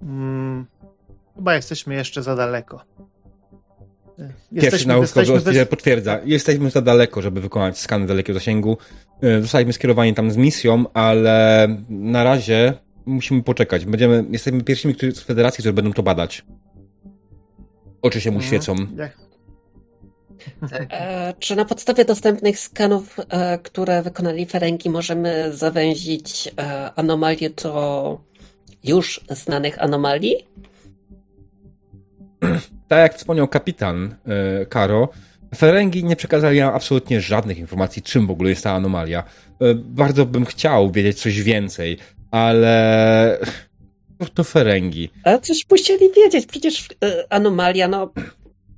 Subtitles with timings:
[0.00, 0.66] Hmm,
[1.34, 2.80] chyba jesteśmy jeszcze za daleko.
[4.60, 5.68] Pierwszy naukowy bez...
[5.68, 6.20] potwierdza.
[6.24, 8.78] Jesteśmy za daleko, żeby wykonać skany dalekiego zasięgu.
[9.22, 12.74] E, zostaliśmy skierowani tam z misją, ale na razie
[13.06, 13.84] musimy poczekać.
[13.84, 16.44] Będziemy, jesteśmy pierwszymi z federacji, które będą to badać.
[18.02, 18.48] Oczy się mu mhm.
[18.48, 18.76] świecą.
[18.96, 19.18] Jak,
[20.70, 20.86] tak.
[20.90, 28.20] E, czy na podstawie dostępnych skanów, e, które wykonali Ferengi, możemy zawęzić e, anomalię do
[28.84, 30.46] już znanych anomalii?
[32.88, 34.14] Tak jak wspomniał kapitan
[34.68, 35.08] Karo,
[35.56, 39.22] Ferengi nie przekazali nam absolutnie żadnych informacji, czym w ogóle jest ta anomalia.
[39.76, 41.98] Bardzo bym chciał wiedzieć coś więcej,
[42.30, 43.38] ale
[44.34, 45.10] to Ferengi.
[45.24, 46.88] Ale coś musieli wiedzieć, przecież
[47.30, 48.12] anomalia, no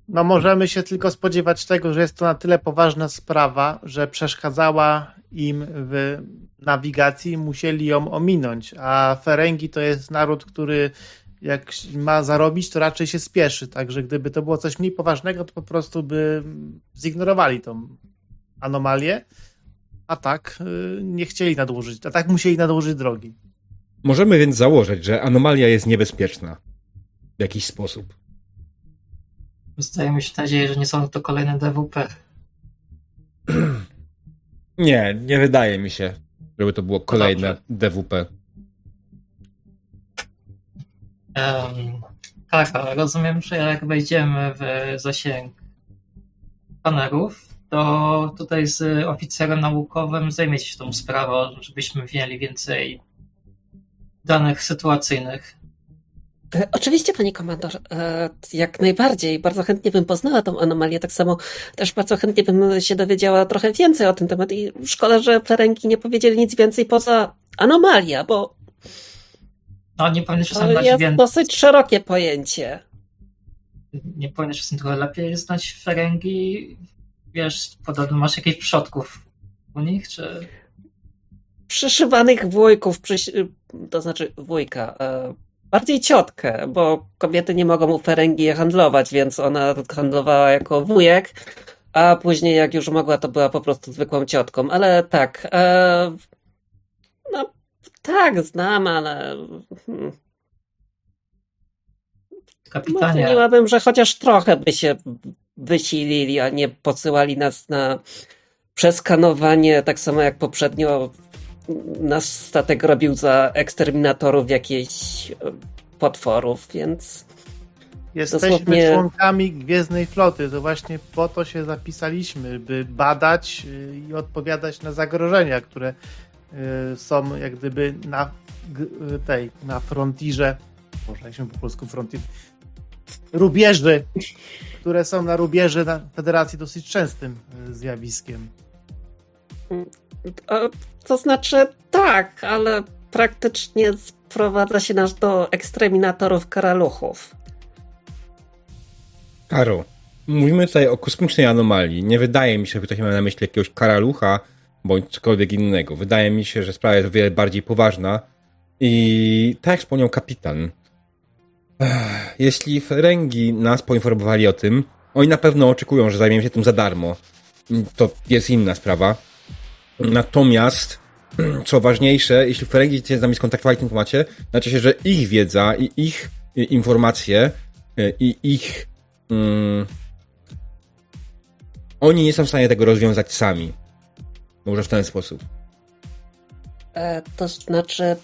[0.09, 5.15] no możemy się tylko spodziewać tego, że jest to na tyle poważna sprawa, że przeszkadzała
[5.33, 6.19] im w
[6.59, 8.75] nawigacji musieli ją ominąć.
[8.79, 10.91] A Ferengi to jest naród, który
[11.43, 13.69] jak ma zarobić, to raczej się spieszy.
[13.69, 16.43] Także gdyby to było coś mniej poważnego, to po prostu by
[16.97, 17.89] zignorowali tą
[18.61, 19.25] anomalię.
[20.07, 20.59] A tak
[20.99, 23.35] y, nie chcieli nadłożyć, a tak musieli nadłożyć drogi.
[24.03, 26.57] Możemy więc założyć, że anomalia jest niebezpieczna
[27.39, 28.18] w jakiś sposób.
[29.79, 32.09] Zostaje się nadzieję, że nie są to kolejne DWP.
[34.79, 36.15] Nie, nie wydaje mi się,
[36.59, 38.27] żeby to było kolejne DWP.
[41.37, 42.03] Um,
[42.51, 44.61] tak, ale rozumiem, że jak wejdziemy w
[45.01, 45.63] zasięg
[46.83, 53.01] panerów, to tutaj z oficerem naukowym zajmiecie się tą sprawą, żebyśmy mieli więcej
[54.25, 55.58] danych sytuacyjnych.
[56.55, 59.39] E, oczywiście, pani komandor, e, jak najbardziej.
[59.39, 61.01] Bardzo chętnie bym poznała tą anomalię.
[61.01, 61.37] Tak samo
[61.77, 64.53] też bardzo chętnie bym się dowiedziała trochę więcej o tym temat.
[64.53, 68.55] I szkoda, że Ferengi nie powiedzieli nic więcej poza anomalia, bo.
[69.99, 71.17] No, nie powinieneś czasem dać jest więcej.
[71.17, 72.81] dosyć szerokie pojęcie.
[74.17, 76.77] Nie powinieneś czasem trochę lepiej znać Ferengi?
[77.35, 79.19] Wiesz, podobno masz jakichś przodków
[79.75, 80.49] u nich, czy.
[81.69, 83.31] Przyszywanych wujków, przyś...
[83.91, 84.97] to znaczy wujka.
[85.01, 85.35] E,
[85.71, 91.35] bardziej ciotkę, bo kobiety nie mogą u Ferengi handlować, więc ona handlowała jako wujek,
[91.93, 94.71] a później jak już mogła, to była po prostu zwykłą ciotką.
[94.71, 96.17] Ale tak, e,
[97.33, 97.51] no
[98.03, 99.37] tak, znam, ale...
[99.87, 100.13] Hmm.
[102.71, 103.23] Kapitanie.
[103.23, 104.97] Mówiłabym, że chociaż trochę by się
[105.57, 107.99] wysilili, a nie posyłali nas na
[108.75, 111.11] przeskanowanie, tak samo jak poprzednio
[112.01, 115.35] nasz statek robił za eksterminatorów jakichś e,
[115.99, 117.25] potworów, więc.
[118.15, 118.93] Jesteśmy dosłownie...
[118.93, 120.51] członkami Gwiezdnej Floty.
[120.51, 125.95] To właśnie po to się zapisaliśmy, by badać y, i odpowiadać na zagrożenia, które
[126.93, 128.31] y, są jak gdyby na
[129.15, 130.57] y, tej, na frontirze.
[131.09, 132.21] Może jak się po polsku frontir.
[133.33, 134.05] Rubieży,
[134.81, 137.37] które są na rubieży na Federacji dosyć częstym
[137.71, 138.49] zjawiskiem.
[141.05, 147.35] To znaczy tak, ale praktycznie sprowadza się nas do eksterminatorów karaluchów.
[149.49, 149.85] Karo,
[150.27, 152.05] mówimy tutaj o kosmicznej anomalii.
[152.05, 154.41] Nie wydaje mi się, że ktoś miał na myśli jakiegoś karalucha
[154.85, 155.97] bądź cokolwiek innego.
[155.97, 158.21] Wydaje mi się, że sprawa jest o wiele bardziej poważna
[158.81, 160.71] i tak jak wspomniał kapitan,
[162.39, 164.85] jeśli Ferengi nas poinformowali o tym,
[165.15, 167.17] oni na pewno oczekują, że zajmiemy się tym za darmo.
[167.97, 169.15] To jest inna sprawa.
[170.01, 170.99] Natomiast,
[171.67, 175.29] co ważniejsze, jeśli Ferengi się z nami skontaktowali w tym temacie, znaczy się, że ich
[175.29, 177.51] wiedza i ich informacje
[177.99, 178.89] e, i ich.
[179.31, 179.87] Um,
[182.01, 183.73] oni nie są w stanie tego rozwiązać sami.
[184.65, 185.45] Może w ten sposób.
[186.95, 188.17] E, to znaczy,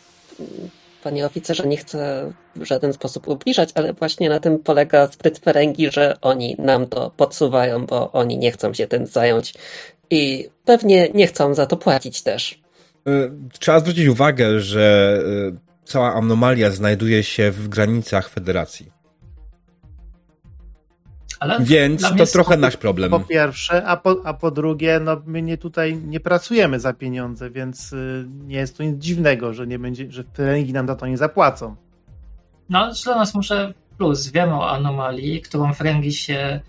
[1.03, 5.91] panie oficerze, nie chcę w żaden sposób ubliżać, ale właśnie na tym polega spryt Ferengi,
[5.91, 9.55] że oni nam to podsuwają, bo oni nie chcą się tym zająć
[10.11, 12.61] i pewnie nie chcą za to płacić też.
[13.06, 13.11] E,
[13.59, 15.19] trzeba zwrócić uwagę, że
[15.53, 18.95] e, cała anomalia znajduje się w granicach federacji.
[21.41, 23.11] Ale Więc to trochę nasz problem.
[23.11, 27.51] Po pierwsze, a po, a po drugie, no my nie tutaj nie pracujemy za pieniądze,
[27.51, 31.06] więc y, nie jest to nic dziwnego, że nie będzie, że treningi nam za to
[31.06, 31.77] nie zapłacą.
[32.69, 34.29] No, dla nas może plus.
[34.29, 36.61] Wiemy o anomalii, którą Ferengi się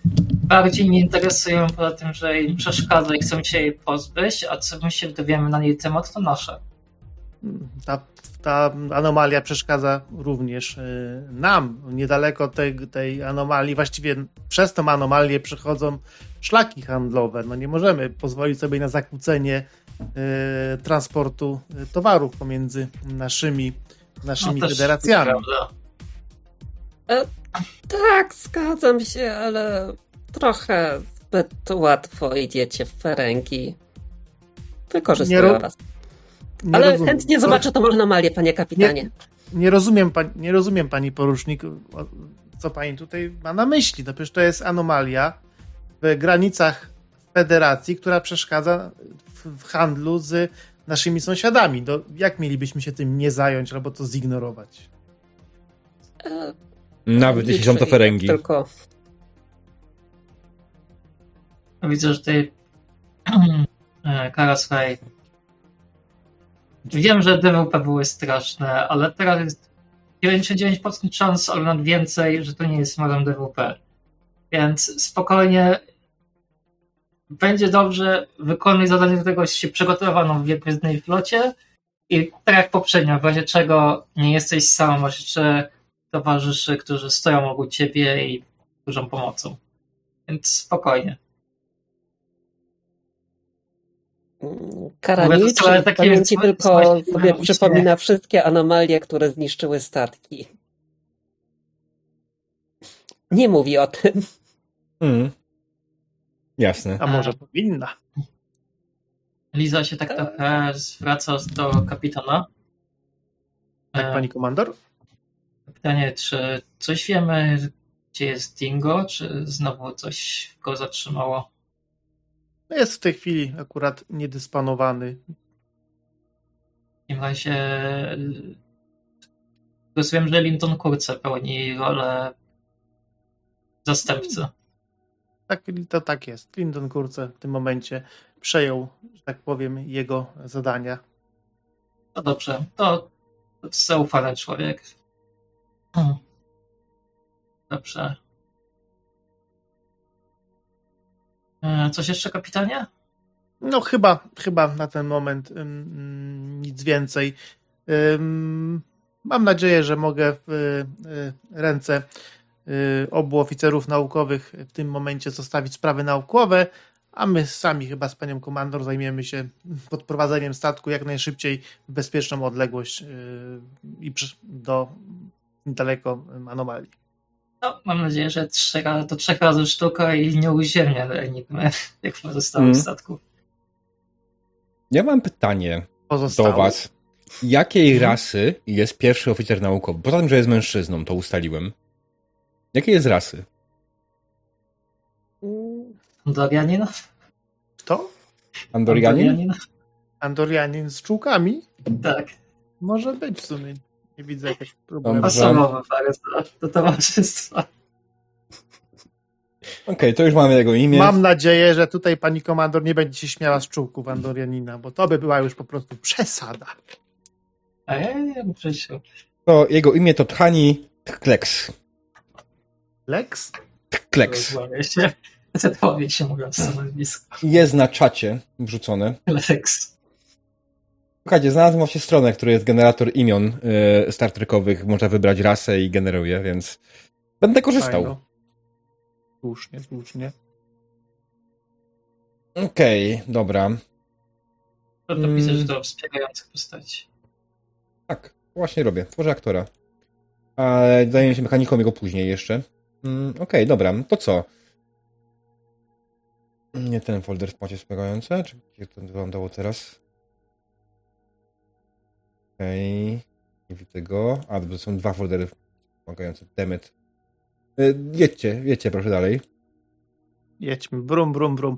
[0.48, 4.80] bardziej nie interesują, poza tym, że im przeszkadza i chcą się jej pozbyć, a co
[4.84, 6.60] my się dowiemy na jej temat, to nasze.
[7.86, 8.02] Ta,
[8.42, 11.82] ta anomalia przeszkadza również y, nam.
[11.90, 14.16] Niedaleko tej, tej anomalii, właściwie
[14.50, 15.98] przez tą anomalię przechodzą
[16.42, 17.44] szlaki handlowe.
[17.44, 19.66] No nie możemy pozwolić sobie na zakłócenie
[20.02, 23.74] y, transportu y, towarów pomiędzy naszymi,
[24.24, 25.32] naszymi no, federacjami.
[27.10, 27.26] E,
[27.88, 29.94] tak, zgadzam się, ale
[30.40, 33.76] trochę zbyt łatwo idziecie w ferenki.
[34.92, 35.78] Wykorzystuję nie was.
[36.74, 37.08] Ale rozumiem.
[37.08, 39.04] chętnie zobaczę tą anomalię, panie kapitanie.
[39.04, 39.10] Nie,
[39.54, 41.64] nie, rozumiem, nie rozumiem, pani porucznik,
[42.58, 44.04] co pani tutaj ma na myśli.
[44.04, 45.34] No przecież to jest anomalia
[46.02, 46.90] w granicach
[47.34, 48.92] federacji, która przeszkadza
[49.34, 50.52] w, w handlu z
[50.88, 51.82] naszymi sąsiadami.
[51.82, 54.90] No, jak mielibyśmy się tym nie zająć albo to zignorować?
[56.26, 56.54] E,
[57.06, 58.28] nawet jeśli są to ferengi.
[58.28, 58.68] Tylko...
[61.84, 62.52] Widzę, że tutaj
[64.06, 64.98] e, Karasaj
[66.86, 69.72] Wiem, że DWP były straszne, ale teraz jest
[70.24, 73.80] 99% szans, ale nawet więcej, że to nie jest modem DWP.
[74.52, 75.80] Więc spokojnie
[77.30, 81.54] będzie dobrze, wykonuj zadanie do tego się przygotowaną w Gwiezdnej Flocie
[82.10, 85.70] i tak jak poprzednio, w razie czego nie jesteś sam, masz jeszcze
[86.12, 88.44] towarzyszy, którzy stoją obok ciebie i
[88.86, 89.56] dużą pomocą.
[90.28, 91.18] Więc spokojnie.
[95.00, 100.48] Karanicz w pamięci tylko sobie przypomina wszystkie anomalie, które zniszczyły statki.
[103.32, 104.14] Nie mówi o tym.
[105.00, 105.32] Mm.
[106.58, 106.98] Jasne.
[107.00, 107.96] A może powinna?
[109.54, 112.46] Liza się tak trochę zwraca do kapitana.
[113.92, 114.76] Tak, pani komandor?
[115.86, 117.70] pytanie, czy coś wiemy,
[118.14, 121.52] gdzie jest Dingo, czy znowu coś go zatrzymało?
[122.70, 125.16] Jest w tej chwili akurat niedysponowany.
[125.16, 127.56] W takim razie
[129.96, 132.34] rozumiem, że Linton Kurce pełni rolę
[133.84, 134.48] zastępcy.
[135.48, 136.58] Tak, to tak jest.
[136.58, 138.04] Linton Kurce w tym momencie
[138.40, 141.00] przejął, że tak powiem, jego zadania.
[142.16, 143.10] No dobrze, to,
[143.62, 144.84] to zaufany człowiek.
[145.94, 146.16] Hmm.
[147.70, 148.25] Dobrze.
[151.92, 152.86] Coś jeszcze, kapitanie?
[153.62, 157.34] No chyba, chyba na ten moment um, nic więcej.
[159.26, 160.52] Mam nadzieję, że mogę w
[161.06, 162.04] y, ręce
[162.68, 166.68] y, obu oficerów naukowych w tym momencie zostawić sprawy naukowe,
[167.12, 169.48] a my sami chyba z panią komandor zajmiemy się
[169.90, 173.06] podprowadzeniem statku jak najszybciej w bezpieczną odległość y,
[174.02, 174.88] i do
[175.66, 177.05] niedaleko anomalii.
[177.66, 178.48] No, mam nadzieję, że
[179.08, 181.72] to trzech razy sztuka i nie uziemnia Enigmy,
[182.04, 182.82] jak pozostałych hmm.
[182.82, 183.20] statków.
[184.92, 186.50] Ja mam pytanie Pozostałe?
[186.50, 186.90] do was.
[187.44, 188.12] Jakiej hmm.
[188.12, 190.02] rasy jest pierwszy oficer naukowy?
[190.02, 191.72] Poza tym, że jest mężczyzną, to ustaliłem.
[192.74, 193.44] Jakiej jest rasy?
[196.26, 196.86] Andorianin?
[197.78, 198.10] Kto?
[198.74, 199.30] Andorianin?
[199.30, 199.54] Andorianin?
[200.20, 201.62] Andorianin z czułkami?
[202.04, 202.28] Tak.
[202.82, 203.74] Może być w sumie.
[204.18, 205.22] Nie widzę jakiegoś problemu.
[205.22, 205.84] Pasowo
[206.62, 207.64] do towarzystwa.
[209.84, 211.00] Okej, okay, to już mamy jego imię.
[211.00, 215.08] Mam nadzieję, że tutaj pani komandor nie będzie się śmiała z czułków Andorianina, bo to
[215.08, 216.66] by była już po prostu przesada.
[217.86, 218.54] A ja nie wiem,
[219.46, 221.72] To jego imię to Tchani Tkleks.
[223.08, 223.52] Lex?
[223.90, 224.58] Tkleks.
[225.54, 227.38] Zedpowiedź się mówiąc stanowisko.
[227.44, 229.14] Jest na czacie wrzucone.
[229.28, 229.95] Lex.
[231.28, 233.58] Słuchajcie, znalazłem właśnie stronę, która jest generator imion
[234.08, 234.86] y, Star Trekowych.
[234.86, 236.80] Można wybrać rasę i generuje, więc
[237.42, 238.04] będę korzystał.
[238.04, 238.26] Fajno.
[239.42, 240.32] Słusznie, słusznie.
[242.56, 243.70] Okej, okay, dobra.
[245.08, 247.08] To to piszesz do wspierających postaci.
[248.08, 249.06] Tak, właśnie robię.
[249.06, 249.66] Tworzę aktora.
[250.56, 252.62] Ale zajmę się mechaniką jego później jeszcze.
[253.04, 253.94] Mm, Okej, okay, dobra.
[254.08, 254.44] To co?
[256.74, 258.44] Nie ten folder wsparcie wspomagające?
[258.44, 260.05] Czy jak to wyglądało teraz?
[262.56, 263.08] Okej.
[263.10, 263.22] Okay.
[263.70, 264.40] Nie widzę go.
[264.48, 265.48] A, to są dwa foldery
[266.00, 266.46] wspomagające.
[266.56, 266.94] Demet.
[268.14, 269.42] Jedźcie, jedźcie proszę dalej.
[270.60, 271.02] Jedźmy.
[271.02, 271.78] Brum, brum, brum.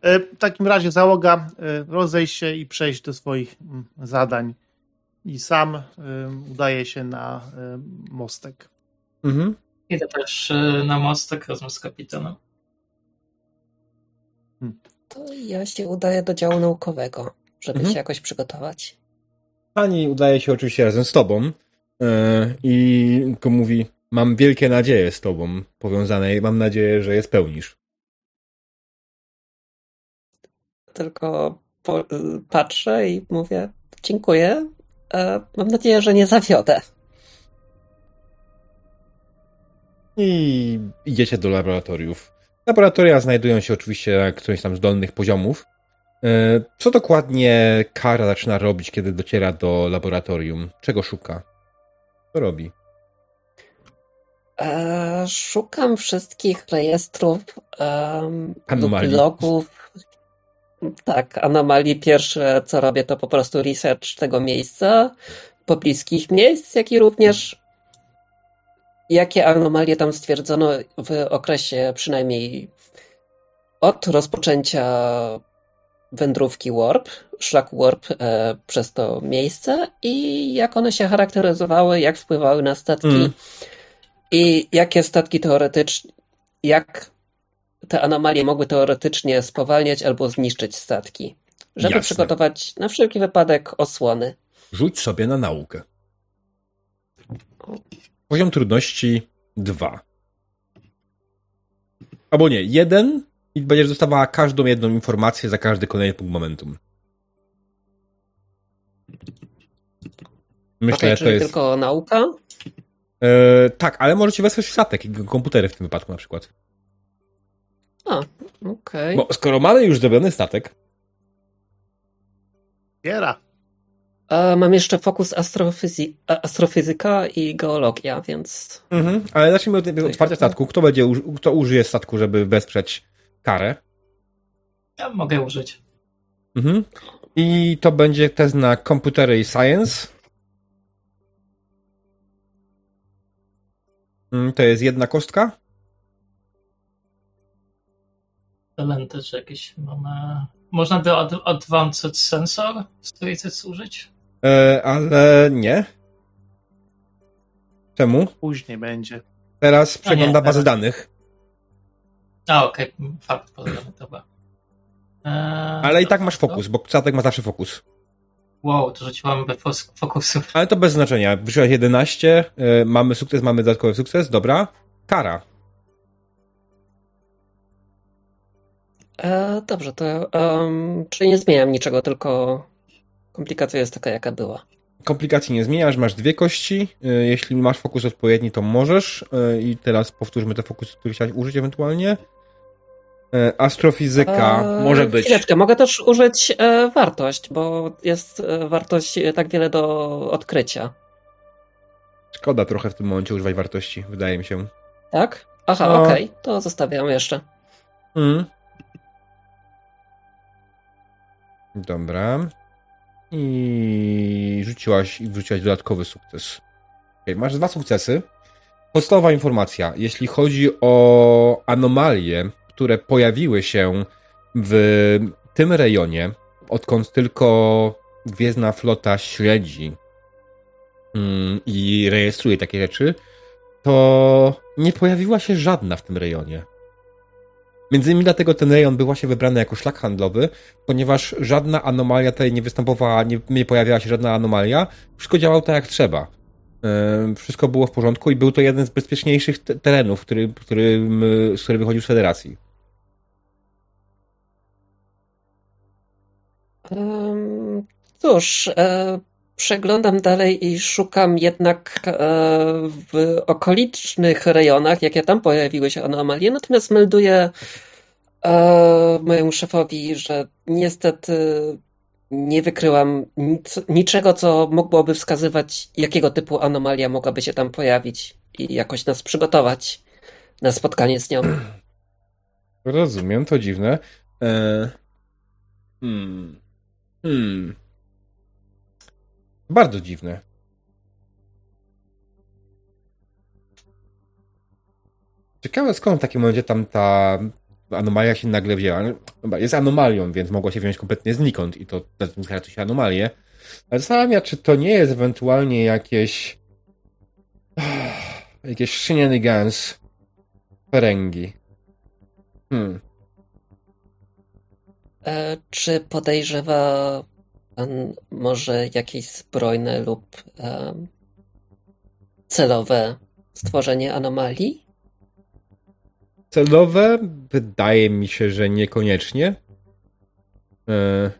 [0.00, 4.54] E, w takim razie załoga e, rozejść się i przejść do swoich mm, zadań.
[5.24, 5.82] I sam e,
[6.50, 7.50] udaje się na
[8.10, 8.68] mostek.
[9.24, 9.54] Mhm.
[9.88, 10.52] Idę też
[10.86, 12.34] na mostek razem z kapitanem.
[15.08, 17.92] To ja się udaję do działu naukowego, żeby mhm.
[17.92, 18.97] się jakoś przygotować.
[19.78, 21.52] Pani udaje się oczywiście razem z tobą yy,
[22.62, 27.76] i tylko mówi, mam wielkie nadzieje z tobą powiązane i mam nadzieję, że je spełnisz.
[30.92, 32.04] Tylko po,
[32.50, 33.68] patrzę i mówię,
[34.02, 34.70] dziękuję.
[35.14, 36.80] E, mam nadzieję, że nie zawiodę.
[40.16, 42.32] I idziecie do laboratoriów.
[42.66, 45.66] Laboratoria znajdują się oczywiście na którymś tam z dolnych poziomów.
[46.24, 50.70] E, co dokładnie Kara zaczyna robić, kiedy dociera do laboratorium?
[50.80, 51.42] Czego szuka?
[52.32, 52.72] Co robi?
[54.60, 57.38] E, szukam wszystkich rejestrów,
[57.78, 59.10] um, anomalii.
[61.04, 62.00] Tak, anomalii.
[62.00, 65.10] Pierwsze, co robię, to po prostu research tego miejsca,
[65.66, 67.56] pobliskich miejsc, jak i również
[69.10, 72.70] jakie anomalie tam stwierdzono w okresie przynajmniej
[73.80, 74.84] od rozpoczęcia
[76.12, 82.62] wędrówki Warp, szlaku Warp e, przez to miejsce i jak one się charakteryzowały, jak wpływały
[82.62, 83.32] na statki mm.
[84.30, 86.12] i jakie statki teoretycznie,
[86.62, 87.10] jak
[87.88, 91.36] te anomalie mogły teoretycznie spowalniać albo zniszczyć statki,
[91.76, 92.04] żeby Jasne.
[92.04, 94.34] przygotować na wszelki wypadek osłony.
[94.72, 95.82] Rzuć sobie na naukę.
[98.28, 100.00] Poziom trudności 2.
[102.30, 103.27] Albo nie, jeden
[103.58, 106.78] i będziesz dostawała każdą jedną informację za każdy kolejny punkt momentum.
[110.80, 111.46] Myślę, że to jest.
[111.46, 112.24] tylko nauka?
[113.20, 116.52] E, tak, ale możecie wesprzeć statek i komputery w tym wypadku na przykład.
[118.04, 118.68] A, okej.
[118.68, 119.16] Okay.
[119.16, 120.74] Bo skoro mamy już zrobiony statek.
[123.02, 123.40] Biera.
[124.56, 128.82] Mam jeszcze fokus astrofizy astrofizyka i geologia, więc.
[128.90, 130.66] Mhm, ale zacznijmy od otwarcia statku.
[130.66, 131.04] Kto będzie,
[131.36, 133.04] kto użyje statku, żeby wesprzeć
[133.42, 133.76] karę?
[134.98, 135.82] Ja mogę użyć.
[136.56, 136.84] Mhm.
[137.36, 140.08] I to będzie test na komputery i science.
[144.32, 145.52] Mm, to jest jedna kostka.
[148.76, 150.46] Talenty czy jakieś mamy...
[150.70, 154.12] Można by ad Advanced Sensor z której chcesz użyć?
[154.44, 155.84] E, ale nie.
[157.94, 158.26] Czemu?
[158.26, 159.20] Później będzie.
[159.60, 161.17] Teraz przegląda bazę danych.
[162.48, 163.12] A, okej, okay.
[163.20, 163.52] fakt,
[163.98, 164.22] dobra.
[165.24, 165.32] Eee,
[165.82, 167.82] ale i tak masz fokus, bo Ksatek ma zawsze fokus.
[168.62, 170.40] Wow, to rzuciłam bez fokusu.
[170.54, 171.36] Ale to bez znaczenia.
[171.36, 174.68] Wyrzuciłaś 11, yy, mamy sukces, mamy dodatkowy sukces, dobra.
[175.06, 175.42] Kara.
[179.22, 182.66] E, dobrze, to um, czyli nie zmieniam niczego, tylko
[183.32, 184.62] komplikacja jest taka, jaka była.
[185.04, 186.88] Komplikacji nie zmieniasz, masz dwie kości.
[187.04, 189.24] E, jeśli masz fokus odpowiedni, to możesz.
[189.32, 192.16] E, I teraz powtórzmy te fokusy, które chciałeś użyć ewentualnie.
[193.34, 195.24] E, astrofizyka e, może być.
[195.24, 200.92] Chwileczkę, mogę też użyć e, wartość, bo jest e, wartość tak wiele do odkrycia.
[202.32, 204.66] Szkoda trochę w tym momencie używać wartości, wydaje mi się.
[205.10, 205.46] Tak?
[205.66, 206.02] Aha, no.
[206.02, 206.42] okej, okay.
[206.42, 207.40] to zostawiam jeszcze.
[208.16, 208.44] Mm.
[211.74, 212.48] Dobra.
[213.30, 216.60] I rzuciłaś i wrzuciłaś dodatkowy sukces.
[217.22, 218.22] Okay, masz dwa sukcesy.
[218.92, 219.92] Podstawowa informacja.
[219.96, 224.04] Jeśli chodzi o anomalie, które pojawiły się
[224.54, 225.18] w
[225.54, 226.30] tym rejonie,
[226.68, 229.92] odkąd tylko Gwiezdna Flota śledzi
[231.14, 233.14] mm, i rejestruje takie rzeczy,
[233.82, 236.62] to nie pojawiła się żadna w tym rejonie.
[237.92, 240.48] Między innymi dlatego ten rejon był właśnie wybrany jako szlak handlowy,
[240.86, 245.74] ponieważ żadna anomalia tutaj nie występowała, nie, nie pojawiała się żadna anomalia, wszystko działało tak
[245.74, 246.26] jak trzeba.
[247.28, 251.08] Yy, wszystko było w porządku i był to jeden z bezpieczniejszych terenów, który, który,
[251.56, 252.67] z który wychodził z federacji.
[258.18, 259.18] Cóż, e,
[259.56, 262.12] przeglądam dalej i szukam jednak e,
[263.12, 267.50] w okolicznych rejonach, jakie tam pojawiły się anomalie, natomiast melduję
[268.44, 271.32] e, mojemu szefowi, że niestety
[272.30, 278.74] nie wykryłam nic, niczego, co mogłoby wskazywać, jakiego typu anomalia mogłaby się tam pojawić i
[278.74, 280.02] jakoś nas przygotować
[280.62, 281.42] na spotkanie z nią.
[282.84, 283.98] Rozumiem, to dziwne.
[284.42, 284.90] E...
[286.00, 286.67] Hmm.
[287.22, 287.74] Hmm.
[289.70, 290.40] Bardzo dziwne.
[295.60, 297.38] Ciekawe skąd w takim momencie tam ta
[297.90, 299.02] anomalia się nagle wzięła.
[299.58, 303.30] Jest anomalią, więc mogła się wziąć kompletnie znikąd i to na tym skarży się anomalię.
[303.90, 306.58] Ale zastanawiam czy to nie jest ewentualnie jakieś
[308.64, 309.98] jakieś shenanigans
[310.90, 311.52] Ferengi.
[312.70, 313.00] Hmm.
[315.28, 317.24] E, czy podejrzewa
[317.74, 317.88] pan
[318.30, 320.94] może jakieś zbrojne lub e,
[322.46, 323.16] celowe
[323.54, 324.82] stworzenie anomalii?
[326.50, 327.18] Celowe?
[327.50, 329.54] Wydaje mi się, że niekoniecznie.
[330.88, 331.30] E,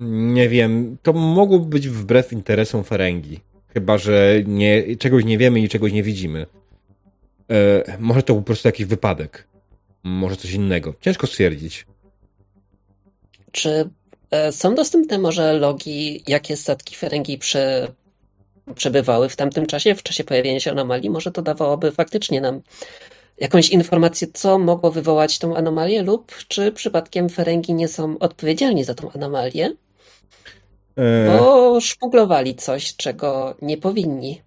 [0.00, 0.96] nie wiem.
[1.02, 3.40] To mogłoby być wbrew interesom Ferengi.
[3.68, 6.46] Chyba, że nie, czegoś nie wiemy i czegoś nie widzimy.
[7.98, 9.46] może to po prostu jakiś wypadek.
[10.02, 10.94] Może coś innego.
[11.00, 11.86] Ciężko stwierdzić.
[13.56, 13.90] Czy
[14.30, 17.92] e, są dostępne może logi, jakie statki Ferengi prze,
[18.74, 21.10] przebywały w tamtym czasie, w czasie pojawienia się anomalii?
[21.10, 22.60] Może to dawałoby faktycznie nam
[23.38, 28.94] jakąś informację, co mogło wywołać tą anomalię, lub czy przypadkiem Ferengi nie są odpowiedzialni za
[28.94, 29.72] tą anomalię?
[30.96, 31.38] E...
[31.38, 34.42] Bo szmuglowali coś, czego nie powinni.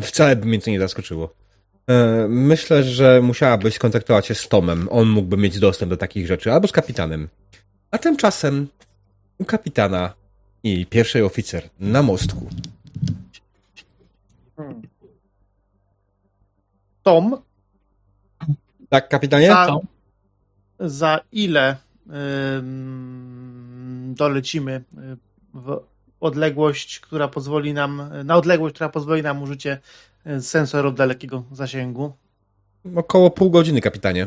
[0.00, 1.43] Wcale by mnie to nie zaskoczyło.
[1.90, 4.88] E, myślę, że musiałabyś skontaktować się z Tomem.
[4.90, 7.28] On mógłby mieć dostęp do takich rzeczy, albo z kapitanem.
[7.90, 8.68] A tymczasem
[9.38, 10.14] u kapitana
[10.62, 12.48] i pierwszy oficer na mostku.
[17.02, 17.42] Tom?
[18.88, 19.48] Tak, kapitanie?
[19.48, 19.78] Za,
[20.80, 21.76] za ile
[24.14, 25.16] dolecimy y,
[25.54, 25.80] w
[26.20, 29.78] odległość, która pozwoli nam, na odległość, która pozwoli nam użycie
[30.40, 32.12] sensor od dalekiego zasięgu?
[32.96, 34.26] Około pół godziny, kapitanie.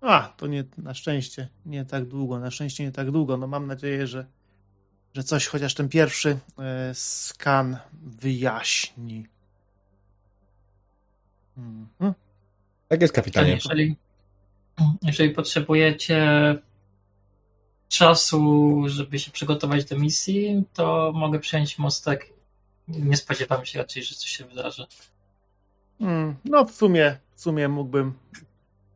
[0.00, 3.36] A, to nie, na szczęście nie tak długo, na szczęście nie tak długo.
[3.36, 4.26] No mam nadzieję, że,
[5.14, 9.26] że coś chociaż ten pierwszy e, skan wyjaśni.
[11.56, 12.14] Mhm.
[12.88, 13.52] Tak jest, kapitanie.
[13.52, 13.96] Jeżeli,
[15.02, 16.18] jeżeli potrzebujecie
[17.88, 22.32] czasu, żeby się przygotować do misji, to mogę przejąć mostek
[22.88, 24.86] nie spodziewam się raczej, że coś się wydarzy.
[25.98, 28.12] Hmm, no w sumie, w sumie mógłbym,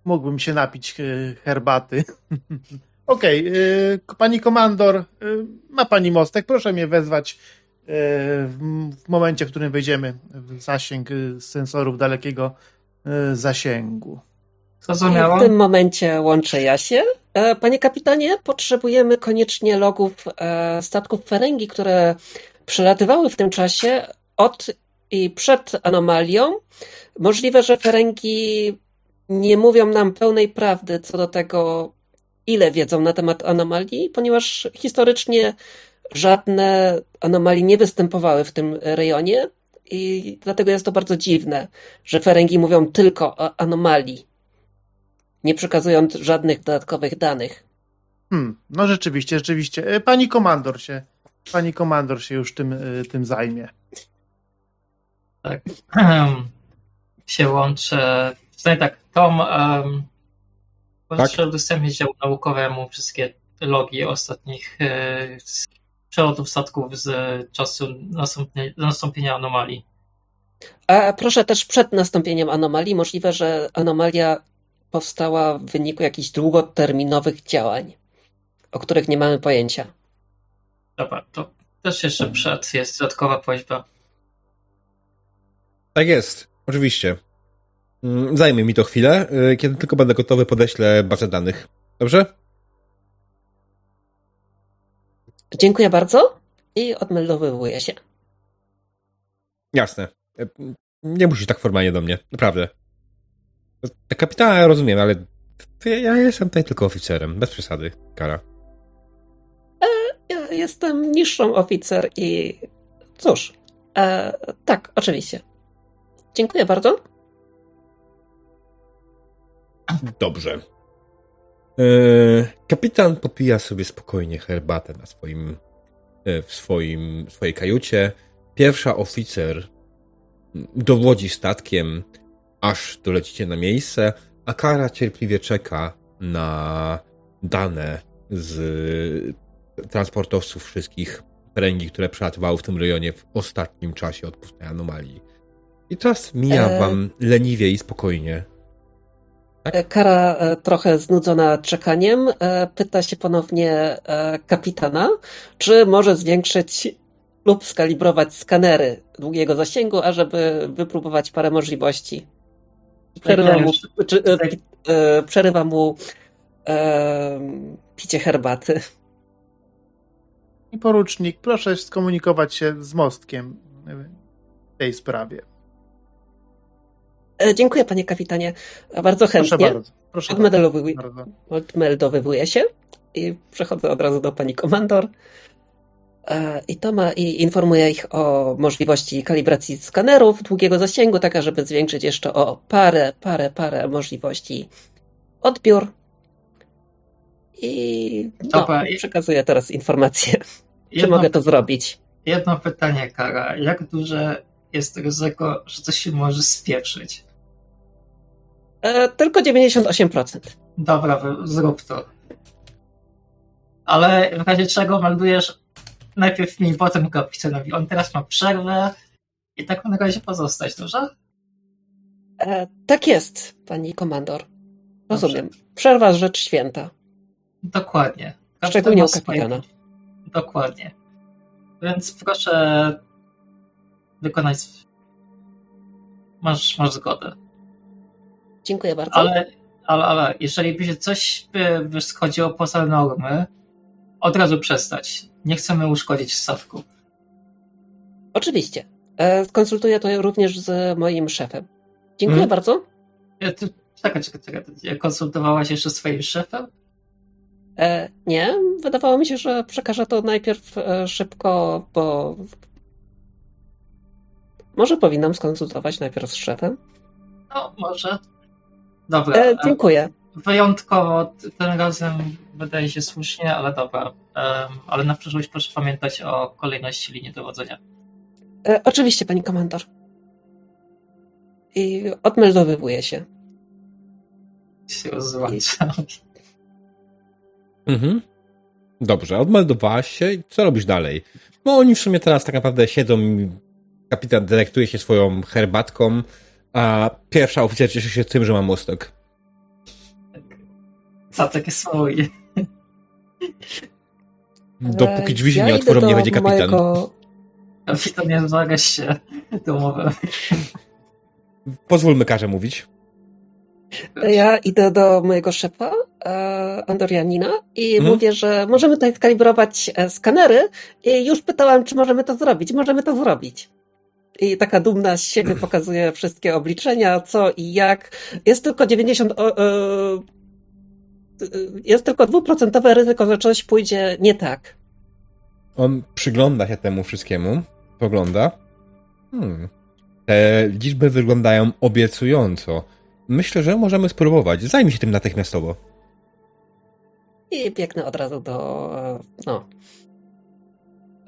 [0.04, 1.04] mógłbym się napić e,
[1.44, 2.04] herbaty.
[3.06, 5.04] Okej, okay, pani komandor, e,
[5.70, 7.38] ma pani mostek, proszę mnie wezwać
[7.88, 11.08] w momencie, w którym wejdziemy w zasięg
[11.40, 12.54] sensorów dalekiego
[13.32, 14.20] zasięgu.
[14.80, 15.38] Zrozumiałam.
[15.38, 17.02] W tym momencie łączę ja się.
[17.60, 20.24] Panie kapitanie, potrzebujemy koniecznie logów
[20.80, 22.14] statków Ferengi, które
[22.66, 24.66] przelatywały w tym czasie od
[25.10, 26.54] i przed anomalią.
[27.18, 28.78] Możliwe, że Ferengi
[29.28, 31.92] nie mówią nam pełnej prawdy co do tego,
[32.46, 35.54] ile wiedzą na temat anomalii, ponieważ historycznie
[36.14, 39.48] żadne anomalii nie występowały w tym rejonie
[39.90, 41.68] i dlatego jest to bardzo dziwne,
[42.04, 44.26] że Ferengi mówią tylko o anomalii,
[45.44, 47.64] nie przekazując żadnych dodatkowych danych.
[48.30, 49.86] Hmm, no rzeczywiście, rzeczywiście.
[49.86, 51.02] E, pani komandor się,
[51.52, 53.68] pani komandor się już tym, e, tym zajmie.
[55.42, 55.60] Tak.
[57.26, 58.36] się łączę.
[58.56, 60.02] Przynajmniej tak, Tom um,
[61.08, 61.46] tak?
[61.48, 65.38] udostępnić działu naukowemu wszystkie logi ostatnich e,
[66.10, 67.06] przelotów statków z
[67.52, 69.84] czasu nastąpienia, nastąpienia anomalii.
[70.86, 72.94] A proszę też przed nastąpieniem anomalii.
[72.94, 74.36] Możliwe, że anomalia
[74.90, 77.92] powstała w wyniku jakichś długoterminowych działań,
[78.72, 79.86] o których nie mamy pojęcia.
[80.96, 81.50] Dobra, to
[81.82, 83.84] też jeszcze przed jest dodatkowa prośba.
[85.92, 87.16] Tak jest, oczywiście.
[88.02, 89.30] Mm, zajmie mi to chwilę.
[89.52, 91.68] Y, kiedy tylko będę gotowy, podeślę bazę danych.
[91.98, 92.26] Dobrze?
[95.58, 96.38] Dziękuję bardzo
[96.74, 97.92] i odmeldowywuję się.
[99.74, 100.08] Jasne.
[100.40, 100.48] Y,
[101.02, 102.68] nie musisz tak formalnie do mnie, naprawdę.
[104.16, 105.14] Kapitana rozumiem, ale
[105.84, 108.55] ja jestem tutaj tylko oficerem, bez przesady, Kara.
[110.28, 112.58] Ja jestem niższą oficer i
[113.18, 113.52] cóż,
[113.98, 114.32] e,
[114.64, 115.40] tak, oczywiście.
[116.34, 117.00] Dziękuję bardzo.
[120.18, 120.58] Dobrze.
[121.78, 121.82] E,
[122.68, 125.56] kapitan popija sobie spokojnie herbatę na swoim,
[126.24, 128.12] e, w swoim, swojej kajucie.
[128.54, 129.68] Pierwsza oficer
[130.76, 132.02] dowodzi statkiem,
[132.60, 134.12] aż dolecicie na miejsce,
[134.46, 136.98] a Kara cierpliwie czeka na
[137.42, 139.36] dane z
[139.90, 141.22] transportowców wszystkich
[141.54, 145.20] pręgi, które przelatywały w tym rejonie w ostatnim czasie od powstania anomalii.
[145.90, 146.78] I czas mija e...
[146.78, 148.44] wam leniwie i spokojnie.
[149.62, 149.76] Tak?
[149.76, 153.96] E, Kara, e, trochę znudzona czekaniem, e, pyta się ponownie
[154.46, 155.10] kapitana,
[155.58, 156.88] czy może zwiększyć
[157.44, 162.26] lub skalibrować skanery długiego zasięgu, ażeby wypróbować parę możliwości.
[163.20, 163.72] Przerywa mu,
[164.06, 164.22] czy,
[165.26, 165.96] przerywa mu
[166.68, 167.40] e,
[167.96, 168.80] picie herbaty.
[170.76, 173.56] I porucznik, proszę skomunikować się z mostkiem
[174.74, 175.42] w tej sprawie.
[177.42, 178.52] E, dziękuję, panie kapitanie.
[179.02, 179.58] Bardzo chętnie.
[179.58, 179.92] Proszę bardzo.
[180.12, 181.24] Proszę Odmeldowuję, bardzo.
[181.50, 182.64] odmeldowywuję się
[183.14, 185.08] i przechodzę od razu do pani komandor.
[186.28, 191.66] E, I to ma i informuje ich o możliwości kalibracji skanerów długiego zasięgu, tak żeby
[191.66, 194.68] zwiększyć jeszcze o parę, parę, parę możliwości
[195.40, 195.92] odbiór.
[197.62, 200.34] I no, przekazuję teraz informację.
[200.90, 201.98] Jedno, Czy mogę to zrobić?
[202.26, 203.56] Jedno pytanie, Kara.
[203.56, 207.24] Jak duże jest ryzyko, że coś się może spieprzyć?
[208.82, 210.38] E, tylko 98%.
[210.78, 212.04] Dobra, zrób to.
[213.84, 215.58] Ale w razie czego meldujesz
[216.16, 217.72] najpierw mi, potem kapitanowi.
[217.72, 218.94] On teraz ma przerwę
[219.56, 221.08] i tak na razie pozostać, dobrze?
[222.40, 224.44] E, tak jest, pani komandor.
[225.10, 225.46] Rozumiem.
[225.46, 225.60] Dobrze.
[225.74, 226.90] Przerwa rzecz święta.
[227.62, 228.24] Dokładnie.
[228.60, 229.60] Kapitan Szczególnie u kapitana.
[230.26, 230.94] Dokładnie.
[231.82, 233.00] Więc proszę
[234.22, 234.58] wykonać.
[236.40, 237.32] Masz, masz zgodę.
[238.64, 239.14] Dziękuję bardzo.
[239.14, 239.46] Ale,
[239.84, 241.48] ale, ale jeżeli by się coś
[241.84, 243.46] by schodziło poza normy,
[244.20, 245.28] od razu przestać.
[245.44, 246.82] Nie chcemy uszkodzić statku.
[248.34, 248.86] Oczywiście.
[249.16, 251.66] E, konsultuję to również z moim szefem.
[252.18, 252.48] Dziękuję hmm.
[252.48, 252.84] bardzo.
[253.40, 253.68] Ja, ty,
[254.02, 254.98] czekaj, czekaj, czekaj.
[254.98, 256.66] Konsultowałaś jeszcze z swoim szefem?
[257.78, 262.36] E, nie, wydawało mi się, że przekażę to najpierw e, szybko, bo
[264.76, 266.76] może powinnam skonsultować najpierw z szefem?
[267.54, 268.18] No, może.
[269.08, 269.36] Dobra.
[269.36, 270.08] E, dziękuję.
[270.36, 272.12] Wyjątkowo tym razem
[272.54, 274.12] wydaje się słusznie, ale dobra.
[274.86, 277.78] ale na przyszłość proszę pamiętać o kolejności linii dowodzenia.
[278.68, 279.82] E, oczywiście, pani komandor.
[281.74, 283.24] I odmeldowywuję się.
[284.88, 285.90] Się rozłączam.
[287.86, 288.22] Mhm.
[289.00, 291.24] Dobrze, odmeldowałaś się i co robisz dalej?
[291.64, 293.18] No oni w sumie teraz tak naprawdę siedzą
[294.08, 296.22] kapitan dyrektuje się swoją herbatką,
[296.72, 299.12] a pierwsza oficer cieszy się tym, że ma mostek.
[301.52, 302.30] takie swój.
[304.80, 306.70] Dopóki drzwi się ja nie otworzą, nie będzie kapitan.
[306.70, 307.10] Mojego...
[307.86, 309.16] Kapitanie, zmagasz się
[309.66, 310.10] domowym.
[311.88, 312.86] Pozwólmy Karze mówić.
[314.22, 315.92] Ja idę do mojego szefa,
[316.86, 318.12] Andorianina, i hmm.
[318.12, 320.68] mówię, że możemy tutaj skalibrować e, skanery
[321.04, 322.72] i już pytałam, czy możemy to zrobić.
[322.72, 323.70] Możemy to zrobić.
[324.40, 328.10] I taka dumna z siebie pokazuje wszystkie obliczenia, co i jak.
[328.46, 329.32] Jest tylko 90.
[329.36, 329.66] O, e,
[331.84, 334.76] jest tylko dwuprocentowe ryzyko, że coś pójdzie nie tak.
[335.76, 337.62] On przygląda się temu wszystkiemu,
[337.98, 338.50] pogląda.
[339.30, 339.68] Hmm.
[340.26, 342.84] Te liczby wyglądają obiecująco.
[343.28, 344.62] Myślę, że możemy spróbować.
[344.62, 345.95] Zajmij się tym natychmiastowo.
[347.50, 348.56] I biegnę od razu do.
[349.46, 349.68] No.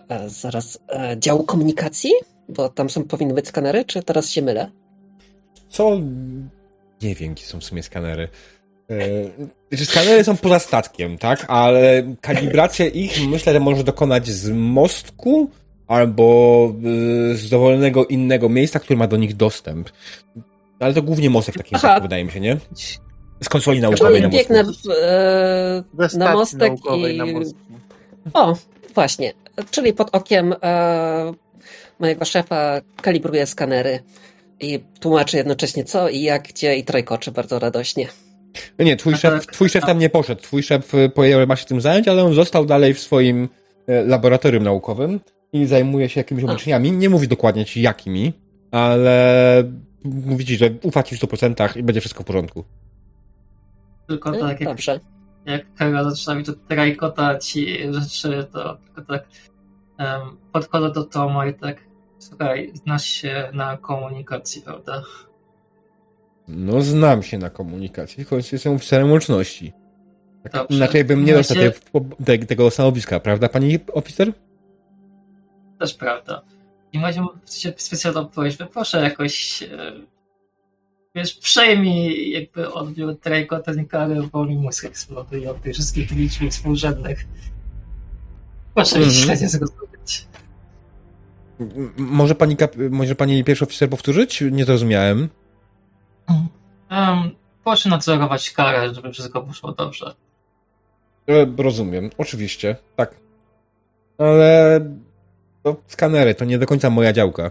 [0.09, 0.79] E, zaraz.
[0.89, 2.11] E, działu komunikacji?
[2.49, 4.71] Bo tam są powinny być skanery, czy teraz się mylę?
[5.69, 6.01] Co?
[7.03, 8.29] Nie wiem, jakie są w sumie skanery.
[9.71, 11.45] Yy, skanery są poza statkiem, tak?
[11.49, 15.51] Ale kalibrację ich myślę, że może dokonać z mostku
[15.87, 16.75] albo
[17.35, 19.91] z dowolnego innego miejsca, który ma do nich dostęp.
[20.81, 22.57] Ale to głównie mostek w takim wydaje mi się, nie?
[23.41, 24.69] Z konsoli naukowej na biegnę w,
[25.03, 27.17] e, na mostek i...
[27.17, 27.25] Na
[28.35, 28.57] o,
[28.95, 29.33] właśnie.
[29.71, 31.33] Czyli pod okiem e,
[31.99, 33.99] mojego szefa kalibruję skanery
[34.61, 38.09] i tłumaczy jednocześnie co i jak, gdzie i trojkoczy bardzo radośnie.
[38.79, 40.43] No nie, twój szef, twój szef tam nie poszedł.
[40.43, 43.49] Twój szef e, ma się tym zająć, ale on został dalej w swoim
[43.87, 45.21] e, laboratorium naukowym
[45.53, 46.93] i zajmuje się jakimiś obliczeniami.
[46.93, 48.33] Nie mówi dokładnie ci jakimi,
[48.71, 49.65] ale
[50.05, 52.65] mówi ci, że ufa ci w 100% i będzie wszystko w porządku.
[54.09, 55.01] Tylko tak, jak, Dobrze.
[55.47, 59.29] jak Kara zaczyna mi tu trajkotać i rzeczy, to tylko tak
[59.99, 61.77] um, podchodzę do Toma i tak
[62.19, 65.03] słuchaj, znasz się na komunikacji, prawda?
[66.49, 69.73] No znam się na komunikacji, choć jestem oficerem łączności.
[70.53, 71.57] Tak, inaczej bym nie dostał
[72.25, 74.33] te, tego stanowiska, prawda, pani oficer?
[75.79, 76.43] Też prawda.
[76.93, 77.23] I macie
[77.77, 79.93] specjalną prośbę, proszę jakoś e,
[81.19, 86.51] wiesz, przejmij jakby odbiór Trejko ten karę, bo mi mózg eksploduje od tych wszystkich liczb
[86.51, 87.27] współrzędnych.
[88.75, 89.25] Proszę mm -hmm.
[89.25, 90.27] śledzie zrozumieć.
[91.97, 92.57] Może pani,
[92.91, 94.45] może pani pierwszy oficer powtórzyć?
[94.51, 95.29] Nie zrozumiałem.
[96.91, 97.31] Um,
[97.65, 100.15] proszę nadzorować karę, żeby wszystko poszło dobrze.
[101.29, 103.15] E, rozumiem, oczywiście, tak.
[104.19, 104.81] Ale
[105.63, 107.51] to skanery, to nie do końca moja działka.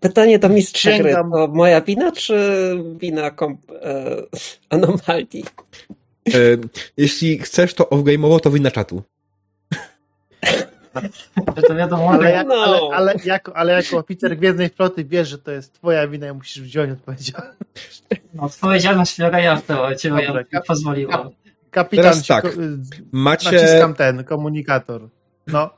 [0.00, 1.12] Pytanie do mistrza gry.
[1.12, 2.36] To moja wina, czy
[2.96, 4.16] wina komp- e,
[4.70, 5.44] anomalii?
[6.28, 6.32] E,
[6.96, 9.02] jeśli chcesz to off-game'owo, to wina czatu.
[11.68, 12.54] to wiadomo, ale, jak, no.
[12.54, 16.32] ale, ale, jako, ale jako oficer Gwiezdnej Floty wiesz, że to jest twoja wina i
[16.32, 18.02] musisz wziąć odpowiedzialność.
[18.34, 21.30] No, odpowiedzialność biorę ja w teorie, bo ja kap, pozwoliłam.
[21.74, 22.56] Kapitan, Teraz tak,
[23.12, 23.52] macie...
[23.52, 25.08] naciskam ten komunikator.
[25.46, 25.70] No.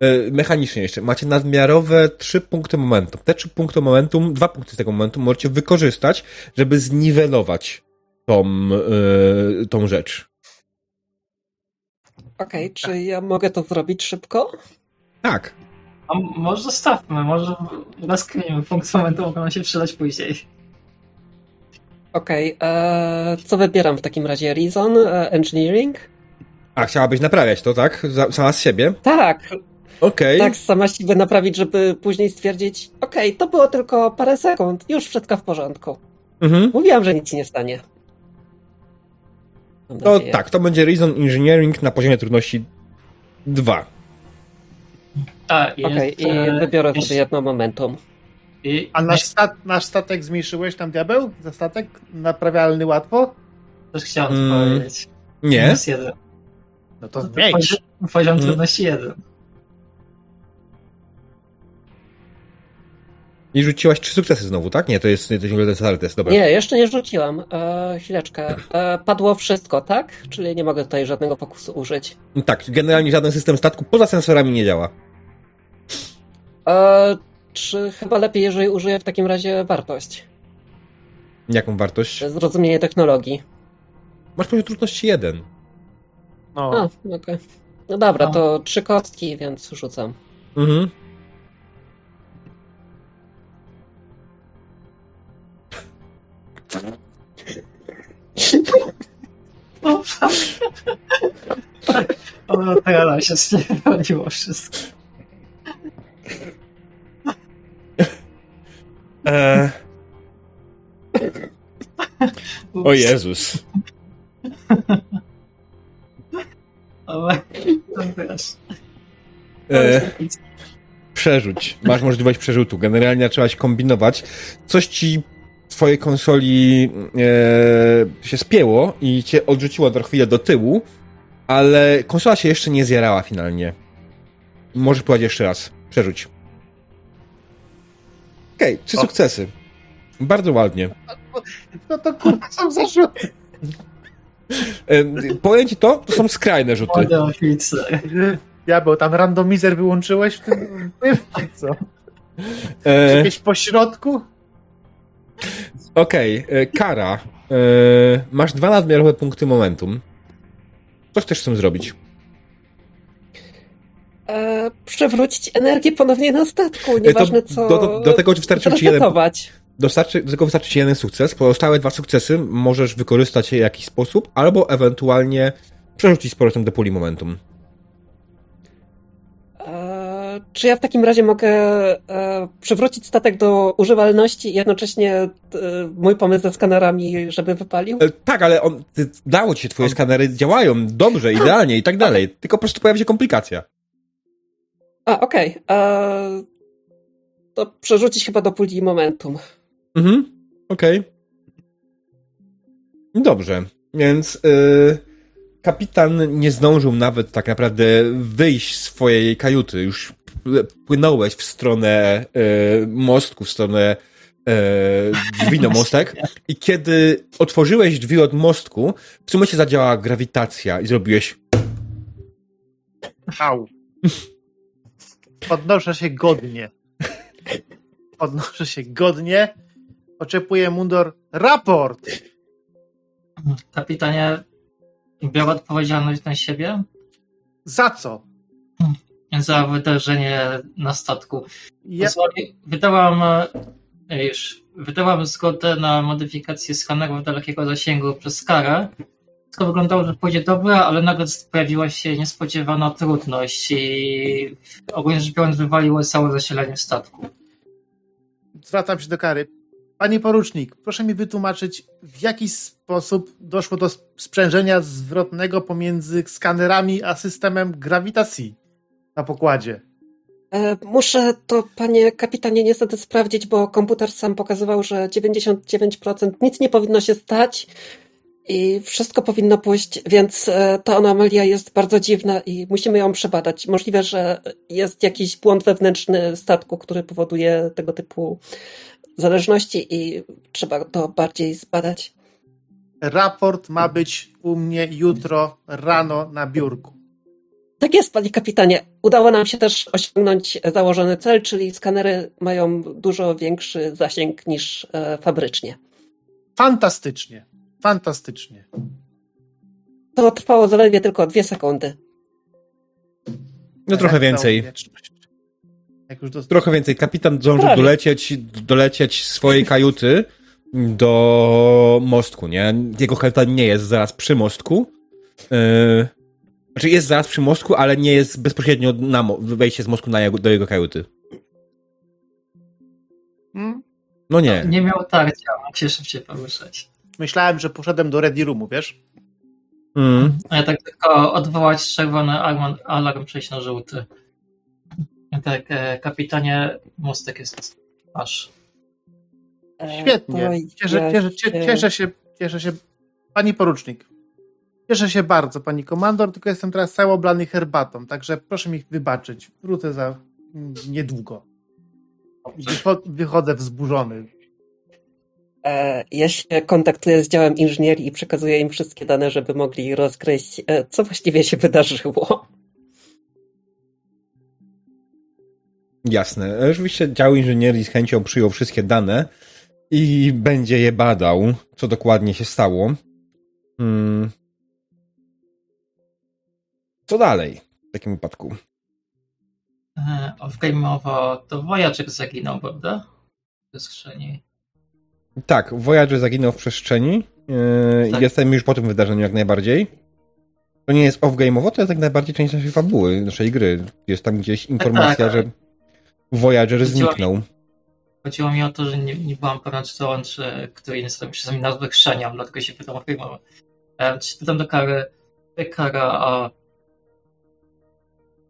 [0.00, 3.20] E, mechanicznie jeszcze, macie nadmiarowe trzy punkty momentum.
[3.24, 6.24] Te trzy punkty momentum, dwa punkty z tego momentum możecie wykorzystać,
[6.56, 7.82] żeby zniwelować
[8.26, 10.28] tą, yy, tą rzecz.
[12.38, 14.52] Okej, okay, czy ja mogę to zrobić szybko?
[15.22, 15.54] Tak.
[16.08, 17.54] A może zostawmy, może
[18.02, 20.46] rozkminimy punkt momentu, mogą się przydać później.
[22.12, 24.54] Okej, okay, e, co wybieram w takim razie?
[24.54, 24.98] Reason?
[24.98, 25.96] E, engineering?
[26.74, 28.06] A, chciałabyś naprawiać to, tak?
[28.30, 28.92] Sama z siebie?
[29.02, 29.40] Tak,
[30.02, 30.38] Okay.
[30.38, 35.06] Tak sama siebie naprawić, żeby później stwierdzić, okej, okay, to było tylko parę sekund, już
[35.06, 35.96] wszystko w porządku.
[36.40, 36.70] Mhm.
[36.74, 37.80] Mówiłam, że nic ci nie stanie.
[40.04, 42.64] To tak, to będzie Reason Engineering na poziomie trudności
[43.46, 43.86] 2.
[45.48, 47.08] Okej, okay, i e, wybiorę jest...
[47.08, 47.96] sobie jedno momentum.
[48.64, 48.90] I...
[48.92, 51.30] A nasz, stat, nasz statek zmniejszyłeś tam, diabeł?
[51.44, 51.86] Za statek?
[52.14, 53.34] Naprawialny łatwo?
[53.92, 55.08] Też chciałem mm, powiedzieć.
[55.42, 55.56] Nie.
[55.56, 56.12] Jest jeden.
[57.00, 57.28] No to.
[57.52, 57.78] Poziom,
[58.12, 58.46] poziom mm.
[58.46, 59.14] trudności jeden.
[63.54, 64.88] I rzuciłaś trzy sukcesy znowu, tak?
[64.88, 66.32] Nie, to jest, to ten stary test, dobra.
[66.32, 67.44] Nie, jeszcze nie rzuciłam.
[67.52, 68.54] E, chwileczkę.
[68.72, 70.12] E, padło wszystko, tak?
[70.30, 72.16] Czyli nie mogę tutaj żadnego fokusu użyć.
[72.44, 74.88] Tak, generalnie żaden system statku poza sensorami nie działa.
[76.68, 77.16] E,
[77.52, 80.24] czy chyba lepiej, jeżeli użyję w takim razie wartość?
[81.48, 82.24] Jaką wartość?
[82.24, 83.42] Zrozumienie technologii.
[84.36, 85.42] Masz poziom trudności jeden.
[86.54, 86.70] No.
[86.74, 87.14] A, okej.
[87.14, 87.38] Okay.
[87.88, 88.32] No dobra, no.
[88.32, 90.12] to trzy kostki, więc rzucam.
[90.56, 90.90] Mhm.
[102.48, 104.78] O, teraz się spierdoliło wszystko.
[109.26, 109.70] E...
[112.74, 113.64] O Jezus.
[119.70, 120.00] E...
[121.14, 121.78] Przerzuć.
[121.82, 122.78] Masz możliwość przerzutu.
[122.78, 124.24] Generalnie trzeba się kombinować.
[124.66, 125.22] Coś ci
[125.68, 126.90] twojej konsoli
[128.24, 130.82] e, się spięło i cię odrzuciło do chwilę do tyłu,
[131.46, 133.72] ale konsola się jeszcze nie zjarała finalnie.
[134.74, 135.72] Możesz próbować jeszcze raz.
[135.90, 136.28] Przerzuć.
[138.62, 139.00] Okej, okay, trzy o.
[139.00, 139.48] sukcesy.
[140.20, 140.88] Bardzo ładnie.
[141.88, 143.28] No to kurwa są zarzuty.
[144.86, 147.08] E, powiem ci to, to są skrajne rzuty.
[148.66, 150.90] Ja, bo tam randomizer wyłączyłeś w tym...
[151.54, 151.66] Co?
[152.84, 153.16] E...
[153.16, 154.20] Jakieś pośrodku?
[155.94, 157.14] Okej, okay, e, kara.
[157.14, 157.18] E,
[158.32, 160.00] masz dwa nadmiarowe punkty momentum.
[161.14, 161.94] Co chcesz z tym zrobić?
[164.28, 167.68] E, przewrócić energię ponownie na statku, nieważne co.
[167.68, 169.02] Do, do, do tego wystarczy ci jeden.
[169.78, 171.34] Dostarczy, do tego wystarczy ci jeden sukces.
[171.34, 175.52] Pozostałe dwa sukcesy możesz wykorzystać je w jakiś sposób, albo ewentualnie
[175.96, 177.38] przerzucić z powrotem do puli momentum.
[180.52, 185.28] czy ja w takim razie mogę e, przywrócić statek do używalności i jednocześnie e,
[185.96, 187.98] mój pomysł ze skanerami, żeby wypalił?
[188.00, 191.96] E, tak, ale on, ty, dało ci się, twoje skanery działają dobrze, idealnie i tak
[192.06, 192.28] dalej.
[192.28, 193.62] Tylko po prostu pojawia się komplikacja.
[195.04, 195.58] A, okej.
[195.66, 196.44] Okay.
[197.54, 199.38] To przerzucić chyba do puli momentum.
[199.94, 200.32] Mhm,
[200.68, 200.98] okej.
[200.98, 201.12] Okay.
[203.22, 204.38] Dobrze, więc...
[204.44, 205.12] Yy
[205.62, 209.82] kapitan nie zdążył nawet tak naprawdę wyjść z swojej kajuty.
[209.82, 210.12] Już
[210.86, 212.24] płynąłeś w stronę
[212.82, 213.96] y, mostku, w stronę
[215.44, 216.16] drzwi do mostek
[216.48, 218.94] i kiedy otworzyłeś drzwi od mostku,
[219.26, 221.38] w tym momencie zadziałała grawitacja i zrobiłeś
[223.38, 223.66] Au.
[225.48, 226.70] Podnoszę się godnie.
[228.18, 229.54] Podnoszę się godnie.
[230.18, 231.16] Oczekuję mundur.
[231.32, 232.10] Raport!
[233.72, 234.38] Kapitanie,
[235.24, 236.82] biorę odpowiedzialność na siebie.
[237.64, 238.22] Za co?
[239.38, 240.40] Za wydarzenie
[240.76, 241.46] na statku.
[241.84, 242.08] Ja...
[242.66, 243.22] Wydałam
[244.08, 248.88] e, już wydałam zgodę na modyfikację skanerów dalekiego zasięgu przez karę.
[249.52, 254.56] Wszystko wyglądało, że pójdzie dobrze, ale nagle pojawiła się niespodziewana trudność i
[254.92, 257.26] ogólnie rzecz biorąc wywaliło całe zasilanie statku.
[258.64, 259.48] Zwracam się do kary.
[259.98, 267.14] Panie porucznik, proszę mi wytłumaczyć, w jaki sposób doszło do sprzężenia zwrotnego pomiędzy skanerami a
[267.14, 268.54] systemem grawitacji
[269.16, 269.80] na pokładzie.
[270.54, 276.68] E, muszę to, panie kapitanie, niestety sprawdzić, bo komputer sam pokazywał, że 99% nic nie
[276.68, 277.66] powinno się stać
[278.48, 283.66] i wszystko powinno pójść, więc e, ta anomalia jest bardzo dziwna i musimy ją przebadać.
[283.66, 284.40] Możliwe, że
[284.70, 288.38] jest jakiś błąd wewnętrzny statku, który powoduje tego typu
[289.16, 290.22] zależności i
[290.52, 292.14] trzeba to bardziej zbadać.
[293.00, 296.92] Raport ma być u mnie jutro rano na biurku.
[297.78, 298.84] Tak jest, panie kapitanie.
[299.02, 305.18] Udało nam się też osiągnąć założony cel, czyli skanery mają dużo większy zasięg niż e,
[305.18, 305.78] fabrycznie.
[306.56, 307.51] Fantastycznie.
[307.82, 308.64] Fantastycznie.
[310.14, 311.96] To trwało zaledwie tylko dwie sekundy.
[313.88, 314.64] No trochę więcej.
[316.48, 316.96] Trochę więcej.
[316.96, 320.24] Kapitan zdążył dolecieć, dolecieć swojej kajuty
[320.74, 322.74] do mostku, nie?
[323.00, 324.86] Jego kajuta nie jest zaraz przy mostku.
[325.50, 326.08] Yy...
[326.72, 330.38] Znaczy jest zaraz przy mostku, ale nie jest bezpośrednio na wejście z mostku na jego,
[330.38, 331.04] do jego kajuty.
[333.52, 333.82] Hmm?
[334.30, 334.62] No nie.
[334.64, 336.91] No, nie miał tarcia, mógł się szybciej poruszać.
[337.18, 339.02] Myślałem, że poszedłem do Ready Roomu, wiesz?
[339.96, 340.38] Mm.
[340.48, 344.04] A ja tak tylko odwołać czerwony alarm, alarm przejść na żółty.
[345.44, 347.80] Tak, e, kapitanie, mostek jest
[348.14, 348.52] aż.
[349.80, 350.50] E, Świetnie.
[350.74, 351.30] Cieszę, cieszę,
[351.66, 352.08] cieszę, się,
[352.38, 352.72] cieszę się.
[353.32, 354.08] Pani porucznik.
[354.88, 359.50] Cieszę się bardzo, pani komandor, tylko jestem teraz cały oblany herbatą, także proszę mi wybaczyć.
[359.62, 360.18] Wrócę za
[360.88, 361.46] niedługo.
[363.06, 364.24] Wychodzę wzburzony.
[365.66, 370.62] E, ja się kontaktuję z działem inżynierii i przekazuję im wszystkie dane, żeby mogli rozgryźć,
[370.66, 372.46] e, co właściwie się wydarzyło.
[376.04, 376.70] Jasne.
[376.70, 379.28] Oczywiście dział inżynierii z chęcią przyjął wszystkie dane
[379.90, 382.94] i będzie je badał, co dokładnie się stało.
[383.78, 384.30] Hmm.
[387.06, 388.56] Co dalej w takim wypadku?
[389.98, 393.06] E, Off-game'owo to Voyager zaginął, prawda?
[393.66, 394.42] W przestrzeni.
[395.46, 397.26] Tak, Voyager zaginął w przestrzeni.
[397.48, 398.20] Yy, tak.
[398.20, 399.86] Jestem już po tym wydarzeniu jak najbardziej.
[400.86, 403.84] To nie jest off-game'owo, to jest jak najbardziej część naszej fabuły, naszej gry.
[404.06, 405.44] Jest tam gdzieś informacja, tak, tak.
[405.44, 405.50] że
[406.32, 407.34] Voyager chodziło zniknął.
[407.34, 407.42] Mi,
[408.24, 411.32] chodziło mi o to, że nie, nie byłam pewna, czy to on, czy który sobie
[411.32, 413.38] czasami nazwę chrzeniam, dlatego się pytam o.
[413.98, 415.04] E, czy pytam do Kary,
[415.70, 416.50] Kara, a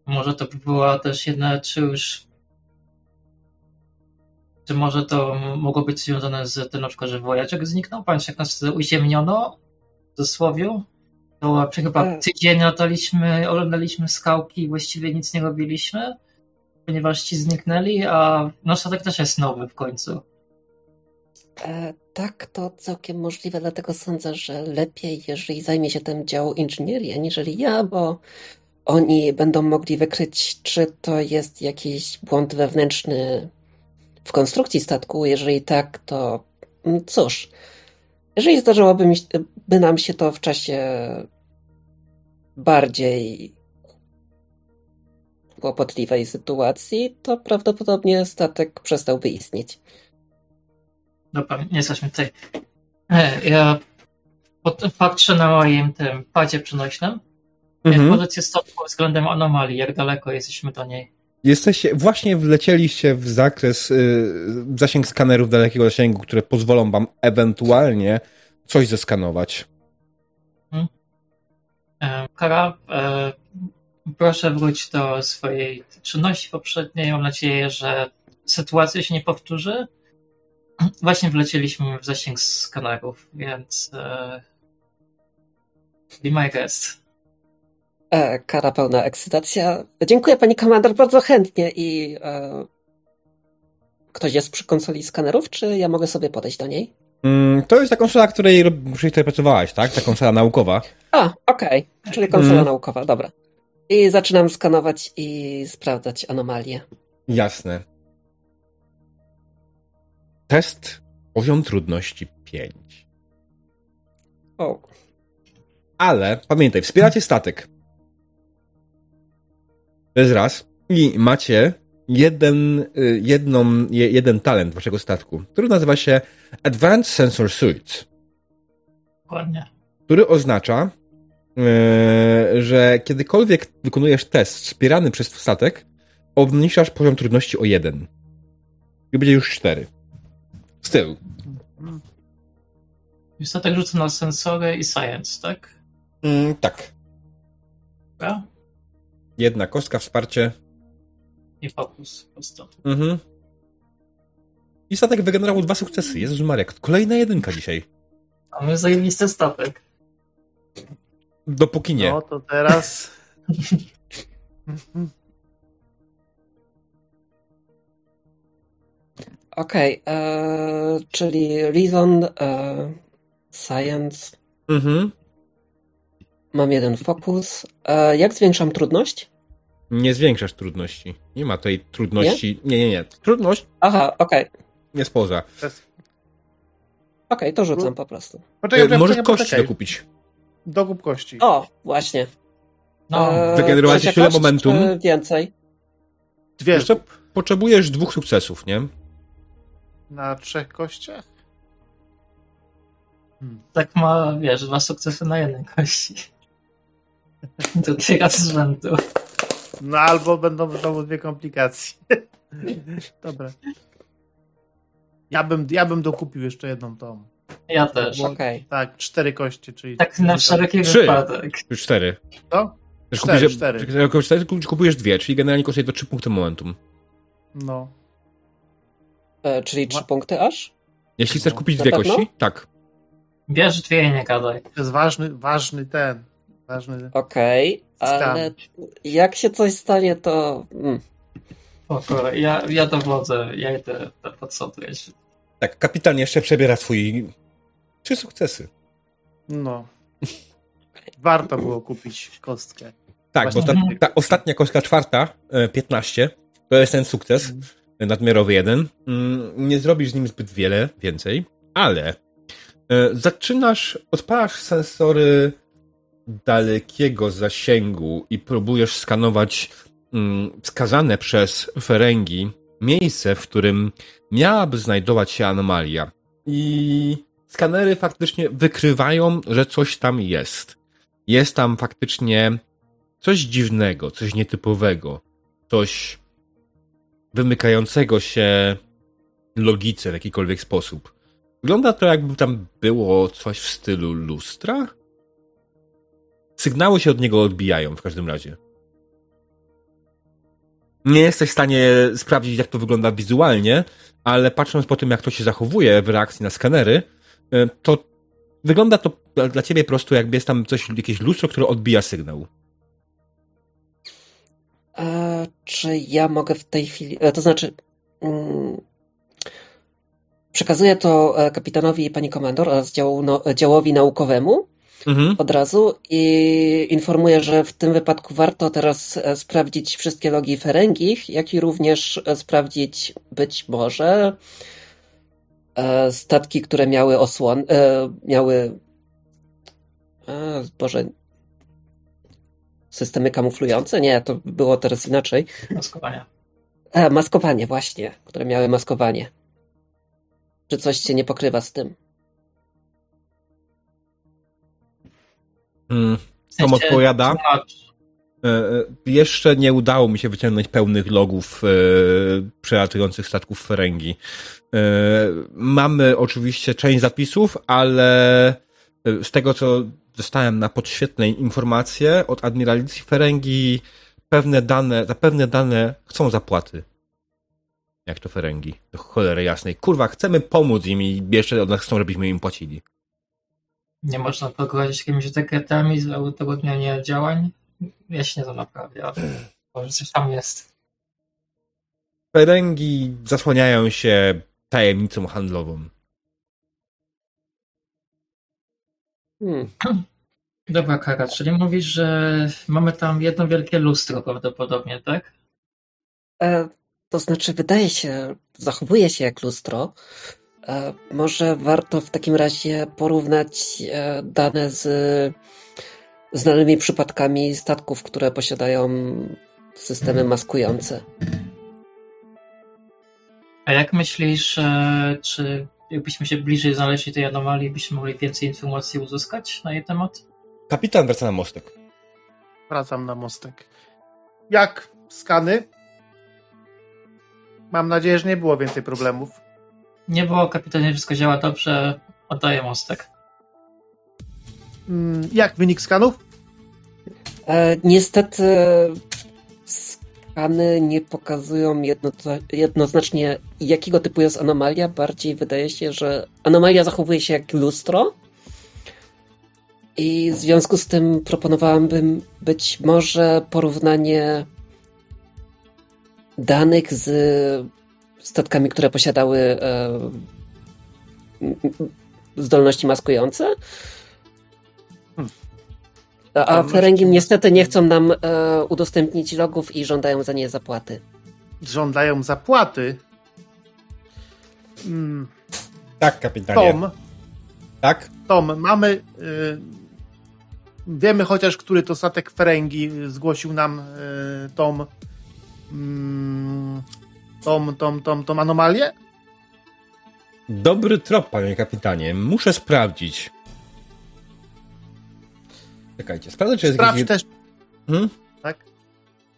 [0.07, 2.27] może to by była też jedna, czy już
[4.65, 8.05] czy może to mogło być związane z tym na przykład, że Voyager zniknął?
[8.05, 9.59] Pamiętasz jak nas uziemniono
[10.15, 10.83] w dosłowie?
[11.41, 12.23] To chyba tak.
[12.23, 16.17] tydzień lataliśmy, oglądaliśmy skałki i właściwie nic nie robiliśmy,
[16.87, 20.21] ponieważ ci zniknęli, a nasz statek też jest nowy w końcu.
[21.65, 27.13] E, tak, to całkiem możliwe, dlatego sądzę, że lepiej, jeżeli zajmie się tym dział inżynierii,
[27.13, 28.19] aniżeli ja, bo
[28.85, 33.49] oni będą mogli wykryć, czy to jest jakiś błąd wewnętrzny
[34.25, 35.27] w konstrukcji statku.
[35.27, 36.45] Jeżeli tak, to
[36.85, 37.49] mm, cóż,
[38.37, 39.17] jeżeli zdarzyłoby mi,
[39.69, 40.79] by nam się to w czasie
[42.57, 43.55] bardziej
[45.61, 49.81] kłopotliwej sytuacji, to prawdopodobnie statek przestałby istnieć.
[51.33, 52.31] Dobra, nie jesteśmy tutaj.
[53.11, 53.79] E, ja
[54.99, 57.21] patrzę na moim tym padzie przenośnym.
[57.85, 58.09] Mhm.
[58.09, 61.13] Pozycję statku względem anomalii, jak daleko jesteśmy do niej.
[61.45, 68.21] Jesteście, właśnie wlecieliście w zakres, y, zasięg skanerów dalekiego zasięgu, które pozwolą wam ewentualnie
[68.67, 69.69] coś zeskanować.
[72.03, 73.33] E, Kara, e,
[74.19, 77.13] proszę wróć do swojej czynności poprzedniej.
[77.13, 78.11] Mam nadzieję, że
[78.47, 79.87] sytuacja się nie powtórzy.
[81.03, 84.43] Właśnie wlecieliśmy w zasięg skanerów, więc e,
[86.25, 87.02] be my guest.
[88.13, 89.85] E, kara pełna ekscytacja.
[90.07, 92.65] Dziękuję pani komandor bardzo chętnie i e,
[94.13, 96.93] ktoś jest przy konsoli skanerów, czy ja mogę sobie podejść do niej?
[97.23, 99.93] Mm, to jest ta konsola, której, przy której pracowałaś, tak?
[99.93, 100.83] Ta konsola naukowa.
[101.13, 101.89] A, okej.
[102.03, 102.13] Okay.
[102.13, 102.65] Czyli konsola mm.
[102.65, 103.31] naukowa, dobra.
[103.89, 106.81] I zaczynam skanować i sprawdzać anomalie.
[107.29, 107.81] Jasne.
[110.47, 111.01] Test
[111.35, 113.07] poziom trudności 5.
[114.59, 114.81] O.
[115.99, 117.72] Ale pamiętaj, wspieracie statek.
[120.15, 120.67] To jest raz.
[120.89, 121.73] I macie
[122.09, 126.21] jeden, y, jedną, jeden talent waszego statku, który nazywa się
[126.63, 127.93] Advanced Sensor Suite.
[129.23, 129.67] Dokładnie.
[130.05, 130.91] Który oznacza,
[132.57, 135.87] y, że kiedykolwiek wykonujesz test wspierany przez statek,
[136.35, 138.07] obniżasz poziom trudności o jeden.
[139.13, 139.87] I będzie już cztery.
[140.83, 141.17] Z tyłu.
[143.41, 145.75] I statek rzuca na sensory i science, tak?
[146.23, 146.93] Mm, tak.
[148.13, 148.43] Dobra.
[149.39, 150.53] Jedna kostka, wsparcie.
[151.61, 152.69] I fokus prosto.
[152.85, 153.19] Mhm.
[154.91, 156.21] I statek wygenerował dwa sukcesy.
[156.21, 157.83] Jezus Marek, kolejna jedynka dzisiaj.
[158.61, 159.83] Mamy zajebisty statek.
[161.47, 162.11] Dopóki nie.
[162.11, 163.11] No to teraz...
[169.57, 172.93] Okej, okay, e, czyli Reason, e,
[173.51, 174.37] Science.
[174.69, 175.13] Mhm.
[176.53, 177.67] Mam jeden fokus.
[177.85, 179.31] E, jak zwiększam trudność?
[179.91, 181.15] Nie zwiększasz trudności.
[181.37, 182.61] Nie ma tej trudności.
[182.65, 182.91] Nie, nie, nie.
[182.91, 183.05] nie.
[183.05, 183.67] Trudność.
[183.81, 184.49] Aha, okej.
[184.49, 184.63] Okay.
[184.95, 185.43] Nie spoza.
[185.57, 185.71] Okej,
[187.29, 188.41] okay, to rzucam po prostu.
[188.61, 189.65] Poczekaj, Możesz poczekaj, kości poczekaj.
[189.65, 190.07] dokupić.
[190.67, 191.39] Dokup kości.
[191.41, 192.27] O, właśnie.
[193.11, 193.33] No.
[193.33, 194.99] E, Wygenerować chwilę momentum.
[194.99, 195.53] więcej?
[196.59, 196.75] Dwie.
[196.75, 196.97] Jeszcze
[197.33, 198.83] potrzebujesz dwóch sukcesów, nie?
[200.11, 201.25] Na trzech kościach?
[203.41, 203.63] Hmm.
[203.73, 206.15] Tak ma, wiesz, dwa sukcesy na jednej kości.
[207.75, 208.97] Drugi raz z rzędu.
[209.81, 211.99] No albo będą znowu dwie komplikacje.
[213.23, 213.51] Dobra.
[215.31, 217.23] Ja bym, ja bym dokupił jeszcze jedną tą.
[217.69, 218.19] Ja też.
[218.19, 218.65] Bo, okay.
[218.69, 219.97] Tak, cztery kości, czyli...
[219.97, 221.53] Tak na wszelki wypadek.
[221.71, 222.17] Już cztery.
[222.51, 222.75] Co?
[223.11, 224.23] Cztery, kupujesz, cztery.
[224.23, 226.75] Cztery kupujesz dwie, czyli generalnie kosztuje to trzy punkty momentum.
[227.55, 227.89] No.
[229.43, 230.75] E, czyli trzy punkty aż?
[231.19, 232.67] Jeśli chcesz kupić dwie kości, tak.
[233.51, 234.63] Bierz dwie i nie gadaj.
[234.63, 236.25] To jest ważny, ważny ten.
[236.75, 237.11] Ważny.
[237.13, 238.51] Okej, okay, ale
[239.05, 240.67] jak się coś stanie, to.
[240.75, 241.01] Mm.
[241.85, 244.11] Spoko, ja, ja dowodzę, ja idę
[244.41, 245.11] podsotreć.
[245.59, 247.33] Tak, kapitan jeszcze przebiera swój.
[248.03, 248.69] Trzy sukcesy.
[249.49, 249.87] No.
[251.19, 252.93] Warto było kupić kostkę.
[253.33, 253.75] Tak, Właśnie.
[253.75, 255.29] bo ta, ta, ostatnia kostka czwarta,
[255.73, 256.29] 15, e,
[256.69, 257.51] to jest ten sukces.
[257.51, 257.63] Mm
[258.07, 258.89] nadmiarowy jeden.
[259.07, 261.45] Mm, nie zrobisz z nim zbyt wiele więcej,
[261.75, 262.15] ale e,
[263.13, 265.53] zaczynasz, odpalasz sensory
[266.27, 269.71] dalekiego zasięgu i próbujesz skanować
[270.13, 272.51] mm, wskazane przez Ferengi
[272.81, 273.93] miejsce, w którym
[274.31, 276.11] miałaby znajdować się anomalia.
[276.47, 277.17] I
[277.47, 280.77] skanery faktycznie wykrywają, że coś tam jest.
[281.27, 282.59] Jest tam faktycznie
[283.21, 285.21] coś dziwnego, coś nietypowego,
[285.71, 286.19] coś
[287.35, 288.77] wymykającego się
[289.57, 291.15] logice w jakikolwiek sposób.
[291.63, 294.89] Wygląda to, jakby tam było coś w stylu lustra.
[296.63, 298.57] Sygnały się od niego odbijają w każdym razie.
[301.05, 303.85] Nie jesteś w stanie sprawdzić, jak to wygląda wizualnie,
[304.25, 307.03] ale patrząc po tym, jak to się zachowuje w reakcji na skanery,
[307.53, 308.05] e, to
[308.65, 309.11] wygląda to
[309.53, 312.47] dla ciebie prosto, jakby jest tam coś, jakieś lustro, które odbija sygnał.
[314.95, 315.05] A
[315.65, 317.75] czy ja mogę w tej chwili, e, to znaczy
[318.21, 318.81] mm,
[320.53, 324.73] przekazuję to e, kapitanowi i pani komandor oraz działu, no, działowi naukowemu
[325.07, 325.35] mhm.
[325.39, 331.29] od razu i informuję, że w tym wypadku warto teraz e, sprawdzić wszystkie logi Ferengich,
[331.31, 334.37] jak i również sprawdzić być może
[336.11, 337.65] statki, które miały osłon,
[338.25, 338.79] miały
[340.79, 341.05] Boże,
[342.91, 344.01] systemy kamuflujące?
[344.01, 345.47] Nie, to było teraz inaczej.
[345.71, 346.25] Maskowanie.
[346.93, 349.31] A, maskowanie, właśnie, które miały maskowanie.
[350.69, 351.95] Czy coś się nie pokrywa z tym?
[355.93, 356.19] Hmm,
[356.59, 357.35] Tom odpowiada.
[358.45, 361.69] E, e, jeszcze nie udało mi się wyciągnąć pełnych logów e,
[362.63, 364.17] przelatujących statków Ferengi.
[365.55, 368.55] Mamy oczywiście część zapisów, ale
[369.23, 369.83] z tego co
[370.17, 373.81] dostałem na podświetlnej informacje od admiralicji Ferengi,
[374.29, 376.83] pewne dane, za pewne dane chcą zapłaty.
[378.07, 378.75] Jak to Ferengi?
[378.93, 379.77] Do cholery jasnej.
[379.77, 382.83] Kurwa, chcemy pomóc im i jeszcze od nas chcą, żebyśmy im płacili.
[384.03, 387.51] Nie można pogodzić jakimiś dekretami z utrudniania działań?
[388.09, 390.73] Ja się nie to naprawia, ale może coś tam jest.
[392.37, 395.89] Ferengi zasłaniają się tajemnicą handlową.
[399.43, 399.71] Hmm.
[400.69, 405.33] Dobra, Kara, czyli mówisz, że mamy tam jedno wielkie lustro prawdopodobnie, tak?
[406.43, 406.69] E,
[407.09, 409.93] to znaczy, wydaje się, zachowuje się jak lustro.
[410.69, 414.85] E, może warto w takim razie porównać e, dane z
[416.33, 418.89] znanymi przypadkami statków, które posiadają
[419.75, 421.01] systemy maskujące.
[423.65, 429.01] A jak myślisz, e, czy jakbyśmy się bliżej znaleźli tej anomalii, byśmy mogli więcej informacji
[429.01, 430.23] uzyskać na jej temat?
[430.69, 431.73] Kapitan wraca na mostek.
[432.69, 433.69] Wracam na mostek.
[434.51, 435.69] Jak skany?
[437.73, 439.42] Mam nadzieję, że nie było więcej problemów.
[440.13, 442.01] Nie było, kapitanie, wszystko działa dobrze.
[442.29, 443.11] Oddaję mostek.
[444.89, 446.19] Mm, jak wynik skanów?
[447.49, 448.45] E, niestety
[449.65, 452.13] skany nie pokazują jedno,
[452.53, 454.89] jednoznacznie jakiego typu jest anomalia.
[454.89, 458.15] Bardziej wydaje się, że anomalia zachowuje się jak lustro.
[459.97, 464.47] I w związku z tym proponowałabym być może porównanie
[466.39, 467.11] danych z
[468.23, 470.01] statkami, które posiadały e,
[472.37, 473.55] zdolności maskujące.
[475.17, 475.31] Hmm.
[476.35, 478.17] A Ferengi niestety nie chcą nam e,
[478.65, 481.01] udostępnić logów i żądają za nie zapłaty.
[481.63, 482.97] Żądają zapłaty?
[484.85, 485.29] Hmm.
[485.99, 486.73] Tak, kapitanie.
[486.73, 486.91] Tom.
[487.81, 488.09] Tak?
[488.29, 488.89] Tom, mamy.
[488.89, 489.59] Y,
[490.87, 493.83] wiemy chociaż, który to statek Ferengi zgłosił nam y,
[494.55, 494.87] Tom
[495.73, 496.83] mm,
[497.45, 498.93] tą, tą, tą, tą anomalię?
[500.49, 502.15] Dobry trop, panie kapitanie.
[502.15, 503.31] Muszę sprawdzić.
[505.97, 507.09] Czekajcie, sprawdzę, czy jest Sprawdź jakiś...
[507.09, 507.25] też.
[507.87, 508.09] Hmm?
[508.43, 508.57] Tak?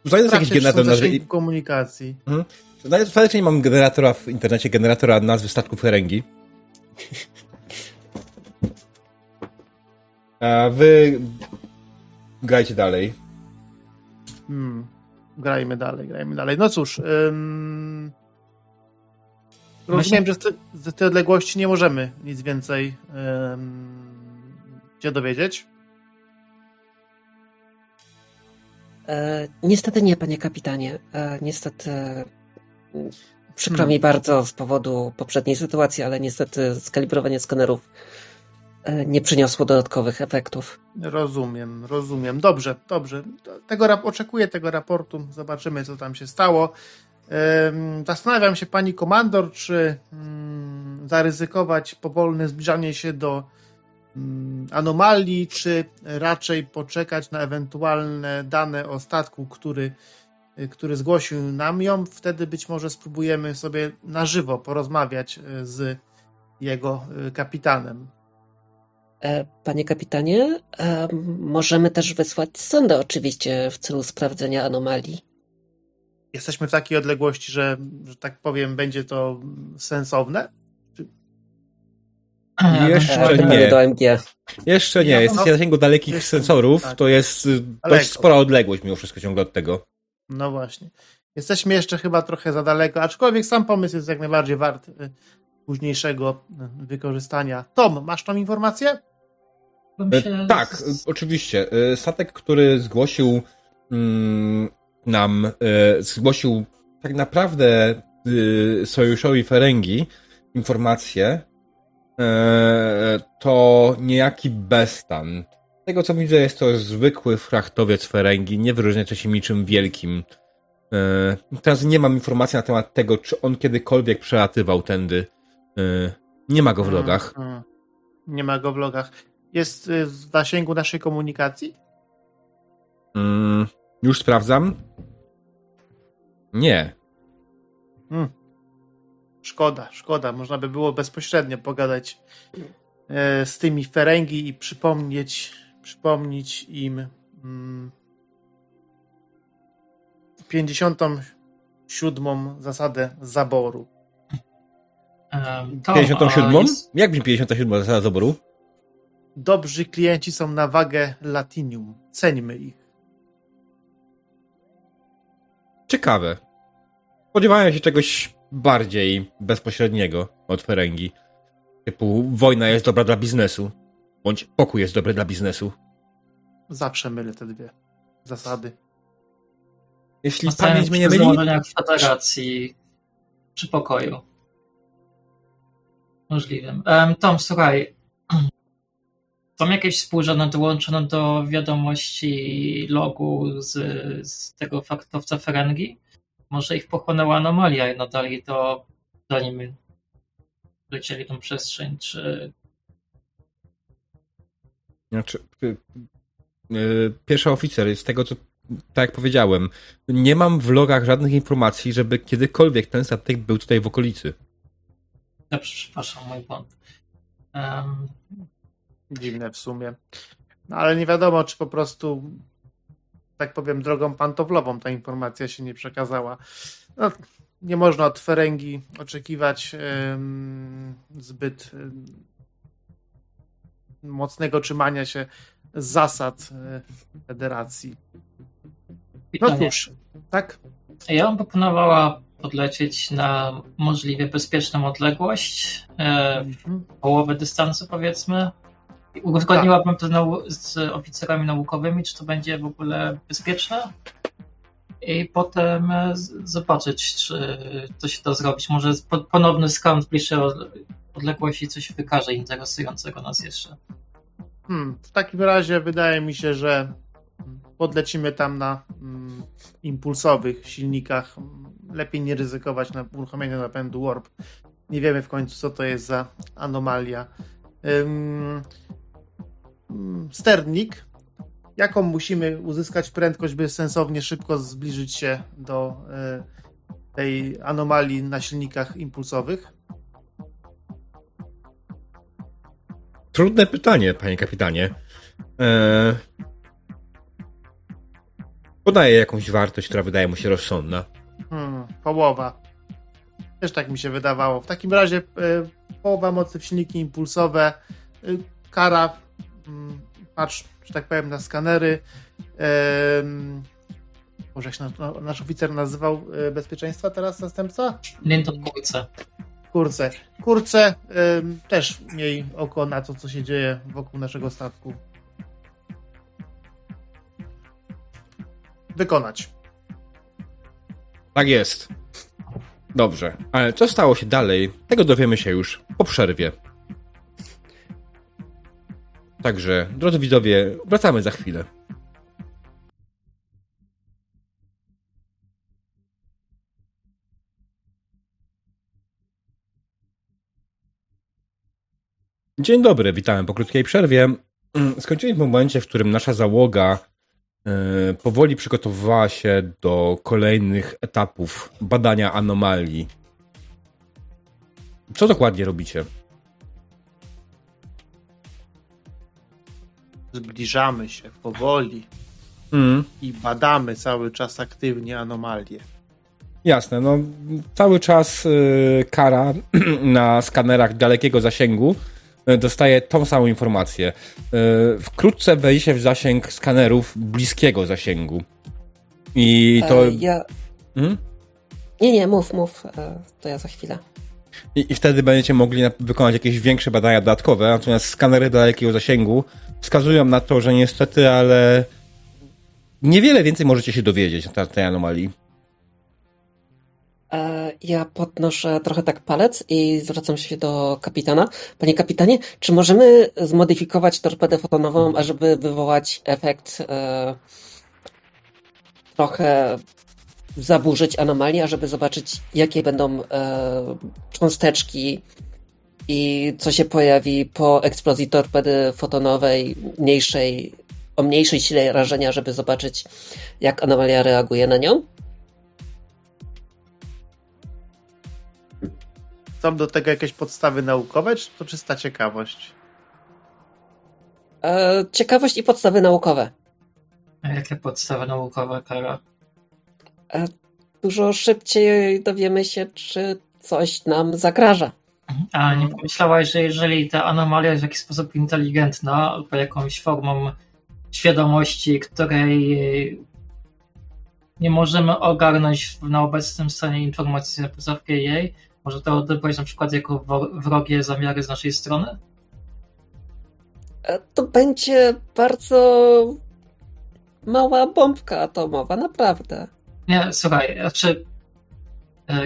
[0.04, 1.20] Znajdę jakiś generator nazwy...
[1.20, 2.16] komunikacji.
[2.24, 2.44] Hmm?
[2.84, 6.22] Sprawdzę, czy nie mam generatora w internecie, generatora nazwy statków Ferengi.
[10.40, 11.20] A wy
[12.42, 13.14] grajcie dalej.
[14.46, 14.93] Hmm
[15.38, 16.58] grajmy dalej, grajmy dalej.
[16.58, 18.12] No cóż, ym...
[19.88, 20.34] rozumiem, że
[20.74, 22.96] z, tej odległości nie możemy nic więcej
[23.52, 24.54] ym...
[25.00, 25.66] się dowiedzieć.
[29.08, 30.98] E, niestety nie, panie kapitanie.
[31.12, 31.90] E, niestety
[33.56, 33.88] przykro hmm.
[33.88, 37.90] mi bardzo z powodu poprzedniej sytuacji, ale niestety skalibrowanie skanerów
[39.06, 40.80] nie przyniosło dodatkowych efektów.
[41.02, 42.40] Rozumiem, rozumiem.
[42.40, 43.22] Dobrze, dobrze.
[43.66, 45.26] Tego, oczekuję tego raportu.
[45.30, 46.72] Zobaczymy, co tam się stało.
[48.06, 53.44] Zastanawiam się, pani komandor, czy mm, zaryzykować powolne zbliżanie się do
[54.16, 59.92] mm, anomalii, czy raczej poczekać na ewentualne dane o statku, który,
[60.70, 62.06] który zgłosił nam ją.
[62.06, 65.98] Wtedy być może spróbujemy sobie na żywo porozmawiać e, z
[66.60, 68.06] jego e, kapitanem.
[69.24, 71.08] E, panie kapitanie, e,
[71.38, 75.20] możemy też wysłać sondę oczywiście w celu sprawdzenia anomalii.
[76.32, 79.40] Jesteśmy w takiej odległości, że, że tak powiem, będzie to
[79.78, 80.48] sensowne?
[80.96, 81.06] Czy...
[82.88, 83.68] Jeszcze e, nie.
[83.68, 84.22] Do MG.
[84.66, 85.10] Jeszcze nie.
[85.22, 86.82] Jesteście na zasięgu dalekich Jeszcze, sensorów.
[86.82, 86.96] Tak.
[86.96, 87.48] To jest
[87.88, 89.84] dość spora odległość mimo wszystko ciągle od tego.
[90.28, 90.90] No właśnie.
[91.36, 94.90] Jesteśmy jeszcze chyba trochę za daleko, aczkolwiek sam pomysł jest jak najbardziej wart
[95.66, 96.44] późniejszego
[96.76, 97.64] wykorzystania.
[97.74, 98.98] Tom, masz tą informację?
[99.98, 100.76] E, tak,
[101.06, 101.66] oczywiście.
[101.72, 103.42] E, statek, który zgłosił
[103.92, 104.68] mm,
[105.06, 106.64] nam, e, zgłosił
[107.02, 107.94] tak naprawdę
[108.84, 110.06] sojuszowi Ferengi
[110.54, 111.40] informację,
[113.40, 115.44] to niejaki Bestan.
[115.82, 120.24] Z tego co widzę, jest to zwykły frachtowiec Ferengi, nie wyróżnia się niczym wielkim.
[121.62, 125.26] Teraz nie mam informacji na temat tego, czy on kiedykolwiek przelatywał tędy.
[126.48, 127.34] Nie ma go w logach.
[128.26, 129.10] Nie ma go w logach
[129.54, 131.76] jest y, w zasięgu naszej komunikacji?
[133.14, 133.66] Mm,
[134.02, 134.74] już sprawdzam.
[136.52, 136.94] Nie.
[138.08, 138.28] Hmm.
[139.42, 140.32] Szkoda, szkoda.
[140.32, 142.18] Można by było bezpośrednio pogadać
[143.08, 145.52] e, z tymi Ferengi i przypomnieć,
[145.82, 147.06] przypomnieć im
[147.44, 147.90] mm,
[150.48, 151.20] 57.
[152.60, 153.86] zasadę zaboru.
[155.32, 156.52] Um, 57?
[156.52, 156.90] Jest...
[156.94, 158.34] Jak brzmi 57 zasada zaboru?
[159.36, 161.94] Dobrzy klienci są na wagę latinium.
[162.10, 162.74] Ceńmy ich.
[165.88, 166.36] Ciekawe.
[167.30, 171.12] Spodziewałem się czegoś bardziej bezpośredniego od Ferengi.
[171.84, 173.70] Typu wojna jest dobra dla biznesu.
[174.24, 175.72] Bądź pokój jest dobry dla biznesu.
[176.68, 177.70] Zawsze mylę te dwie
[178.24, 178.72] zasady.
[180.22, 181.26] Jeśli pamięć mnie nie myli...
[181.64, 182.76] w Federacji
[183.54, 184.20] przy pokoju.
[186.30, 186.82] Możliwym.
[186.86, 187.94] Um, Tom, słuchaj.
[189.58, 193.72] Są jakieś współrzędne dołączone do wiadomości logu z,
[194.28, 195.98] z tego faktowca Ferengi?
[196.50, 198.86] Może ich pochłonęła anomalia i nadali to
[199.30, 199.74] zanim
[200.90, 202.52] lecieli tą przestrzeń, czy...
[205.12, 205.76] Znaczy, y,
[206.72, 208.34] y, pierwszy oficer, z tego co,
[208.68, 209.70] tak jak powiedziałem,
[210.08, 214.34] nie mam w logach żadnych informacji, żeby kiedykolwiek ten statek był tutaj w okolicy.
[215.50, 216.76] Ja przepraszam, mój błąd.
[217.54, 218.08] Um...
[219.10, 219.94] Dziwne w sumie.
[220.68, 222.30] No, ale nie wiadomo, czy po prostu
[223.36, 226.36] tak powiem, drogą pantoflową ta informacja się nie przekazała.
[226.96, 227.10] No,
[227.62, 229.76] nie można od Ferengi oczekiwać
[230.10, 232.04] um, zbyt um,
[234.02, 235.26] mocnego trzymania się
[235.74, 236.82] zasad um,
[237.26, 237.96] federacji.
[239.40, 239.90] No cóż,
[240.30, 240.58] tak?
[241.08, 246.44] Ja bym proponowała podlecieć na możliwie bezpieczną odległość, e,
[247.00, 248.50] połowę dystansu powiedzmy.
[249.22, 253.92] Uzgodniłabym to z oficerami naukowymi, czy to będzie w ogóle bezpieczne
[255.02, 255.92] i potem
[256.44, 257.58] zobaczyć, czy
[258.00, 258.68] to się da zrobić.
[258.68, 258.92] Może
[259.30, 260.38] ponowny skan z bliższej
[261.14, 263.76] odległości coś wykaże interesującego nas jeszcze.
[264.68, 266.92] Hmm, w takim razie wydaje mi się, że
[267.78, 269.42] podlecimy tam na mm,
[269.82, 271.36] impulsowych silnikach.
[271.92, 274.28] Lepiej nie ryzykować na uruchomienie napędu Warp.
[274.90, 277.26] Nie wiemy w końcu, co to jest za anomalia.
[277.84, 278.62] Ym,
[280.36, 281.04] sternik
[281.76, 286.44] jaką musimy uzyskać prędkość, by sensownie szybko zbliżyć się do e,
[287.14, 289.72] tej anomalii na silnikach impulsowych?
[293.32, 294.94] Trudne pytanie, panie kapitanie.
[295.58, 296.14] Eee...
[298.84, 301.04] Podaję jakąś wartość, która wydaje mu się rozsądna.
[301.50, 302.62] Hmm, połowa.
[303.60, 304.60] Też tak mi się wydawało.
[304.60, 305.22] W takim razie e,
[306.02, 307.72] połowa mocy w silniki impulsowe,
[308.24, 308.26] e,
[308.70, 309.12] kara,
[309.68, 310.00] mm,
[310.34, 311.98] patrz, że tak powiem, na skanery.
[314.54, 317.98] Może jak się nasz, nasz oficer nazywał e, bezpieczeństwa teraz zastępca?
[318.24, 319.06] Linton Kurce.
[319.72, 320.10] Kurce.
[320.42, 320.94] Kurce
[321.68, 324.94] też miej oko na to, co się dzieje wokół naszego statku.
[328.96, 329.50] Wykonać.
[331.32, 331.88] Tak jest.
[332.94, 336.52] Dobrze, ale co stało się dalej, tego dowiemy się już po przerwie.
[339.44, 341.64] Także, drodzy widzowie, wracamy za chwilę.
[352.58, 354.28] Dzień dobry, witamy po krótkiej przerwie.
[355.00, 356.98] Skończyliśmy w momencie, w którym nasza załoga
[357.66, 363.08] e, powoli przygotowywała się do kolejnych etapów badania anomalii.
[365.14, 366.04] Co dokładnie robicie?
[370.34, 372.06] Zbliżamy się powoli
[372.72, 373.04] mm.
[373.22, 375.78] i badamy cały czas aktywnie anomalie.
[376.64, 377.18] Jasne, no
[377.74, 379.54] cały czas y, kara
[380.02, 381.94] na skanerach dalekiego zasięgu
[382.48, 384.12] y, dostaje tą samą informację.
[384.54, 388.42] Y, wkrótce wejdzie w zasięg skanerów bliskiego zasięgu.
[389.34, 390.06] I to.
[390.06, 390.44] E, ja...
[390.94, 391.18] Hmm?
[392.00, 392.86] Nie, nie, mów, mów.
[392.86, 393.98] E, to ja za chwilę.
[394.74, 399.44] I, I, wtedy będziecie mogli wykonać jakieś większe badania dodatkowe, natomiast skanery dalekiego zasięgu
[399.84, 401.84] wskazują na to, że niestety, ale
[403.02, 405.30] niewiele więcej możecie się dowiedzieć na tej anomalii.
[407.32, 411.48] E, ja podnoszę trochę tak palec i zwracam się do kapitana.
[411.78, 417.34] Panie kapitanie, czy możemy zmodyfikować torpedę fotonową, ażeby wywołać efekt e,
[419.16, 419.78] trochę
[420.56, 423.96] zaburzyć anomalię, ażeby zobaczyć, jakie będą e,
[424.32, 425.20] cząsteczki
[426.08, 430.72] i co się pojawi po eksplozji torpedy fotonowej mniejszej,
[431.16, 433.04] o mniejszej sile rażenia, żeby zobaczyć,
[433.60, 435.02] jak anomalia reaguje na nią?
[439.62, 442.72] Są do tego jakieś podstawy naukowe, czy to czysta ciekawość?
[444.64, 446.50] E, ciekawość i podstawy naukowe.
[447.42, 449.18] A jakie podstawy naukowe, Kara?
[450.34, 450.44] E,
[451.02, 454.92] dużo szybciej dowiemy się, czy coś nam zagraża.
[455.52, 460.50] A nie pomyślałaś, że jeżeli ta anomalia jest w jakiś sposób inteligentna albo jakąś formą
[461.10, 463.20] świadomości, której
[464.60, 468.54] nie możemy ogarnąć na obecnym stanie informacji na podstawie jej,
[468.84, 472.18] może to odebrać na przykład jako wrogie zamiary z naszej strony?
[474.02, 476.34] E, to będzie bardzo
[477.46, 479.68] mała bombka atomowa, naprawdę.
[480.08, 481.33] Nie, słuchaj, znaczy E,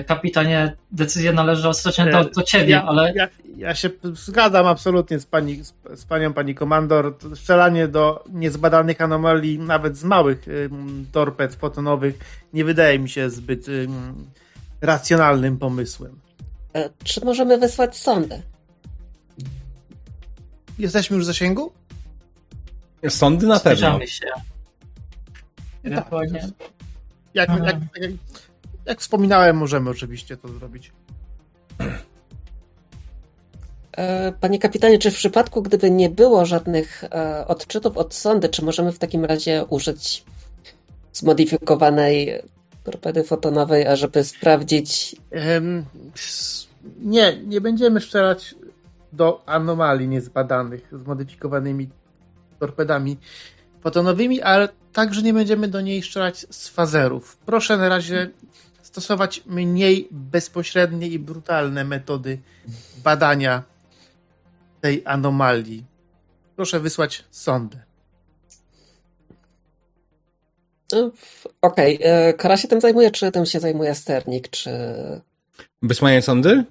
[0.06, 3.12] kapitanie, decyzja należy ostatecznie do, do ciebie, ja, ale...
[3.14, 7.16] Ja, ja, się zgadzam absolutnie z, pani, z, z panią pani komandor.
[7.34, 10.70] Strzelanie do niezbadanych anomalii, nawet z małych y,
[11.12, 12.18] torped fotonowych,
[12.52, 13.88] nie wydaje mi się zbyt y,
[14.80, 16.18] racjonalnym pomysłem.
[16.74, 18.42] E, czy możemy wysłać sondę?
[20.78, 21.72] Jesteśmy już w zasięgu?
[23.08, 24.06] Sądy na pewno.
[24.06, 24.26] się.
[25.94, 26.06] Tak,
[27.34, 27.48] jak, jak,
[27.96, 28.10] jak,
[28.88, 30.92] jak wspominałem, możemy oczywiście to zrobić.
[33.92, 38.64] E, panie kapitanie, czy w przypadku, gdyby nie było żadnych e, odczytów od sądy, czy
[38.64, 40.24] możemy w takim razie użyć
[41.12, 42.42] zmodyfikowanej
[42.84, 45.16] torpedy fotonowej, ażeby sprawdzić.
[46.98, 48.54] nie, nie będziemy strzelać
[49.12, 51.88] do anomalii niezbadanych zmodyfikowanymi
[52.58, 53.16] torpedami
[53.80, 57.36] fotonowymi, ale także nie będziemy do niej strzelać z fazerów.
[57.36, 58.30] Proszę na razie
[58.88, 62.38] stosować mniej bezpośrednie i brutalne metody
[63.04, 63.62] badania
[64.80, 65.84] tej anomalii.
[66.56, 67.82] Proszę wysłać sondę.
[70.92, 71.10] No,
[71.62, 72.12] okej, okay.
[72.12, 74.70] E, Kara się tym zajmuje, czy tym się zajmuje sternik, czy...
[75.82, 76.64] Wysłanie sondy?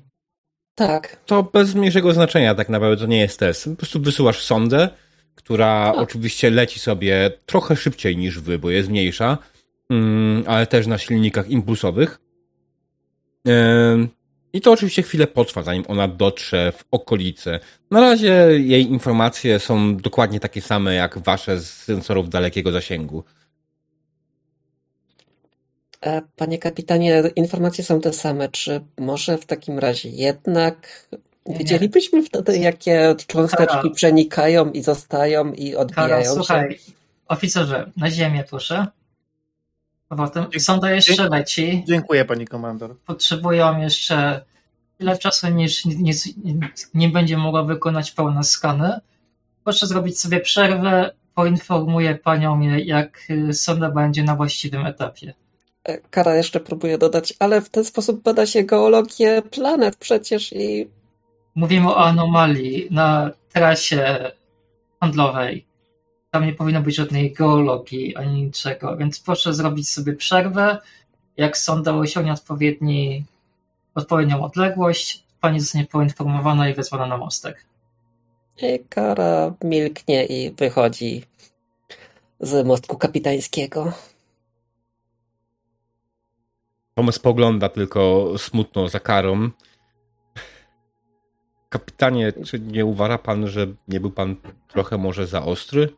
[0.76, 1.18] Tak.
[1.26, 3.70] To bez mniejszego znaczenia tak naprawdę, to nie jest test.
[3.70, 4.90] Po prostu wysyłasz sondę,
[5.36, 9.38] która oczywiście leci sobie trochę szybciej niż wy, bo jest mniejsza,
[10.48, 12.20] ale też na silnikach impulsowych.
[14.54, 17.60] I to oczywiście chwilę potrwa, zanim ona dotrze w okolice.
[17.92, 23.24] Na razie jej informacje są dokładnie takie same jak wasze z sensorów dalekiego zasięgu.
[26.02, 28.50] E, panie kapitanie, informacje są te same.
[28.50, 31.08] Czy może w takim razie jednak
[31.50, 36.30] Widzielibyśmy wtedy, jakie cząsteczki przenikają i zostają i odbijają się.
[36.30, 36.80] słuchaj,
[37.28, 38.88] oficerze, na ziemię proszę.
[40.10, 41.84] Potem sonda jeszcze leci.
[41.88, 42.96] Dziękuję pani komandor.
[43.06, 44.46] Potrzebują jeszcze
[44.98, 46.14] tyle czasu, niż nie,
[46.94, 49.00] nie będzie mogła wykonać pełne skany.
[49.64, 51.12] Proszę zrobić sobie przerwę.
[51.36, 55.34] Poinformuję panią, jak sonda będzie na właściwym etapie.
[55.84, 60.88] E, Kara jeszcze próbuje dodać, ale w ten sposób bada się geologię planet przecież i
[61.58, 64.32] Mówimy o anomalii na trasie
[65.00, 65.67] handlowej.
[66.32, 70.78] Tam nie powinno być żadnej geologii ani niczego, więc proszę zrobić sobie przerwę.
[71.38, 73.26] Jak sonda osiągnie odpowiedni,
[73.96, 77.66] odpowiednią odległość, pani zostanie poinformowana i wezwana na mostek.
[78.62, 81.24] I Kara milknie i wychodzi
[82.40, 83.94] z mostku kapitańskiego.
[86.96, 89.50] Thomas pogląda tylko smutno za karą
[91.70, 94.36] Kapitanie, czy nie uważa pan, że nie był pan
[94.68, 95.90] trochę może za ostry?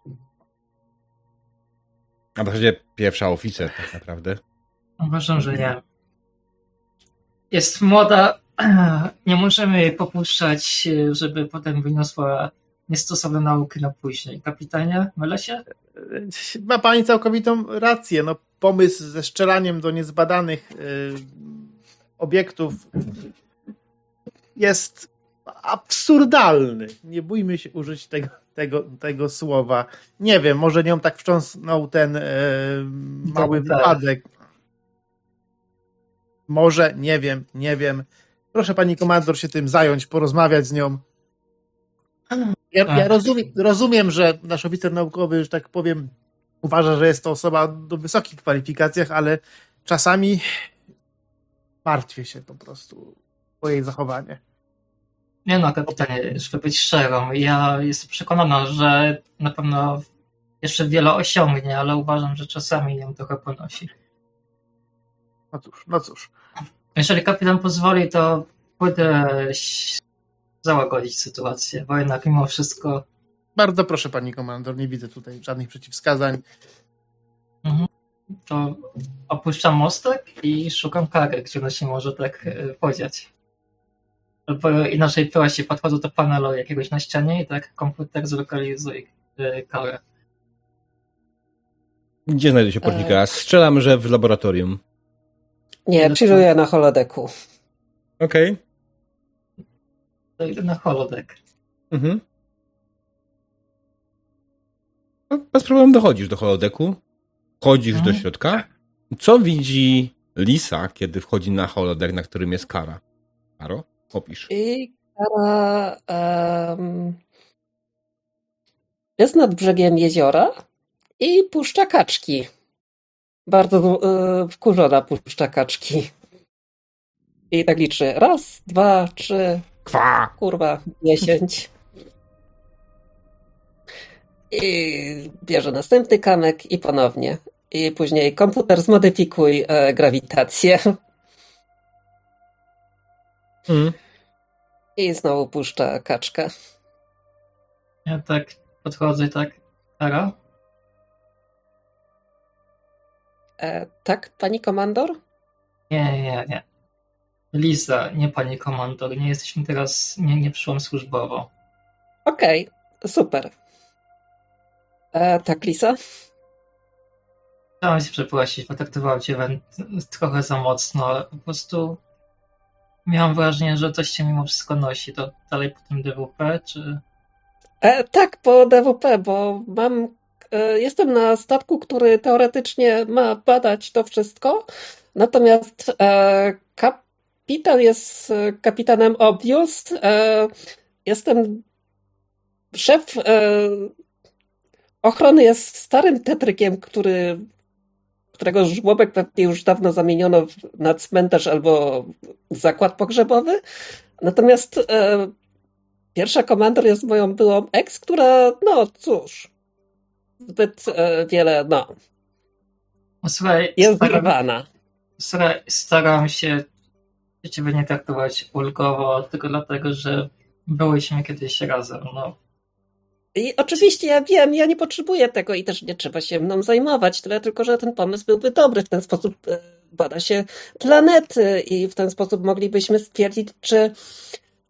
[2.35, 4.37] A w zasadzie pierwsza oficer tak naprawdę.
[4.99, 5.81] Uważam, że nie.
[7.51, 8.39] Jest młoda,
[9.27, 12.51] nie możemy jej popuszczać, żeby potem wyniosła
[12.89, 14.41] niestosowne nauki na później.
[14.41, 15.63] Kapitanie, mylę się?
[16.61, 18.23] Ma pani całkowitą rację.
[18.23, 21.15] No, pomysł ze strzelaniem do niezbadanych yy,
[22.17, 22.73] obiektów
[24.55, 25.18] jest
[25.55, 26.87] absurdalny.
[27.03, 29.85] Nie bójmy się użyć tego, tego, tego słowa.
[30.19, 32.21] Nie wiem, może nią tak wstrząsnął ten e,
[33.33, 34.23] mały wypadek.
[36.47, 38.03] Może, nie wiem, nie wiem.
[38.51, 40.97] Proszę pani komandor się tym zająć, porozmawiać z nią.
[42.31, 42.37] Ja,
[42.71, 43.07] ja tak.
[43.07, 46.09] rozumiem, rozumiem, że nasz oficer naukowy, że tak powiem,
[46.61, 49.39] uważa, że jest to osoba do wysokich kwalifikacjach, ale
[49.83, 50.39] czasami
[51.85, 53.15] martwię się po prostu
[53.61, 54.48] o jej zachowanie.
[55.49, 60.01] Nie no, kapitanie, żeby być szczerą, ja jestem przekonana, że na pewno
[60.61, 63.89] jeszcze wiele osiągnie, ale uważam, że czasami ją trochę ponosi.
[65.53, 66.31] No cóż, no cóż.
[66.95, 68.45] Jeżeli kapitan pozwoli, to
[68.77, 69.27] pójdę
[70.61, 73.03] załagodzić sytuację, bo jednak mimo wszystko...
[73.55, 76.37] Bardzo proszę, pani komandor, nie widzę tutaj żadnych przeciwwskazań.
[77.63, 77.87] Mhm.
[78.45, 78.75] To
[79.27, 83.38] opuszczam mostek i szukam kary, która się może tak e, podziać.
[84.49, 89.01] Albo inaczej właśnie podchodzę do panelu jakiegoś na ścianie i tak komputer zlokalizuje
[89.67, 89.99] karę.
[92.27, 93.21] Gdzie znajdzie się pornika?
[93.21, 93.27] E.
[93.27, 94.79] Strzelam, że w laboratorium.
[95.87, 97.29] Nie, chilluję na holodeku.
[98.19, 98.51] Okej.
[98.51, 99.65] Okay.
[100.37, 101.35] To idę na holodek.
[101.91, 102.19] Mhm.
[105.29, 106.95] No, bez problemu dochodzisz do holodeku.
[107.61, 108.13] Wchodzisz mhm.
[108.15, 108.63] do środka.
[109.19, 112.99] Co widzi Lisa, kiedy wchodzi na holodek, na którym jest Kara?
[113.57, 113.83] Karo?
[114.13, 114.47] Opisz.
[114.49, 117.13] I Kara um,
[119.17, 120.51] jest nad brzegiem jeziora
[121.19, 122.47] i puszcza kaczki.
[123.47, 126.09] Bardzo uh, wkurzona puszcza kaczki.
[127.51, 128.13] I tak liczy.
[128.13, 129.59] Raz, dwa, trzy.
[129.83, 130.27] Kwa!
[130.39, 131.69] Kurwa, dziesięć.
[134.51, 137.37] I bierze następny kamek i ponownie.
[137.71, 140.79] I później komputer zmodyfikuj e, grawitację.
[143.69, 143.93] Mm.
[144.97, 146.49] I znowu puszcza kaczkę.
[148.05, 149.49] Ja tak podchodzę tak.
[149.99, 150.31] Kara?
[153.61, 155.09] E, tak, pani komandor?
[155.91, 156.63] Nie, nie, nie.
[157.53, 159.17] Lisa, nie pani komandor.
[159.17, 161.49] Nie jesteśmy teraz, nie, nie przyszłam służbowo.
[162.25, 163.49] Okej, okay, super.
[165.11, 165.95] E, tak, Lisa?
[167.77, 169.59] Chciałam się przeprosić, potraktowałam cię
[170.09, 171.23] trochę za mocno.
[171.23, 171.97] Po prostu
[173.09, 175.13] miałam wrażenie, że coś cię mimo wszystko nosi.
[175.13, 176.99] To dalej po tym DWP, czy...
[177.81, 180.07] E, tak, po DWP, bo mam.
[180.51, 184.65] E, jestem na statku, który teoretycznie ma badać to wszystko.
[185.15, 189.83] Natomiast e, kapitan jest e, kapitanem Obvious.
[191.05, 191.63] Jestem.
[192.75, 193.15] Szef
[195.01, 197.39] ochrony jest starym tetrykiem, który
[198.39, 200.45] którego żłobek pewnie już dawno zamieniono
[200.77, 202.05] na cmentarz albo
[202.49, 203.61] zakład pogrzebowy.
[204.21, 205.27] Natomiast e,
[206.13, 209.51] Pierwsza komandor jest moją byłą ex, która, no cóż,
[210.39, 211.87] zbyt e, wiele, no.
[213.27, 214.63] Słuchaj, jest staram,
[215.21, 216.63] Słuchaj, staram się
[217.51, 220.29] ciebie nie traktować ulgowo, tylko dlatego, że
[220.67, 222.35] byłyśmy kiedyś razem, no.
[223.39, 227.21] I oczywiście ja wiem, ja nie potrzebuję tego i też nie trzeba się mną zajmować,
[227.21, 228.83] tyle tylko, że ten pomysł byłby dobry.
[228.83, 229.59] W ten sposób e,
[229.91, 230.43] bada się
[230.79, 233.91] planety i w ten sposób moglibyśmy stwierdzić, czy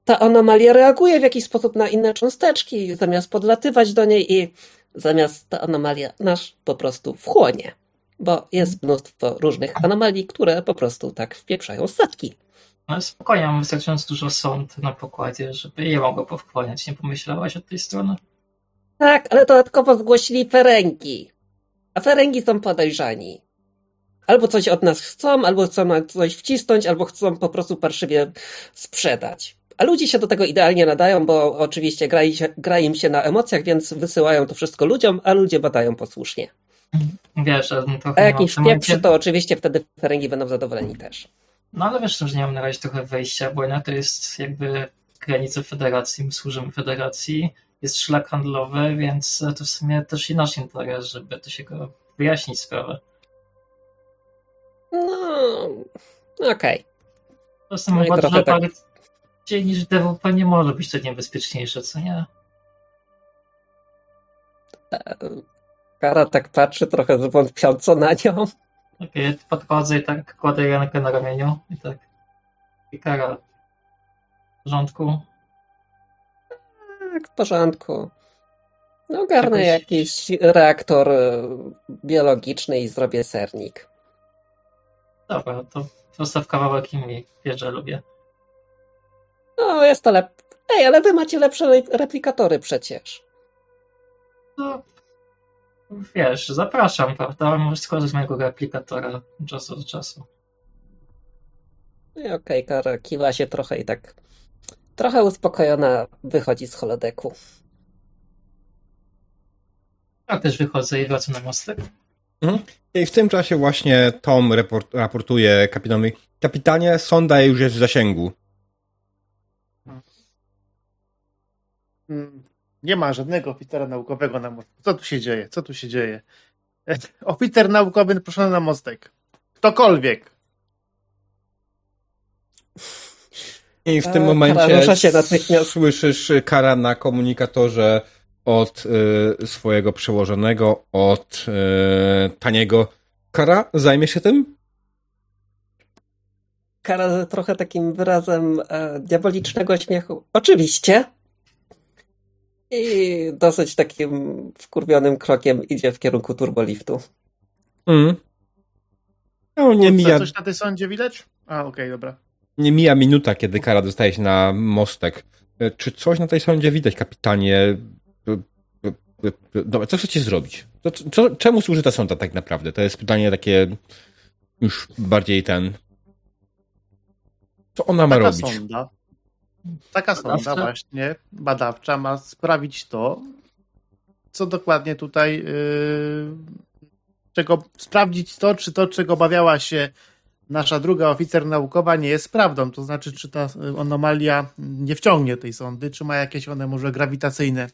[0.05, 4.53] ta anomalia reaguje w jakiś sposób na inne cząsteczki, zamiast podlatywać do niej i
[4.95, 7.72] zamiast ta anomalia nasz po prostu wchłonie.
[8.20, 12.34] Bo jest mnóstwo różnych anomalii, które po prostu tak wpieprzają statki.
[12.89, 16.88] No spokojnie, mam wystarczająco dużo sąd na pokładzie, żeby je mogło powchłaniać.
[16.88, 18.15] Nie pomyślałaś od tej strony?
[19.00, 21.32] Tak, ale dodatkowo zgłosili ferengi.
[21.93, 23.41] A ferengi są podejrzani.
[24.28, 28.32] Albo coś od nas chcą, albo chcą coś wcisnąć, albo chcą po prostu parszywie
[28.74, 29.58] sprzedać.
[29.78, 32.22] A ludzie się do tego idealnie nadają, bo oczywiście gra,
[32.58, 36.47] gra im się na emocjach, więc wysyłają to wszystko ludziom, a ludzie badają posłusznie.
[37.38, 41.28] Wiesz, to A jakiś pieprzy, to oczywiście wtedy ferengi będą zadowoleni też.
[41.74, 44.88] No ale wiesz, że nie mam na razie trochę wejścia, bo na to jest jakby
[45.20, 50.57] granice federacji, my służymy federacji, jest szlak handlowy, więc to w sumie też i nasz
[50.57, 52.99] interes, żeby to się go wyjaśnić sprawę.
[54.91, 55.69] No,
[56.39, 56.80] okej.
[56.80, 56.84] Okay.
[57.69, 62.25] To jest no bardzo tak bardziej niż DWP nie może być to niebezpieczniejsze, co nie?
[65.99, 68.45] Kara tak patrzy trochę zwątpiąco na nią.
[68.99, 71.97] Okej, okay, podchodzę i tak kładę rękę na ramieniu i tak.
[72.91, 73.38] I Kara.
[74.59, 75.19] W porządku?
[77.14, 78.10] Tak, w porządku.
[79.10, 81.47] No, ogarnę jakiś reaktor e,
[82.05, 83.89] biologiczny i zrobię sernik.
[85.30, 85.86] Dobra, to
[86.18, 88.01] postaw kawałek i wiesz, że lubię.
[89.57, 90.28] No, jest to lep...
[90.78, 93.24] Ej, ale wy macie lepsze replikatory przecież.
[94.57, 94.82] No,
[96.16, 97.57] wiesz, zapraszam, prawda?
[97.57, 100.24] Możesz skorzystać z mojego replikatora czasu do czasu.
[102.16, 104.14] No okej, okay, Kara kiwa się trochę i tak
[105.00, 107.34] trochę uspokojona wychodzi z holodeku.
[110.30, 111.78] Ja też wychodzę i wracam na mostek.
[112.41, 112.64] Mhm.
[112.93, 116.12] I w tym czasie właśnie Tom report, raportuje kapitanowi.
[116.39, 118.32] Kapitanie, sonda już jest w zasięgu.
[122.10, 122.43] Mm,
[122.84, 124.74] nie ma żadnego oficera naukowego na mostku.
[124.82, 125.50] Co tu się dzieje?
[125.50, 126.22] Co tu się dzieje?
[127.26, 129.12] Oficer naukowy proszony na mostek.
[129.54, 130.32] Ktokolwiek.
[133.86, 135.11] I w tym momencie się
[135.63, 138.01] słyszysz kara na komunikatorze
[138.45, 138.84] od
[139.43, 141.45] y, swojego przełożonego, od
[142.27, 142.88] y, taniego.
[143.32, 144.55] Kara, zajmie się tym?
[146.82, 150.23] Kara trochę takim wyrazem e, diabolicznego śmiechu.
[150.34, 151.03] Oczywiście.
[152.71, 154.11] I dosyć takim
[154.57, 157.01] wkurwionym krokiem idzie w kierunku turboliftu.
[157.88, 158.15] Mm.
[159.57, 160.19] No, nie mija.
[160.19, 161.25] Coś na tej sądzie widać?
[161.47, 162.28] A, okej, okay, dobra.
[162.58, 165.26] Nie mija minuta, kiedy kara dostaje się na mostek.
[165.60, 167.78] E, czy coś na tej sądzie widać, kapitanie?
[168.28, 168.32] E,
[169.56, 170.68] e, dobra, co chcecie zrobić?
[170.84, 172.74] Co, co, czemu służy ta sonda tak naprawdę?
[172.74, 173.68] To jest pytanie takie
[174.62, 175.74] już bardziej ten...
[177.74, 178.56] Co ona ma Taka robić?
[178.56, 178.89] Sonda
[179.93, 183.22] Taka sonda właśnie badawcza ma sprawić to,
[184.32, 186.38] co dokładnie tutaj, yy,
[187.34, 189.89] czego sprawdzić to, czy to, czego obawiała się
[190.50, 192.72] nasza druga oficer naukowa nie jest prawdą.
[192.72, 193.47] To znaczy, czy ta
[193.78, 197.70] anomalia nie wciągnie tej sondy, czy ma jakieś one może grawitacyjne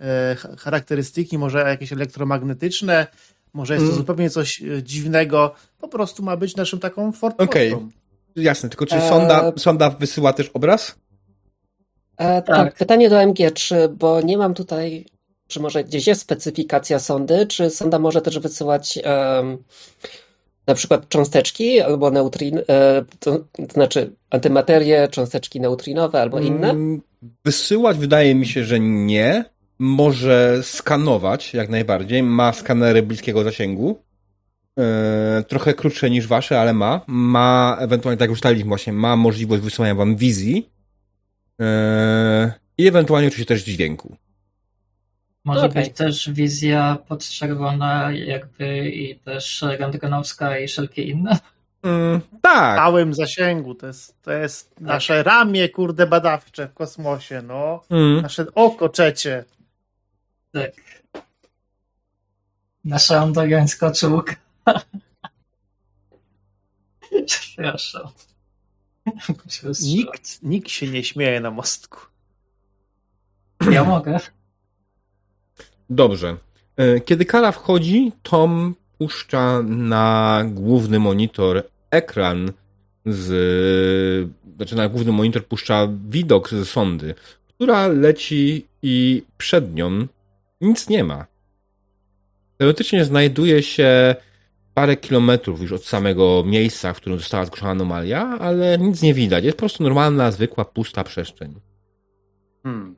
[0.00, 3.06] e, charakterystyki, może jakieś elektromagnetyczne,
[3.52, 3.98] może jest to mm.
[3.98, 5.54] zupełnie coś e, dziwnego.
[5.80, 7.44] Po prostu ma być naszym taką forpocztą.
[7.44, 7.88] Okej, okay.
[8.36, 8.68] jasne.
[8.68, 9.58] Tylko czy sonda, e...
[9.58, 10.94] sonda wysyła też obraz?
[12.16, 12.46] E, tak.
[12.46, 12.74] tak.
[12.74, 15.06] pytanie do MG, czy, bo nie mam tutaj,
[15.48, 19.58] czy może gdzieś jest specyfikacja sondy, czy sonda może też wysyłać um,
[20.70, 26.70] na przykład cząsteczki albo neutrin, e, to, to, znaczy antymaterie, cząsteczki neutrinowe albo inne?
[26.70, 27.02] Mm,
[27.44, 29.44] wysyłać wydaje mi się, że nie.
[29.78, 32.22] Może skanować jak najbardziej.
[32.22, 34.02] Ma skanery bliskiego zasięgu.
[34.78, 37.00] E, trochę krótsze niż wasze, ale ma.
[37.06, 40.70] Ma, ewentualnie tak jak ustaliliśmy właśnie, ma możliwość wysyłania wam wizji.
[41.60, 44.16] E, I ewentualnie oczywiście też dźwięku.
[45.44, 45.82] Może okay.
[45.82, 51.38] być też wizja podczerwona jakby i też rentgenowska i wszelkie inne.
[51.82, 52.74] Mm, tak.
[52.74, 53.74] W całym zasięgu.
[53.74, 54.80] To jest, to jest tak.
[54.80, 57.82] nasze ramię, kurde, badawcze w kosmosie, no.
[57.90, 58.22] Mm.
[58.22, 59.44] Nasze oko trzecie.
[60.52, 60.72] Tak.
[62.84, 64.34] Nasza ondoriańska czułka.
[67.26, 68.08] Przepraszam.
[69.82, 72.00] Nikt, nikt się nie śmieje na mostku.
[73.70, 74.20] Ja mogę.
[75.90, 76.36] Dobrze.
[76.76, 82.52] E, kiedy Kara wchodzi, Tom puszcza na główny monitor ekran
[83.06, 84.30] z.
[84.56, 87.14] Znaczy, na główny monitor puszcza widok ze sondy,
[87.48, 90.06] która leci i przed nią
[90.60, 91.26] nic nie ma.
[92.56, 94.14] Teoretycznie znajduje się
[94.74, 99.44] parę kilometrów już od samego miejsca, w którym została zgłoszona anomalia, ale nic nie widać.
[99.44, 101.54] Jest po prostu normalna, zwykła, pusta przestrzeń.
[102.62, 102.96] Hmm.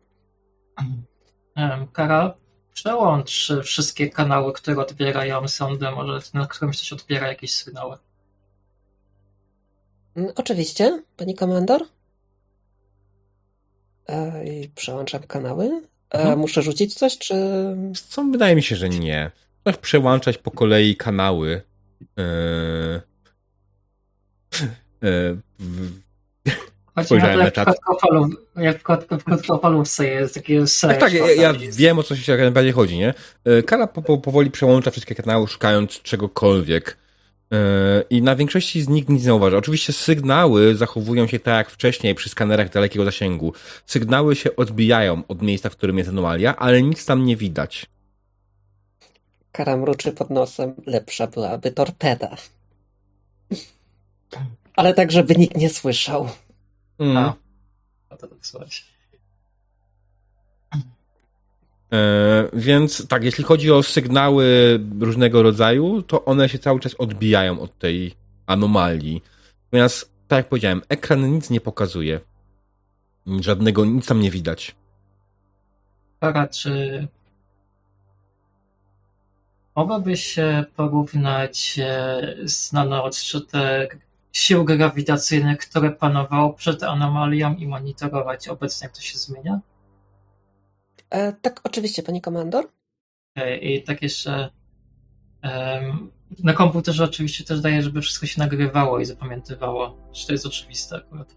[1.92, 2.34] Kara
[2.74, 7.96] przełącz wszystkie kanały, które odbierają sondę, może na którymś coś odbiera jakieś sygnały.
[10.16, 11.82] Mm, oczywiście, pani komandor.
[14.08, 14.44] E,
[14.74, 15.82] przełączam kanały.
[16.10, 16.38] E, mhm.
[16.38, 17.34] Muszę rzucić coś, czy.
[18.08, 19.30] Co wydaje mi się, że nie.
[19.64, 21.62] Możesz przełączać po kolei kanały.
[22.18, 22.22] E,
[25.02, 25.36] e,
[27.04, 27.76] Spojrzałem na czat.
[28.56, 28.78] Jak
[29.20, 33.14] w krótkofalówce jest takie Tak, tak, ja, ja wiem o co się najbardziej chodzi, nie?
[33.44, 37.02] E, Kara po, po, powoli przełącza wszystkie kanały, szukając czegokolwiek.
[38.10, 39.56] I na większości z nich nic nie zauważa.
[39.56, 43.52] Oczywiście sygnały zachowują się tak jak wcześniej przy skanerach dalekiego zasięgu.
[43.86, 47.86] Sygnały się odbijają od miejsca, w którym jest anomalia, ale nic tam nie widać.
[49.52, 50.74] Kara mruczy pod nosem.
[50.86, 52.36] Lepsza byłaby torpeda.
[54.76, 56.28] Ale tak, żeby nikt nie słyszał.
[57.02, 57.14] Mm.
[57.14, 57.36] No.
[58.08, 58.92] To tak słuchać.
[61.92, 64.46] E, więc tak, jeśli chodzi o sygnały
[65.00, 68.14] różnego rodzaju, to one się cały czas odbijają od tej
[68.46, 69.22] anomalii.
[69.64, 72.20] Natomiast, tak jak powiedziałem, ekran nic nie pokazuje.
[73.40, 74.74] Żadnego, nic tam nie widać.
[76.20, 77.06] Para, czy
[79.76, 80.36] mogłabyś
[80.76, 83.98] porównać e, znane odczytek
[84.32, 89.60] sił grawitacyjnych, które panowało przed anomalią i monitorować obecnie, jak to się zmienia?
[91.10, 92.68] E, tak, oczywiście, pani komandor.
[93.36, 94.50] Okay, I tak jeszcze
[95.44, 99.96] um, na komputerze oczywiście też daje, żeby wszystko się nagrywało i zapamiętywało.
[100.12, 101.36] Czy to jest oczywiste akurat?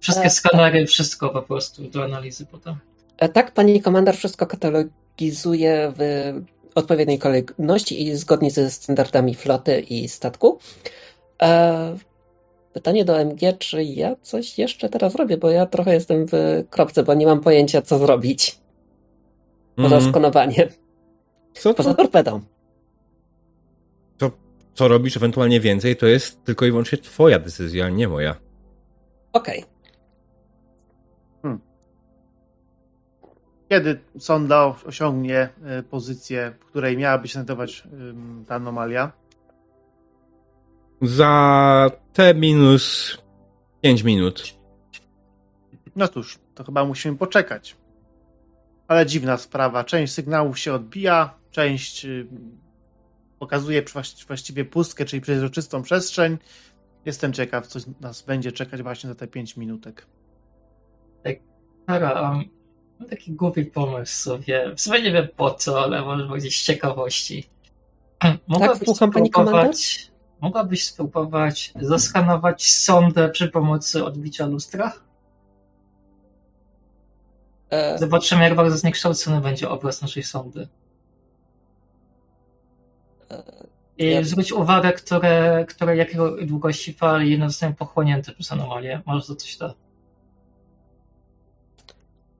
[0.00, 0.88] Wszystkie e, skanery, tak.
[0.88, 2.76] wszystko po prostu do analizy potem.
[3.18, 6.02] E, tak, pani komandor wszystko katalogizuje w
[6.74, 10.58] odpowiedniej kolejności i zgodnie ze standardami floty i statku.
[11.42, 11.96] E,
[12.72, 17.02] pytanie do MG, czy ja coś jeszcze teraz robię, bo ja trochę jestem w kropce,
[17.02, 18.58] bo nie mam pojęcia, co zrobić.
[19.76, 20.10] Poza mm.
[20.10, 20.68] skanowaniem.
[21.52, 22.40] Co Poza torpedą.
[24.18, 24.30] To,
[24.74, 28.36] co robisz ewentualnie więcej, to jest tylko i wyłącznie twoja decyzja, nie moja.
[29.32, 29.58] Okej.
[29.58, 29.70] Okay.
[31.42, 31.60] Hmm.
[33.68, 37.84] Kiedy sonda osiągnie e, pozycję, w której miałaby się znajdować
[38.48, 39.12] ta anomalia?
[41.06, 43.18] Za T minus
[43.80, 44.54] 5 minut.
[45.96, 47.76] No cóż, to chyba musimy poczekać.
[48.88, 49.84] Ale dziwna sprawa.
[49.84, 52.26] Część sygnałów się odbija, część y,
[53.38, 53.82] pokazuje
[54.26, 56.38] właściwie pustkę, czyli przezroczystą przestrzeń.
[57.04, 60.06] Jestem ciekaw, co nas będzie czekać właśnie za te 5 minutek.
[61.22, 61.36] Tak,
[61.86, 62.44] Kara, um,
[63.00, 64.74] mam taki głupi pomysł sobie.
[64.76, 67.46] W sumie nie wiem po co, ale może powiedzieć z ciekawości.
[68.48, 69.74] Mogłabyś tak, komandor?
[70.44, 74.92] Mogłabyś spróbować zaskanować sondę przy pomocy odbicia lustra?
[77.70, 77.98] E...
[77.98, 80.68] Zobaczymy, jak bardzo zniekształcony będzie obraz naszej sondy.
[83.30, 83.42] E...
[83.98, 89.02] I zwróć uwagę, które, które jakiego długości fali zostają pochłonięte przez anomalię.
[89.06, 89.74] Może to coś da.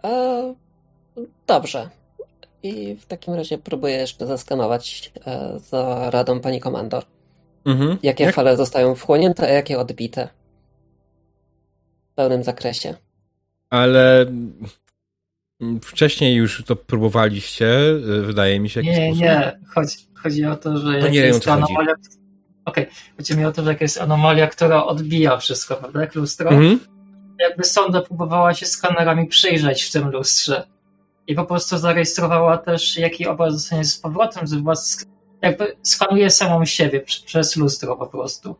[0.04, 0.54] E,
[1.46, 1.90] dobrze.
[2.62, 7.04] I w takim razie próbuję jeszcze zaskanować e, za radą pani komandor.
[7.64, 7.98] Mhm.
[8.02, 8.34] Jakie Jak?
[8.34, 10.28] fale zostają wchłonięte, a jakie odbite.
[12.12, 12.94] W pełnym zakresie.
[13.70, 14.26] Ale
[15.82, 17.68] wcześniej już to próbowaliście,
[18.22, 18.82] wydaje mi się.
[18.82, 19.60] Nie, nie.
[19.74, 21.94] Chodzi, chodzi o to, że to jak nie jest anomalia.
[22.64, 22.96] Okej, okay.
[23.16, 26.00] chodzi mi o to, że jak jest anomalia, która odbija wszystko, prawda?
[26.00, 26.50] Jak lustro.
[26.50, 26.80] Mhm.
[27.40, 30.66] Jakby sonda próbowała się skanerami przyjrzeć w tym lustrze.
[31.26, 34.54] I po prostu zarejestrowała też, jaki obraz zostanie z powrotem, z
[35.44, 38.56] jakby skanuje samą siebie przez lustro po prostu.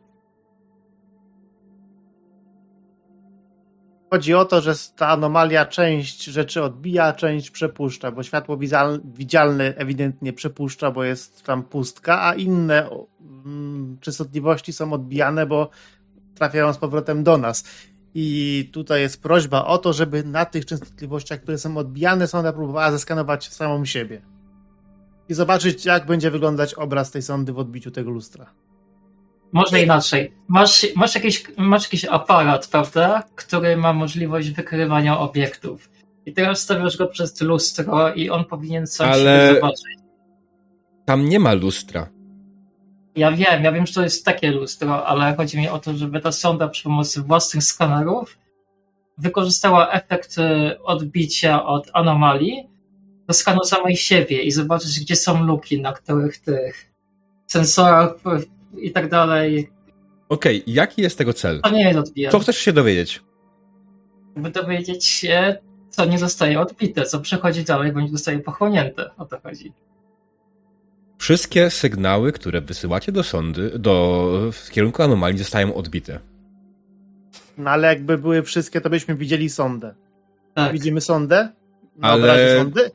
[4.10, 8.58] Chodzi o to, że ta anomalia część rzeczy odbija, część przepuszcza, bo światło
[9.04, 12.88] widzialne ewidentnie przepuszcza, bo jest tam pustka, a inne
[13.20, 15.70] mm, częstotliwości są odbijane, bo
[16.34, 17.64] trafiają z powrotem do nas.
[18.14, 22.90] I tutaj jest prośba o to, żeby na tych częstotliwościach, które są odbijane, sonda próbowała
[22.90, 24.33] zeskanować samą siebie.
[25.28, 28.46] I zobaczyć, jak będzie wyglądać obraz tej sondy w odbiciu tego lustra.
[29.52, 30.32] Może inaczej.
[30.48, 35.90] Masz, masz, jakiś, masz jakiś aparat, prawda, który ma możliwość wykrywania obiektów.
[36.26, 39.54] I teraz stawiasz go przez lustro i on powinien coś Ale...
[39.54, 39.98] zobaczyć.
[41.04, 42.08] Tam nie ma lustra.
[43.16, 46.20] Ja wiem, ja wiem, że to jest takie lustro, ale chodzi mi o to, żeby
[46.20, 48.38] ta sonda przy pomocy własnych skanerów
[49.18, 52.68] wykorzystała efekt y, odbicia od anomalii
[53.28, 56.92] do skanu samej siebie i zobaczyć, gdzie są luki, na których tych
[57.46, 58.14] sensorach
[58.76, 59.70] i tak dalej.
[60.28, 61.60] Okej, okay, jaki jest tego cel?
[61.60, 62.32] To nie jest odbijane.
[62.32, 63.22] Co chcesz się dowiedzieć?
[64.36, 65.56] By dowiedzieć się,
[65.90, 69.10] co nie zostaje odbite, co przechodzi dalej, bo nie zostaje pochłonięte.
[69.16, 69.72] O to chodzi.
[71.18, 76.18] Wszystkie sygnały, które wysyłacie do sądy, do, w kierunku anomalii zostają odbite.
[77.58, 79.94] No ale jakby były wszystkie, to byśmy widzieli sondę.
[80.54, 80.72] Tak.
[80.72, 81.48] Widzimy sondę?
[81.96, 82.58] Na ale...
[82.58, 82.90] sądy?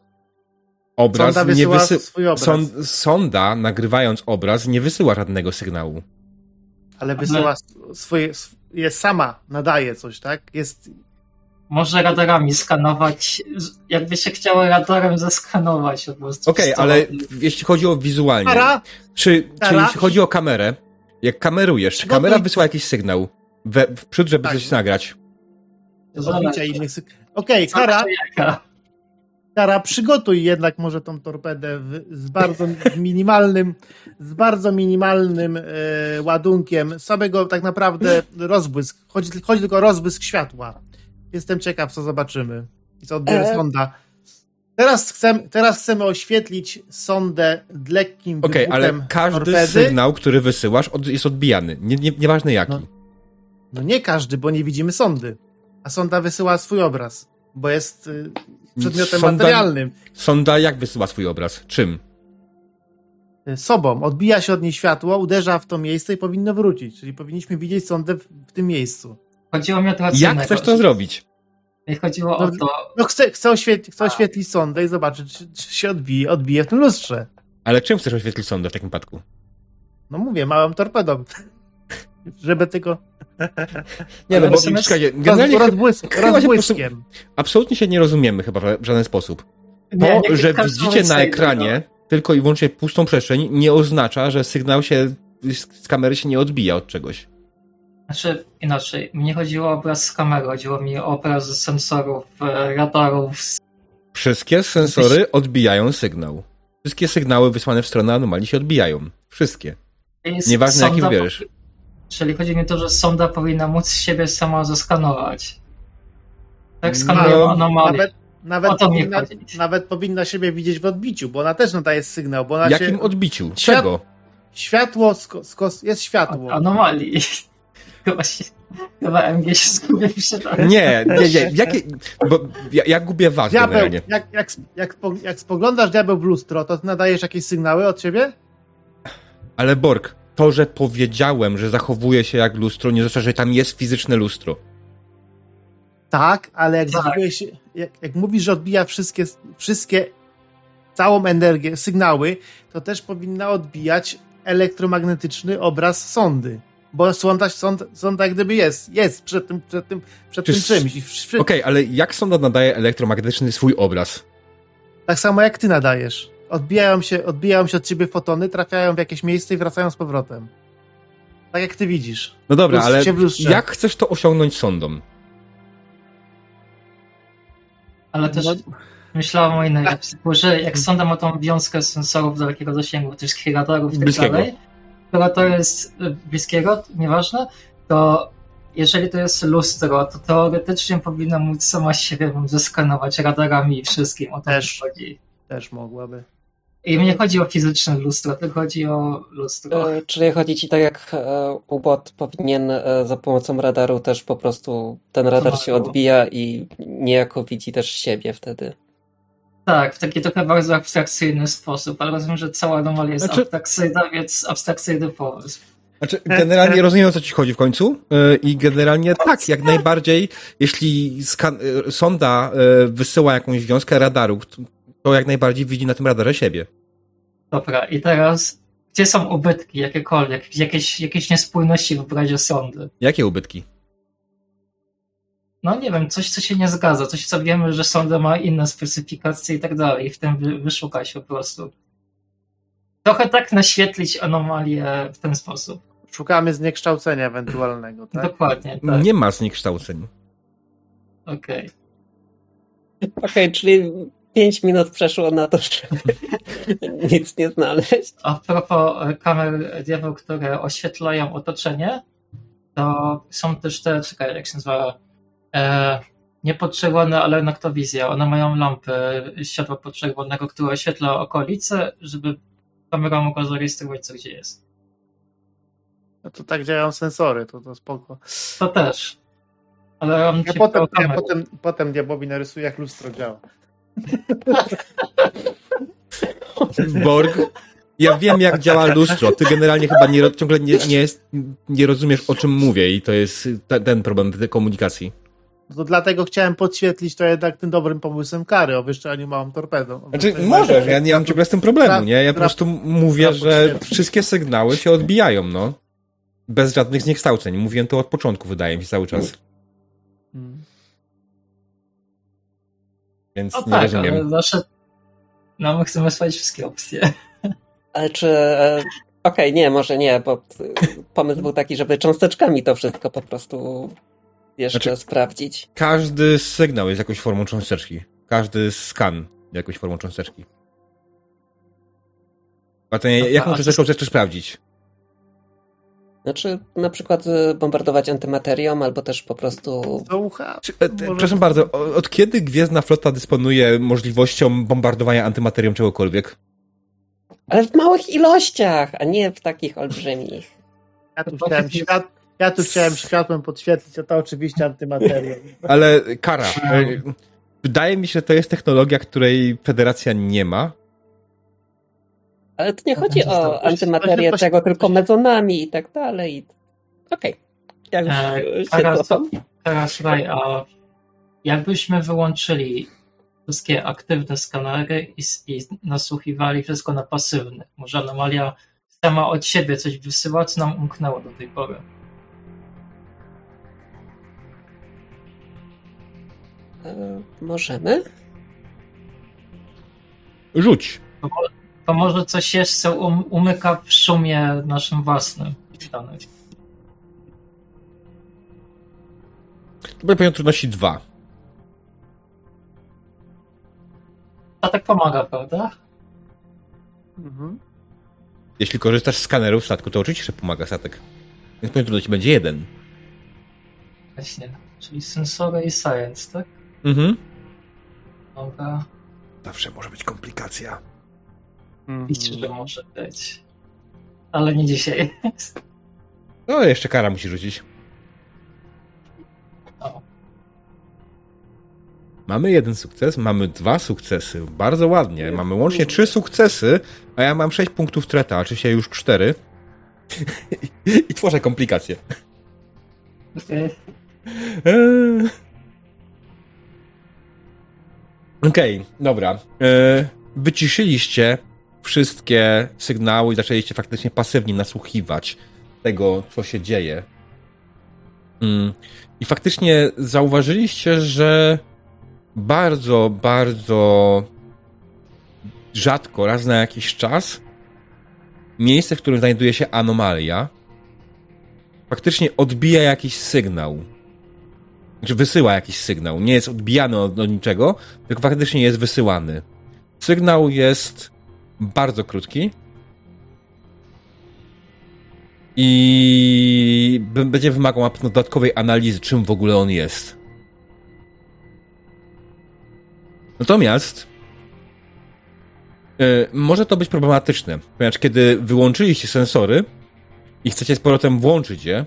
[1.00, 2.00] Obraz sonda nie wysy...
[2.00, 2.90] swój obraz.
[2.90, 6.02] sonda, nagrywając obraz, nie wysyła żadnego sygnału.
[7.00, 7.56] Ale wysyła
[7.94, 8.32] swoje,
[8.74, 10.42] jest sama, nadaje coś, tak?
[10.54, 10.90] Jest
[11.70, 13.42] może radarami skanować,
[13.90, 16.52] jakby się chciało radarem zeskanować po prostu.
[16.52, 17.06] Okej, okay, ale
[17.40, 18.82] jeśli chodzi o wizualnie, Kara?
[19.14, 19.70] czy, Kara?
[19.70, 20.74] czy jeśli chodzi o kamerę,
[21.22, 23.28] jak kamerujesz, czy kamera wysyła jakiś sygnał
[23.66, 24.54] we, w przód, żeby tak.
[24.54, 25.16] coś nagrać?
[27.36, 27.86] Okej, okay,
[28.36, 28.69] Kara,
[29.60, 32.68] Kara, przygotuj jednak może tą torpedę w, z bardzo
[32.98, 33.76] minimalnym,
[34.20, 35.62] z bardzo minimalnym e,
[36.22, 40.82] ładunkiem, samego tak naprawdę rozbłysk, chodzi, chodzi tylko o rozbłysk światła.
[41.34, 42.66] Jestem ciekaw, co zobaczymy.
[43.02, 43.56] I co odbierze e...
[43.56, 43.94] sonda.
[44.76, 49.68] Teraz chcemy, teraz chcemy oświetlić sondę lekkim Okej, okay, ale każdy torpedy.
[49.68, 51.78] sygnał, który wysyłasz, jest odbijany.
[51.82, 52.72] Nie, nie, nieważne jaki.
[52.72, 52.82] No,
[53.74, 55.38] no, nie każdy, bo nie widzimy sondy.
[55.84, 58.32] A sonda wysyła swój obraz, bo jest y,
[58.80, 59.92] przedmiotem sonda, materialnym.
[60.14, 61.64] Sonda jak wysyła swój obraz?
[61.68, 62.00] Czym?
[63.48, 64.04] Y, sobą.
[64.04, 67.00] Odbija się od niej światło, uderza w to miejsce i powinno wrócić.
[67.00, 69.18] Czyli powinniśmy widzieć sondę w, w tym miejscu.
[69.52, 71.26] Chodziło mi o to Jak chcesz to zrobić?
[72.02, 72.94] Chodziło no, o to.
[72.98, 76.68] No chcę, chcę, oświetlić, chcę oświetlić sondę i zobaczyć, czy, czy, się odbije, odbije w
[76.68, 77.28] tym lustrze.
[77.64, 79.22] Ale czym chcesz oświetlić sondę w takim przypadku?
[80.10, 81.24] No mówię, małym torpedą.
[82.38, 82.98] Żeby tylko.
[84.30, 87.04] Nie, no bo czekajcie, generalnie rozbłysk, rozbłyskiem.
[87.36, 89.46] absolutnie się nie rozumiemy chyba w żaden sposób.
[89.90, 94.44] To, nie, nie, że widzicie na ekranie tylko i wyłącznie pustą przestrzeń, nie oznacza, że
[94.44, 95.14] sygnał się
[95.82, 97.28] z kamery się nie odbija od czegoś.
[98.06, 102.76] Znaczy, inaczej, mnie chodziło o obraz z kamery, chodziło mi o obraz z sensorów, e,
[102.76, 103.42] radarów.
[104.14, 106.44] Wszystkie sensory odbijają sygnał.
[106.84, 109.10] Wszystkie sygnały wysłane w stronę anomalii się odbijają.
[109.30, 109.76] Wszystkie.
[110.48, 111.46] Nieważne jaki wybierzesz.
[112.10, 115.60] Czyli chodzi mi o to, że sonda powinna móc siebie sama zaskanować.
[116.82, 117.98] Tak skanują no, anomalię.
[117.98, 118.14] Nawet,
[118.44, 119.22] nawet, powinna,
[119.58, 122.46] nawet powinna siebie widzieć w odbiciu, bo ona też nadaje sygnał.
[122.46, 123.00] Bo ona Jakim się...
[123.00, 123.52] odbiciu?
[123.56, 124.00] Czego?
[124.52, 125.14] Światło,
[125.44, 126.54] skos, jest światło.
[126.54, 127.22] Anomalii.
[128.06, 128.44] Chyba się,
[129.00, 130.10] chyba MG się zgubił
[130.58, 131.52] Nie, nie, nie.
[131.54, 131.82] Jakie,
[132.30, 132.40] bo
[132.72, 134.02] ja, ja gubię was diabeł, generalnie.
[134.08, 138.34] Jak, jak, jak, jak spoglądasz diabeł w lustro, to ty nadajesz jakieś sygnały od siebie?
[139.58, 143.78] Ale Borg, to, że powiedziałem, że zachowuje się jak lustro, nie oznacza, że tam jest
[143.78, 144.56] fizyczne lustro.
[146.10, 147.32] Tak, ale jak, tak.
[147.32, 147.46] Się,
[147.76, 149.26] jak, jak mówisz, że odbija wszystkie,
[149.58, 150.06] wszystkie,
[150.94, 152.38] całą energię, sygnały,
[152.74, 156.60] to też powinna odbijać elektromagnetyczny obraz sondy
[156.94, 160.02] bo sonda, sonda, sonda jak gdyby jest, jest przed tym, przed tym,
[160.32, 161.04] przed tym czymś.
[161.28, 164.24] Okej, okay, ale jak sonda nadaje elektromagnetyczny swój obraz?
[165.06, 166.39] Tak samo jak ty nadajesz.
[166.50, 170.48] Odbijają się, odbijają się od ciebie fotony, trafiają w jakieś miejsce i wracają z powrotem.
[171.52, 172.36] Tak jak ty widzisz.
[172.50, 173.04] No dobra, ale
[173.40, 175.02] jak chcesz to osiągnąć sądom?
[178.12, 178.54] Ale też no.
[179.14, 183.94] myślałam o innej opcji, że jak sonda ma tą wiązkę sensorów dalekiego zasięgu, tych radarów
[183.94, 184.56] i tak dalej,
[185.08, 187.48] która to jest y, bliskiego, nieważne,
[187.88, 188.30] to
[188.76, 194.34] jeżeli to jest lustro, to teoretycznie powinna móc sama siebie zeskanować radarami i wszystkim.
[194.34, 195.20] O to też, chodzi.
[195.48, 196.24] Też mogłaby.
[196.90, 199.94] I mnie chodzi o fizyczne lustro, tylko chodzi o lustro.
[199.94, 204.36] E, czyli chodzi ci tak jak e, ubot powinien e, za pomocą radaru też po
[204.36, 208.74] prostu ten radar się odbija i niejako widzi też siebie wtedy.
[209.66, 213.42] Tak, w taki trochę bardzo abstrakcyjny sposób, ale rozumiem, że cała anomalia jest znaczy...
[213.42, 215.60] abstrakcyjna, więc abstrakcyjny pomysł.
[215.98, 218.00] Znaczy, generalnie rozumiem, o co ci chodzi w końcu
[218.42, 220.30] i generalnie tak, jak najbardziej,
[220.60, 221.18] jeśli
[221.90, 222.52] sonda
[222.88, 224.40] wysyła jakąś wiązkę radaru,
[225.02, 226.66] to jak najbardziej widzi na tym radarze siebie.
[227.52, 228.60] Dobra, i teraz
[228.94, 230.58] gdzie są ubytki jakiekolwiek?
[230.58, 232.90] Jakieś, jakieś niespójności w obrazie sądy?
[233.02, 233.64] Jakie ubytki?
[235.64, 238.68] No nie wiem, coś co się nie zgadza, coś co wiemy, że sąda ma inne
[238.68, 241.72] specyfikacje i tak dalej i w tym wy, wyszukać po prostu.
[243.04, 245.82] Trochę tak naświetlić anomalię w ten sposób.
[246.12, 248.24] Szukamy zniekształcenia ewentualnego, tak?
[248.24, 249.04] Dokładnie, tak.
[249.04, 250.08] Nie ma zniekształceń.
[251.26, 251.70] Okej.
[253.00, 253.12] Okay.
[253.16, 253.92] Okej, okay, czyli
[254.40, 256.16] 5 minut przeszło na to, żeby
[257.12, 258.14] nic nie znaleźć.
[258.24, 262.02] A propos e, kamer diabeł, które oświetlają otoczenie,
[262.76, 264.98] to są też te, czekaj, jak się nazywa,
[265.56, 266.00] e,
[266.44, 268.10] nie podczerwone, ale noktowizja.
[268.10, 268.92] One mają lampy
[269.44, 272.40] światła podczerwonego, które oświetla okolice, żeby
[272.92, 274.66] kamera mogła zarejestrować, co gdzie jest.
[276.24, 278.18] No to tak działają sensory, to, to spoko.
[278.60, 279.18] To też.
[280.00, 283.40] Ale on ja potem, ja potem, potem diabłowi narysuje, jak lustro działa.
[287.04, 287.38] Borg,
[288.00, 289.32] ja wiem, jak działa lustro.
[289.32, 291.26] Ty generalnie chyba nie, ciągle nie, nie, jest,
[291.70, 293.50] nie rozumiesz, o czym mówię, i to jest
[293.86, 295.12] ten problem tej komunikacji.
[295.70, 300.10] No to dlatego chciałem podświetlić to jednak tym dobrym pomysłem kary o wyszczelaniu małą torpedą.
[300.10, 302.24] Znaczy, możesz, ja nie mam ciągle z tym problemu, nie?
[302.24, 305.74] Ja po prostu mówię, że wszystkie sygnały się odbijają, no.
[306.48, 307.58] Bez żadnych zniekształceń.
[307.58, 309.34] Mówiłem to od początku, wydaje mi się, cały czas.
[310.34, 310.59] Hmm.
[313.40, 314.14] Więc no nie tak, rozumiem.
[314.14, 314.62] Ale nasze...
[315.60, 317.14] No my chcemy sprawdzić wszystkie opcje.
[317.94, 318.30] Ale czy...
[318.30, 318.80] E,
[319.24, 320.44] okej, okay, nie, może nie, bo
[321.14, 323.90] pomysł był taki, żeby cząsteczkami to wszystko po prostu
[324.58, 325.70] jeszcze znaczy, sprawdzić.
[325.74, 328.04] Każdy sygnał jest jakąś formą cząsteczki.
[328.28, 330.46] Każdy skan jakąś formą cząsteczki.
[332.92, 334.58] A no jaką cząsteczką chcesz sprawdzić?
[336.24, 340.04] Znaczy, na przykład y, bombardować antymaterią, albo też po prostu.
[340.62, 346.36] Czy, e, Proszę bardzo, od kiedy Gwiezdna Flota dysponuje możliwością bombardowania antymaterią czegokolwiek?
[347.48, 350.52] Ale w małych ilościach, a nie w takich olbrzymich.
[351.18, 352.08] Ja tu chciałem, świat...
[352.40, 355.36] ja tu chciałem światłem podświetlić, a to oczywiście antymateria.
[355.62, 356.46] Ale kara.
[357.64, 360.72] Wydaje mi się, że to jest technologia, której Federacja nie ma
[362.60, 366.46] ale tu nie chodzi o antymaterię tego, tylko mezonami i tak dalej.
[367.12, 367.34] Okej.
[367.34, 368.04] Okay.
[368.06, 369.10] Ja e, teraz,
[369.64, 370.66] teraz słuchaj, a
[371.44, 372.88] jakbyśmy wyłączyli
[373.44, 377.66] wszystkie aktywne skanery i, i nasłuchiwali wszystko na pasywny.
[377.78, 378.56] Może anomalia
[379.04, 381.76] sama od siebie coś wysyła, co nam umknęło do tej pory.
[386.86, 388.04] E, możemy?
[390.56, 391.59] Rzuć to
[391.94, 395.54] może coś jeszcze um, umyka w szumie naszym własnym.
[400.00, 401.02] To poziom trudności 2.
[404.62, 405.72] A tak pomaga, prawda?
[407.18, 407.60] Mhm.
[408.60, 411.00] Jeśli korzystasz z skanerów statku, to oczywiście, że pomaga statek.
[411.62, 412.66] Więc poziom trudności będzie jeden.
[414.16, 414.50] Właśnie.
[414.80, 416.46] Czyli sensory i science, tak?
[416.84, 417.18] Mhm.
[418.36, 418.86] Dobra.
[419.46, 420.82] Zawsze może być komplikacja.
[421.90, 423.44] Oczywiście, że może być.
[424.32, 425.10] Ale nie dzisiaj.
[426.48, 427.64] No, jeszcze kara musi rzucić.
[429.80, 430.02] O.
[432.28, 434.42] Mamy jeden sukces, mamy dwa sukcesy.
[434.52, 435.32] Bardzo ładnie.
[435.32, 436.80] Mamy łącznie trzy sukcesy,
[437.16, 439.36] a ja mam sześć punktów treta, oczywiście już cztery.
[441.10, 441.96] I tworzę komplikacje.
[443.38, 443.70] Okay.
[448.42, 449.40] Okej, okay, dobra.
[449.62, 451.38] E, wyciszyliście
[451.82, 455.38] wszystkie sygnały i zaczęliście faktycznie pasywnie nasłuchiwać
[455.84, 457.04] tego, co się dzieje.
[458.42, 458.74] Mm.
[459.20, 461.60] I faktycznie zauważyliście, że
[462.36, 464.24] bardzo, bardzo
[465.74, 467.42] rzadko, raz na jakiś czas,
[468.60, 470.50] miejsce, w którym znajduje się anomalia,
[471.90, 473.84] faktycznie odbija jakiś sygnał.
[475.00, 476.20] Znaczy wysyła jakiś sygnał.
[476.20, 477.76] Nie jest odbijany od, od niczego,
[478.08, 479.42] tylko faktycznie jest wysyłany.
[480.00, 481.12] Sygnał jest
[481.60, 482.52] bardzo krótki.
[485.56, 490.18] I będzie wymagał dodatkowej analizy, czym w ogóle on jest.
[493.40, 494.08] Natomiast
[496.00, 499.64] yy, może to być problematyczne, ponieważ kiedy wyłączyliście sensory
[500.44, 501.86] i chcecie z powrotem włączyć je,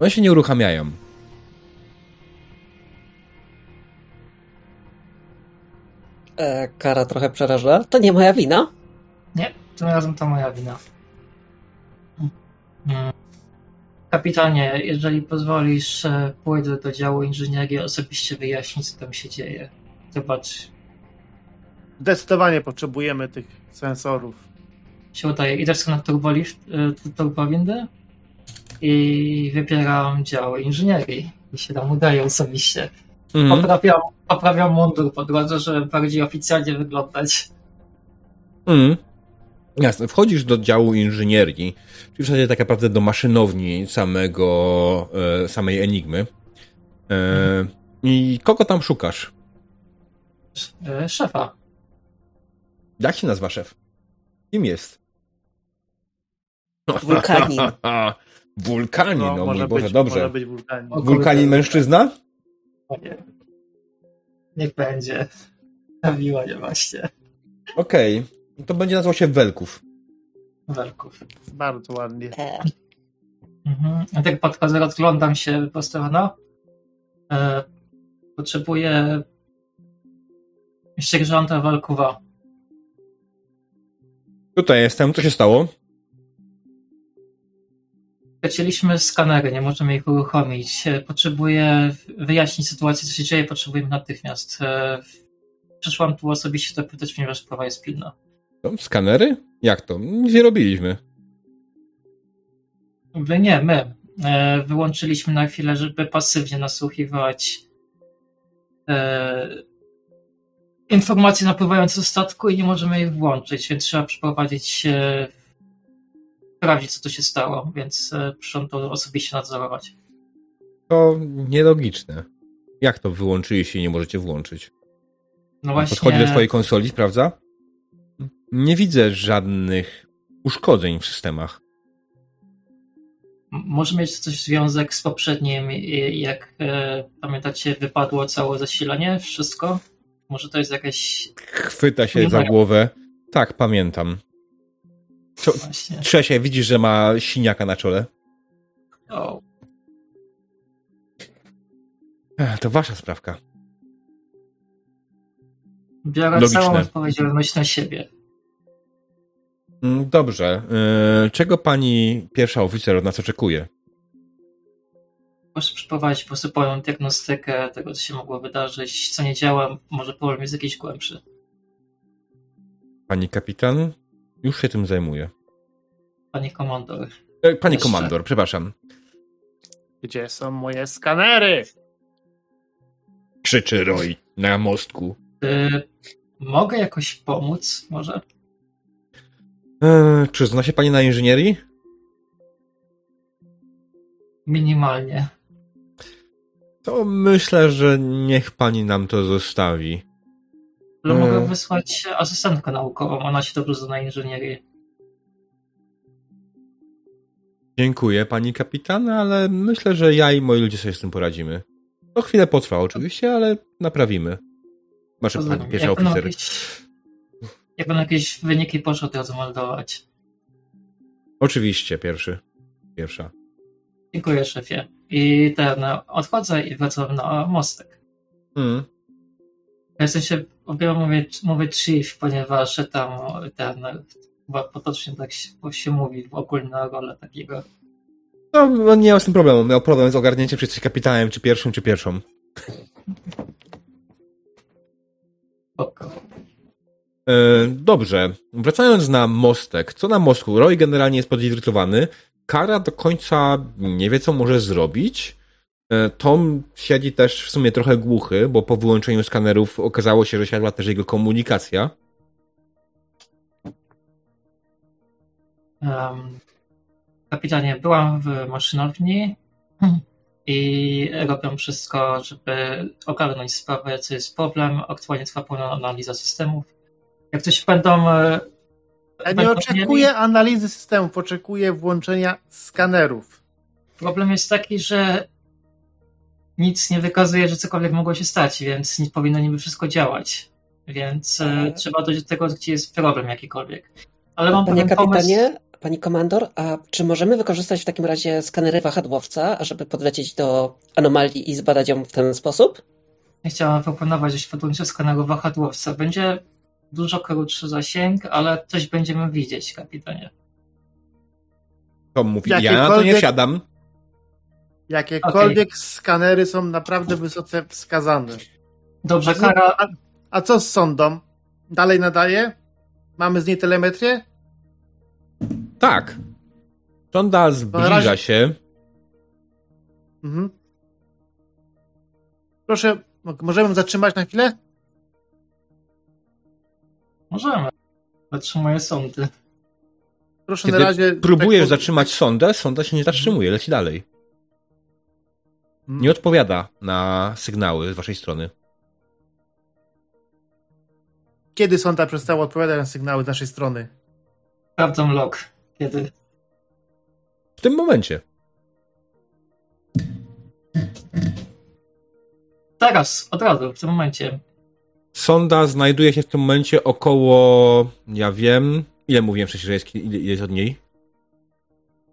[0.00, 0.90] one się nie uruchamiają.
[6.36, 7.84] E, kara trochę przeraża.
[7.84, 8.77] To nie moja wina?
[9.38, 10.78] Nie, tym razem to moja wina.
[12.86, 13.12] Mm.
[14.10, 19.70] Kapitanie, jeżeli pozwolisz, e, pójdę do działu inżynierii osobiście wyjaśnić, co tam się dzieje.
[20.10, 20.68] Zobacz.
[22.00, 24.48] Zdecydowanie potrzebujemy tych sensorów.
[25.12, 25.56] Się udaje.
[25.56, 26.56] Idę w stronę turbolift,
[27.06, 27.86] e, turbowindy
[28.80, 31.30] i wybieram dział inżynierii.
[31.52, 32.90] I się tam udaje osobiście.
[33.34, 33.60] Mhm.
[33.60, 37.50] Poprawiam, poprawiam mundur po drodze, żeby bardziej oficjalnie wyglądać.
[38.66, 39.07] Mhm.
[39.80, 41.74] Jasne, wchodzisz do działu inżynierii,
[42.12, 45.08] czyli w zasadzie tak naprawdę do maszynowni samego,
[45.44, 46.26] e, samej Enigmy.
[47.10, 47.68] E, mhm.
[48.02, 49.32] I kogo tam szukasz?
[50.86, 51.54] E, szefa.
[53.00, 53.74] Jak się nazywa szef?
[54.50, 55.00] Kim jest?
[57.02, 57.60] Wulkanin.
[58.66, 60.14] wulkanin, no, no mój Boże, być, dobrze.
[60.14, 60.90] Może być wulkanin.
[60.90, 62.10] wulkanin mężczyzna?
[63.02, 63.16] Nie.
[64.56, 65.28] Niech będzie.
[66.04, 67.08] Zabiła nie właśnie.
[67.76, 68.18] Okej.
[68.18, 68.37] Okay.
[68.66, 69.82] To będzie nazywał się Welków.
[70.68, 71.24] Welków.
[71.52, 72.30] Bardzo ładnie.
[72.38, 72.58] E.
[73.66, 74.06] Mhm.
[74.12, 76.28] Ja tak podchodzę, rozglądam się po stronę.
[77.32, 77.64] E,
[78.36, 79.22] potrzebuję
[81.00, 82.20] sierżanta Welkuwa.
[84.56, 85.14] Tutaj jestem.
[85.14, 85.68] Co się stało?
[88.44, 90.84] Chcieliśmy skanery, nie możemy ich uruchomić.
[91.06, 94.62] Potrzebuję wyjaśnić sytuację, co się dzieje, potrzebujemy natychmiast.
[94.62, 94.98] E,
[95.80, 98.12] przyszłam tu osobiście dopytać, ponieważ sprawa jest pilna.
[98.62, 99.36] To skanery?
[99.62, 99.98] Jak to?
[99.98, 100.96] Nic nie robiliśmy.
[103.40, 103.94] Nie, my.
[104.24, 107.60] E, wyłączyliśmy na chwilę, żeby pasywnie nasłuchiwać
[108.88, 109.48] e,
[110.88, 114.86] informacje napływające z statku i nie możemy ich włączyć, więc trzeba przeprowadzić
[116.56, 119.96] sprawdzić, co tu się stało, więc e, przyszłam to osobiście nadzorować.
[120.88, 122.24] To nielogiczne.
[122.80, 124.70] Jak to wyłączyliście i nie możecie włączyć?
[125.62, 125.96] No właśnie.
[125.96, 127.32] Podchodzi do swojej konsoli, sprawdza?
[128.52, 130.06] Nie widzę żadnych
[130.44, 131.60] uszkodzeń w systemach.
[133.50, 135.70] Może mieć coś związek z poprzednim,
[136.12, 139.78] jak e, pamiętacie, wypadło całe zasilanie, wszystko?
[140.28, 141.28] Może to jest jakaś.
[141.36, 142.88] Chwyta się za głowę.
[143.32, 144.16] Tak, pamiętam.
[145.34, 145.52] Co,
[146.02, 148.04] Trzesie, widzisz, że ma siniaka na czole?
[149.10, 149.40] O.
[152.60, 153.36] To wasza sprawka.
[156.06, 156.60] Biorę Logiczne.
[156.60, 158.08] całą odpowiedzialność na siebie.
[159.82, 160.62] Mm, dobrze.
[161.26, 163.68] E, czego pani pierwsza oficer od nas oczekuje?
[165.52, 170.14] Proszę przeprowadzić po prostu pełną diagnostykę tego, co się mogło wydarzyć, co nie działa, może
[170.14, 171.22] problem jest jakiś głębszy.
[173.08, 173.92] Pani kapitan?
[174.42, 175.28] Już się tym zajmuję.
[176.32, 177.08] Panie komandor.
[177.42, 177.90] E, panie Jeszcze.
[177.90, 178.72] komandor, przepraszam.
[180.02, 181.64] Gdzie są moje skanery?
[183.42, 185.16] Krzyczy Roy na mostku.
[185.44, 185.82] Y
[186.40, 188.20] mogę jakoś pomóc, może?
[189.82, 191.56] E, czy zna się pani na inżynierii?
[194.46, 195.28] Minimalnie.
[196.82, 200.02] To myślę, że niech pani nam to zostawi.
[201.04, 201.46] Ale mogę e.
[201.46, 204.68] wysłać asystentkę naukową, ona się dobrze zna na inżynierii.
[207.78, 211.62] Dziękuję, pani kapitan, ale myślę, że ja i moi ludzie sobie z tym poradzimy.
[212.14, 214.38] To chwilę potrwa oczywiście, ale naprawimy.
[215.20, 216.26] Masz pani pierwsza oficer.
[216.26, 216.87] Jakieś,
[217.78, 220.04] jak będą jakieś wyniki, proszę od razu meldować.
[221.40, 222.38] Oczywiście, pierwszy.
[222.96, 223.30] Pierwsza.
[224.14, 224.88] Dziękuję, szefie.
[225.10, 228.00] I ten, odchodzę i wracam na mostek.
[228.56, 228.82] Mm.
[230.00, 230.94] Ja w sensie, mówię,
[231.42, 233.10] mówię chief, ponieważ tam
[233.56, 233.84] ten
[234.48, 237.62] Chyba potocznie tak się, się mówi w ogólna rola takiego.
[238.52, 239.64] No, on nie miał z tym problemu.
[239.64, 242.20] Miał problem z ogarnięciem, czy jesteś kapitanem, czy pierwszą, czy pierwszą.
[245.76, 246.27] Oko.
[247.28, 248.32] E, dobrze.
[248.52, 249.94] Wracając na mostek.
[249.94, 250.58] Co na mostku?
[250.58, 252.08] Roy generalnie jest podirytowany.
[252.46, 255.36] Kara do końca nie wie, co może zrobić.
[255.90, 260.46] E, Tom siedzi też w sumie trochę głuchy, bo po wyłączeniu skanerów okazało się, że
[260.46, 261.90] siadła też jego komunikacja.
[265.82, 266.38] Um,
[267.30, 269.36] kapitanie, byłam w maszynowni
[270.46, 274.80] i robią wszystko, żeby ogarnąć sprawę, co jest problem.
[274.88, 276.77] Aktualnie trwa pełna analiza systemów.
[277.32, 278.08] Jak coś będą.
[278.10, 278.40] E,
[279.26, 280.16] ja nie oczekuję mieli...
[280.16, 283.42] analizy systemów, oczekuję włączenia skanerów.
[283.98, 285.28] Problem jest taki, że
[286.58, 290.50] nic nie wykazuje, że cokolwiek mogło się stać, więc nie powinno niby wszystko działać.
[290.88, 293.92] Więc e, trzeba dojść do tego, gdzie jest problem jakikolwiek.
[294.36, 295.58] Ale mam Panie kapitanie, pomysł...
[295.80, 301.50] pani komandor, a czy możemy wykorzystać w takim razie skanery wahadłowca, żeby podlecieć do anomalii
[301.50, 302.82] i zbadać ją w ten sposób?
[303.44, 305.94] Nie chciałam proponować oświadczenia skaneru wahadłowca.
[305.94, 306.38] Będzie
[306.92, 310.30] dużo krótszy zasięg, ale coś będziemy widzieć, kapitanie.
[312.14, 313.60] To mówi, ja na to nie wsiadam.
[314.88, 315.78] Jakiekolwiek okay.
[315.78, 318.36] skanery są naprawdę wysoce wskazane.
[319.04, 319.74] Dobrze, Kara.
[319.78, 319.86] A,
[320.30, 321.20] a co z sondą?
[321.70, 322.52] Dalej nadaje?
[323.18, 324.20] Mamy z niej telemetrię?
[325.78, 326.16] Tak.
[327.12, 328.16] Sonda zbliża razie...
[328.16, 328.54] się.
[330.24, 330.50] Mhm.
[332.66, 332.98] Proszę,
[333.42, 334.67] możemy zatrzymać na chwilę?
[337.30, 337.68] Możemy.
[338.32, 339.28] Zatrzymuję sondy.
[340.46, 341.12] Proszę Kiedy na razie.
[341.12, 341.68] Próbujesz tak...
[341.68, 344.02] zatrzymać sondę, sonda się nie zatrzymuje, leci dalej.
[345.88, 348.50] Nie odpowiada na sygnały z waszej strony.
[351.54, 353.88] Kiedy sonda przestała odpowiadać na sygnały z naszej strony?
[354.72, 355.38] Sprawdzam log.
[355.78, 356.12] Kiedy?
[357.56, 358.20] W tym momencie.
[362.78, 364.38] Teraz, od razu, w tym momencie.
[365.18, 370.18] Sonda znajduje się w tym momencie około, ja wiem, ile mówiłem wcześniej, że jest, ile
[370.18, 370.76] jest od niej?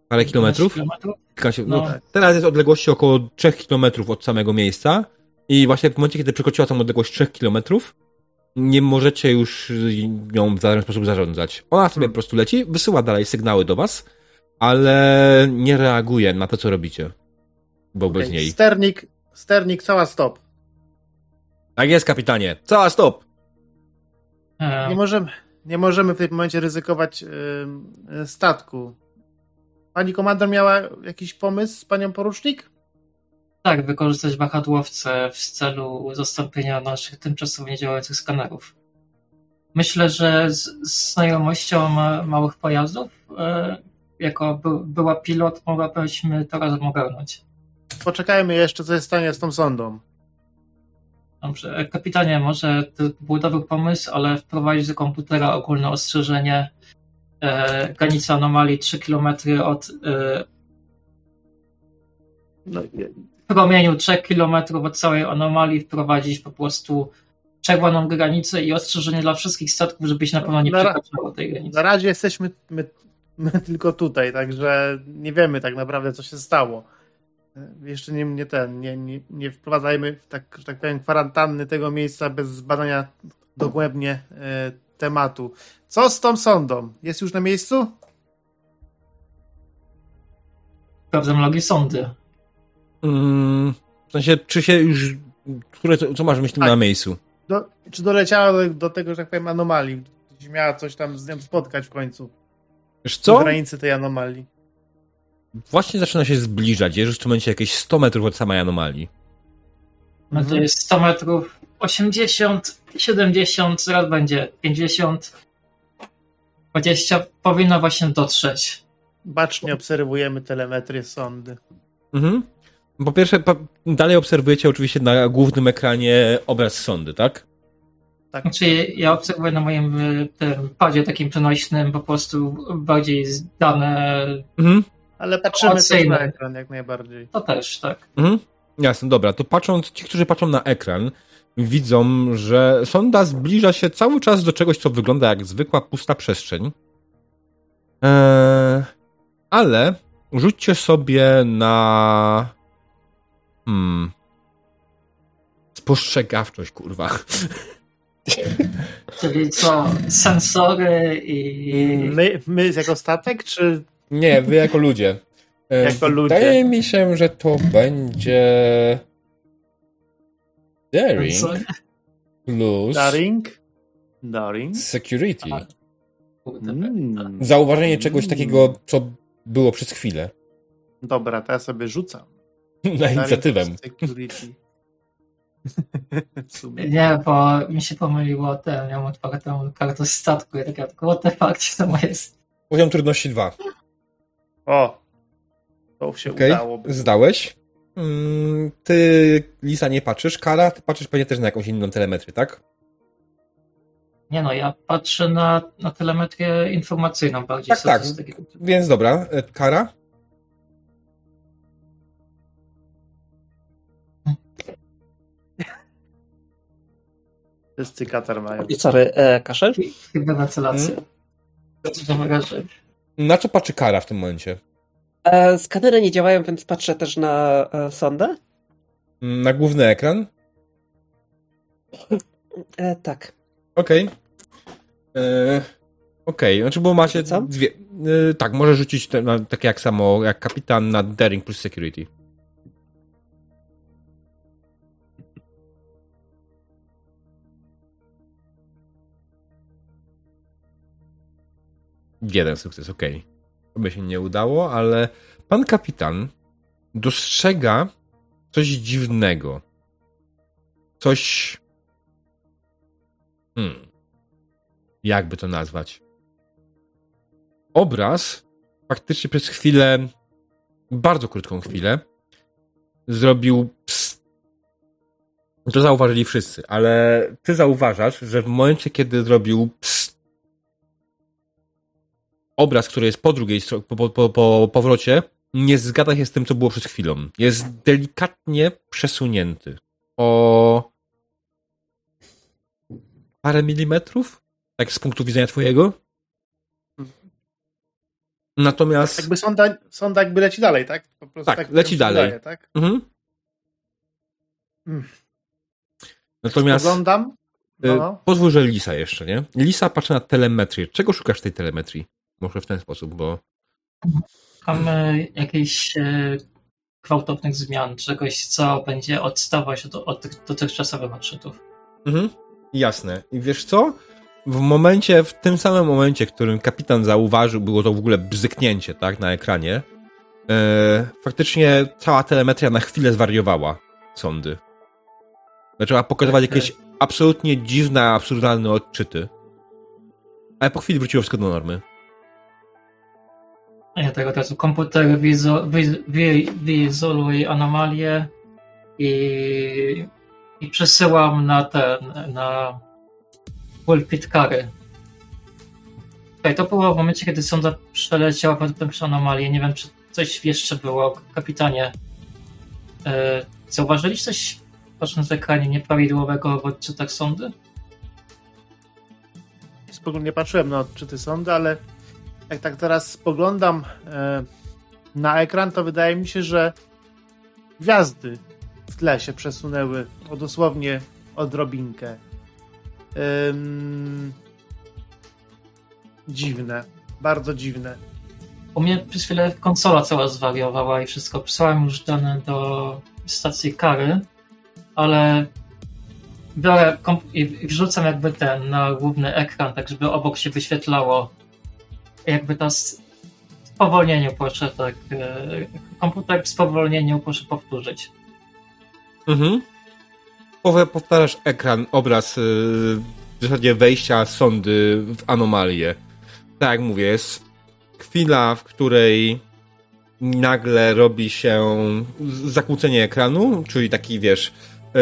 [0.08, 0.74] Parę kilometrów?
[0.74, 1.16] kilometrów?
[1.58, 1.78] No.
[1.78, 1.88] no.
[2.12, 5.06] Teraz jest odległości około 3 kilometrów od samego miejsca
[5.50, 7.96] i właśnie w momencie, kiedy przekroczyła tą odległość 3 kilometrów,
[8.56, 9.72] nie możecie już
[10.34, 11.64] nią w żaden sposób zarządzać.
[11.70, 12.12] Ona sobie hmm.
[12.12, 14.06] po prostu leci, wysyła dalej sygnały do was,
[14.60, 17.12] ale nie reaguje na to, co robicie
[17.96, 18.34] wobec okay.
[18.34, 18.52] niej.
[18.52, 20.45] Sternik, sternik, cała stop.
[21.76, 22.56] Tak jest, kapitanie.
[22.64, 23.26] Cała stop.
[24.90, 25.32] Nie możemy,
[25.66, 28.96] nie możemy w tym momencie ryzykować yy, statku.
[29.94, 32.70] Pani komandor miała jakiś pomysł z panią porucznik?
[33.62, 38.76] Tak, wykorzystać wahadłowce w celu zastąpienia naszych tymczasowo niedziałających skanerów.
[39.76, 41.90] Myślę, że z, z znajomością
[42.26, 43.78] małych pojazdów, e,
[44.20, 47.42] jako by, była pilot, mogłabyśmy to razem ogarnąć.
[48.04, 50.00] Poczekajmy jeszcze, co się stanie z tą sondą.
[51.92, 56.70] Kapitanie, może to był dobry pomysł, ale wprowadzić do komputera ogólne ostrzeżenie
[57.42, 59.28] e, granica anomalii 3 km
[59.64, 60.44] od e,
[62.66, 62.82] no,
[63.48, 67.12] promieniu 3 km od całej anomalii wprowadzić po prostu
[67.62, 71.76] czerwoną granicę i ostrzeżenie dla wszystkich statków, żebyś na pewno nie na, przekraczało tej granicy.
[71.76, 72.90] Na razie jesteśmy my,
[73.38, 76.84] my tylko tutaj, także nie wiemy tak naprawdę, co się stało.
[77.84, 82.30] Jeszcze nie, nie ten, nie, nie, nie wprowadzajmy, tak, że tak powiem, kwarantanny tego miejsca
[82.30, 83.08] bez zbadania
[83.58, 85.54] dogłębnie e, tematu.
[85.88, 86.94] Co z tą sondą?
[87.04, 87.92] Jest już na miejscu?
[91.08, 92.10] Sprawdzam logi sądy.
[93.02, 93.74] Mm,
[94.08, 95.16] w sensie, czy się już.
[95.72, 96.70] Które, co masz myśli tak.
[96.70, 97.18] na miejscu?
[97.48, 100.04] Do, czy doleciała do, do, tego, że tak powiem, anomalii?
[100.40, 102.30] Czy miała coś tam z nią spotkać w końcu?
[103.06, 103.40] Wiesz co?
[103.40, 104.46] W granicy tej anomalii.
[105.72, 106.98] Właśnie zaczyna się zbliżać.
[106.98, 109.10] Jest już w tym momencie jakieś 100 metrów od samej anomalii.
[110.32, 110.62] No to mhm.
[110.62, 115.34] jest 100 metrów, 80, 70, zaraz będzie 50,
[116.72, 117.26] 20.
[117.42, 118.84] Powinno właśnie dotrzeć.
[119.26, 121.58] Bacznie obserwujemy telemetrię sondy.
[122.14, 122.44] Mhm.
[123.06, 123.56] Po pierwsze, po,
[123.86, 127.46] dalej obserwujecie oczywiście na głównym ekranie obraz sondy, tak?
[128.32, 128.42] Tak.
[128.42, 128.66] Znaczy,
[128.96, 129.98] ja obserwuję na moim
[130.38, 133.26] tym padzie takim przenośnym po prostu bardziej
[133.60, 134.26] dane.
[134.58, 134.84] Mhm.
[135.18, 137.28] Ale patrzymy też na ekran jak najbardziej.
[137.28, 138.08] To też, tak.
[138.18, 138.40] Mhm.
[138.78, 139.34] Jasne, dobra.
[139.34, 141.12] To patrząc, ci, którzy patrzą na ekran,
[141.58, 146.72] widzą, że sonda zbliża się cały czas do czegoś, co wygląda jak zwykła pusta przestrzeń.
[148.02, 148.84] Eee,
[149.50, 149.96] ale
[150.34, 152.56] rzućcie sobie na
[153.66, 154.12] Hmm.
[155.74, 157.10] Spostrzegawczość, kurwa.
[159.20, 162.10] Czyli co, sensory i...
[162.10, 163.84] My, my jako statek, czy...
[164.12, 165.20] Nie, wy jako ludzie.
[165.70, 166.36] E, jako ludzie.
[166.36, 169.00] Wydaje mi się, że to będzie...
[170.94, 171.34] Daring
[172.46, 172.96] plus...
[172.96, 173.60] Daring?
[174.24, 174.78] Daring?
[174.78, 175.50] Security.
[176.46, 177.38] Mm.
[177.42, 179.10] Zauważenie czegoś takiego, co
[179.46, 180.30] było przez chwilę.
[181.04, 182.22] Dobra, to ja sobie rzucam.
[183.00, 183.66] Na inicjatywę.
[186.90, 191.32] Nie, bo mi się pomyliło ten, miałem otwartą kartę statku i tak jak, what the
[191.32, 192.38] fuck, to jest?
[192.70, 193.52] Poziom trudności 2.
[194.66, 195.02] O!
[196.00, 196.48] To się okay.
[196.48, 196.84] udało.
[196.86, 197.58] Zdałeś.
[197.96, 200.38] Mm, ty, Lisa, nie patrzysz.
[200.38, 202.64] Kara, ty patrzysz pewnie też na jakąś inną telemetrię, tak?
[204.32, 207.76] Nie no, ja patrzę na, na telemetrię informacyjną bardziej.
[207.76, 208.04] Tak, tak.
[208.62, 209.26] Więc dobra.
[209.32, 209.94] E, Kara?
[217.78, 218.64] Wszyscy katar mają.
[218.64, 219.74] I sorry, e, kaszel?
[220.14, 220.96] Chyba na celację.
[222.08, 222.68] Hmm?
[223.18, 224.58] Na co patrzy Kara w tym momencie?
[225.24, 228.36] E, skanery nie działają, więc patrzę też na e, sondę.
[229.22, 230.26] Na główny ekran?
[232.78, 233.32] E, tak.
[233.76, 234.04] Okej.
[234.04, 234.16] Okay.
[235.24, 235.62] E,
[236.26, 236.62] okej, okay.
[236.62, 237.42] znaczy bo macie Co?
[237.42, 237.68] dwie...
[238.30, 242.06] E, tak, może rzucić te, na, tak jak samo, jak kapitan na Daring plus Security.
[252.34, 252.90] Jeden sukces.
[252.90, 253.24] Okay.
[253.74, 255.10] To by się nie udało, ale
[255.48, 256.28] pan kapitan
[256.96, 257.88] dostrzega
[258.52, 259.62] coś dziwnego.
[260.98, 261.58] Coś.
[263.56, 263.88] Hmm.
[265.04, 266.02] Jakby to nazwać?
[267.74, 268.46] Obraz
[268.88, 270.08] faktycznie przez chwilę,
[270.92, 272.00] bardzo krótką chwilę,
[273.08, 274.22] zrobił ps.
[275.74, 280.05] To zauważyli wszyscy, ale ty zauważasz, że w momencie, kiedy zrobił ps,
[282.58, 285.24] obraz, który jest po drugiej stronie, po, po, po powrocie,
[285.54, 287.30] nie zgadza się z tym, co było przed chwilą.
[287.38, 289.78] Jest delikatnie przesunięty
[290.18, 290.92] o
[293.42, 294.42] parę milimetrów,
[294.76, 295.94] tak z punktu widzenia twojego.
[298.58, 299.18] Natomiast...
[299.20, 301.08] Jakby sonda, sonda jakby leci dalej, tak?
[301.08, 302.24] Po prostu tak, tak leci dalej.
[302.24, 302.70] Wydaje, tak?
[302.76, 303.02] Mhm.
[304.88, 305.08] Hmm.
[306.44, 306.86] Natomiast...
[306.86, 307.36] Oglądam.
[307.80, 307.96] No.
[307.96, 308.22] no.
[308.26, 309.44] Pozwól, że Lisa jeszcze, nie?
[309.56, 310.88] Lisa patrzy na telemetrię.
[310.88, 312.06] Czego szukasz w tej telemetrii?
[312.42, 313.40] Może w ten sposób, bo.
[314.68, 316.38] Mamy jakieś e,
[317.04, 321.60] gwałtownych zmian, czegoś, co będzie odstawać od, od tych dotychczasowych odczytów.
[322.06, 322.30] Mhm,
[322.74, 323.24] jasne.
[323.32, 323.94] I wiesz co?
[324.48, 328.94] W momencie, w tym samym momencie, w którym kapitan zauważył, było to w ogóle bzyknięcie,
[328.94, 329.82] tak, na ekranie,
[330.50, 333.78] e, faktycznie cała telemetria na chwilę zwariowała
[334.16, 334.58] sądy.
[335.80, 339.28] Zaczęła pokazywać jakieś absolutnie dziwne, absurdalne odczyty.
[340.60, 341.82] Ale po chwili wróciło wszystko do normy.
[344.14, 347.04] Tego teraz komputer wizu, wiz,
[347.46, 348.28] anomalię
[349.00, 350.06] i,
[350.62, 351.98] i przesyłam na ten,
[352.34, 352.80] na
[353.86, 354.68] pulpit kary.
[356.40, 359.50] Okay, to było w momencie, kiedy sonda przeleciała tę anomalię.
[359.50, 361.22] Nie wiem, czy coś jeszcze było.
[361.36, 361.92] Kapitanie,
[363.06, 364.60] e, zauważyliście coś,
[365.00, 367.52] patrząc na ekranie, nieprawidłowego w odczytach sondy?
[370.22, 371.78] Nie patrzyłem na odczyty sondy, ale
[372.50, 374.44] jak tak teraz spoglądam e,
[375.16, 376.74] na ekran, to wydaje mi się, że
[377.80, 378.38] gwiazdy
[378.90, 381.02] w tle się przesunęły o dosłownie
[381.36, 382.16] odrobinkę.
[383.50, 384.34] Ym...
[386.28, 386.84] Dziwne,
[387.22, 387.96] bardzo dziwne.
[388.74, 391.40] U mnie przez chwilę konsola cała zwariowała i wszystko.
[391.40, 394.20] Przysłałem już dane do stacji kary,
[394.96, 395.46] ale
[396.58, 396.98] biorę
[397.34, 401.30] i wrzucam jakby ten na główny ekran, tak żeby obok się wyświetlało
[402.28, 402.68] jakby to
[403.76, 405.66] spowolnieniu proszę tak, e,
[406.00, 408.12] komputer w spowolnieniu proszę powtórzyć.
[409.28, 409.62] Mhm.
[410.92, 412.42] Powtarzasz ekran, obraz e,
[413.40, 415.96] w zasadzie wejścia sondy w anomalię.
[416.60, 417.44] Tak jak mówię, jest
[417.98, 419.40] chwila, w której
[420.22, 421.64] nagle robi się
[422.46, 424.54] zakłócenie ekranu, czyli taki, wiesz,
[424.96, 425.00] e,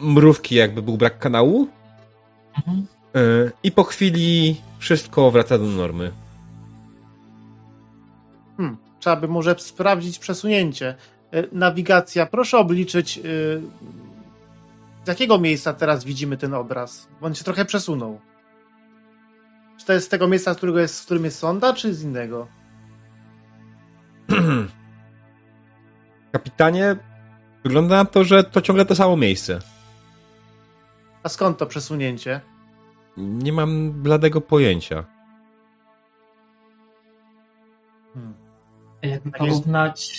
[0.00, 1.68] mrówki jakby był brak kanału.
[2.56, 2.86] Mhm.
[3.62, 6.12] I po chwili wszystko wraca do normy.
[9.06, 10.94] Trzeba by może sprawdzić przesunięcie.
[11.32, 13.22] E, nawigacja, proszę obliczyć, e,
[15.04, 17.08] z jakiego miejsca teraz widzimy ten obraz.
[17.20, 18.20] Bo on się trochę przesunął.
[19.78, 22.02] Czy to jest z tego miejsca, z którego jest, w którym jest sonda, czy z
[22.02, 22.46] innego?
[26.32, 26.96] Kapitanie,
[27.64, 29.58] wygląda na to, że to ciągle to samo miejsce.
[31.22, 32.40] A skąd to przesunięcie?
[33.16, 35.15] Nie mam bladego pojęcia.
[39.08, 40.10] Jakby porównać.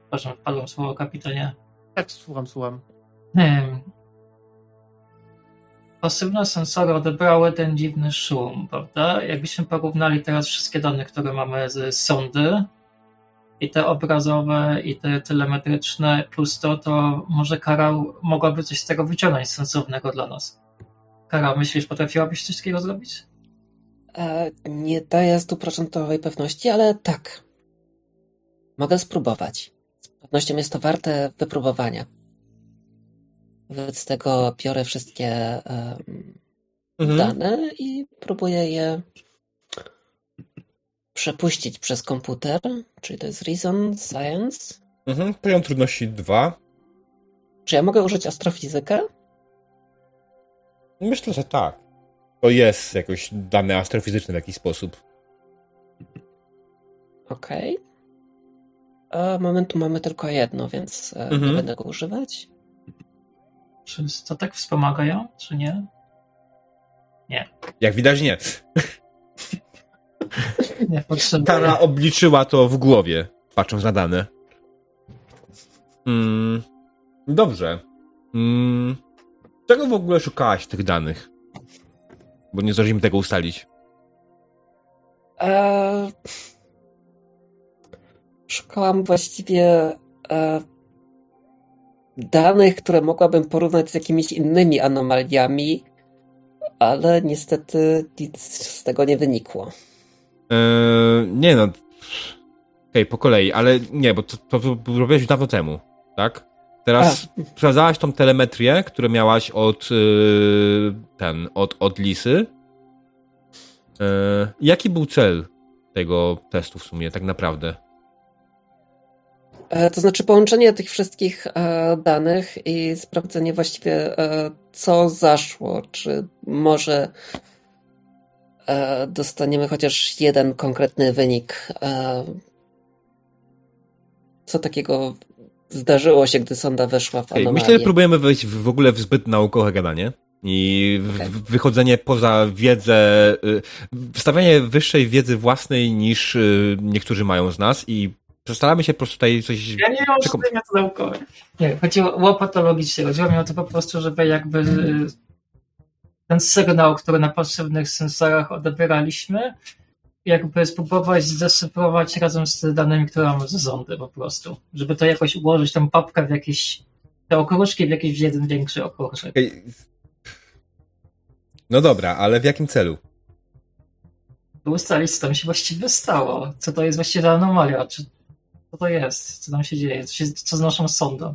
[0.00, 1.54] Przepraszam, wpadłem słowo kapitanie.
[1.94, 2.80] Tak, słucham, słucham.
[3.36, 3.80] Hmm.
[6.00, 9.22] Pasywne sensory odebrały ten dziwny szum, prawda?
[9.22, 12.64] Jakbyśmy porównali teraz wszystkie dane, które mamy z sondy,
[13.60, 19.04] i te obrazowe, i te telemetryczne, plus to, to może Kara mogłaby coś z tego
[19.04, 20.60] wyciągnąć sensownego dla nas.
[21.28, 23.26] Kara, myślisz, potrafiłabyś coś takiego zrobić?
[24.18, 27.44] E, nie daję stuprocentowej pewności, ale tak.
[28.78, 29.72] Mogę spróbować.
[30.00, 32.06] Z pewnością jest to warte wypróbowania.
[33.70, 36.38] Wobec tego biorę wszystkie um,
[36.98, 37.18] mhm.
[37.18, 39.00] dane i próbuję je
[41.12, 42.60] przepuścić przez komputer,
[43.00, 44.74] czyli to jest Reason Science.
[45.06, 46.58] Mhm, poziom trudności 2.
[47.64, 49.00] Czy ja mogę użyć astrofizykę?
[51.00, 51.78] Myślę, że tak.
[52.40, 54.96] To jest jakoś dane astrofizyczne w jakiś sposób.
[57.28, 57.78] Okej.
[57.78, 57.90] Okay.
[59.10, 61.46] A momentu mamy tylko jedno, więc e, mhm.
[61.46, 62.48] nie będę go używać.
[63.84, 65.86] Czy to tak wspomagają, czy nie?
[67.28, 67.48] Nie.
[67.80, 68.36] Jak widać, nie.
[70.88, 71.46] nie potrzebuję.
[71.46, 74.26] Tara obliczyła to w głowie, patrząc na dane.
[76.06, 76.62] Mm,
[77.28, 77.78] dobrze.
[78.34, 78.96] Mm,
[79.68, 81.30] czego w ogóle szukałaś tych danych?
[82.52, 83.66] Bo nie zdążyliśmy tego ustalić.
[85.40, 86.12] Eee,
[88.46, 89.92] szukałam właściwie
[90.30, 90.60] e,
[92.16, 95.84] danych, które mogłabym porównać z jakimiś innymi anomaliami,
[96.78, 99.70] ale niestety nic z tego nie wynikło.
[100.50, 101.62] Eee, nie no.
[101.62, 101.80] Okej,
[102.90, 105.78] okay, po kolei, ale nie, bo to, to, to robiłeś dawno temu,
[106.16, 106.49] tak?
[106.84, 107.44] Teraz A.
[107.44, 112.46] sprawdzałaś tą telemetrię, którą miałaś od yy, ten, od, od Lisy.
[114.00, 114.06] Yy,
[114.60, 115.46] jaki był cel
[115.94, 117.74] tego testu w sumie, tak naprawdę?
[119.70, 125.82] E, to znaczy połączenie tych wszystkich e, danych i sprawdzenie właściwie, e, co zaszło.
[125.90, 127.08] Czy może
[129.08, 131.68] dostaniemy chociaż jeden konkretny wynik.
[134.46, 135.14] Co takiego
[135.70, 137.52] zdarzyło się, gdy sonda weszła w anomalię?
[137.52, 141.28] Myślę, że próbujemy wejść w ogóle w zbyt naukowe gadanie i okay.
[141.48, 143.62] wychodzenie poza wiedzę, y,
[144.14, 148.10] wstawianie wyższej wiedzy własnej niż y, niektórzy mają z nas i
[148.54, 149.68] Staramy się po prostu tutaj coś...
[149.68, 150.38] Ja nie mam Przeko...
[150.38, 151.18] to naukowe.
[151.60, 153.04] Nie, chodziło o patologicznie.
[153.04, 155.06] Chodziło mi o to po prostu, żeby jakby y,
[156.26, 159.54] ten sygnał, który na potrzebnych sensorach odebieraliśmy,
[160.24, 164.56] jakby spróbować zdeszyfrować razem z danymi, które mamy ze zondy po prostu.
[164.74, 166.82] Żeby to jakoś ułożyć, tą papkę w jakieś,
[167.28, 169.34] te okruszki w jakiś jeden większy okruszek.
[171.70, 172.98] No dobra, ale w jakim celu?
[174.64, 176.52] By ustalić, co tam się właściwie stało.
[176.58, 177.86] Co to jest właściwie za anomalia?
[177.86, 178.04] Czy
[178.70, 179.38] co to jest?
[179.38, 180.04] Co tam się dzieje?
[180.04, 181.34] Co, się, co z naszą sondą?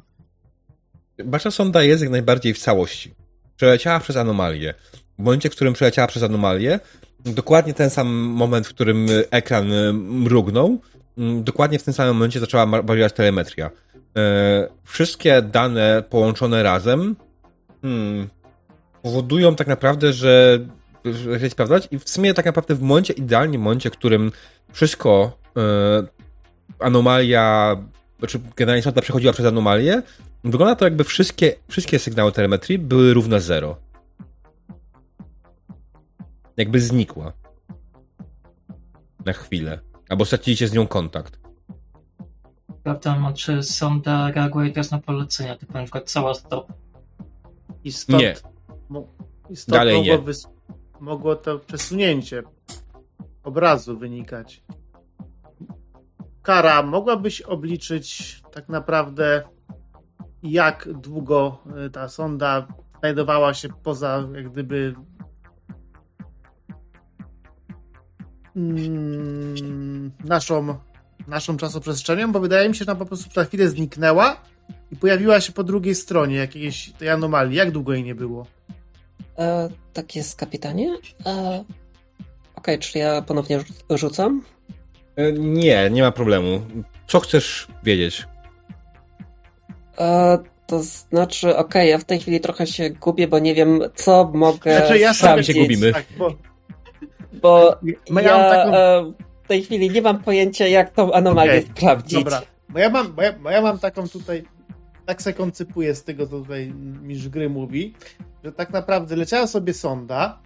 [1.19, 3.15] Wasza sonda jest jak najbardziej w całości.
[3.57, 4.73] Przeleciała przez anomalię.
[5.19, 6.79] W momencie, w którym przeleciała przez anomalię,
[7.25, 10.79] dokładnie ten sam moment, w którym ekran mrugnął,
[11.17, 13.71] dokładnie w tym samym momencie zaczęła bawić telemetria.
[14.17, 17.15] E, wszystkie dane połączone razem
[17.81, 18.27] hmm,
[19.01, 20.59] powodują tak naprawdę, że
[21.39, 24.31] że sprawdzać i w sumie tak naprawdę w momencie, idealnie w momencie, w którym
[24.73, 25.61] wszystko e,
[26.79, 27.77] anomalia,
[28.19, 30.01] znaczy generalnie sonda przechodziła przez anomalię,
[30.51, 33.77] wygląda to jakby wszystkie, wszystkie sygnały telemetrii były równe zero.
[36.57, 37.33] Jakby znikła.
[39.25, 39.79] Na chwilę.
[40.09, 41.39] Albo straciliście z nią kontakt.
[42.79, 46.73] Sprawdzam, czy sonda reaguje teraz na polecenia, typu na przykład cała stop.
[47.83, 48.35] I stąd, nie.
[48.89, 49.07] Mo,
[49.49, 50.33] i stąd Dalej mogło, nie.
[50.99, 52.43] mogło to przesunięcie
[53.43, 54.63] obrazu wynikać.
[56.41, 59.43] Kara, mogłabyś obliczyć tak naprawdę,
[60.51, 62.67] jak długo e, ta sonda
[62.99, 64.95] znajdowała się poza, jak gdyby.
[68.55, 70.77] Mm, naszą,
[71.27, 74.41] naszą czasoprzestrzenią, bo wydaje mi się, że ona po prostu na chwilę zniknęła
[74.91, 77.57] i pojawiła się po drugiej stronie jakiejś tej anomalii.
[77.57, 78.45] Jak długo jej nie było?
[79.37, 80.97] E, tak jest, kapitanie.
[81.25, 81.63] E,
[82.55, 83.59] Okej, okay, czyli ja ponownie
[83.89, 84.43] rzucam?
[85.15, 86.61] E, nie, nie ma problemu.
[87.07, 88.27] Co chcesz wiedzieć?
[89.99, 93.79] E, to znaczy, okej, okay, ja w tej chwili trochę się gubię, bo nie wiem,
[93.95, 95.93] co mogę znaczy, ja Sami się gubimy.
[95.93, 96.35] Tak, bo
[97.41, 98.77] bo ja, ja taką...
[98.77, 99.13] e,
[99.43, 102.23] w tej chwili nie mam pojęcia, jak tą anomalię okay, sprawdzić.
[102.23, 104.43] Dobra, bo ja, mam, bo, ja, bo ja mam taką tutaj,
[105.05, 107.93] tak se koncypuję z tego, co tutaj Misz Gry mówi,
[108.43, 110.39] że tak naprawdę leciała sobie sonda,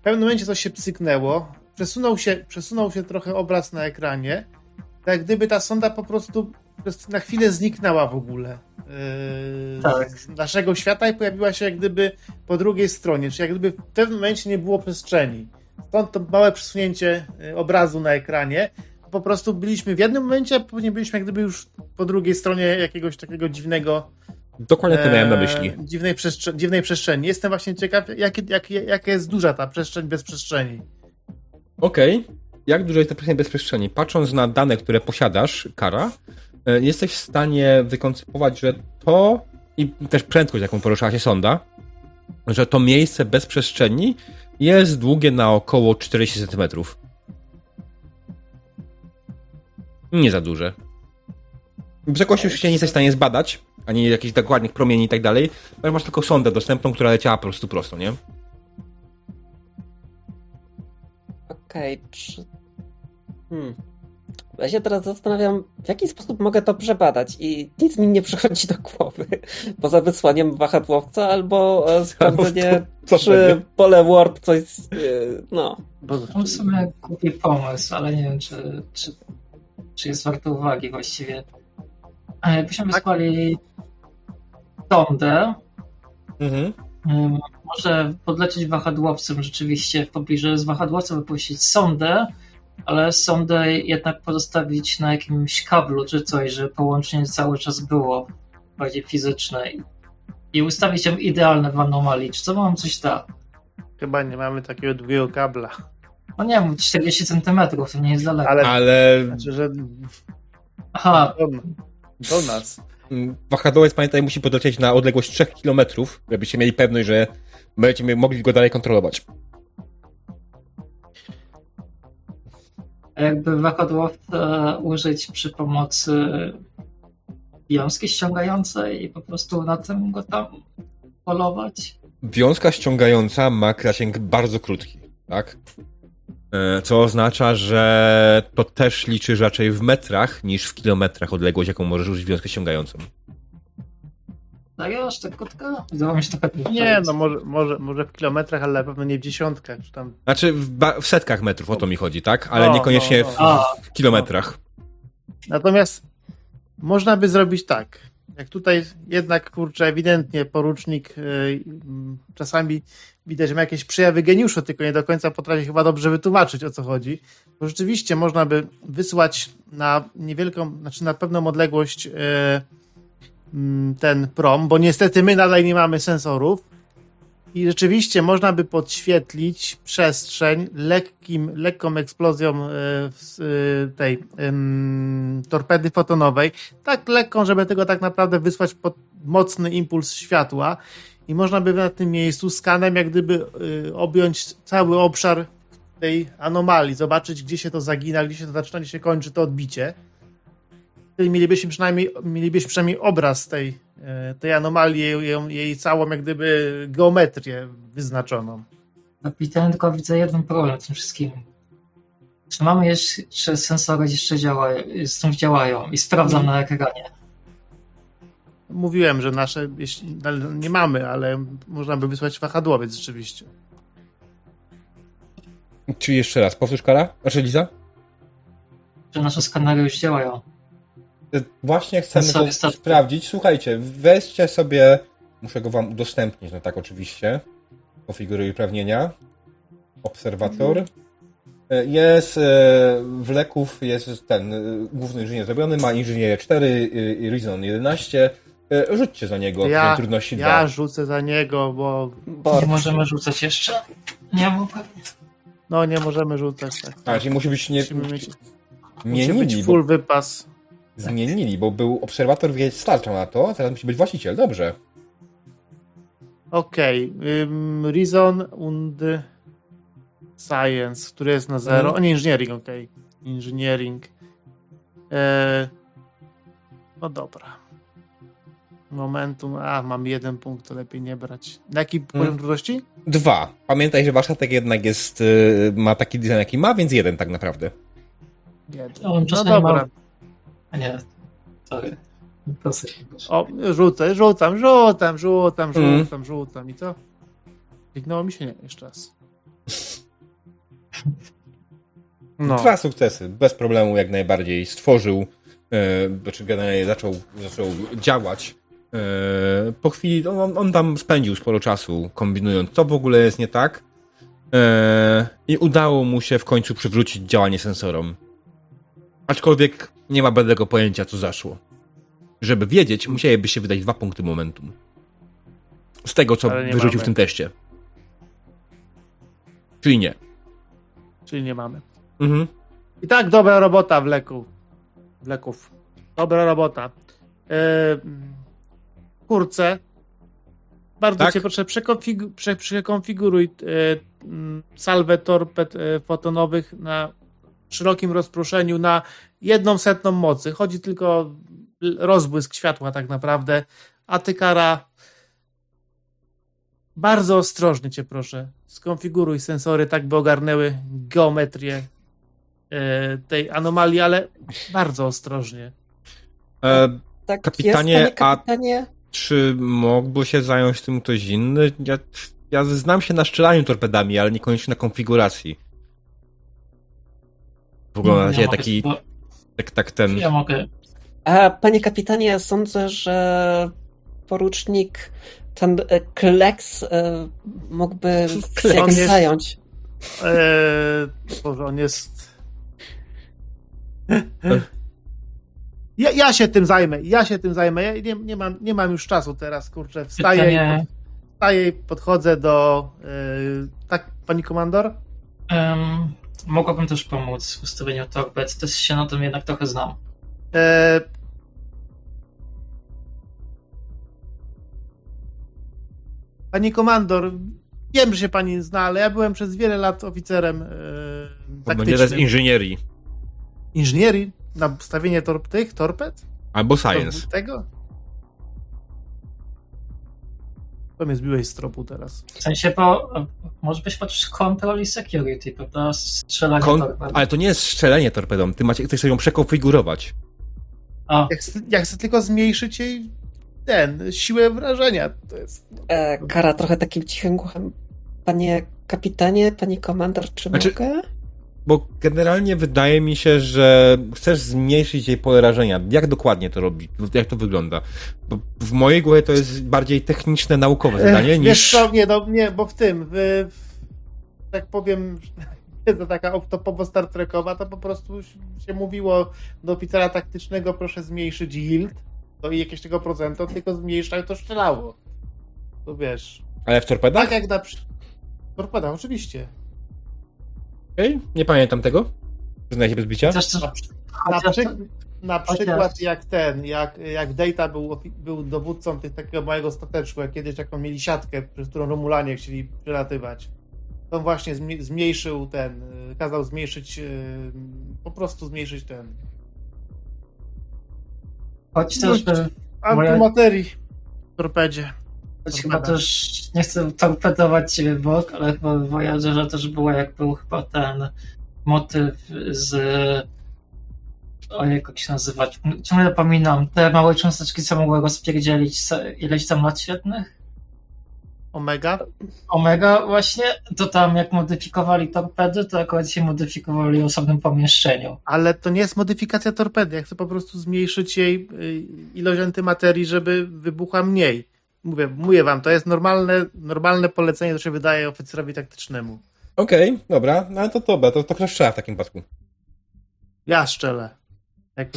[0.00, 5.14] w pewnym momencie coś się psyknęło, przesunął się, przesunął się trochę obraz na ekranie, tak
[5.14, 6.52] jak gdyby ta sonda po prostu
[7.08, 10.10] na chwilę zniknęła w ogóle yy, tak.
[10.10, 12.12] z naszego świata i pojawiła się jak gdyby
[12.46, 15.48] po drugiej stronie, czyli jak gdyby w pewnym momencie nie było przestrzeni.
[15.88, 18.70] Stąd to małe przesunięcie yy, obrazu na ekranie.
[19.10, 22.62] Po prostu byliśmy w jednym momencie, a później byliśmy jak gdyby już po drugiej stronie
[22.62, 24.10] jakiegoś takiego dziwnego
[24.60, 25.68] Dokładnie to miałem na myśli.
[25.68, 27.26] E, dziwnej, przestrze dziwnej przestrzeni.
[27.28, 30.82] Jestem właśnie ciekaw, jak, jak, jaka jest duża ta przestrzeń bez przestrzeni.
[31.80, 32.16] Okej.
[32.16, 32.36] Okay.
[32.66, 33.90] Jak dużo jest to presja bezprzestrzeni?
[33.90, 36.10] Patrząc na dane, które posiadasz, Kara,
[36.66, 39.44] jesteś w stanie wykoncypować, że to
[39.76, 41.60] i też prędkość, jaką poruszała się sonda,
[42.46, 44.16] że to miejsce bez przestrzeni
[44.60, 46.62] jest długie na około 40 cm.
[50.12, 50.72] Nie za duże.
[52.06, 55.50] Wysokości już się nie jesteś w stanie zbadać, ani jakichś dokładnych promieni i tak dalej,
[55.82, 58.12] ale masz tylko sondę dostępną, która leciała po prostu prosto, nie?
[61.48, 62.46] Okej, okay.
[63.48, 63.74] Hmm.
[64.58, 68.66] Ja się teraz zastanawiam, w jaki sposób mogę to przebadać i nic mi nie przychodzi
[68.66, 69.26] do głowy.
[69.82, 74.62] Poza wysłaniem wahadłowca albo e, sprawdzenie, czy pole warp coś...
[74.62, 74.64] E,
[75.50, 75.76] no.
[76.34, 79.12] Mam w sumie głupi pomysł, ale nie wiem, czy, czy,
[79.94, 81.44] czy jest warto uwagi właściwie.
[82.68, 82.94] Byśmy tak.
[82.94, 83.58] wysłali
[84.92, 85.54] sondę.
[86.40, 86.72] Mhm.
[87.64, 92.26] Może podlecieć wahadłowcem rzeczywiście w pobliżu z wahadłowcem wypuścić sondę,
[92.86, 98.26] ale sondę jednak pozostawić na jakimś kablu czy coś, żeby połączenie cały czas było
[98.78, 99.64] bardziej fizyczne
[100.52, 102.30] i ustawić ją idealne w anomalii.
[102.30, 103.26] Czy co mam coś da?
[104.00, 105.70] Chyba nie mamy takiego długiego kabla.
[106.38, 107.60] No nie wiem, 40 cm
[107.92, 108.50] to nie jest daleko.
[108.50, 109.24] Ale, ale...
[109.26, 109.70] Znaczy, że...
[110.92, 111.34] Aha.
[111.38, 111.46] Do,
[112.30, 112.80] do nas.
[113.50, 115.80] Wahadowiec, pamiętaj, musi podlecieć na odległość 3 km,
[116.30, 117.26] żebyście mieli pewność, że
[117.76, 119.26] będziecie mogli go dalej kontrolować.
[123.16, 126.12] Jakby wahadłowca użyć przy pomocy
[127.70, 130.46] wiązki ściągającej i po prostu na tym go tam
[131.24, 131.98] polować?
[132.22, 135.56] Wiązka ściągająca ma zasięg bardzo krótki, tak?
[136.52, 141.84] E, co oznacza, że to też liczysz raczej w metrach niż w kilometrach odległość, jaką
[141.84, 142.98] możesz użyć wiązkę ściągającą.
[144.78, 145.86] No aż tak krótko?
[145.92, 149.18] Wydawało mi się to Nie, no może, może, może w kilometrach, ale na pewno nie
[149.18, 149.78] w dziesiątkach.
[149.82, 150.12] Czy tam...
[150.24, 152.48] Znaczy w, w setkach metrów, o to mi chodzi, tak?
[152.50, 153.64] Ale no, niekoniecznie no, no.
[153.82, 154.58] W, w, kilometrach.
[155.48, 156.02] Natomiast
[156.78, 157.98] można by zrobić tak.
[158.38, 161.64] Jak tutaj jednak, kurczę, ewidentnie porucznik yy,
[162.34, 162.82] czasami
[163.26, 166.70] widać, że ma jakieś przejawy geniuszu, tylko nie do końca potrafi chyba dobrze wytłumaczyć, o
[166.70, 167.20] co chodzi.
[167.60, 172.12] Bo rzeczywiście można by wysłać na niewielką, znaczy na pewną odległość yy,
[174.00, 176.64] ten prom, bo niestety my nadal nie mamy sensorów.
[177.54, 183.10] I rzeczywiście można by podświetlić przestrzeń lekkim, lekką eksplozją e, e,
[183.96, 184.24] tej
[185.48, 186.52] torpedy fotonowej.
[186.84, 188.76] Tak lekką, żeby tego tak naprawdę wysłać
[189.24, 190.76] mocny impuls światła.
[191.28, 193.46] I można by na tym miejscu skanem jak gdyby
[193.88, 195.46] e, objąć cały obszar
[196.00, 199.42] tej anomalii, zobaczyć gdzie się to zagina, gdzie się to zaczyna, gdzie się kończy to
[199.42, 199.94] odbicie
[201.18, 207.68] mielibyśmy przynajmniej, mielibyśmy przynajmniej obraz tej, e, tej anomalii, jej, jej całą jak gdyby geometrię
[207.92, 208.62] wyznaczoną.
[209.22, 211.30] Kapitan, tylko widzę jeden problem w tym wszystkim.
[212.48, 216.54] Czy mamy jeszcze sensory jeszcze działają, stąd działają i sprawdzam hmm.
[216.54, 217.04] na ekranie.
[218.70, 219.68] Mówiłem, że nasze
[220.54, 223.44] nie mamy, ale można by wysłać wahadłowiec rzeczywiście.
[225.98, 227.08] Czy jeszcze raz, powtórz Kara?
[227.22, 227.68] Znaczy Liza?
[229.14, 230.40] Że nasze skanery już działają.
[231.62, 233.28] Właśnie chcemy to sprawdzić.
[233.28, 234.98] Słuchajcie, weźcie sobie,
[235.42, 237.40] muszę go wam udostępnić, no tak oczywiście,
[238.06, 239.10] konfiguruj uprawnienia,
[240.02, 240.84] obserwator.
[241.70, 242.40] E, jest e,
[243.22, 244.60] w leków jest ten e,
[244.92, 246.90] główny inżynier zrobiony, ma inżynierię 4
[247.20, 248.30] i Reason 11.
[248.92, 250.66] Rzućcie za niego ja, trudności Ja 2.
[250.66, 252.10] rzucę za niego, bo...
[252.26, 252.60] bo...
[252.60, 253.72] Nie możemy rzucać jeszcze?
[254.32, 254.74] Nie mogę.
[255.70, 256.94] No, nie możemy rzucać, tak.
[257.04, 257.80] A, czyli musi być nie...
[257.80, 258.30] Musimy mieć,
[259.04, 259.86] nie musi być full bo...
[259.86, 260.46] wypas
[260.96, 264.74] zmienili, bo był obserwator, więc starczał na to, teraz musi być właściciel, dobrze.
[266.50, 267.46] Okej, okay.
[267.46, 269.00] um, Reason und
[270.38, 271.94] Science, który jest na zero, mm.
[271.94, 272.88] o nie, Engineering, okej,
[273.22, 273.32] okay.
[273.34, 274.08] Engineering.
[275.12, 275.68] E...
[277.02, 277.46] No dobra.
[278.90, 281.60] Momentum, a mam jeden punkt, to lepiej nie brać.
[281.72, 282.06] Na jaki mm.
[282.06, 282.80] poziom trudności?
[283.06, 283.52] Dwa.
[283.66, 287.70] Pamiętaj, że warsztatek jednak jest, y, ma taki design, jaki ma, więc jeden tak naprawdę.
[288.68, 288.92] Jeden.
[289.02, 289.88] No, no dobra.
[290.74, 290.98] A nie,
[291.64, 291.96] sorry.
[293.28, 296.24] O, rzucę, rzucam, rzucam, rzucam, rzucam, mm.
[296.24, 296.94] rzucam i co?
[297.92, 298.46] Kliknęło mi się?
[298.46, 299.12] Nie, jeszcze raz.
[302.38, 302.56] No.
[302.56, 304.66] Dwa sukcesy, bez problemu jak najbardziej.
[304.66, 305.26] Stworzył,
[305.70, 308.54] e, znaczy generalnie zaczął, zaczął działać.
[308.94, 308.98] E,
[309.82, 313.82] po chwili on, on tam spędził sporo czasu kombinując, co w ogóle jest nie tak.
[314.54, 318.14] E, I udało mu się w końcu przywrócić działanie sensorom.
[319.26, 321.58] Aczkolwiek nie ma bladego pojęcia, co zaszło.
[322.40, 324.72] Żeby wiedzieć, musieliby się wydać dwa punkty momentum.
[326.06, 326.98] Z tego, co wyrzucił mamy.
[326.98, 327.50] w tym teście.
[329.80, 330.14] Czyli nie.
[331.24, 331.80] Czyli nie mamy.
[332.20, 332.46] Mhm.
[333.02, 334.44] I tak, dobra robota w leku.
[335.26, 335.70] Leków.
[336.16, 336.90] Dobra robota.
[337.50, 337.98] E,
[339.28, 339.78] kurce.
[341.00, 341.34] Bardzo tak?
[341.34, 343.46] cię proszę, przekonfigu, prze, przekonfiguruj e,
[344.76, 347.12] salwę torped e, fotonowych na
[347.68, 349.02] szerokim rozproszeniu na
[349.40, 350.52] jedną setną mocy.
[350.52, 351.34] Chodzi tylko o
[351.98, 353.64] rozbłysk światła tak naprawdę.
[354.06, 354.84] A ty, Kara,
[356.96, 358.48] bardzo ostrożnie cię proszę.
[358.66, 361.82] Skonfiguruj sensory tak, by ogarnęły geometrię
[362.70, 364.28] e, tej anomalii, ale
[364.72, 365.72] bardzo ostrożnie.
[366.64, 371.72] E, tak kapitanie, jest, kapitanie, a czy mógłby się zająć tym ktoś inny?
[371.84, 371.98] Ja,
[372.50, 375.58] ja znam się na strzelaniu torpedami, ale niekoniecznie na konfiguracji.
[377.94, 378.82] W ogóle na razie taki.
[379.56, 380.18] Tak, tak ten.
[380.18, 380.66] Ja mogę.
[381.24, 383.70] A panie kapitanie, sądzę, że
[384.28, 385.10] porucznik
[385.54, 387.28] ten e, Kleks e,
[387.70, 388.26] mógłby
[388.62, 389.58] się jakoś zająć.
[390.24, 391.08] Eee,
[391.42, 392.34] Boże, on jest.
[395.98, 397.82] Ja, ja się tym zajmę, ja się tym zajmę.
[397.82, 400.04] Ja nie, nie, mam, nie mam już czasu teraz, kurczę.
[400.04, 400.86] Wstaję,
[401.34, 402.88] wstaję podchodzę do.
[403.02, 404.94] Yy, tak, pani komandor?
[405.50, 406.14] Um,
[406.46, 408.58] mogłabym też pomóc w ustawieniu torped.
[408.58, 409.94] Też się na tym jednak trochę znam.
[410.54, 411.00] E...
[416.50, 417.32] Pani komandor,
[417.94, 420.66] wiem, że się pani zna, ale ja byłem przez wiele lat oficerem e,
[421.64, 421.76] taktycznym.
[421.76, 422.78] Będzie z inżynierii.
[423.74, 424.32] Inżynierii?
[424.56, 426.26] Na stawienie torp tych, torped?
[426.52, 427.26] Albo science.
[427.28, 427.64] Tego?
[430.98, 432.24] To mnie zbiłeś z tropu teraz.
[432.34, 433.10] W sensie, bo
[433.62, 435.92] może być podczas control i security, prawda?
[435.92, 437.14] Strzelanie Kon torpedą.
[437.14, 440.14] Ale to nie jest strzelanie torpedą, ty macie, chcesz ją przekonfigurować.
[441.06, 441.28] A.
[441.30, 443.10] Jak, jak chcę tylko zmniejszyć jej
[443.64, 445.10] ten, siłę wrażenia.
[445.28, 445.66] To jest...
[445.88, 447.72] E, Kara trochę takim cichym głosem.
[448.24, 451.02] Panie kapitanie, pani komandor, czy znaczy, mogę?
[451.66, 455.80] Bo generalnie wydaje mi się, że chcesz zmniejszyć jej pole rażenia.
[455.90, 456.88] Jak dokładnie to robi?
[457.14, 457.80] Jak to wygląda?
[458.28, 461.48] Bo w mojej głowie to jest bardziej techniczne, naukowe zadanie niż...
[461.48, 463.48] Wiesz co, nie, no, nie, bo w tym, w,
[464.50, 465.18] tak powiem,
[465.98, 468.22] to taka off-topowo Star Trekowa, to po prostu
[468.66, 469.30] się mówiło
[469.64, 471.94] do oficera taktycznego, proszę zmniejszyć yield,
[472.40, 474.94] to i jakieś tego procentu, tylko zmniejszał to strzelało.
[475.84, 476.42] To wiesz.
[476.66, 477.22] Ale w torpedach?
[477.22, 477.62] Tak jak na...
[478.56, 479.46] Torpeda, oczywiście.
[480.94, 481.28] Okej, okay.
[481.34, 482.10] nie pamiętam tego.
[482.68, 483.30] Przyznaję się bez bicia.
[484.30, 484.64] Na, na, przy,
[485.22, 490.32] na przykład jak ten, jak, jak Data był, był dowódcą tych takiego małego stateczku, jak
[490.32, 493.50] kiedyś taką mieli siatkę, przez którą Romulanie chcieli przelatywać.
[494.10, 495.80] To właśnie zmniejszył ten,
[496.18, 497.52] kazał zmniejszyć, y,
[498.04, 499.06] po prostu zmniejszyć ten.
[501.74, 502.24] Choć też
[502.82, 503.64] antymaterii
[504.32, 504.92] w torpedzie.
[505.44, 510.14] Choć chyba też nie chcę torpedować ciebie bok, ale chyba w Voyagerze też było, jak
[510.14, 511.08] był chyba ten
[511.64, 512.14] motyw
[512.50, 512.74] z
[514.50, 518.80] o jak się nazywać, ciągle zapominam, te małe cząsteczki co mogły rozpierdzielić
[519.18, 520.34] ileś tam lat świetnych?
[521.52, 521.98] Omega?
[522.48, 523.44] Omega właśnie,
[523.76, 528.16] to tam jak modyfikowali torpedy, to akurat się modyfikowali w osobnym pomieszczeniu.
[528.24, 533.06] Ale to nie jest modyfikacja torpedy, ja chcę po prostu zmniejszyć jej y, ilość antymaterii,
[533.06, 534.53] żeby wybuchła mniej.
[534.84, 539.18] Mówię, mówię wam, to jest normalne, normalne polecenie, to się wydaje oficerowi taktycznemu.
[539.56, 542.22] Okej, okay, dobra, no to dobra, to, to kto strzela w takim przypadku?
[543.46, 544.10] Ja strzelę.
[544.76, 544.88] Jak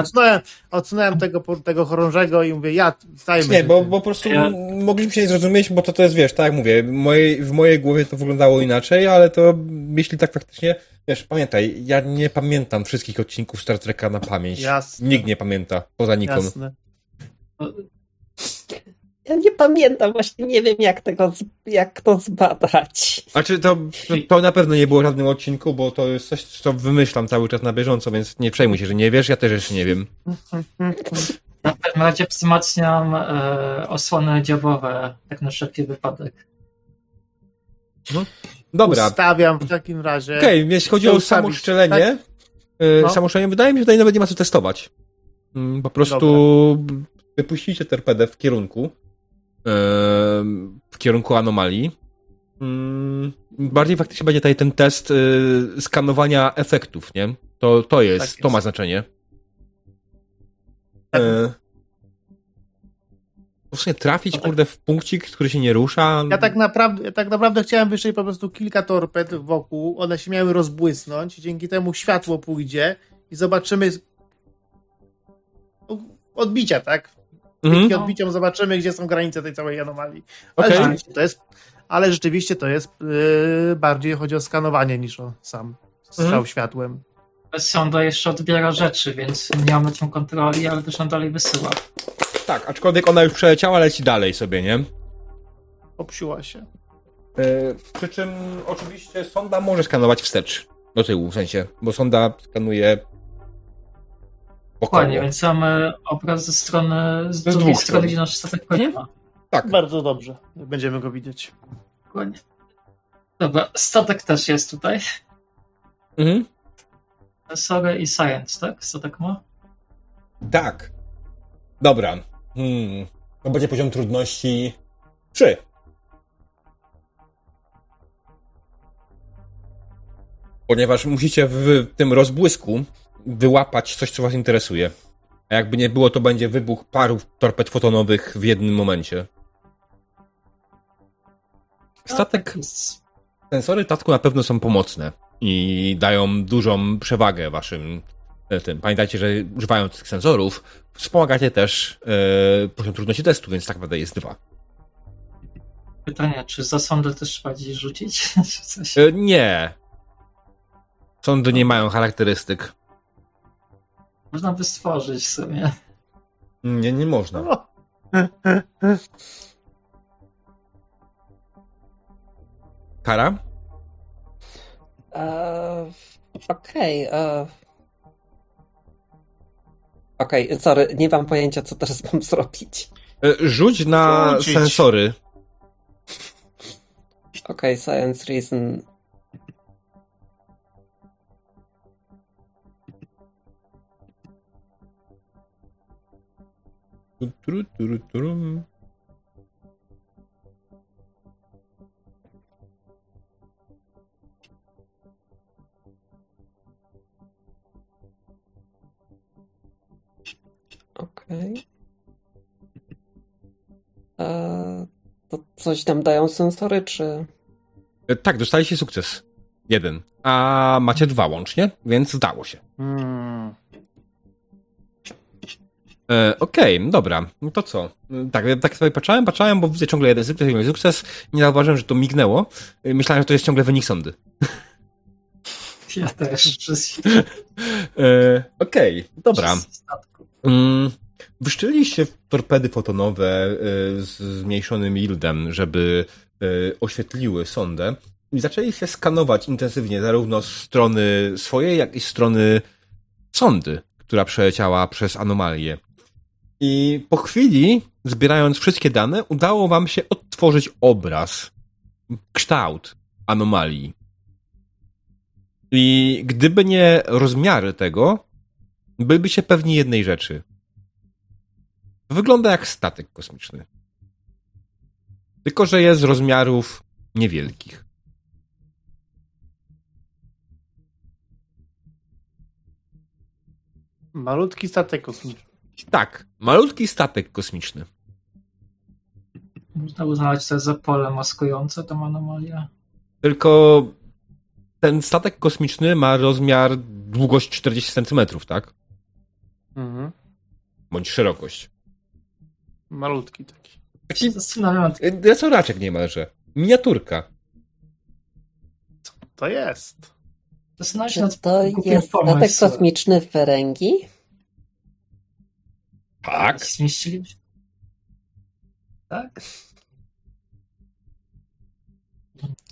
[0.00, 0.40] Odsunąłem,
[0.70, 3.48] odsunąłem tego, tego chorążego i mówię, ja stajmy.
[3.48, 4.50] Nie, bo, bo po prostu ja...
[4.82, 7.50] mogliśmy się nie zrozumieć, bo to, to jest, wiesz, tak jak mówię, w mojej, w
[7.50, 9.54] mojej głowie to wyglądało inaczej, ale to
[9.96, 10.74] jeśli tak faktycznie,
[11.08, 14.60] wiesz, pamiętaj, ja nie pamiętam wszystkich odcinków Star Treka na pamięć.
[14.60, 15.08] Jasne.
[15.08, 16.44] Nikt nie pamięta, poza Nikon.
[16.44, 16.72] Jasne.
[19.28, 21.32] Ja nie pamiętam, właśnie nie wiem, jak, tego,
[21.66, 23.24] jak to zbadać.
[23.32, 23.76] Znaczy, to,
[24.28, 27.48] to na pewno nie było w żadnym odcinku, bo to jest coś, co wymyślam cały
[27.48, 30.06] czas na bieżąco, więc nie przejmuj się, że nie wiesz, ja też jeszcze nie wiem.
[31.64, 36.46] Na pewnym razie wzmacniam e, osłony dziobowe, tak na wszelki wypadek.
[38.14, 38.24] No.
[38.74, 39.06] Dobra.
[39.06, 40.38] Ustawiam w takim razie.
[40.38, 42.18] Okej, okay, jeśli chodzi o samo szczelenie, tak?
[42.78, 43.08] E, no.
[43.08, 44.90] samo szczelenie, wydaje mi się, że tutaj nawet nie ma co testować.
[45.56, 46.26] Mm, po prostu
[46.78, 47.13] Dobra.
[47.36, 48.90] Wypuścicie torpedę w kierunku
[50.90, 51.98] w kierunku anomalii.
[52.60, 57.34] Mm, bardziej faktycznie będzie tutaj ten test y, skanowania efektów, nie?
[57.58, 58.42] To, to jest, tak jest.
[58.42, 59.04] to ma znaczenie.
[61.10, 61.22] Tak.
[63.72, 66.24] W sumie trafić, kurde, w punkcik, który się nie rusza.
[66.30, 70.30] Ja tak naprawdę, ja tak naprawdę chciałem wyszczeć po prostu kilka torped wokół, one się
[70.30, 72.96] miały rozbłysnąć, dzięki temu światło pójdzie
[73.30, 73.90] i zobaczymy
[76.34, 77.10] odbicia, tak?
[77.64, 77.82] Mhm.
[77.82, 80.24] Dzięki odbiciom zobaczymy, gdzie są granice tej całej anomalii.
[80.56, 80.96] Ale okay.
[81.14, 81.40] to jest,
[81.88, 86.46] ale rzeczywiście to jest yy, bardziej chodzi o skanowanie niż o sam strzał mhm.
[86.46, 87.02] światłem.
[87.58, 91.70] Sonda jeszcze odbiera rzeczy, więc nie mamy tą kontroli, ale też on dalej wysyła.
[92.46, 94.84] Tak, aczkolwiek ona już przeleciała, leci dalej sobie, nie?
[95.96, 96.66] Popsiła się.
[97.38, 98.28] Yy, przy czym
[98.66, 102.98] oczywiście sonda może skanować wstecz, do tyłu w sensie, bo sonda skanuje
[104.84, 108.66] Dokładnie, więc mamy obraz ze strony, z, z drugiej strony, gdzie nasz statek.
[108.70, 109.06] Mhm.
[109.50, 109.70] Tak.
[109.70, 111.52] Bardzo dobrze, będziemy go widzieć.
[112.04, 112.38] Dokładnie.
[113.38, 115.00] Dobra, statek też jest tutaj.
[116.16, 116.44] Mhm.
[117.54, 118.84] Sorry i Science, tak?
[118.84, 119.40] Statek ma?
[120.50, 120.90] Tak.
[121.82, 122.16] Dobra.
[122.54, 123.06] Hmm.
[123.42, 124.72] To będzie poziom trudności
[125.32, 125.56] 3.
[130.66, 132.84] Ponieważ musicie w tym rozbłysku
[133.26, 134.90] wyłapać coś, co was interesuje.
[135.48, 139.26] A jakby nie było, to będzie wybuch paru torped fotonowych w jednym momencie.
[142.06, 142.44] Statek.
[142.44, 142.58] Tak
[143.50, 148.02] sensory tatku na pewno są pomocne i dają dużą przewagę waszym
[148.48, 148.80] e, tym.
[148.80, 149.26] Pamiętajcie, że
[149.56, 151.98] używając tych sensorów wspomagacie też
[152.64, 154.36] e, poziom trudności testu, więc tak naprawdę jest dwa.
[156.04, 158.34] Pytanie, czy za sondę też trzeba gdzieś rzucić?
[158.96, 159.74] E, nie.
[161.22, 162.72] Sądy nie mają charakterystyk.
[164.34, 165.72] Można by stworzyć sobie.
[166.64, 167.66] Nie, nie można.
[173.02, 173.38] Kara?
[175.12, 175.92] Uh,
[176.48, 177.08] Okej.
[177.08, 177.48] Okay, uh...
[180.18, 182.90] Okej, okay, sorry, nie mam pojęcia, co teraz mam zrobić.
[183.24, 184.54] E, rzuć na Rzucić.
[184.54, 185.12] sensory.
[187.44, 188.82] Okej, okay, science reason
[197.44, 198.62] Turu, turu, turu.
[210.94, 211.52] Okej.
[211.52, 211.74] Okay.
[215.28, 217.26] To coś tam dają sensory, czy...
[218.08, 219.22] E, tak, dostaliście sukces.
[219.68, 220.02] Jeden.
[220.22, 222.58] A macie dwa łącznie, więc zdało się.
[222.76, 223.54] Hmm.
[226.10, 227.26] E, Okej, okay, dobra.
[227.42, 227.90] No to co?
[228.32, 231.04] Tak, tak sobie patrzałem, patrzałem, bo widzę ciągle jeden sukces, jeden sukces.
[231.32, 232.46] Nie zauważyłem, że to mignęło.
[232.82, 234.14] E, myślałem, że to jest ciągle wynik sądy.
[235.96, 236.58] Ja też.
[237.98, 239.56] e, Okej, okay, dobra.
[240.42, 240.90] Mm,
[241.40, 243.56] wyszczeliliście torpedy fotonowe e,
[244.02, 246.04] z zmniejszonym yieldem, żeby
[246.42, 246.46] e,
[246.80, 247.94] oświetliły sondę
[248.32, 252.60] i zaczęli się skanować intensywnie zarówno z strony swojej, jak i z strony
[253.32, 255.78] sondy, która przeleciała przez anomalię.
[256.66, 261.50] I po chwili, zbierając wszystkie dane, udało wam się odtworzyć obraz,
[262.32, 262.96] kształt
[263.26, 263.94] anomalii.
[265.70, 268.26] I gdyby nie rozmiary tego,
[268.98, 270.42] byliby się pewni jednej rzeczy.
[272.10, 273.66] Wygląda jak statek kosmiczny.
[275.42, 276.82] Tylko, że jest rozmiarów
[277.14, 277.84] niewielkich.
[284.12, 285.53] Malutki statek kosmiczny.
[285.90, 287.84] Tak, malutki statek kosmiczny.
[289.74, 292.66] Można uznać to za pole maskujące tą anomalię.
[293.20, 293.82] Tylko
[294.80, 296.76] ten statek kosmiczny ma rozmiar
[297.06, 298.74] długość 40 cm, tak?
[299.76, 300.10] Mhm.
[300.90, 301.70] Bądź szerokość.
[302.90, 303.78] Malutki taki.
[304.06, 304.92] Taki zastanawiam.
[305.22, 306.30] Resoraczek niemalże.
[306.56, 307.22] Miniaturka.
[309.02, 310.14] Co to jest?
[311.08, 313.92] Czy to jest statek kosmiczny w Ferengi?
[316.24, 316.64] Tak.
[316.64, 317.24] Zmieścili
[319.08, 319.40] Tak?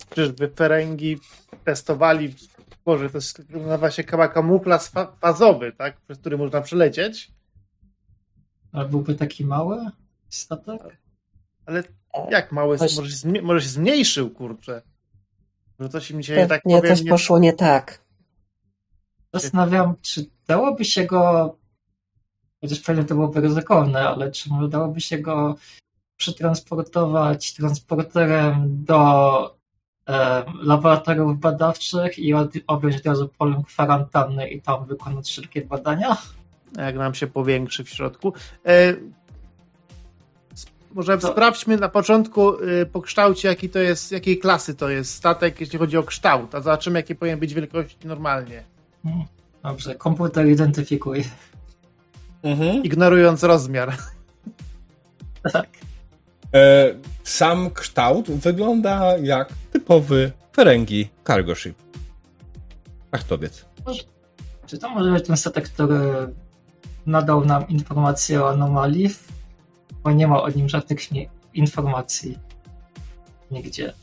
[0.09, 1.19] Czyżby Ferengi
[1.63, 2.35] testowali,
[2.85, 4.81] Boże, to jest, nazywa się kamuflaż
[5.21, 6.01] fazowy, tak?
[6.01, 7.31] Przez który można przelecieć.
[8.71, 9.91] Ale byłby taki mały
[10.29, 10.81] statek?
[11.65, 11.83] Ale
[12.29, 12.77] jak mały?
[12.77, 12.97] Coś...
[12.97, 14.81] Może, się może się zmniejszył, kurczę.
[15.79, 17.09] Że coś mi się tak Nie, coś nie...
[17.09, 18.03] poszło nie tak.
[19.33, 21.55] Zastanawiam, czy dałoby się go
[22.63, 25.55] chociaż pewnie to byłoby ryzykowne, ale czy może dałoby się go
[26.17, 29.55] przetransportować transporterem do
[30.09, 36.17] e, laboratoriów badawczych i od, objąć od razu polem kwarantanny i tam wykonać wszelkie badania?
[36.77, 38.33] Jak nam się powiększy w środku.
[38.65, 38.93] E,
[40.93, 41.31] może to...
[41.31, 45.79] sprawdźmy na początku y, po kształcie, jaki to jest, jakiej klasy to jest statek, jeśli
[45.79, 48.63] chodzi o kształt, a zobaczymy, jakie powinien być wielkości normalnie.
[49.03, 49.25] Hmm.
[49.63, 51.23] Dobrze, komputer identyfikuje
[52.43, 52.83] mhm.
[52.83, 53.93] ignorując rozmiar.
[55.53, 55.67] Tak.
[56.53, 56.93] E,
[57.23, 61.75] sam kształt wygląda jak typowy Ferengi cargo ship.
[63.11, 63.65] Achtowiec.
[64.65, 65.99] Czy to może być ten statek, który
[67.05, 69.09] nadał nam informację o anomalii?
[70.03, 70.99] Bo nie ma o nim żadnych
[71.53, 72.37] informacji
[73.51, 73.93] nigdzie.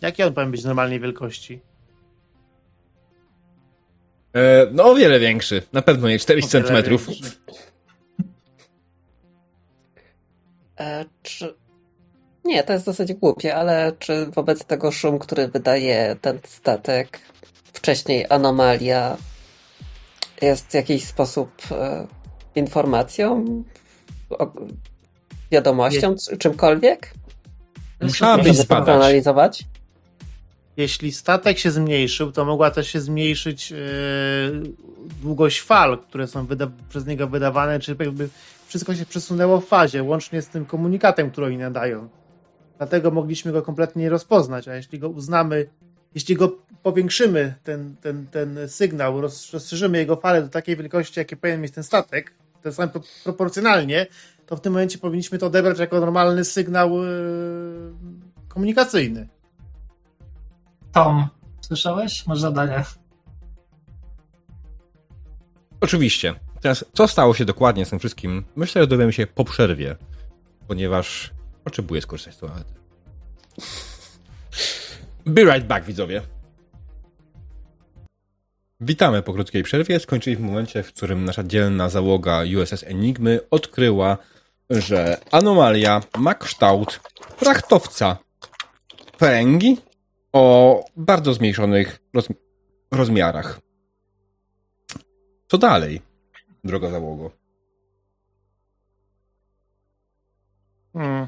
[0.00, 1.60] Jaki on powinien być normalnej wielkości?
[4.34, 5.62] E, no o wiele większy.
[5.72, 7.08] Na pewno nie 40 centymetrów.
[11.22, 11.54] Czy...
[12.44, 17.20] Nie, to jest dosyć głupie, ale czy wobec tego szum, który wydaje ten statek,
[17.72, 19.16] wcześniej anomalia,
[20.42, 22.06] jest w jakiś sposób e,
[22.54, 23.44] informacją,
[24.30, 24.52] o,
[25.50, 26.36] wiadomością, Nie.
[26.36, 27.14] czymkolwiek?
[28.00, 28.94] Musiałabyś zbadać.
[28.96, 29.64] analizować?
[30.76, 33.76] Jeśli statek się zmniejszył, to mogła też się zmniejszyć yy,
[35.22, 36.46] długość fal, które są
[36.88, 38.28] przez niego wydawane, czy jakby
[38.74, 42.08] wszystko się przesunęło w fazie, łącznie z tym komunikatem, który oni nadają.
[42.78, 45.66] Dlatego mogliśmy go kompletnie nie rozpoznać, a jeśli go uznamy,
[46.14, 51.60] jeśli go powiększymy, ten, ten, ten sygnał, rozszerzymy jego falę do takiej wielkości, jakie powinien
[51.60, 52.88] mieć ten statek, ten sam
[53.24, 54.06] proporcjonalnie,
[54.46, 57.94] to w tym momencie powinniśmy to odebrać jako normalny sygnał yy,
[58.48, 59.28] komunikacyjny.
[60.92, 61.28] Tom,
[61.60, 62.26] słyszałeś?
[62.26, 62.84] Masz zadanie.
[65.80, 66.34] Oczywiście.
[66.64, 69.96] Teraz, co stało się dokładnie z tym wszystkim, myślę, że dowiemy się po przerwie,
[70.68, 71.30] ponieważ
[71.64, 72.74] potrzebuję skorzystać z toalety.
[75.26, 76.22] Be right back, widzowie.
[78.80, 80.00] Witamy po krótkiej przerwie.
[80.00, 84.18] Skończyli w momencie, w którym nasza dzielna załoga USS Enigmy odkryła,
[84.70, 87.00] że anomalia ma kształt
[87.36, 88.16] frachtowca
[89.18, 89.76] Ferengi
[90.32, 92.28] o bardzo zmniejszonych roz
[92.90, 93.60] rozmiarach.
[95.48, 96.13] Co dalej,
[96.64, 97.30] droga załogo?
[100.92, 101.26] Hmm.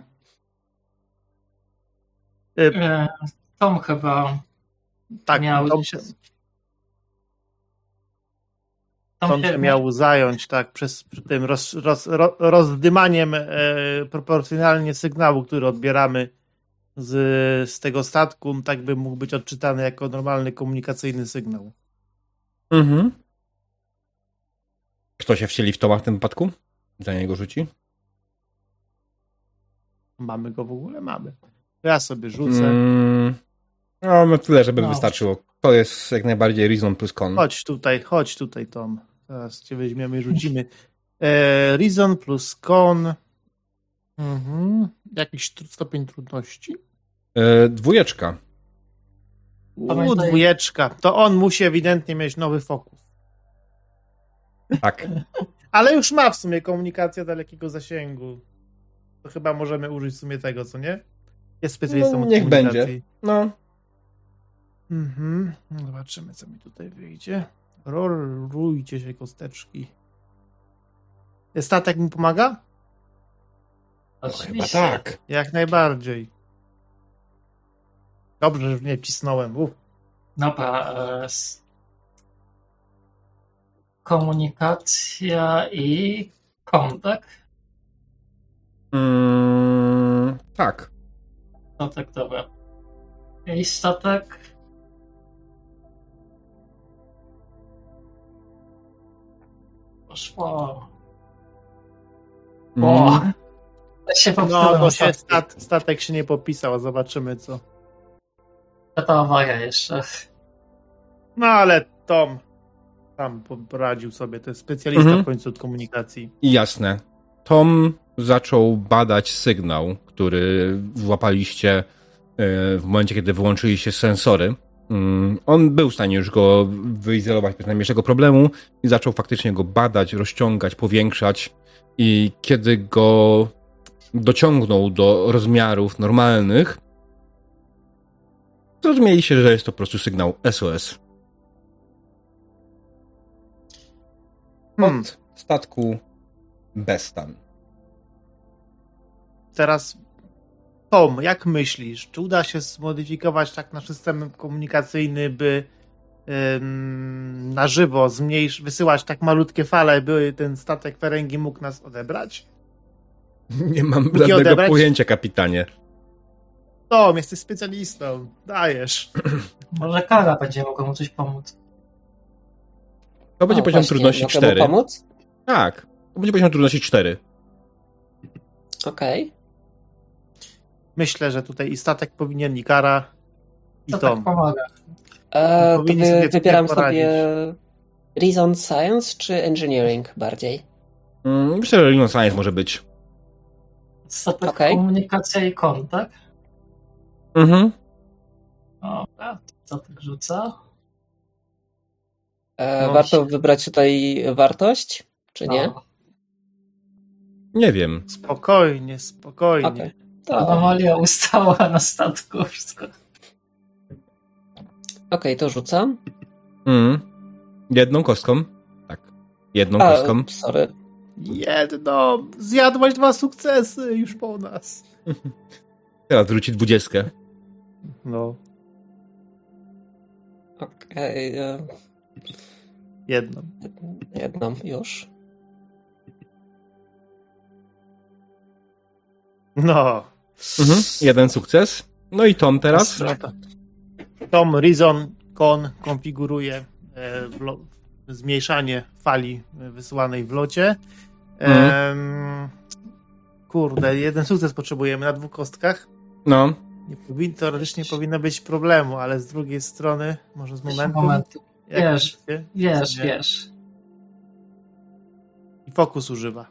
[2.58, 3.08] E,
[3.58, 4.38] Tom chyba
[5.24, 5.68] tak, miał...
[5.68, 5.98] Tom się,
[9.18, 13.46] Tom się miał zająć tak przez tym roz, roz, roz, rozdymaniem e,
[14.10, 16.28] proporcjonalnie sygnału, który odbieramy
[16.96, 21.72] z, z tego statku, tak by mógł być odczytany jako normalny komunikacyjny sygnał.
[22.70, 23.25] Mhm.
[25.16, 26.50] Kto się wcieli w Toma w tym wypadku?
[26.98, 27.66] Za niego rzuci?
[30.18, 31.00] Mamy go w ogóle?
[31.00, 31.32] Mamy.
[31.82, 32.68] Ja sobie rzucę.
[32.68, 33.34] Mm,
[34.02, 34.88] no, no tyle, żeby no.
[34.88, 35.42] wystarczyło.
[35.60, 37.36] To jest jak najbardziej Reason plus Con.
[37.36, 39.00] Chodź tutaj, chodź tutaj, Tom.
[39.28, 40.64] Teraz cię weźmiemy i rzucimy.
[41.20, 43.14] E, reason plus Con.
[44.18, 44.88] Mhm.
[45.16, 46.76] Jakiś stopień trudności?
[47.34, 48.38] E, dwójeczka.
[49.76, 50.90] U, dwójeczka.
[50.90, 53.05] To on musi ewidentnie mieć nowy fokus.
[54.80, 55.08] Tak.
[55.70, 58.40] Ale już ma w sumie komunikacja dalekiego zasięgu.
[59.22, 61.04] To chyba możemy użyć w sumie tego, co nie?
[61.62, 63.00] Jest specjalistą no, Niech będzie.
[63.22, 63.50] No.
[64.90, 65.52] Mhm.
[65.70, 67.44] No, zobaczymy, co mi tutaj wyjdzie.
[67.84, 69.86] Rolujcie się kosteczki.
[71.60, 72.60] Statek mu pomaga?
[74.20, 74.78] Oczywiście.
[74.78, 75.18] Chyba tak.
[75.28, 76.30] Jak najbardziej.
[78.40, 79.56] Dobrze, że nie cisnąłem.
[79.56, 79.70] Uf.
[80.36, 80.92] Dobra.
[80.92, 81.26] E,
[84.06, 86.30] komunikacja i
[86.64, 87.28] kontakt?
[88.92, 90.90] Mm, tak.
[91.78, 92.44] No tak, dobra.
[93.46, 94.40] I statek?
[100.08, 100.88] Poszło.
[102.82, 103.20] O!
[103.20, 103.32] Mm.
[104.16, 107.58] Się no, bo się stat, statek się nie popisał, zobaczymy co.
[108.94, 110.00] Ta awaria jeszcze.
[111.36, 112.38] No ale Tom
[113.16, 115.22] tam poradził sobie, to jest specjalista mhm.
[115.22, 116.30] w końcu od komunikacji.
[116.42, 117.00] Jasne.
[117.44, 121.84] Tom zaczął badać sygnał, który włapaliście e,
[122.78, 124.54] w momencie, kiedy wyłączyli się sensory.
[124.90, 128.50] Mm, on był w stanie już go wyizolować bez najmniejszego problemu
[128.82, 131.54] i zaczął faktycznie go badać, rozciągać, powiększać
[131.98, 133.48] i kiedy go
[134.14, 136.78] dociągnął do rozmiarów normalnych,
[138.82, 141.05] zrozumieliście, że jest to po prostu sygnał SOS.
[144.76, 145.00] Hmm.
[145.00, 145.98] Od statku
[146.76, 147.34] Bestan.
[149.54, 149.98] Teraz
[150.90, 155.64] Tom, jak myślisz, czy uda się zmodyfikować tak nasz system komunikacyjny, by
[156.56, 162.46] ym, na żywo zmniejsz, wysyłać tak malutkie fale, by ten statek Ferengi mógł nas odebrać?
[163.50, 164.70] Nie mam mógł żadnego odebrać?
[164.70, 165.66] pojęcia, kapitanie.
[166.88, 168.26] Tom, jesteś specjalistą.
[168.46, 169.10] Dajesz.
[169.80, 171.56] Może Kara będzie mogła mu coś pomóc.
[173.38, 174.60] To będzie o, poziom trudności 4.
[174.60, 175.04] pomóc?
[175.46, 175.86] Tak.
[176.14, 177.16] To będzie poziom trudności 4.
[178.86, 179.22] Okej.
[179.22, 179.36] Okay.
[180.96, 183.04] Myślę, że tutaj i statek powinien, i kara,
[183.86, 184.16] i to Tom.
[184.16, 184.62] Tak pomaga.
[185.30, 187.08] E, to wy, wybieram sobie
[188.16, 190.62] Reason Science czy Engineering bardziej?
[191.24, 192.84] Mm, myślę, że Reason Science może być.
[194.08, 194.70] Statek okay.
[194.70, 196.12] komunikacja i kontakt.
[197.34, 197.72] Mhm.
[198.82, 200.65] Dobra, co tak rzuca?
[202.56, 205.66] E, warto wybrać tutaj wartość, czy nie?
[205.66, 205.82] No.
[207.54, 208.04] Nie wiem.
[208.06, 209.68] Spokojnie, spokojnie.
[209.68, 209.92] Okay.
[210.26, 210.38] To...
[210.38, 212.86] Anomalia ustała na statku, wszystko.
[212.86, 212.94] Okej,
[215.10, 215.96] okay, to rzucam.
[216.66, 217.00] Mm.
[217.70, 218.44] Jedną kostką.
[218.88, 219.00] Tak.
[219.54, 220.24] Jedną A, kostką.
[220.28, 220.72] Sorry.
[221.18, 222.26] Jedno.
[222.38, 224.84] Zjadłaś dwa sukcesy już po nas.
[226.08, 227.10] Teraz wróci dwudziestkę.
[228.04, 228.34] No.
[230.58, 231.30] Okej.
[231.30, 231.66] Okay, e,
[233.08, 233.42] Jedną.
[234.14, 235.08] Jedną już.
[239.56, 240.04] No.
[240.58, 240.78] Mhm.
[241.00, 241.82] Jeden sukces.
[242.12, 243.02] No i Tom teraz.
[244.30, 246.64] Tom Rizon Kon konfiguruje
[246.96, 247.28] e,
[248.08, 250.76] zmniejszanie fali wysyłanej w locie.
[251.38, 252.48] Mhm.
[253.48, 255.88] kurde, jeden sukces potrzebujemy na dwóch kostkach.
[256.26, 256.52] No.
[256.88, 261.00] Nie powin, teoretycznie powinno być problemu, ale z drugiej strony, może z momentu.
[261.00, 261.45] momentu.
[261.68, 262.18] Wiesz,
[262.54, 263.50] wiesz, wiesz.
[265.66, 266.50] I fokus używa.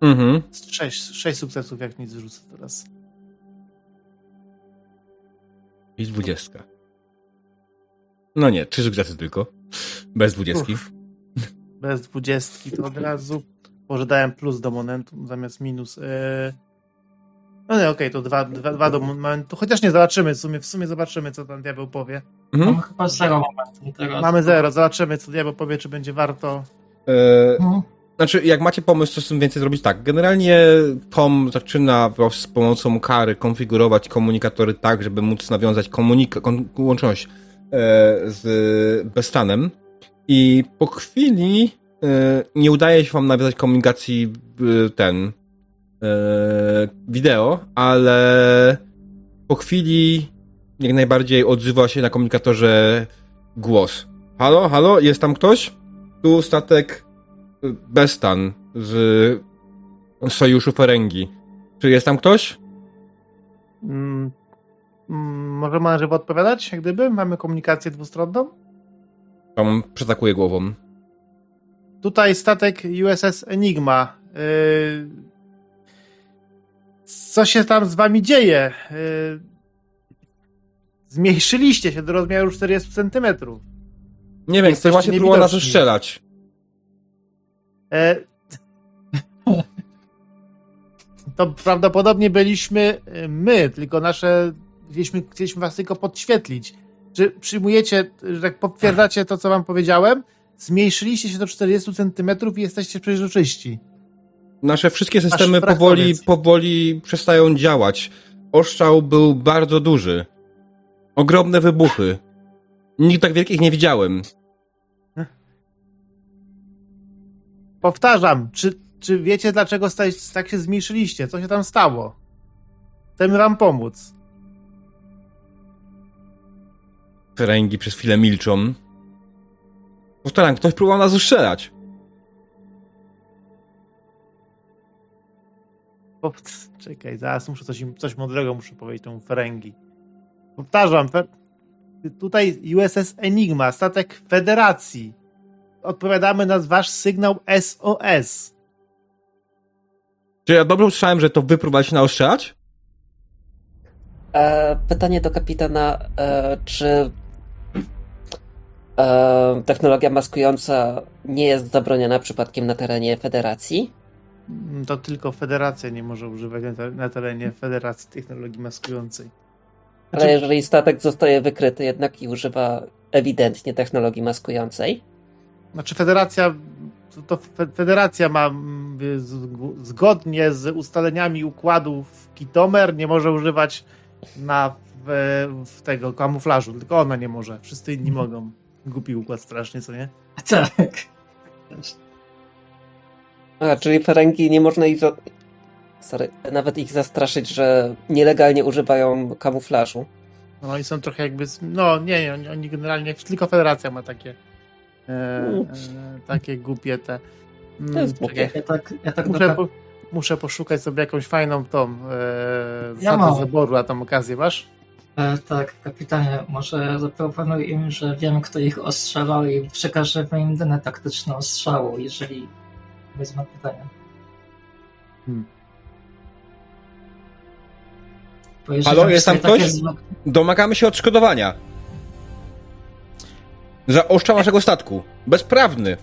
[0.00, 0.42] Mhm.
[0.70, 2.84] Sześć, sześć sukcesów, jak nic rzucę teraz.
[5.98, 6.62] I dwudziestka.
[8.36, 9.46] No nie, trzy sukcesy tylko.
[10.06, 10.74] Bez dwudziestki.
[10.74, 10.92] Uf.
[11.80, 13.42] Bez dwudziestki to od razu.
[13.88, 15.96] Może dałem plus do momentu zamiast minus.
[15.96, 16.02] Yy...
[17.68, 19.56] No nie, okej, okay, to dwa, dwa, dwa do momentu.
[19.56, 20.34] Chociaż nie, zobaczymy.
[20.34, 22.22] W sumie, w sumie zobaczymy, co tam diabeł powie.
[22.52, 22.70] Mhm.
[22.72, 24.22] Mamy chyba zero momentu teraz.
[24.22, 24.70] Mamy zero.
[24.70, 26.62] Zobaczymy, co diabeł powie, czy będzie warto.
[27.06, 27.14] Yy,
[27.60, 27.82] mhm.
[28.16, 30.02] Znaczy, jak macie pomysł, co z tym więcej zrobić, tak.
[30.02, 30.58] Generalnie
[31.10, 37.28] Tom zaczyna z pomocą kary konfigurować komunikatory tak, żeby móc nawiązać komunika- łączność
[37.72, 39.70] E, z Bestanem
[40.28, 41.70] i po chwili
[42.02, 44.32] e, nie udaje się wam nawiązać komunikacji
[44.96, 45.32] ten
[46.02, 46.08] e,
[47.08, 48.76] wideo, ale
[49.48, 50.28] po chwili
[50.80, 53.06] jak najbardziej odzywa się na komunikatorze
[53.56, 54.06] głos.
[54.38, 55.72] Halo, halo, jest tam ktoś?
[56.22, 57.04] Tu statek
[57.88, 59.42] Bestan z
[60.28, 61.28] Sojuszu Ferengi.
[61.78, 62.58] Czy jest tam ktoś?
[63.82, 64.30] Mm,
[65.10, 67.10] Mm, możemy na żywo odpowiadać, jak gdyby?
[67.10, 68.48] Mamy komunikację dwustronną?
[69.56, 70.72] Tam przytakuje głową.
[72.02, 74.16] Tutaj statek USS Enigma.
[74.34, 75.08] Yy...
[77.04, 78.72] Co się tam z wami dzieje?
[78.90, 79.49] Yy...
[81.10, 83.26] Zmniejszyliście się do rozmiaru 40 cm.
[84.48, 86.22] Nie wiem, chcesz właśnie próbował nas strzelać.
[87.92, 88.16] E...
[91.36, 94.52] To prawdopodobnie byliśmy my, tylko nasze
[94.90, 96.74] chcieliśmy, chcieliśmy was tylko podświetlić.
[97.12, 100.22] Czy przyjmujecie, że tak potwierdzacie to, co wam powiedziałem?
[100.58, 103.78] Zmniejszyliście się do 40 centymetrów i jesteście przeźroczyści.
[104.62, 108.10] Nasze wszystkie systemy powoli, powoli przestają działać.
[108.52, 110.26] Oszczał był bardzo duży.
[111.14, 112.18] Ogromne wybuchy.
[112.98, 114.22] Nigdy tak wielkich nie widziałem.
[117.80, 119.88] Powtarzam, czy, czy wiecie, dlaczego
[120.34, 121.28] tak się zmniejszyliście?
[121.28, 122.16] Co się tam stało?
[123.14, 124.14] Chcemy wam pomóc.
[127.38, 128.74] Feręgi przez chwilę milczą.
[130.22, 131.72] Powtarzam, ktoś próbował nas ustrzelać.
[136.78, 139.74] Czekaj, zaraz muszę coś, coś mądrego muszę powiedzieć tą Ferengi.
[140.56, 141.24] Powtarzam, fe...
[142.18, 145.14] tutaj USS Enigma, statek Federacji.
[145.82, 148.54] Odpowiadamy na wasz sygnał SOS.
[150.44, 152.54] Czy ja dobrze usłyszałem, że to wy próbowaliście na ostrzelać?
[154.32, 157.10] E, pytanie do kapitana, e, czy
[158.98, 163.92] e, technologia maskująca nie jest zabroniona przypadkiem na terenie federacji?
[164.86, 166.62] To tylko federacja nie może używać
[166.92, 169.30] na terenie federacji technologii maskującej.
[170.10, 170.24] Znaczy...
[170.24, 172.82] Ale jeżeli statek zostaje wykryty jednak i używa
[173.12, 175.02] ewidentnie technologii maskującej?
[175.74, 176.54] Znaczy federacja
[177.26, 177.38] to,
[177.74, 178.98] federacja ma mm,
[179.82, 183.84] zgodnie z ustaleniami układów Kitomer nie może używać
[184.36, 184.74] na
[185.06, 187.58] w, w tego kamuflażu, tylko ona nie może.
[187.62, 188.30] Wszyscy inni mhm.
[188.30, 188.50] mogą.
[188.86, 190.08] Głupi układ strasznie, co nie?
[190.48, 190.92] Tak.
[193.60, 195.00] A, czyli Ferengi nie można ich.
[196.00, 200.06] Sorry, nawet ich zastraszyć, że nielegalnie używają kamuflażu.
[200.62, 201.44] No i są trochę jakby.
[201.62, 203.14] No nie, nie, oni, oni generalnie.
[203.14, 204.34] Tylko Federacja ma takie.
[205.08, 205.66] E, e,
[206.26, 207.18] takie głupie te.
[207.78, 208.50] to jest mm, głupie.
[208.54, 209.68] Ja tak, ja tak muszę, po,
[210.12, 211.94] muszę poszukać sobie jakąś fajną tą e,
[213.00, 213.34] ja mam.
[213.34, 214.68] zaboru na tą okazję, masz?
[215.16, 220.80] E, tak, kapitanie, może zaproponuj im, że wiem, kto ich ostrzelał i przekażemy im dane
[220.80, 222.48] taktyczne ostrzału, jeżeli
[223.16, 223.88] wezmą pytania.
[225.26, 225.59] Hmm.
[228.84, 229.62] Halo, jest tam ktoś?
[230.26, 231.54] Domagamy się odszkodowania.
[233.88, 235.02] Za oszczał naszego statku.
[235.26, 235.96] Bezprawny.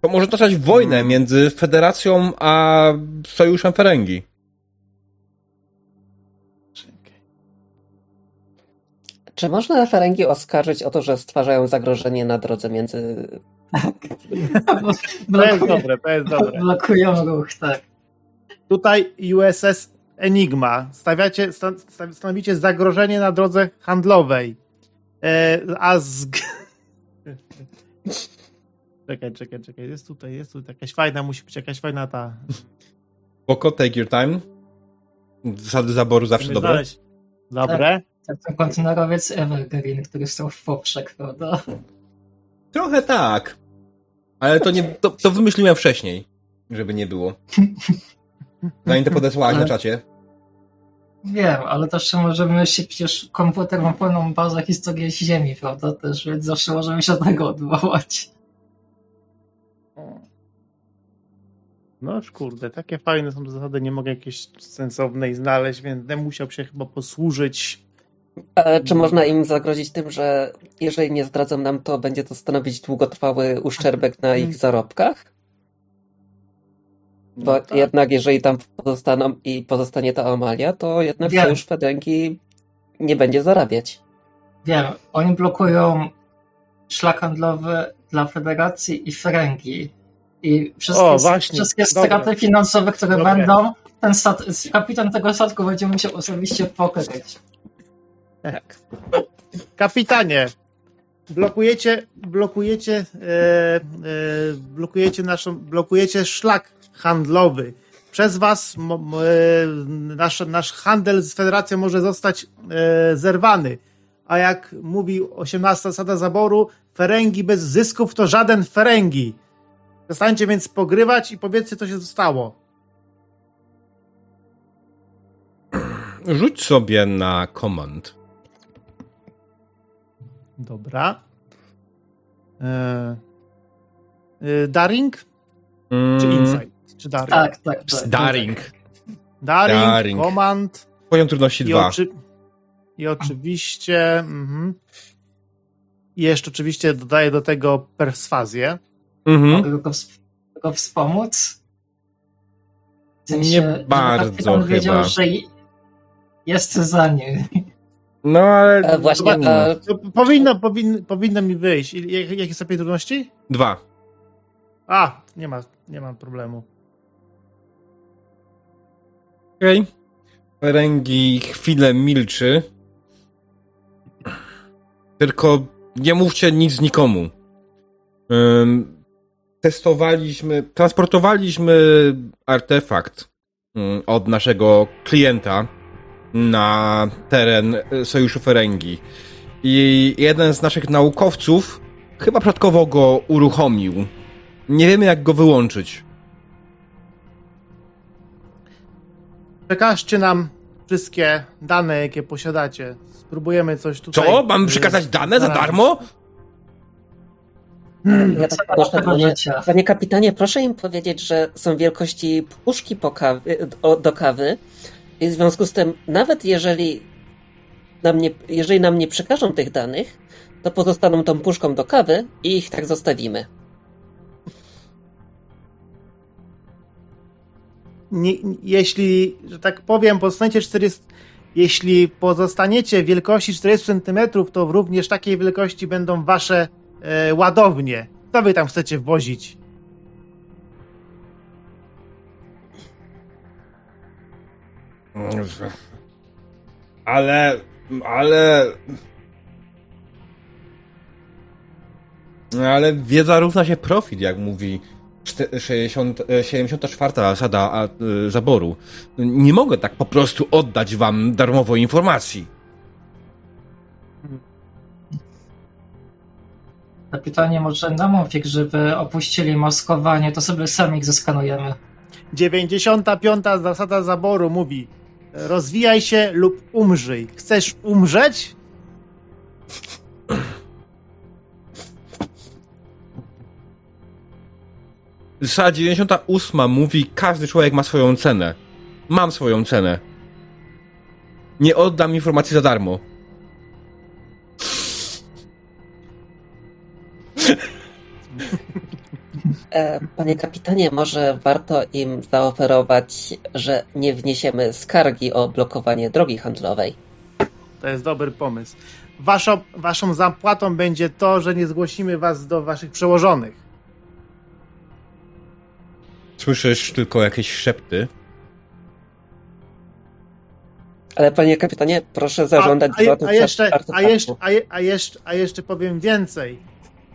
[0.00, 1.08] To może toczać wojnę hmm.
[1.08, 2.84] między Federacją a
[3.26, 4.22] Sojuszem Ferengi.
[9.34, 13.28] Czy można Ferengi oskarżyć o to, że stwarzają zagrożenie na drodze między...
[15.32, 16.60] to jest dobre, to jest dobre.
[16.60, 17.80] Blokują ruch, tak.
[18.68, 20.88] Tutaj USS Enigma.
[20.92, 21.50] Stawiacie,
[22.12, 24.56] stanowicie zagrożenie na drodze handlowej.
[25.22, 26.26] E, a z...
[29.06, 29.88] czekaj, czekaj, czekaj.
[29.88, 32.36] Jest tutaj, jest tutaj jakaś fajna, musi być jakaś fajna ta...
[33.42, 34.40] Spoko, take your time.
[35.56, 36.70] Zasady zaboru zawsze dobre.
[36.70, 37.00] Znaleźć.
[37.50, 37.78] Dobre.
[37.78, 38.14] Tak.
[38.26, 41.62] Tak, ten kontenerowiec Evergreen, który stał w poprzek, prawda?
[42.72, 43.56] Trochę tak.
[44.40, 46.24] Ale to nie, to, to wymyśliłem wcześniej,
[46.70, 47.34] żeby nie było.
[48.86, 50.00] Zanim to podesłałaś na czacie.
[51.24, 55.92] Wiem, ale też możemy się przecież komputer ma pełną bazę historii Ziemi, prawda?
[55.92, 58.30] Też, więc zawsze możemy się do tego odwołać.
[62.02, 66.64] No kurde, takie fajne są zasady, nie mogę jakiejś sensownej znaleźć, więc będę musiał się
[66.64, 67.84] chyba posłużyć
[68.54, 72.80] a czy można im zagrozić tym, że jeżeli nie zdradzą nam, to będzie to stanowić
[72.80, 75.33] długotrwały uszczerbek na ich zarobkach?
[77.36, 77.78] Bo no tak.
[77.78, 81.44] jednak jeżeli tam pozostaną i pozostanie ta Amalia, to jednak Wiem.
[81.44, 82.38] Sojusz Fedrenki
[83.00, 84.00] nie będzie zarabiać.
[84.66, 86.08] Wiem, oni blokują
[86.88, 89.90] szlak handlowy dla Federacji i Ferengi.
[90.42, 93.36] I wszystkie, o, wszystkie straty finansowe, które Dobre.
[93.36, 94.42] będą, ten stat,
[94.72, 97.38] kapitan tego statku będzie musiał osobiście pokryć.
[98.42, 98.78] Tak.
[99.76, 100.46] Kapitanie,
[101.30, 103.80] blokujecie, blokujecie, e, e,
[104.54, 107.72] blokujecie naszą, blokujecie szlak handlowy.
[108.12, 109.66] Przez was e,
[110.16, 113.78] nasz, nasz handel z Federacją może zostać e, zerwany.
[114.26, 119.34] A jak mówi 18 zasada zaboru, Ferengi bez zysków to żaden Ferengi.
[120.04, 122.54] Przestańcie więc pogrywać i powiedzcie, co się stało.
[126.26, 128.14] Rzuć sobie na command.
[130.58, 131.20] Dobra.
[132.60, 133.16] E,
[134.68, 135.24] Daring?
[135.90, 136.20] Mm.
[136.20, 136.73] Czy Insight?
[136.96, 137.30] Czy Daring?
[137.30, 137.84] Tak, tak.
[137.84, 138.58] tak Daring.
[139.42, 140.22] Daring, Daring.
[140.22, 140.86] Command.
[141.10, 141.86] Poziom trudności 2.
[141.86, 142.08] Oczy...
[142.98, 144.18] I oczywiście...
[144.18, 144.74] Mhm.
[146.16, 148.78] I jeszcze oczywiście dodaję do tego perswazję.
[149.24, 149.52] Mhm.
[149.52, 149.90] Mogę go,
[150.62, 151.64] go wspomóc?
[153.30, 154.58] Nie bardzo chyba.
[154.62, 155.22] wiedział, że
[156.46, 157.44] jest za nim.
[158.24, 158.78] No ale.
[158.78, 159.32] E, właśnie.
[159.32, 159.76] E...
[160.14, 161.94] Powinno, powinno, powinno mi wyjść.
[161.94, 163.30] Jak, jakie stopień trudności?
[163.50, 163.76] Dwa.
[164.86, 166.62] A, nie ma, nie mam problemu.
[169.56, 169.80] Okej.
[169.80, 169.92] Okay.
[170.60, 172.62] Ferengi chwilę milczy.
[175.18, 175.66] Tylko
[175.96, 177.28] nie mówcie nic nikomu.
[178.30, 179.04] Um,
[179.60, 181.74] testowaliśmy, transportowaliśmy
[182.46, 183.28] artefakt
[184.06, 185.68] od naszego klienta
[186.34, 188.98] na teren e, Sojuszu Ferengi.
[189.62, 191.80] I jeden z naszych naukowców
[192.18, 194.06] chyba przypadkowo go uruchomił.
[194.68, 196.03] Nie wiemy, jak go wyłączyć.
[199.74, 200.48] Przekażcie nam
[200.86, 202.94] wszystkie dane, jakie posiadacie.
[203.20, 204.24] Spróbujemy coś tutaj.
[204.24, 204.42] Co?
[204.42, 205.98] Mam przekazać dane za darmo?
[208.04, 209.34] Hmm, ja tak proszę, panie,
[209.66, 213.68] panie kapitanie, proszę im powiedzieć, że są wielkości puszki kawy,
[214.02, 214.58] do kawy
[215.20, 217.02] i w związku z tym, nawet jeżeli
[218.02, 220.18] nam nie, jeżeli nam nie przekażą tych danych,
[220.62, 223.46] to pozostaną tą puszką do kawy i ich tak zostawimy.
[228.14, 228.32] Nie,
[228.62, 231.00] jeśli, że tak powiem, pozostaniecie 40,
[231.56, 234.18] jeśli pozostaniecie wielkości 40 cm,
[234.52, 236.68] to również takiej wielkości będą wasze
[237.02, 238.06] e, ładownie.
[238.32, 239.56] Co wy tam chcecie wwozić?
[247.04, 247.60] Ale,
[248.04, 248.66] ale...
[252.66, 254.80] Ale wiedza równa się profit, jak mówi
[255.58, 257.88] 60, 74 e, zasada
[258.26, 258.76] e, zaboru.
[259.18, 262.46] Nie mogę tak po prostu oddać wam darmowo informacji.
[267.10, 271.74] Kapitanie, może namówić, żeby opuścili maskowanie, to sobie sami ich zeskanujemy.
[272.32, 273.44] 95.
[273.62, 274.88] zasada zaboru mówi
[275.34, 277.26] rozwijaj się lub umrzyj.
[277.36, 278.56] Chcesz umrzeć?
[285.46, 288.54] Zasada 98 mówi, każdy człowiek ma swoją cenę.
[289.08, 289.98] Mam swoją cenę.
[291.60, 292.98] Nie oddam informacji za darmo.
[299.70, 306.94] E, panie kapitanie, może warto im zaoferować, że nie wniesiemy skargi o blokowanie drogi handlowej.
[307.80, 308.76] To jest dobry pomysł.
[309.20, 313.63] Waszą, waszą zapłatą będzie to, że nie zgłosimy was do waszych przełożonych.
[316.44, 318.08] Słyszysz tylko jakieś szepty.
[321.16, 325.20] Ale panie kapitanie, proszę zażądać a, a, a, jeszcze, a, jeszcze, a, je, a, jeszcze,
[325.24, 326.58] a jeszcze powiem więcej.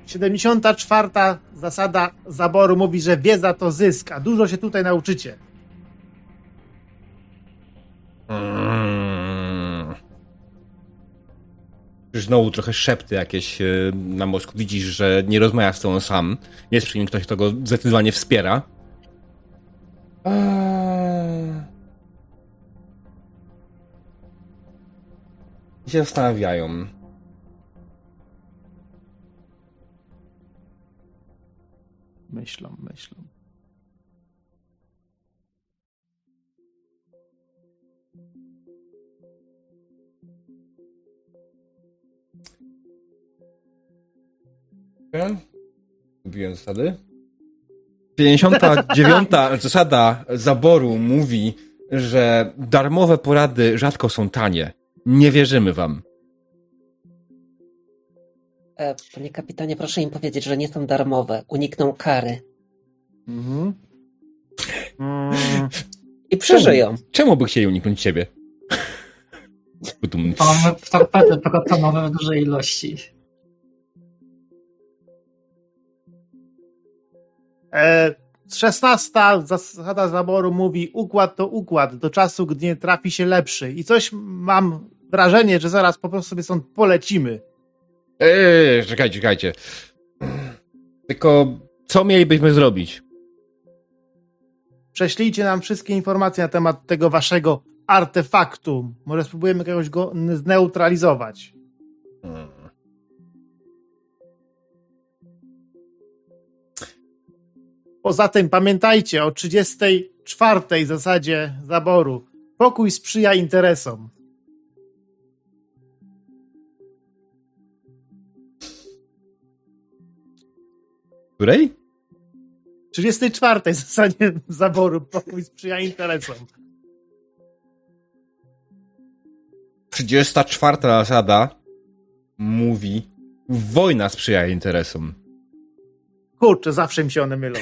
[0.06, 1.10] 74.
[1.56, 5.36] zasada zaboru mówi, że wiedza to zysk, a dużo się tutaj nauczycie.
[8.28, 9.96] Mm.
[12.14, 14.52] Znowu trochę szepty jakieś e, na mózgu.
[14.56, 16.38] Widzisz, że nie rozmawia z tobą sam.
[16.72, 18.79] Jest przy nim ktoś, kto go zdecydowanie wspiera.
[20.26, 20.30] I
[25.92, 26.88] się zastanawiają.
[32.30, 33.24] Myślą, myślą.
[46.26, 47.09] Lubiłem zasady.
[48.20, 49.30] 59.
[49.62, 51.54] zasada zaboru mówi,
[51.92, 54.74] że darmowe porady rzadko są tanie.
[55.06, 56.02] Nie wierzymy wam.
[58.78, 61.44] E, panie kapitanie, proszę im powiedzieć, że nie są darmowe.
[61.48, 62.42] Unikną kary.
[63.28, 63.74] Mhm.
[65.00, 65.70] Mm.
[66.30, 66.88] I przeżyją.
[66.88, 68.26] Czemu, czemu by chcieli uniknąć ciebie?
[70.14, 73.19] Mamy torpedy protonowe w dużej ilości.
[77.74, 78.16] E,
[78.54, 79.12] 16
[79.44, 83.72] zasada zaboru mówi układ to układ do czasu, gdy nie trafi się lepszy.
[83.72, 87.42] I coś mam wrażenie, że zaraz po prostu sobie stąd polecimy.
[88.20, 89.54] Eee, czekajcie, czekajcie.
[91.08, 93.04] Tylko co mielibyśmy zrobić?
[94.92, 98.94] Prześlijcie nam wszystkie informacje na temat tego waszego artefaktu.
[99.06, 101.54] Może spróbujemy jakoś go zneutralizować.
[108.02, 112.26] Poza tym pamiętajcie o 34 zasadzie zaboru.
[112.58, 114.10] Pokój sprzyja interesom.
[121.36, 121.74] Której?
[122.92, 125.02] 34 zasadzie zaboru.
[125.02, 126.36] Pokój sprzyja interesom.
[129.90, 131.56] 34 zasada
[132.38, 133.10] mówi
[133.50, 135.14] wojna sprzyja interesom.
[136.40, 137.60] Kurczę, zawsze mi się one mylą.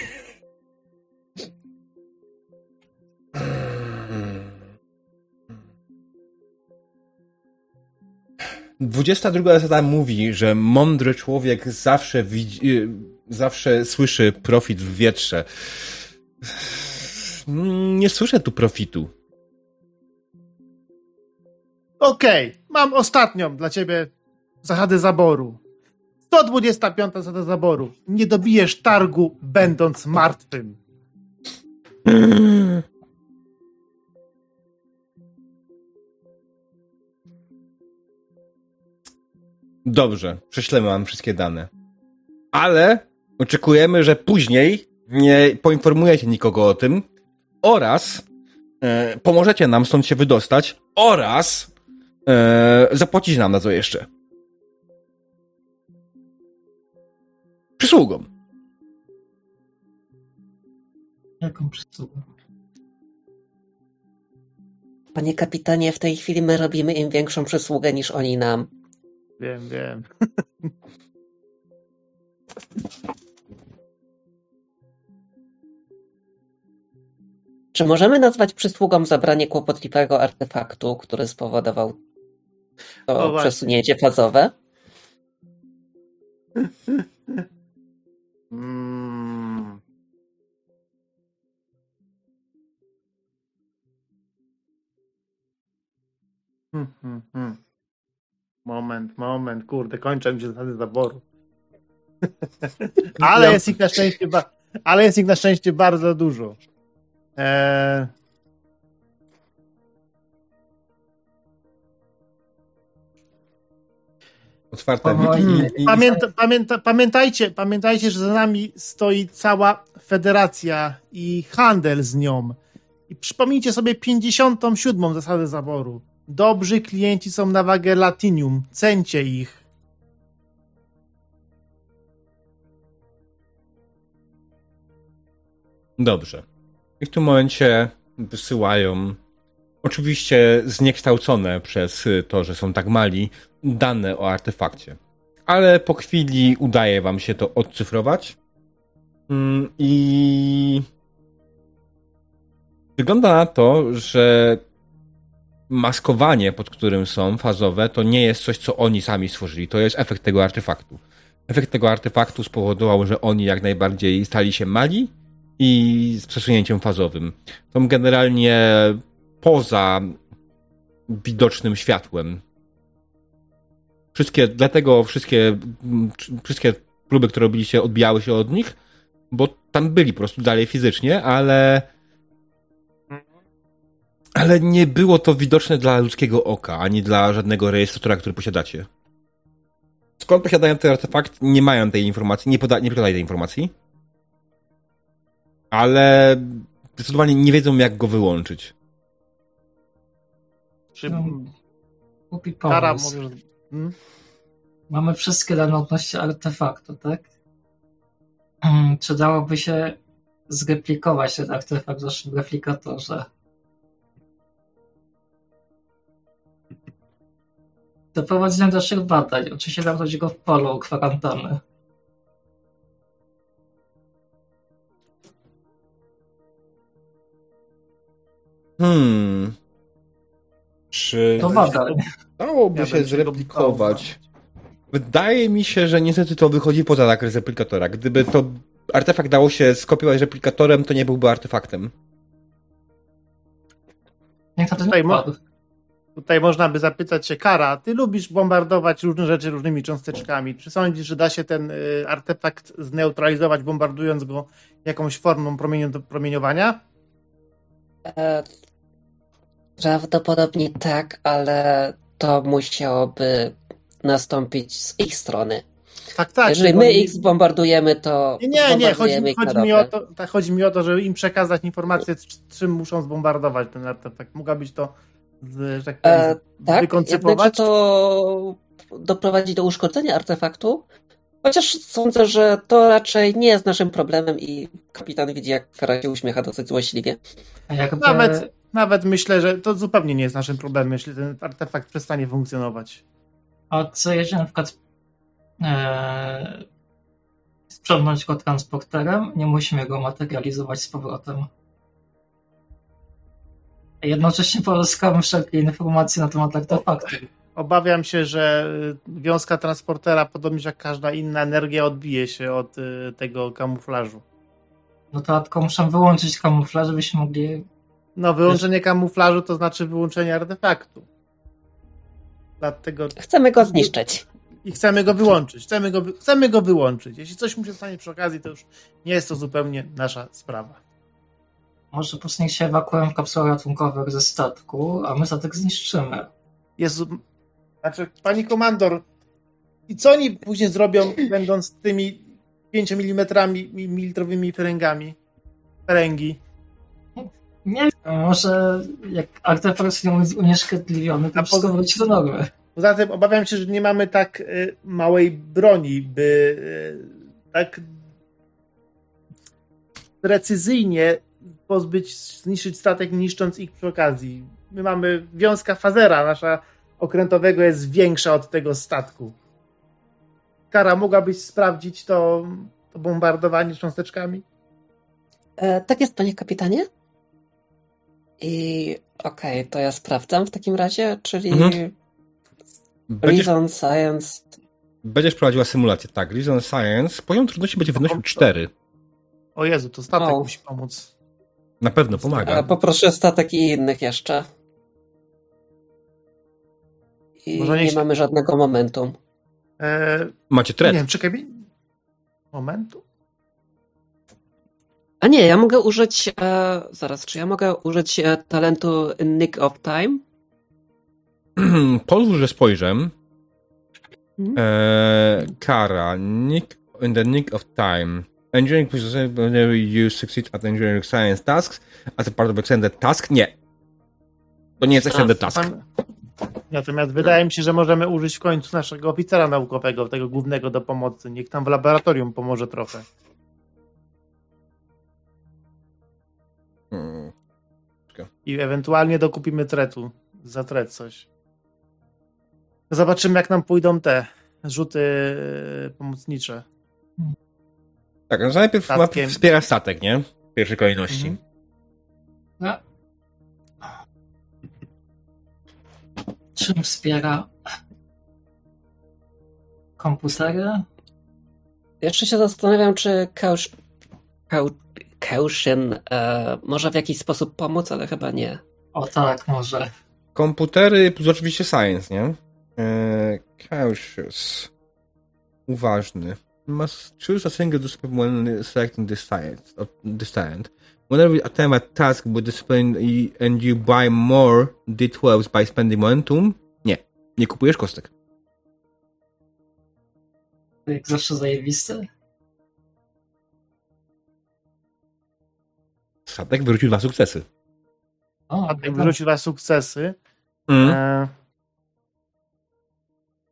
[8.80, 12.90] 22 zasada mówi, że mądry człowiek zawsze widzi, y,
[13.30, 15.46] zawsze słyszy profit w wietrze.
[17.98, 19.10] Nie słyszę tu profitu.
[22.00, 24.08] Okej, okay, mam ostatnią dla ciebie
[24.62, 25.58] zasadę zaboru.
[26.20, 27.92] 125 zasada zaboru.
[28.08, 30.78] Nie dobijesz targu, będąc martwym.
[39.90, 41.68] Dobrze, prześlemy wam wszystkie dane.
[42.52, 43.08] Ale
[43.40, 47.04] oczekujemy, że później nie poinformujecie nikogo o tym
[47.62, 48.24] oraz
[48.82, 51.72] e, pomożecie nam stąd się wydostać oraz
[52.30, 54.06] e, zapłacić nam na to jeszcze.
[57.78, 58.24] Przysługą.
[61.42, 62.22] Jaką przysługą?
[65.14, 68.77] Panie kapitanie, w tej chwili my robimy im większą przysługę niż oni nam.
[69.40, 70.04] Wiem, wiem.
[77.74, 81.94] Czy możemy nazwać przysługą zabranie kłopotliwego artefaktu, który spowodował
[83.06, 84.52] to przesunięcie fazowe?
[88.50, 89.82] hmm.
[96.72, 97.67] Hmm, hmm, hmm.
[98.68, 101.22] Moment, moment, kurde, kończę mi się zasady zaboru.
[103.22, 104.28] ale, jest ich na szczęście
[104.84, 106.56] ale jest ich na szczęście bardzo dużo.
[107.38, 108.08] Eee...
[114.72, 115.16] Otwarte.
[115.86, 122.54] Pamięta, pamięta, pamiętajcie, pamiętajcie, że za nami stoi cała federacja i handel z nią.
[123.10, 125.14] I przypomnijcie sobie 57.
[125.14, 126.02] zasadę zaboru.
[126.28, 128.64] Dobrzy klienci są na wagę latinium.
[128.72, 129.64] Cencie ich.
[136.00, 136.44] Dobrze.
[137.02, 139.16] I w tym momencie wysyłają,
[139.84, 143.30] oczywiście zniekształcone przez to, że są tak mali,
[143.64, 144.96] dane o artefakcie.
[145.46, 148.38] Ale po chwili udaje wam się to odcyfrować.
[149.30, 150.82] Mm, I
[152.98, 154.58] wygląda na to, że
[155.70, 159.68] maskowanie, pod którym są fazowe, to nie jest coś, co oni sami stworzyli.
[159.68, 161.00] To jest efekt tego artefaktu.
[161.48, 165.08] Efekt tego artefaktu spowodował, że oni jak najbardziej stali się mali
[165.60, 167.34] i z przesunięciem fazowym.
[167.74, 168.70] Są generalnie
[169.42, 170.02] poza
[171.10, 172.42] widocznym światłem.
[174.14, 175.58] Wszystkie, dlatego wszystkie,
[176.44, 176.74] wszystkie
[177.10, 178.78] próby, które robiliście, odbijały się od nich,
[179.32, 181.82] bo tam byli po prostu dalej fizycznie, ale
[184.38, 188.86] ale nie było to widoczne dla ludzkiego oka, ani dla żadnego rejestratora, który posiadacie.
[190.18, 191.38] Skąd posiadają ten artefakt?
[191.42, 193.74] Nie mają tej informacji, nie, poda, nie podali tej informacji.
[195.70, 196.38] Ale
[196.94, 198.74] zdecydowanie nie wiedzą, jak go wyłączyć.
[200.94, 201.24] Czy no,
[202.30, 203.18] głupi pomysł.
[203.72, 203.94] Hmm?
[204.90, 207.30] Mamy wszystkie dane odnośnie artefaktu, tak?
[208.62, 209.94] Hmm, czy dałoby się
[210.50, 213.26] zreplikować ten artefakt w naszym replikatorze?
[218.18, 219.50] Do prowadzenia dalszych badań.
[219.54, 221.60] Oczywiście zamknąć go w polu kwarantanny.
[228.78, 229.54] Hmm.
[230.90, 231.38] Czy.
[231.42, 231.94] To badań.
[232.38, 234.20] Dałoby ja się zreplikować.
[234.94, 237.90] Wydaje mi się, że niestety to wychodzi poza zakres replikatora.
[237.90, 238.44] Gdyby to
[238.94, 241.90] artefakt dało się skopiować replikatorem, to nie byłby artefaktem.
[244.58, 245.24] Jak to tutaj, mo
[246.18, 250.56] Tutaj można by zapytać się, Kara, ty lubisz bombardować różne rzeczy różnymi cząsteczkami.
[250.56, 254.46] Czy sądzisz, że da się ten y, artefakt zneutralizować, bombardując go
[254.86, 255.58] jakąś formą
[256.10, 256.80] promieniowania?
[258.18, 258.44] E,
[259.82, 263.52] prawdopodobnie tak, ale to musiałoby
[264.04, 265.64] nastąpić z ich strony.
[266.16, 266.50] Tak, tak.
[266.50, 268.38] Jeżeli my ich zbombardujemy, to.
[268.42, 268.94] Nie, nie, nie.
[268.94, 272.16] Chodzi, chodzi, mi o to, tak, chodzi mi o to, żeby im przekazać informację,
[272.50, 274.36] czym muszą zbombardować ten artefakt.
[274.36, 274.94] Mogła być to
[275.44, 276.36] że tak, e,
[276.66, 277.56] tak wykoncypować?
[277.58, 278.56] to
[279.00, 280.84] doprowadzi do uszkodzenia artefaktu,
[281.44, 286.10] chociaż sądzę, że to raczej nie jest naszym problemem i kapitan widzi, jak Kara się
[286.10, 287.16] uśmiecha dosyć złośliwie.
[287.70, 287.98] Jakby...
[288.08, 293.06] Nawet, nawet myślę, że to zupełnie nie jest naszym problemem, jeśli ten artefakt przestanie funkcjonować.
[293.70, 294.78] A co jeśli na przykład
[295.64, 296.64] e,
[297.68, 301.46] sprzątnąć go transporterem, nie musimy go materializować z powrotem.
[304.04, 307.16] Jednocześnie pozyskamy wszelkie informacje na temat artefaktu.
[307.56, 308.74] Obawiam się, że
[309.08, 314.22] y, wiązka transportera, podobnie jak każda inna energia, odbije się od y, tego kamuflażu.
[315.14, 317.66] No to tylko muszę wyłączyć kamuflaż, żebyśmy mogli.
[318.18, 321.06] No, wyłączenie kamuflażu to znaczy wyłączenie artefaktu.
[322.60, 323.08] Dlatego.
[323.20, 324.28] Chcemy go zniszczyć.
[324.66, 325.64] I chcemy go wyłączyć.
[325.64, 327.18] Chcemy go, chcemy go wyłączyć.
[327.18, 328.66] Jeśli coś mu się stanie przy okazji, to już
[329.06, 330.87] nie jest to zupełnie nasza sprawa.
[331.98, 336.26] Może niech się ewakuują kapsuły ratunkowe ze statku, a my statek zniszczymy.
[336.78, 337.08] Jezu,
[337.82, 339.04] znaczy, pani komandor,
[339.90, 342.22] i co oni później zrobią, będąc tymi
[342.72, 343.28] 5 mm
[343.74, 345.16] mililitrowymi ferengami?
[345.88, 346.40] Feręgi.
[347.66, 352.48] Nie wiem, może jak artefakt jest unieszkodliwiony, to wszystko wróci do normy.
[352.76, 356.22] Poza tym obawiam się, że nie mamy tak y, małej broni, by
[357.52, 357.82] y, tak
[360.22, 361.27] precyzyjnie
[361.68, 364.44] pozbyć, zniszczyć statek, niszcząc ich przy okazji.
[364.72, 366.62] My mamy wiązka fazera, nasza
[367.00, 369.34] okrętowego jest większa od tego statku.
[370.70, 372.48] Kara, mogłabyś sprawdzić to,
[372.94, 374.44] to bombardowanie cząsteczkami?
[375.56, 376.86] E, tak jest, panie kapitanie.
[378.42, 381.92] I okej, okay, to ja sprawdzam w takim razie, czyli mhm.
[383.22, 384.42] Reason Science.
[385.04, 386.32] Będziesz prowadziła symulację, tak.
[386.32, 387.22] Reason Science.
[387.22, 388.70] Poziom trudności będzie wynosił 4.
[389.56, 390.40] O Jezu, to statek o.
[390.40, 391.17] musi pomóc.
[391.82, 392.64] Na pewno pomaga.
[392.64, 394.44] Poproszę statek i innych jeszcze.
[397.46, 399.14] I nie, nie mamy żadnego momentum.
[399.80, 400.28] E...
[400.50, 400.94] Macie tret.
[400.94, 401.48] Nie wiem, czekaj.
[402.52, 403.04] momentu?
[405.20, 406.34] A nie, ja mogę użyć.
[406.42, 410.20] E, zaraz, czy ja mogę użyć e, talentu Nick of Time?
[412.06, 412.96] Pozwól, że spojrzę.
[414.38, 414.56] Hmm?
[414.58, 416.16] E, kara.
[416.20, 418.24] Nick, in the Nick of Time.
[418.54, 418.90] Engineering
[419.36, 421.82] whenever you succeed at engineering science tasks
[422.18, 423.32] as a part of extended task.
[423.32, 423.58] Nie.
[424.80, 425.60] To nie jest extended task.
[426.72, 430.82] Natomiast wydaje mi się, że możemy użyć w końcu naszego oficera naukowego, tego głównego do
[430.82, 431.30] pomocy.
[431.30, 433.04] Niech tam w laboratorium pomoże trochę.
[436.90, 437.32] Hmm.
[438.46, 440.12] I ewentualnie dokupimy tretu.
[440.44, 441.28] Za tret coś.
[442.92, 444.26] Zobaczymy, jak nam pójdą te
[444.64, 445.00] rzuty
[445.86, 446.64] e, pomocnicze.
[448.28, 450.20] Tak, no najpierw ma wspiera statek, nie?
[450.20, 451.28] W pierwszej kolejności.
[451.28, 451.38] Mhm.
[452.60, 452.78] No.
[456.54, 457.50] Czym wspiera?
[459.98, 460.70] Komputery?
[462.02, 463.28] Jeszcze się zastanawiam, czy
[465.20, 468.60] Caution e, może w jakiś sposób pomóc, ale chyba nie.
[468.94, 469.92] O tak, może.
[470.34, 472.34] Komputery plus oczywiście science, nie?
[472.80, 473.40] E.
[475.68, 476.36] Uważny.
[476.68, 479.74] Must choose a single discipline when selecting this talent.
[480.04, 480.70] This talent.
[481.08, 482.96] Whenever you attempt a task with discipline
[483.40, 486.54] and you buy more D12 by spending momentum,
[486.86, 486.98] nie.
[487.38, 488.10] Nie kupujesz kostek.
[490.88, 492.08] Jak zawsze zajebiste.
[496.26, 497.44] Statek wyrzucił dwa sukcesy.
[498.50, 500.14] O, Statek wyrzucił dwa sukcesy.
[500.68, 500.90] Mm.
[500.90, 501.28] E...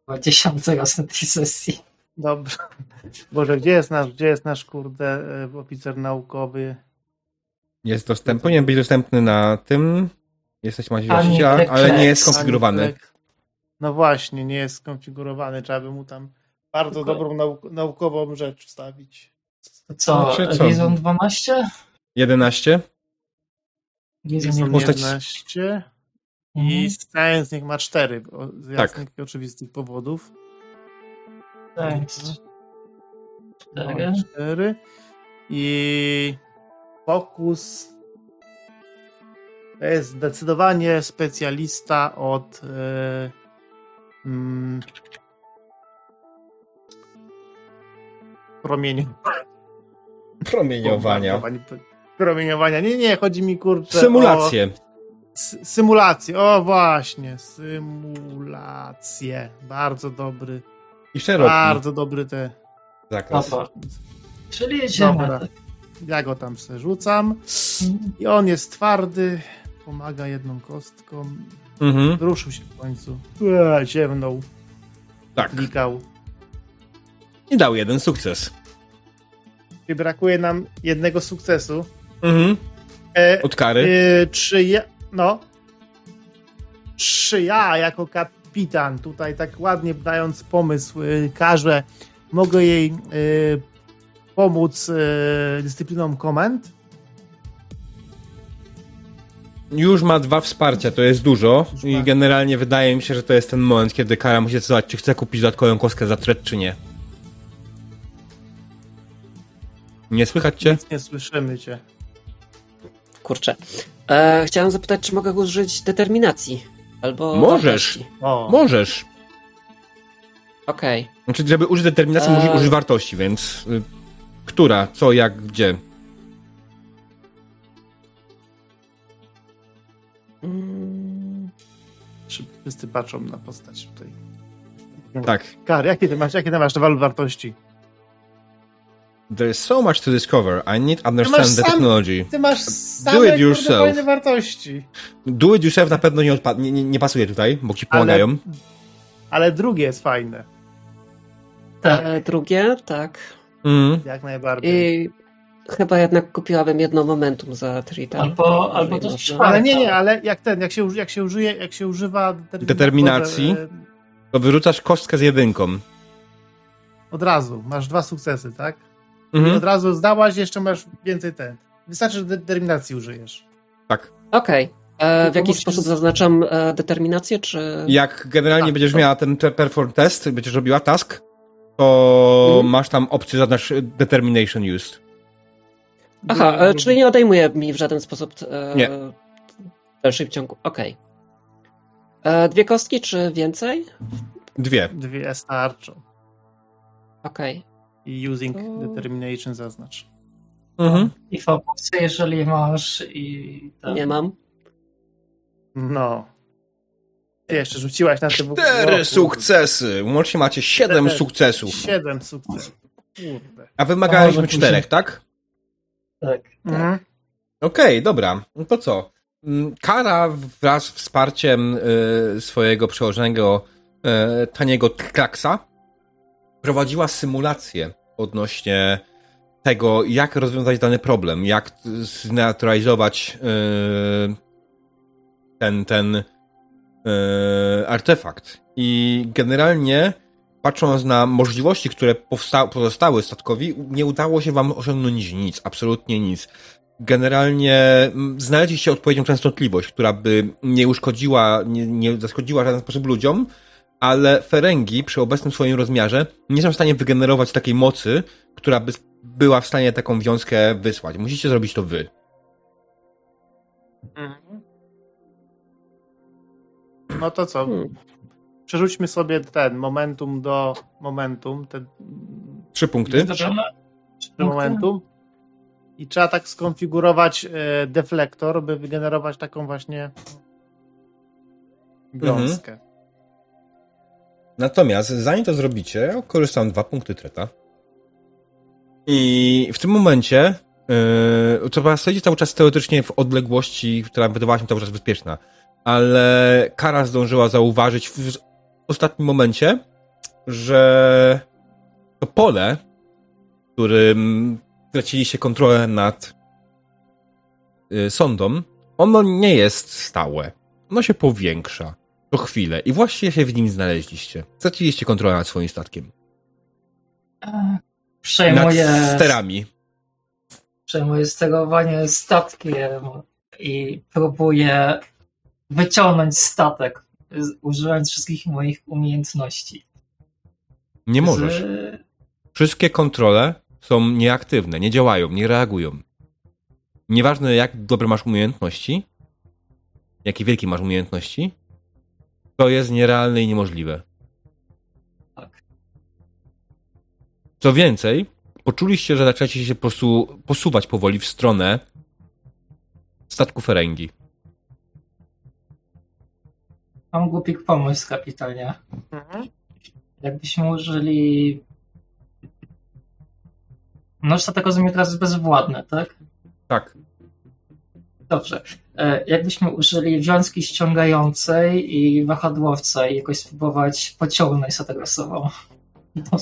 [0.06, 1.94] Chyba dziesiąty raz na tej sesji.
[2.18, 2.58] Dobrze.
[3.32, 5.06] Boże, gdzie jest nasz, gdzie jest nasz kurde
[5.53, 6.76] e, oficer naukowy?
[7.84, 10.10] Jest dostępny, powinien być dostępny na tym.
[10.64, 12.94] Jesteś macie właściciela, ale nie jest skonfigurowany.
[13.80, 15.61] No właśnie, nie jest skonfigurowany.
[15.61, 16.30] Trzeba by mu tam
[16.72, 17.14] bardzo Tylko...
[17.14, 19.34] dobrą nauk naukową rzecz wstawić.
[19.98, 20.35] Co?
[20.35, 20.68] Znaczy, co?
[20.68, 21.69] Lizon 12?
[22.16, 22.80] 11?
[24.26, 25.84] Lizon 11.
[26.56, 28.24] I Science niech ma 4
[28.60, 29.18] z jasnych tak.
[29.18, 30.32] i oczywistych powodów.
[31.76, 32.06] 4.
[34.34, 34.76] 4.
[35.50, 36.38] I
[37.06, 37.95] Fokus
[39.80, 43.32] to jest zdecydowanie specjalista od yy,
[44.26, 44.80] mm,
[48.62, 49.45] promieniowania.
[50.45, 51.42] Promieniowania.
[52.18, 52.80] Promieniowania.
[52.80, 54.66] Nie, nie, chodzi mi kurczę Symulacje.
[54.66, 54.70] O,
[55.64, 57.90] symulacje, o właśnie, symulacje.
[59.62, 60.62] Bardzo dobry.
[61.16, 61.50] I szeroki.
[61.50, 62.50] Bardzo dobry te.
[63.11, 63.50] Zakres.
[64.50, 65.11] Czyli jedziemy.
[65.11, 65.40] Dobra.
[66.08, 67.35] Ja go tam se rzucam
[68.19, 69.42] i on jest twardy,
[69.85, 71.26] pomaga jedną kostką.
[71.82, 72.18] Mhm.
[72.19, 73.19] Ruszył się w końcu.
[73.42, 74.42] Eee, ziewnął.
[75.35, 75.52] Tak.
[75.52, 76.02] Klikał.
[77.50, 78.52] I dał jeden sukces.
[79.88, 81.85] I brakuje nam jednego sukcesu.
[82.22, 82.58] Mhm.
[83.18, 83.88] E, Od kary.
[84.22, 85.40] E, czy ja, no.
[86.95, 88.08] Czy ja jako
[88.56, 91.84] kapitan, tutaj tak ładnie dając pomysł, e, każę,
[92.32, 92.93] mogę jej e,
[94.35, 96.72] pomóc e, dyscyplinom komend?
[99.72, 103.50] Już ma dwa wsparcia, to jest dużo i generalnie wydaje mi się, że to jest
[103.50, 106.75] ten moment, kiedy Kara musi decydować, czy chce kupić dodatkową kostkę za tret, czy nie.
[110.11, 110.72] Nie słychać cię?
[110.72, 111.80] Nic nie słyszymy cię.
[113.24, 113.56] Kurczę.
[114.09, 116.75] E, chciałem zapytać, czy mogę użyć determinacji?
[117.06, 117.35] Albo.
[117.35, 118.00] Możesz.
[118.50, 119.06] Możesz.
[120.67, 121.01] Okej.
[121.01, 121.24] Okay.
[121.25, 122.35] Znaczy, żeby użyć determinacji, e...
[122.35, 123.82] musisz użyć wartości, więc y,
[124.45, 124.88] która?
[124.93, 125.11] Co?
[125.11, 125.42] Jak?
[125.42, 125.77] Gdzie?
[130.42, 131.50] Hmm.
[132.61, 134.08] Wszyscy patrzą na postać tutaj.
[135.25, 135.45] Tak.
[135.66, 137.53] Kar, jakie ty masz, jakie ty masz walut wartości?
[139.38, 140.62] There is so much to discover.
[140.68, 142.26] I need to understand the sam, technology.
[142.32, 144.06] Ty masz same Do it yourself.
[144.06, 144.84] wartości.
[145.26, 148.28] Do it yourself na pewno nie, nie, nie, nie pasuje tutaj, bo ci pomagają.
[148.28, 148.38] Ale,
[149.30, 150.44] ale drugie jest fajne.
[151.82, 152.02] Tak.
[152.04, 153.18] E, drugie, tak.
[153.64, 154.00] Mm.
[154.06, 155.06] Jak najbardziej.
[155.06, 155.10] I
[155.70, 158.20] chyba jednak kupiłabym jedno momentum za Trita.
[158.20, 161.74] Albo, albo też Ale nie, nie, ale jak ten, jak się, jak się użyje, jak
[161.74, 163.56] się używa determinacji, determinacji
[164.32, 165.80] to wyrzucasz kostkę z jedynką.
[167.12, 168.76] Od razu, masz dwa sukcesy, tak?
[169.34, 169.54] Mhm.
[169.54, 171.58] I od razu zdałaś, jeszcze masz więcej ten.
[171.88, 173.45] Wystarczy, że determinacji użyjesz.
[173.88, 174.12] Tak.
[174.32, 174.66] Okej.
[174.66, 174.86] Okay.
[175.10, 175.88] E, w jaki sposób z...
[175.88, 177.86] zaznaczam e, determinację, czy...
[177.88, 178.98] Jak generalnie tak, będziesz to...
[178.98, 181.22] miała ten perform test, będziesz robiła task,
[181.78, 182.68] to mhm.
[182.68, 185.00] masz tam opcję zaznacz Determination Used.
[186.28, 188.90] Aha, e, czyli nie odejmuje mi w żaden sposób e, nie.
[188.90, 189.14] w
[190.04, 190.58] dalszym ciągu.
[190.64, 190.98] Okej.
[192.22, 192.34] Okay.
[192.34, 193.86] E, dwie kostki, czy więcej?
[194.58, 194.90] Dwie.
[194.94, 196.02] Dwie starczą.
[197.24, 197.64] Okej.
[198.06, 200.08] I using determination zaznacz.
[200.77, 201.09] Mhm.
[201.32, 201.45] I w
[202.01, 203.72] jeżeli masz i...
[203.82, 203.95] Tak.
[203.95, 204.32] Nie mam.
[205.75, 206.25] No.
[207.48, 210.03] Ty jeszcze rzuciłaś na te Cztery sukcesy!
[210.03, 211.69] Łącznie macie siedem sukcesów.
[211.69, 212.77] Siedem sukcesów.
[213.16, 213.67] Kurde.
[213.77, 215.22] A wymagaliśmy czterech, tak?
[216.19, 216.42] Tak.
[216.66, 217.00] Mhm.
[217.61, 218.45] Okej, okay, dobra.
[218.56, 219.11] No to co?
[219.43, 220.30] Mm, Kara
[220.61, 221.80] wraz z wsparciem
[222.38, 223.66] y, swojego przełożonego
[224.43, 225.59] y, taniego Kraksa
[226.66, 229.00] prowadziła symulację odnośnie
[229.64, 231.72] tego, jak rozwiązać dany problem, jak
[232.02, 233.38] zneutralizować
[234.32, 234.35] y,
[235.60, 236.24] ten, ten
[237.88, 238.61] artefakt.
[238.76, 240.14] I generalnie,
[240.61, 242.16] patrząc na możliwości, które
[242.72, 246.48] pozostały statkowi, nie udało się wam osiągnąć nic, absolutnie nic
[247.00, 253.48] generalnie znaleźliście odpowiednią częstotliwość, która by nie uszkodziła, nie, nie zaszkodziła w żaden sposób ludziom,
[254.06, 258.24] ale Ferengi przy obecnym swoim rozmiarze nie są w stanie wygenerować takiej mocy,
[258.56, 258.92] która by
[259.24, 261.17] była w stanie taką wiązkę wysłać.
[261.17, 262.09] Musicie zrobić to wy.
[264.16, 264.61] Mhm.
[267.19, 267.66] No to co?
[267.66, 267.93] Hmm.
[268.66, 271.67] Przerzućmy sobie ten momentum do momentum.
[271.67, 271.85] Te...
[272.74, 273.25] Trzy punkty.
[273.25, 273.50] Trzy
[274.40, 275.01] momentum.
[275.98, 280.11] I trzeba tak skonfigurować e, deflektor, by wygenerować taką właśnie
[282.14, 282.72] gąskę.
[282.72, 282.84] Mhm.
[284.58, 287.48] Natomiast zanim to zrobicie, korzystam dwa punkty treta.
[289.08, 290.53] I w tym momencie
[291.61, 295.38] yy, trzeba stoić cały czas teoretycznie w odległości, która wydawała się cały czas bezpieczna.
[295.84, 298.38] Ale Kara zdążyła zauważyć w
[298.88, 299.80] ostatnim momencie,
[300.48, 301.40] że
[302.19, 302.77] to pole,
[303.74, 304.58] którym
[304.90, 306.34] straciliście kontrolę nad
[307.90, 308.09] yy,
[308.98, 310.51] ono nie jest stałe.
[310.92, 311.95] Ono się powiększa
[312.38, 314.43] co chwilę i właściwie się w nim znaleźliście.
[314.57, 316.11] Straciliście kontrolę nad swoim statkiem.
[318.22, 318.85] Przejmuję...
[318.85, 319.65] Nad sterami.
[320.85, 323.03] Przejmuję sterowanie statkiem
[323.59, 324.99] i próbuję
[325.69, 327.05] wyciągnąć statek,
[327.61, 329.85] używając wszystkich moich umiejętności.
[331.07, 331.64] Nie możesz.
[332.53, 335.97] Wszystkie kontrole są nieaktywne, nie działają, nie reagują.
[337.09, 339.03] Nieważne jak dobre masz umiejętności,
[340.25, 341.51] jakie wielkie masz umiejętności,
[342.56, 344.01] to jest nierealne i niemożliwe.
[345.35, 345.64] Tak.
[347.59, 348.25] Co więcej,
[348.64, 351.80] poczuliście, że zaczęcie się po prostu posuwać powoli w stronę
[353.30, 354.09] statku Ferengi.
[357.11, 358.74] Mam głupi pomysł, kapitanie.
[359.11, 359.48] Mhm.
[360.22, 361.59] Jakbyśmy użyli
[364.25, 366.16] no statek rozumiem teraz jest bezwładny, tak?
[366.67, 366.98] Tak.
[368.30, 368.62] Dobrze.
[368.98, 375.50] E, jakbyśmy użyli wiązki ściągającej i wahadłowca i jakoś spróbować pociągnąć statek rasową.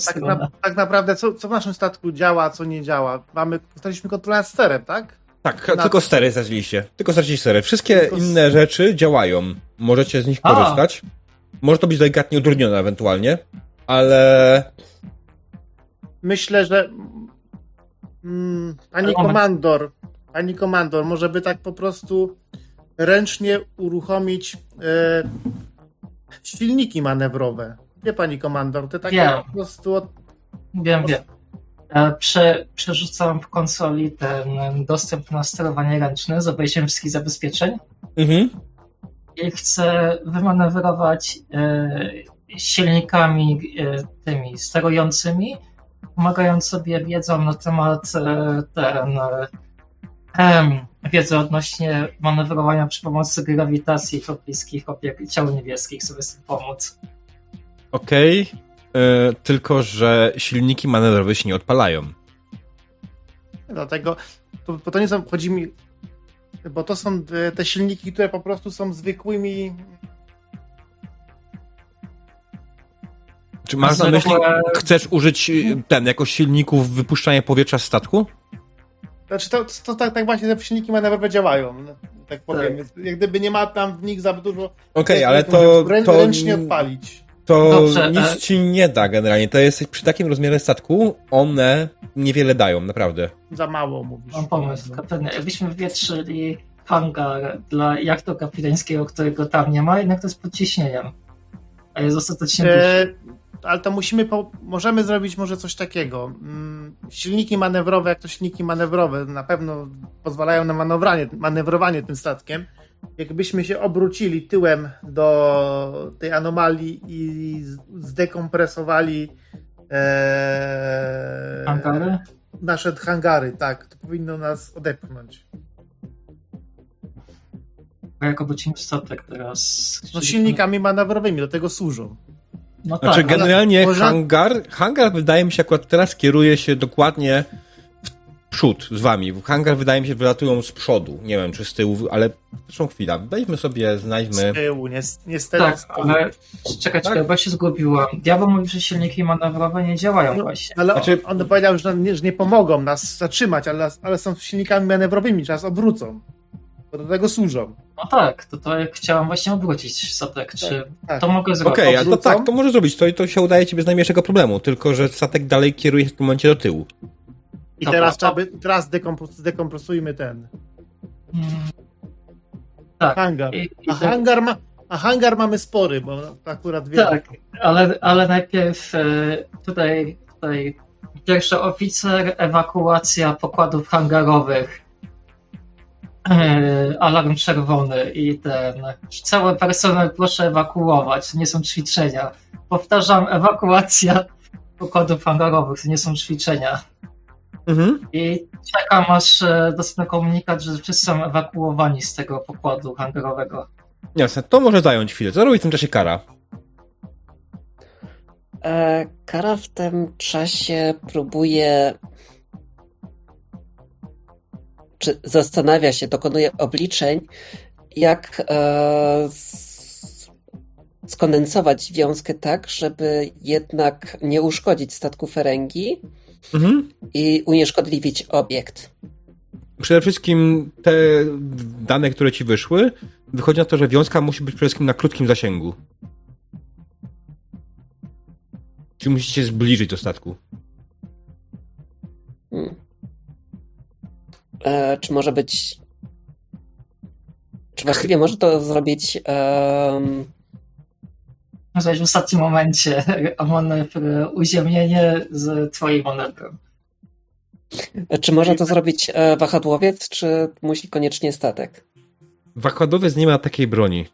[0.05, 3.23] Tak, na, tak, naprawdę, co, co w naszym statku działa, co nie działa?
[3.33, 5.15] Mamy, straciliśmy kontrolę nad sterem, tak?
[5.41, 5.83] Tak, na...
[5.83, 6.85] tylko stery straciliście.
[6.97, 7.61] Tylko straciliście stery.
[7.61, 8.17] Wszystkie tylko...
[8.17, 9.55] inne rzeczy działają.
[9.77, 10.55] Możecie z nich A.
[10.55, 11.01] korzystać.
[11.61, 13.37] Może to być delikatnie utrudnione ewentualnie,
[13.87, 14.71] ale...
[16.21, 16.89] Myślę, że
[18.23, 19.91] Mm, pani komandor,
[20.33, 22.37] pani komandor, może by tak po prostu
[22.97, 25.29] ręcznie uruchomić e,
[26.43, 27.77] silniki manewrowe.
[28.03, 29.43] Wie pani komandor, te takie wiem.
[29.47, 29.93] po prostu.
[29.93, 30.07] Od...
[30.73, 31.21] Wiem, wiem.
[31.89, 34.47] E, prze, przerzucałem w konsoli ten
[34.85, 37.77] dostęp na sterowanie ręczne z obejściem wszystkich zabezpieczeń.
[38.15, 38.49] Mhm.
[39.35, 42.11] I chcę wymanewrować e,
[42.57, 45.57] silnikami e, tymi sterującymi
[46.15, 49.19] pomagając sobie wiedzą na temat e, ten,
[50.37, 56.99] e, wiedzy odnośnie manewrowania przy pomocy grawitacji pobliskich obiekt ciał niebieskich sobie z tym pomóc.
[57.91, 59.01] Okej, okay.
[59.01, 62.03] E, tylko że silniki manewrowe się nie odpalają.
[63.69, 64.15] Dlatego,
[64.65, 65.67] to, bo to nie są, chodzi mi,
[66.71, 67.23] bo to są
[67.55, 69.73] te silniki, które po prostu są zwykłymi
[73.67, 74.31] Czy masz na myśli,
[74.75, 78.25] chcesz użyć y, ten, jako silników wypuszczania powietrza z statku?
[79.27, 81.95] Znaczy, to, to, to tak, tak właśnie te silniki manewrowe działają, no,
[82.27, 82.77] tak powiem.
[82.77, 83.05] Tak.
[83.05, 84.65] Jak gdyby nie ma tam w nich za dużo...
[84.93, 86.13] Okej, okay, ale to, to...
[86.17, 87.23] Ręcznie odpalić.
[87.45, 88.37] To Dobrze, nic e...
[88.37, 89.49] ci nie da generalnie.
[89.49, 93.29] To jest przy takim rozmiarze statku, one niewiele dają, naprawdę.
[93.51, 94.33] Za mało mówisz.
[94.33, 95.29] Mam pomysł, kapitanie.
[95.33, 101.11] Jakbyśmy wywietrzyli hangar dla jachtu kapitańskiego, którego tam nie ma, jednak to jest pod ciśnieniem.
[101.93, 103.07] A jest ostatecznie e
[103.65, 106.31] ale to musimy, po, możemy zrobić może coś takiego.
[106.41, 109.87] Mm, silniki manewrowe, jak to silniki manewrowe, na pewno
[110.23, 112.65] pozwalają na manewrowanie, manewrowanie tym statkiem.
[113.17, 117.61] Jakbyśmy się obrócili tyłem do tej anomalii i
[117.93, 119.29] zdekompresowali
[119.93, 122.17] Eee, hangary?
[122.61, 123.87] Nasze hangary, tak.
[123.87, 125.47] To powinno nas odepchnąć.
[128.19, 130.01] A jak obrócimy statek teraz?
[130.13, 132.15] No silnikami manewrowymi, do tego służą.
[132.85, 134.03] No znaczy, tak, generalnie może...
[134.03, 137.43] hangar, hangar wydaje mi się akurat teraz kieruje się dokładnie
[138.03, 138.09] w
[138.49, 139.33] przód z wami.
[139.43, 141.19] Hangar wydaje mi się wylatują z przodu.
[141.23, 142.29] Nie wiem, czy z tyłu, ale
[142.67, 143.17] zresztą chwila.
[143.17, 144.51] Weźmy sobie, znajdźmy...
[144.51, 144.87] Z tyłu,
[145.27, 145.63] niestety.
[145.63, 146.29] Tak, ale
[146.81, 147.27] czekajcie, tak?
[147.27, 148.07] bo się zgubiłam.
[148.13, 150.75] Diabeł mówi, że silniki manewrowe nie działają no, właśnie.
[150.79, 151.19] Ale znaczy...
[151.23, 155.43] on, on powiedział, że nie, że nie pomogą nas zatrzymać, ale, ale są silnikami manewrowymi,
[155.43, 156.19] nas obrócą.
[156.93, 157.75] Bo do tego służą.
[157.97, 161.21] No tak, to, to jak chciałam właśnie obrócić statek, tak, czy tak.
[161.21, 161.79] to mogę zrobić?
[161.79, 164.59] Okej, okay, to tak, to może zrobić, to, to się udaje ci bez najmniejszego problemu,
[164.59, 166.85] tylko że statek dalej kieruje się w tym momencie do tyłu.
[167.79, 168.89] I teraz, trzeba by, teraz
[169.39, 170.47] dekompresujmy ten.
[171.31, 171.49] Hmm.
[172.97, 173.15] Tak.
[173.15, 173.55] Hangar.
[173.55, 174.55] I, i a, hangar ma,
[174.89, 177.09] a hangar mamy spory, bo akurat wiemy.
[177.09, 177.29] Tak,
[177.61, 179.03] ale, ale najpierw e,
[179.65, 180.75] tutaj, tutaj
[181.25, 184.82] pierwszy oficer, ewakuacja pokładów hangarowych
[186.99, 188.83] alarm czerwony i ten.
[189.23, 192.31] Cały personel proszę ewakuować, to nie są ćwiczenia.
[192.69, 194.25] Powtarzam, ewakuacja
[194.77, 196.81] pokładów hangarowych, to nie są ćwiczenia.
[197.67, 198.07] Mhm.
[198.13, 203.67] I czekam aż e, dostanę komunikat, że wszyscy są ewakuowani z tego pokładu hangarowego.
[204.15, 205.31] Jasne, to może zająć chwilę.
[205.31, 206.19] Co robi w tym czasie Kara?
[208.65, 211.93] E, Kara w tym czasie próbuje
[215.03, 217.21] czy zastanawia się, dokonuje obliczeń,
[217.95, 219.29] jak e,
[221.07, 226.01] skondensować wiązkę tak, żeby jednak nie uszkodzić statku Ferengi
[226.53, 226.89] mhm.
[227.13, 228.91] i unieszkodliwić obiekt.
[229.81, 230.91] Przede wszystkim te
[231.81, 232.91] dane, które ci wyszły,
[233.33, 235.73] wychodzi na to, że wiązka musi być przede wszystkim na krótkim zasięgu.
[238.97, 240.35] Czy musicie zbliżyć do statku?
[242.49, 242.82] Hmm.
[244.63, 245.77] E, czy może być.
[247.75, 249.19] Czy właściwie może to zrobić.
[249.97, 250.25] Um...
[251.75, 253.03] w ostatnim momencie
[253.47, 254.01] manewr,
[254.33, 256.57] uziemnienie z twojej manewrem.
[258.21, 261.85] Czy może to zrobić e, wahadłowiec, czy musi koniecznie statek?
[262.55, 264.05] Wahadłowiec nie ma takiej broni,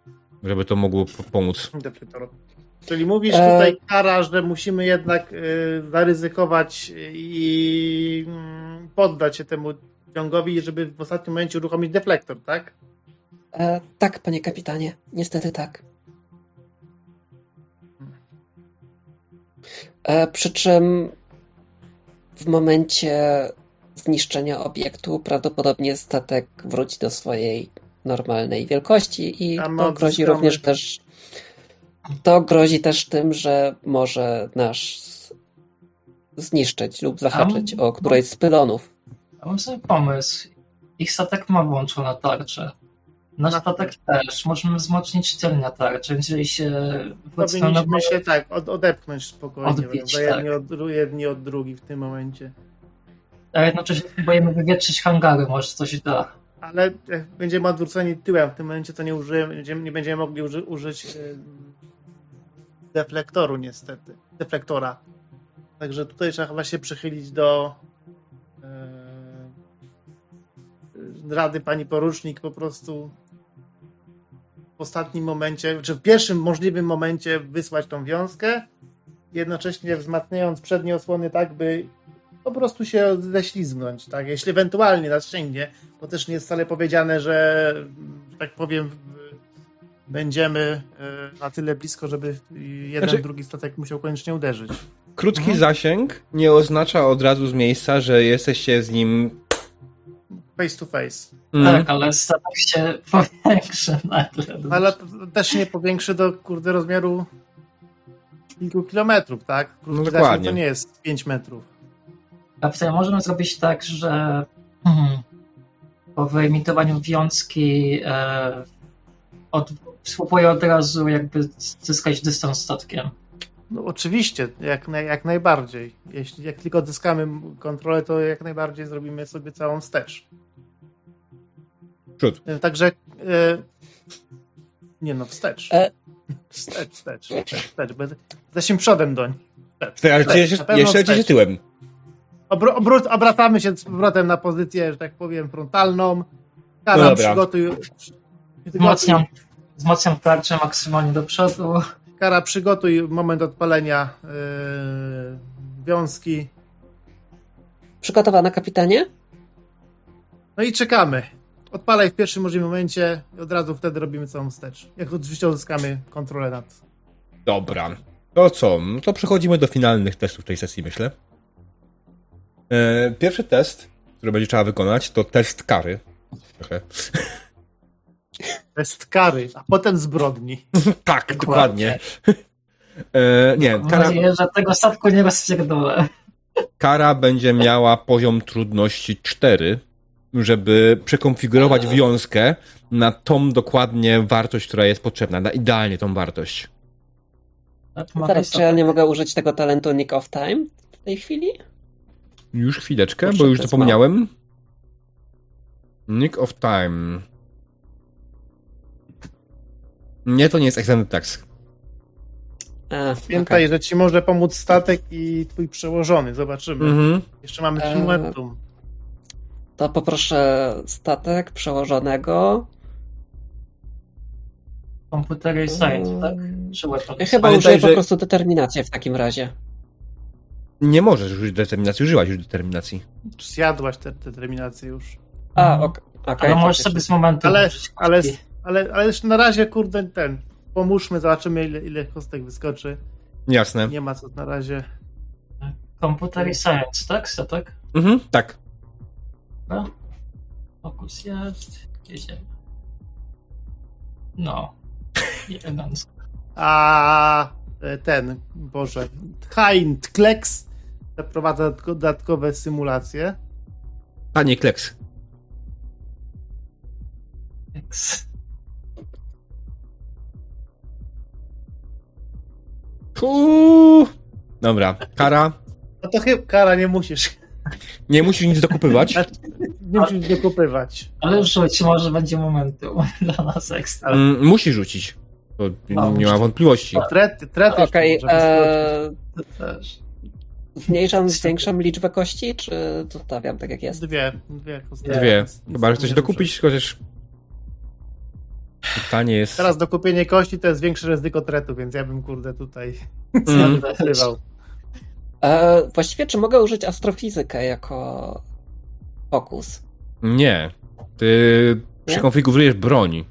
[0.44, 1.72] żeby to mogło pomóc.
[2.86, 5.34] Czyli mówisz e, tutaj, Kara, że musimy jednak
[5.92, 9.74] zaryzykować i mm, poddać się temu
[10.16, 12.74] ciągowi, żeby w ostatnim momencie uruchomić deflektor, tak?
[13.54, 14.96] E, tak, panie kapitanie.
[15.14, 15.84] Niestety tak.
[20.04, 21.10] E, przy czym
[22.36, 23.44] w momencie
[23.96, 27.70] zniszczenia obiektu prawdopodobnie statek wróci do swojej
[28.06, 31.00] normalnej wielkości i to grozi również też
[32.24, 35.02] to grozi też tym, że może nasz
[36.38, 38.90] zniszczyć lub zahaczyć o którejś z pylonów.
[39.40, 40.50] Ja mam sobie pomysł.
[41.00, 42.72] Ich statek ma włączoną tarczę.
[43.38, 44.46] Nasz statek też.
[44.46, 46.72] Możemy wzmocnić tylne tarcze, jeżeli się...
[47.36, 50.22] Powinniśmy się tak od, odepchnąć spokojnie, odbić, tak.
[50.22, 52.52] jedni, od, jedni od drugich w tym momencie.
[53.54, 56.32] A jednocześnie próbujemy wywietrzyć hangary, może coś da.
[56.62, 60.64] Ale jak będziemy odwróceni tyłem, w tym momencie to nie użyjemy, nie będziemy mogli uży,
[60.64, 61.38] użyć yy,
[62.94, 65.00] deflektoru niestety, deflektora.
[65.80, 67.76] Także tutaj trzeba chyba się przychylić do
[71.30, 73.10] rady pani porucznik po prostu
[74.78, 78.62] w ostatnim momencie, czy w pierwszym możliwym momencie wysłać tą wiązkę,
[79.34, 81.86] jednocześnie wzmacniając przednie osłony tak, by
[82.44, 84.28] po prostu się ześlizgnąć, tak?
[84.28, 85.72] Jeśli ewentualnie nas sięgnie,
[86.02, 87.76] bo też nie jest wcale powiedziane, że
[88.40, 88.90] tak powiem
[90.08, 92.36] będziemy e, na tyle blisko, żeby
[92.88, 94.72] jeden, znaczy, drugi statek musiał koniecznie uderzyć.
[95.16, 95.60] Krótki mhm.
[95.60, 99.40] zasięg nie oznacza od razu z miejsca, że jesteście z nim
[100.60, 101.36] face to face.
[101.54, 101.66] Mm.
[101.66, 104.58] Tak, ale statek się powiększy nagle.
[104.72, 104.94] Ale
[105.34, 107.26] też nie powiększy do kurde rozmiaru
[108.60, 109.70] kilku kilometrów, tak?
[109.88, 110.50] No dokładnie.
[110.50, 111.64] To nie jest 5 metrów.
[112.62, 114.46] A możemy zrobić tak, że
[114.84, 115.18] hmm,
[116.16, 118.64] po wyemitowaniu wiązki e,
[119.52, 119.72] od,
[120.04, 121.50] spróbuję od razu jakby
[121.82, 123.10] zyskać dystans statkiem.
[123.72, 125.96] No oczywiście, jak, jak najbardziej.
[126.12, 127.28] Jeśli jak tylko odzyskamy
[127.60, 130.28] kontrolę, to jak najbardziej zrobimy sobie całą wstecz.
[132.18, 132.42] Przód.
[132.46, 132.92] E, także e,
[135.02, 135.70] nie no, wstecz.
[135.74, 135.92] E...
[136.50, 137.94] Wstecz, wstecz, wstecz, wstecz.
[138.46, 139.34] Jesteśmy przodem doń.
[139.96, 141.58] Wstecz, Ale wstecz, jeszcze tyłem.
[142.50, 146.24] Obr obrót, obracamy się z powrotem na pozycję, że tak powiem, frontalną.
[146.86, 147.70] Kara, no przygotuj.
[148.66, 149.24] Wzmacniam,
[149.78, 151.74] wzmacniam tarczę maksymalnie do przodu.
[152.20, 154.10] Kara, przygotuj moment odpalenia
[155.86, 156.48] wiązki.
[158.02, 159.06] Przygotowana, kapitanie?
[160.58, 161.24] No i czekamy.
[161.72, 164.88] Odpalaj w pierwszym możliwym momencie i od razu wtedy robimy całą wstecz.
[164.98, 166.82] Jak oczywiście uzyskamy kontrolę nad.
[167.46, 167.98] Dobra.
[168.34, 168.80] To co?
[168.80, 171.12] No to przechodzimy do finalnych testów tej sesji, myślę.
[172.70, 176.00] E, pierwszy test, który będzie trzeba wykonać, to test kary.
[176.60, 176.82] Trochę.
[178.74, 180.66] Test kary, a potem zbrodni.
[181.04, 182.00] tak, dokładnie.
[183.14, 184.04] E, nie, Mam kara...
[184.04, 186.08] nadzieję, że tego statku nie rozpierdolę.
[186.78, 189.80] Kara będzie miała poziom trudności 4,
[190.34, 192.56] żeby przekonfigurować wiązkę
[192.92, 196.68] na tą dokładnie wartość, która jest potrzebna, na idealnie tą wartość.
[198.28, 201.48] Teraz, czy ja nie mogę użyć tego talentu Nick of Time w tej chwili?
[202.54, 204.28] Już chwileczkę, Proszę, bo już zapomniałem.
[206.08, 207.22] Nick of Time.
[210.26, 211.44] Nie, to nie jest Extended Tax.
[212.90, 213.68] Pamiętaj, okay.
[213.68, 216.36] że ci może pomóc statek i twój przełożony.
[216.36, 216.86] Zobaczymy.
[216.86, 217.22] Mm-hmm.
[217.42, 218.00] Jeszcze mamy e...
[218.00, 218.58] momentum.
[219.78, 222.68] To poproszę statek przełożonego.
[225.10, 226.36] Komputery i site, tak?
[227.20, 227.88] Ja chyba użyję że...
[227.88, 229.50] po prostu determinację w takim razie.
[230.82, 233.04] Nie możesz użyć determinacji, użyłaś już determinacji.
[233.42, 235.18] Zjadłaś tę determinację już.
[235.56, 236.04] A, okej.
[236.22, 236.36] Okay.
[236.36, 236.54] okay.
[236.54, 237.52] Ale możesz sobie z momentem.
[237.52, 238.22] Ale, ale,
[238.64, 240.38] ale, ale już na razie, kurde, ten.
[240.74, 242.98] Pomóżmy, zobaczymy, ile, ile kostek wyskoczy.
[243.48, 243.88] Jasne.
[243.88, 244.84] Nie ma co na razie.
[246.00, 247.30] Komputer i science, tak?
[247.30, 247.72] Statek?
[247.94, 248.58] Mhm, tak.
[249.70, 249.90] No.
[250.82, 251.80] Fokus jest.
[252.10, 252.42] Jedziemy.
[254.38, 254.74] No.
[255.64, 256.12] Elegancko.
[256.56, 259.08] A e, ten, Boże,
[259.56, 260.68] Hind Kleks
[261.18, 263.36] zaprowadza dodatkowe symulacje.
[264.34, 264.96] A nie Kleks.
[267.72, 268.29] Kleks.
[273.22, 274.08] Uuu.
[274.62, 275.52] Dobra, kara.
[276.04, 277.40] No to chyba kara nie musisz.
[278.10, 279.16] Nie musisz nic dokupywać.
[279.92, 281.12] Nie musisz dokupywać.
[281.22, 284.10] Ale rzuć, może będzie momentum dla nas ekstra.
[284.10, 285.18] Mm, musi rzucić.
[285.58, 286.98] To no, nie ma wątpliwości.
[287.10, 289.10] Trety, trety Okej, e...
[290.76, 292.72] Zmniejszam, zwiększam liczbę kości, czy
[293.10, 294.06] zostawiam tak jak jest?
[294.06, 294.32] Dwie.
[294.50, 294.82] Dwie.
[295.04, 295.46] Dwie.
[295.72, 296.98] Chyba, że chcesz dokupić, chociaż
[298.96, 299.58] Pytanie jest...
[299.58, 303.00] Teraz dokupienie kości to jest większe ryzyko tretu, więc ja bym kurde tutaj
[303.48, 303.82] mm.
[305.42, 308.42] E, właściwie czy mogę użyć astrofizykę jako
[309.32, 309.82] fokus?
[310.24, 310.72] Nie.
[311.18, 311.82] Ty Nie?
[312.06, 313.26] przekonfigurujesz broń.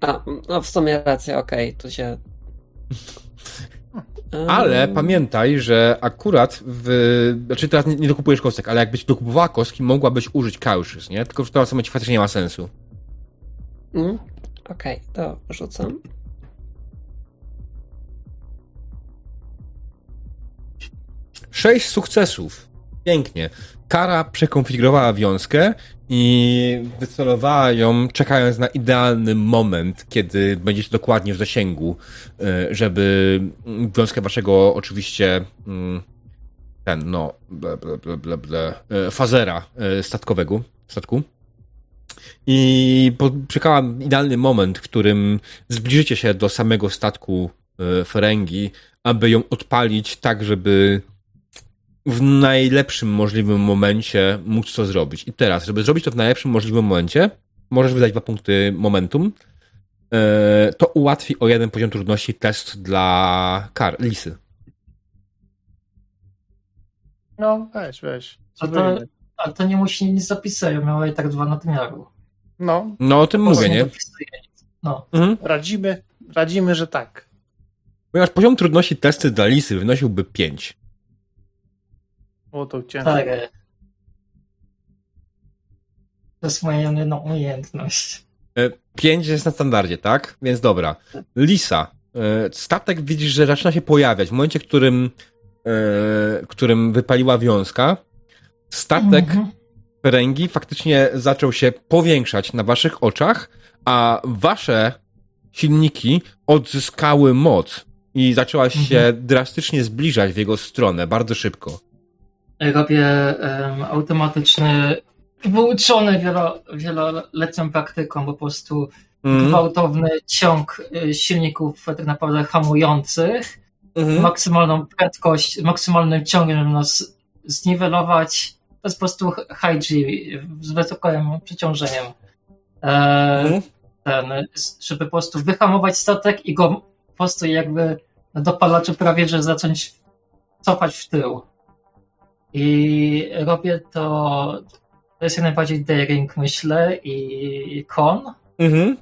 [0.00, 2.18] A, no w sumie racja, okej, okay, tu się...
[4.48, 7.36] Ale pamiętaj, że akurat w...
[7.46, 11.26] Znaczy teraz nie, nie dokupujesz kostek, ale jakbyś dokupowała kostki, mogłabyś użyć kauszys, nie?
[11.26, 12.68] Tylko w tym momencie faktycznie nie ma sensu.
[13.94, 14.18] Mm?
[14.64, 16.00] Okej, okay, to rzucam.
[21.50, 22.68] Sześć sukcesów.
[23.04, 23.50] Pięknie.
[23.88, 25.74] Kara przekonfigurowała wiązkę
[26.08, 31.96] i wycelowała ją, czekając na idealny moment, kiedy będziecie dokładnie w zasięgu,
[32.40, 33.40] e, żeby
[33.96, 36.02] wiązkę waszego oczywiście mm,
[36.84, 41.22] ten, no, ble, ble, ble, ble, e, fazera e, statkowego, statku,
[42.46, 43.12] i
[43.48, 48.70] czekała idealny moment, w którym zbliżycie się do samego statku e, Ferengi,
[49.04, 51.00] aby ją odpalić tak, żeby
[52.06, 55.28] w najlepszym możliwym momencie móc to zrobić.
[55.28, 57.30] I teraz, żeby zrobić to w najlepszym możliwym momencie,
[57.70, 59.32] możesz wydać dwa punkty momentum.
[60.12, 64.36] E, to ułatwi o jeden poziom trudności test dla kar, lisy.
[67.38, 68.38] No, weź, weź.
[68.60, 68.98] A to,
[69.36, 72.06] ale to nie musi nic zapisać, miała i tak dwa nadmiaru.
[72.58, 72.96] No.
[73.00, 73.86] No o tym mówię, nie?
[74.82, 75.06] No.
[75.12, 75.36] Mhm.
[75.42, 76.02] Radzimy,
[76.34, 77.28] radzimy, że tak.
[78.12, 80.76] Ponieważ poziom trudności testy dla lisy wynosiłby 5.
[82.52, 83.12] O, to ciężko.
[83.12, 83.26] Tak.
[86.40, 88.24] To jest moja jedyna umiejętność.
[88.94, 90.36] 5 e, jest na standardzie, tak?
[90.42, 90.96] Więc dobra.
[91.36, 91.90] Lisa.
[92.14, 94.28] E, statek widzisz, że zaczyna się pojawiać.
[94.28, 95.10] W momencie, w którym,
[95.64, 97.96] w którym wypaliła wiązka,
[98.70, 99.63] statek mhm
[100.04, 103.50] Ferengi faktycznie zaczął się powiększać na waszych oczach,
[103.84, 104.92] a wasze
[105.52, 107.84] silniki odzyskały moc
[108.14, 109.26] i zaczęła się mhm.
[109.26, 111.80] drastycznie zbliżać w jego stronę bardzo szybko.
[112.60, 113.06] Robię
[113.40, 114.96] um, automatyczny,
[115.44, 118.88] wyuczony wielo, wieloletnią praktyką po prostu
[119.24, 119.48] mm.
[119.48, 123.58] gwałtowny ciąg y, silników tak naprawdę hamujących,
[123.94, 124.20] mm.
[124.20, 128.54] maksymalną prędkość, maksymalnym ciągiem, nas zniwelować
[128.84, 130.06] to jest po prostu high G
[130.60, 132.04] z wysokim przeciążeniem.
[132.82, 133.62] E, mhm.
[134.04, 134.46] ten,
[134.80, 136.68] żeby po prostu wyhamować statek i go
[137.06, 138.00] po prostu jakby
[138.34, 139.94] na dopalaczu prawie, że zacząć
[140.60, 141.42] cofać w tył.
[142.52, 144.62] I robię to,
[145.18, 148.34] to jest jak najbardziej daring, myślę, i kon.
[148.58, 148.96] Mhm.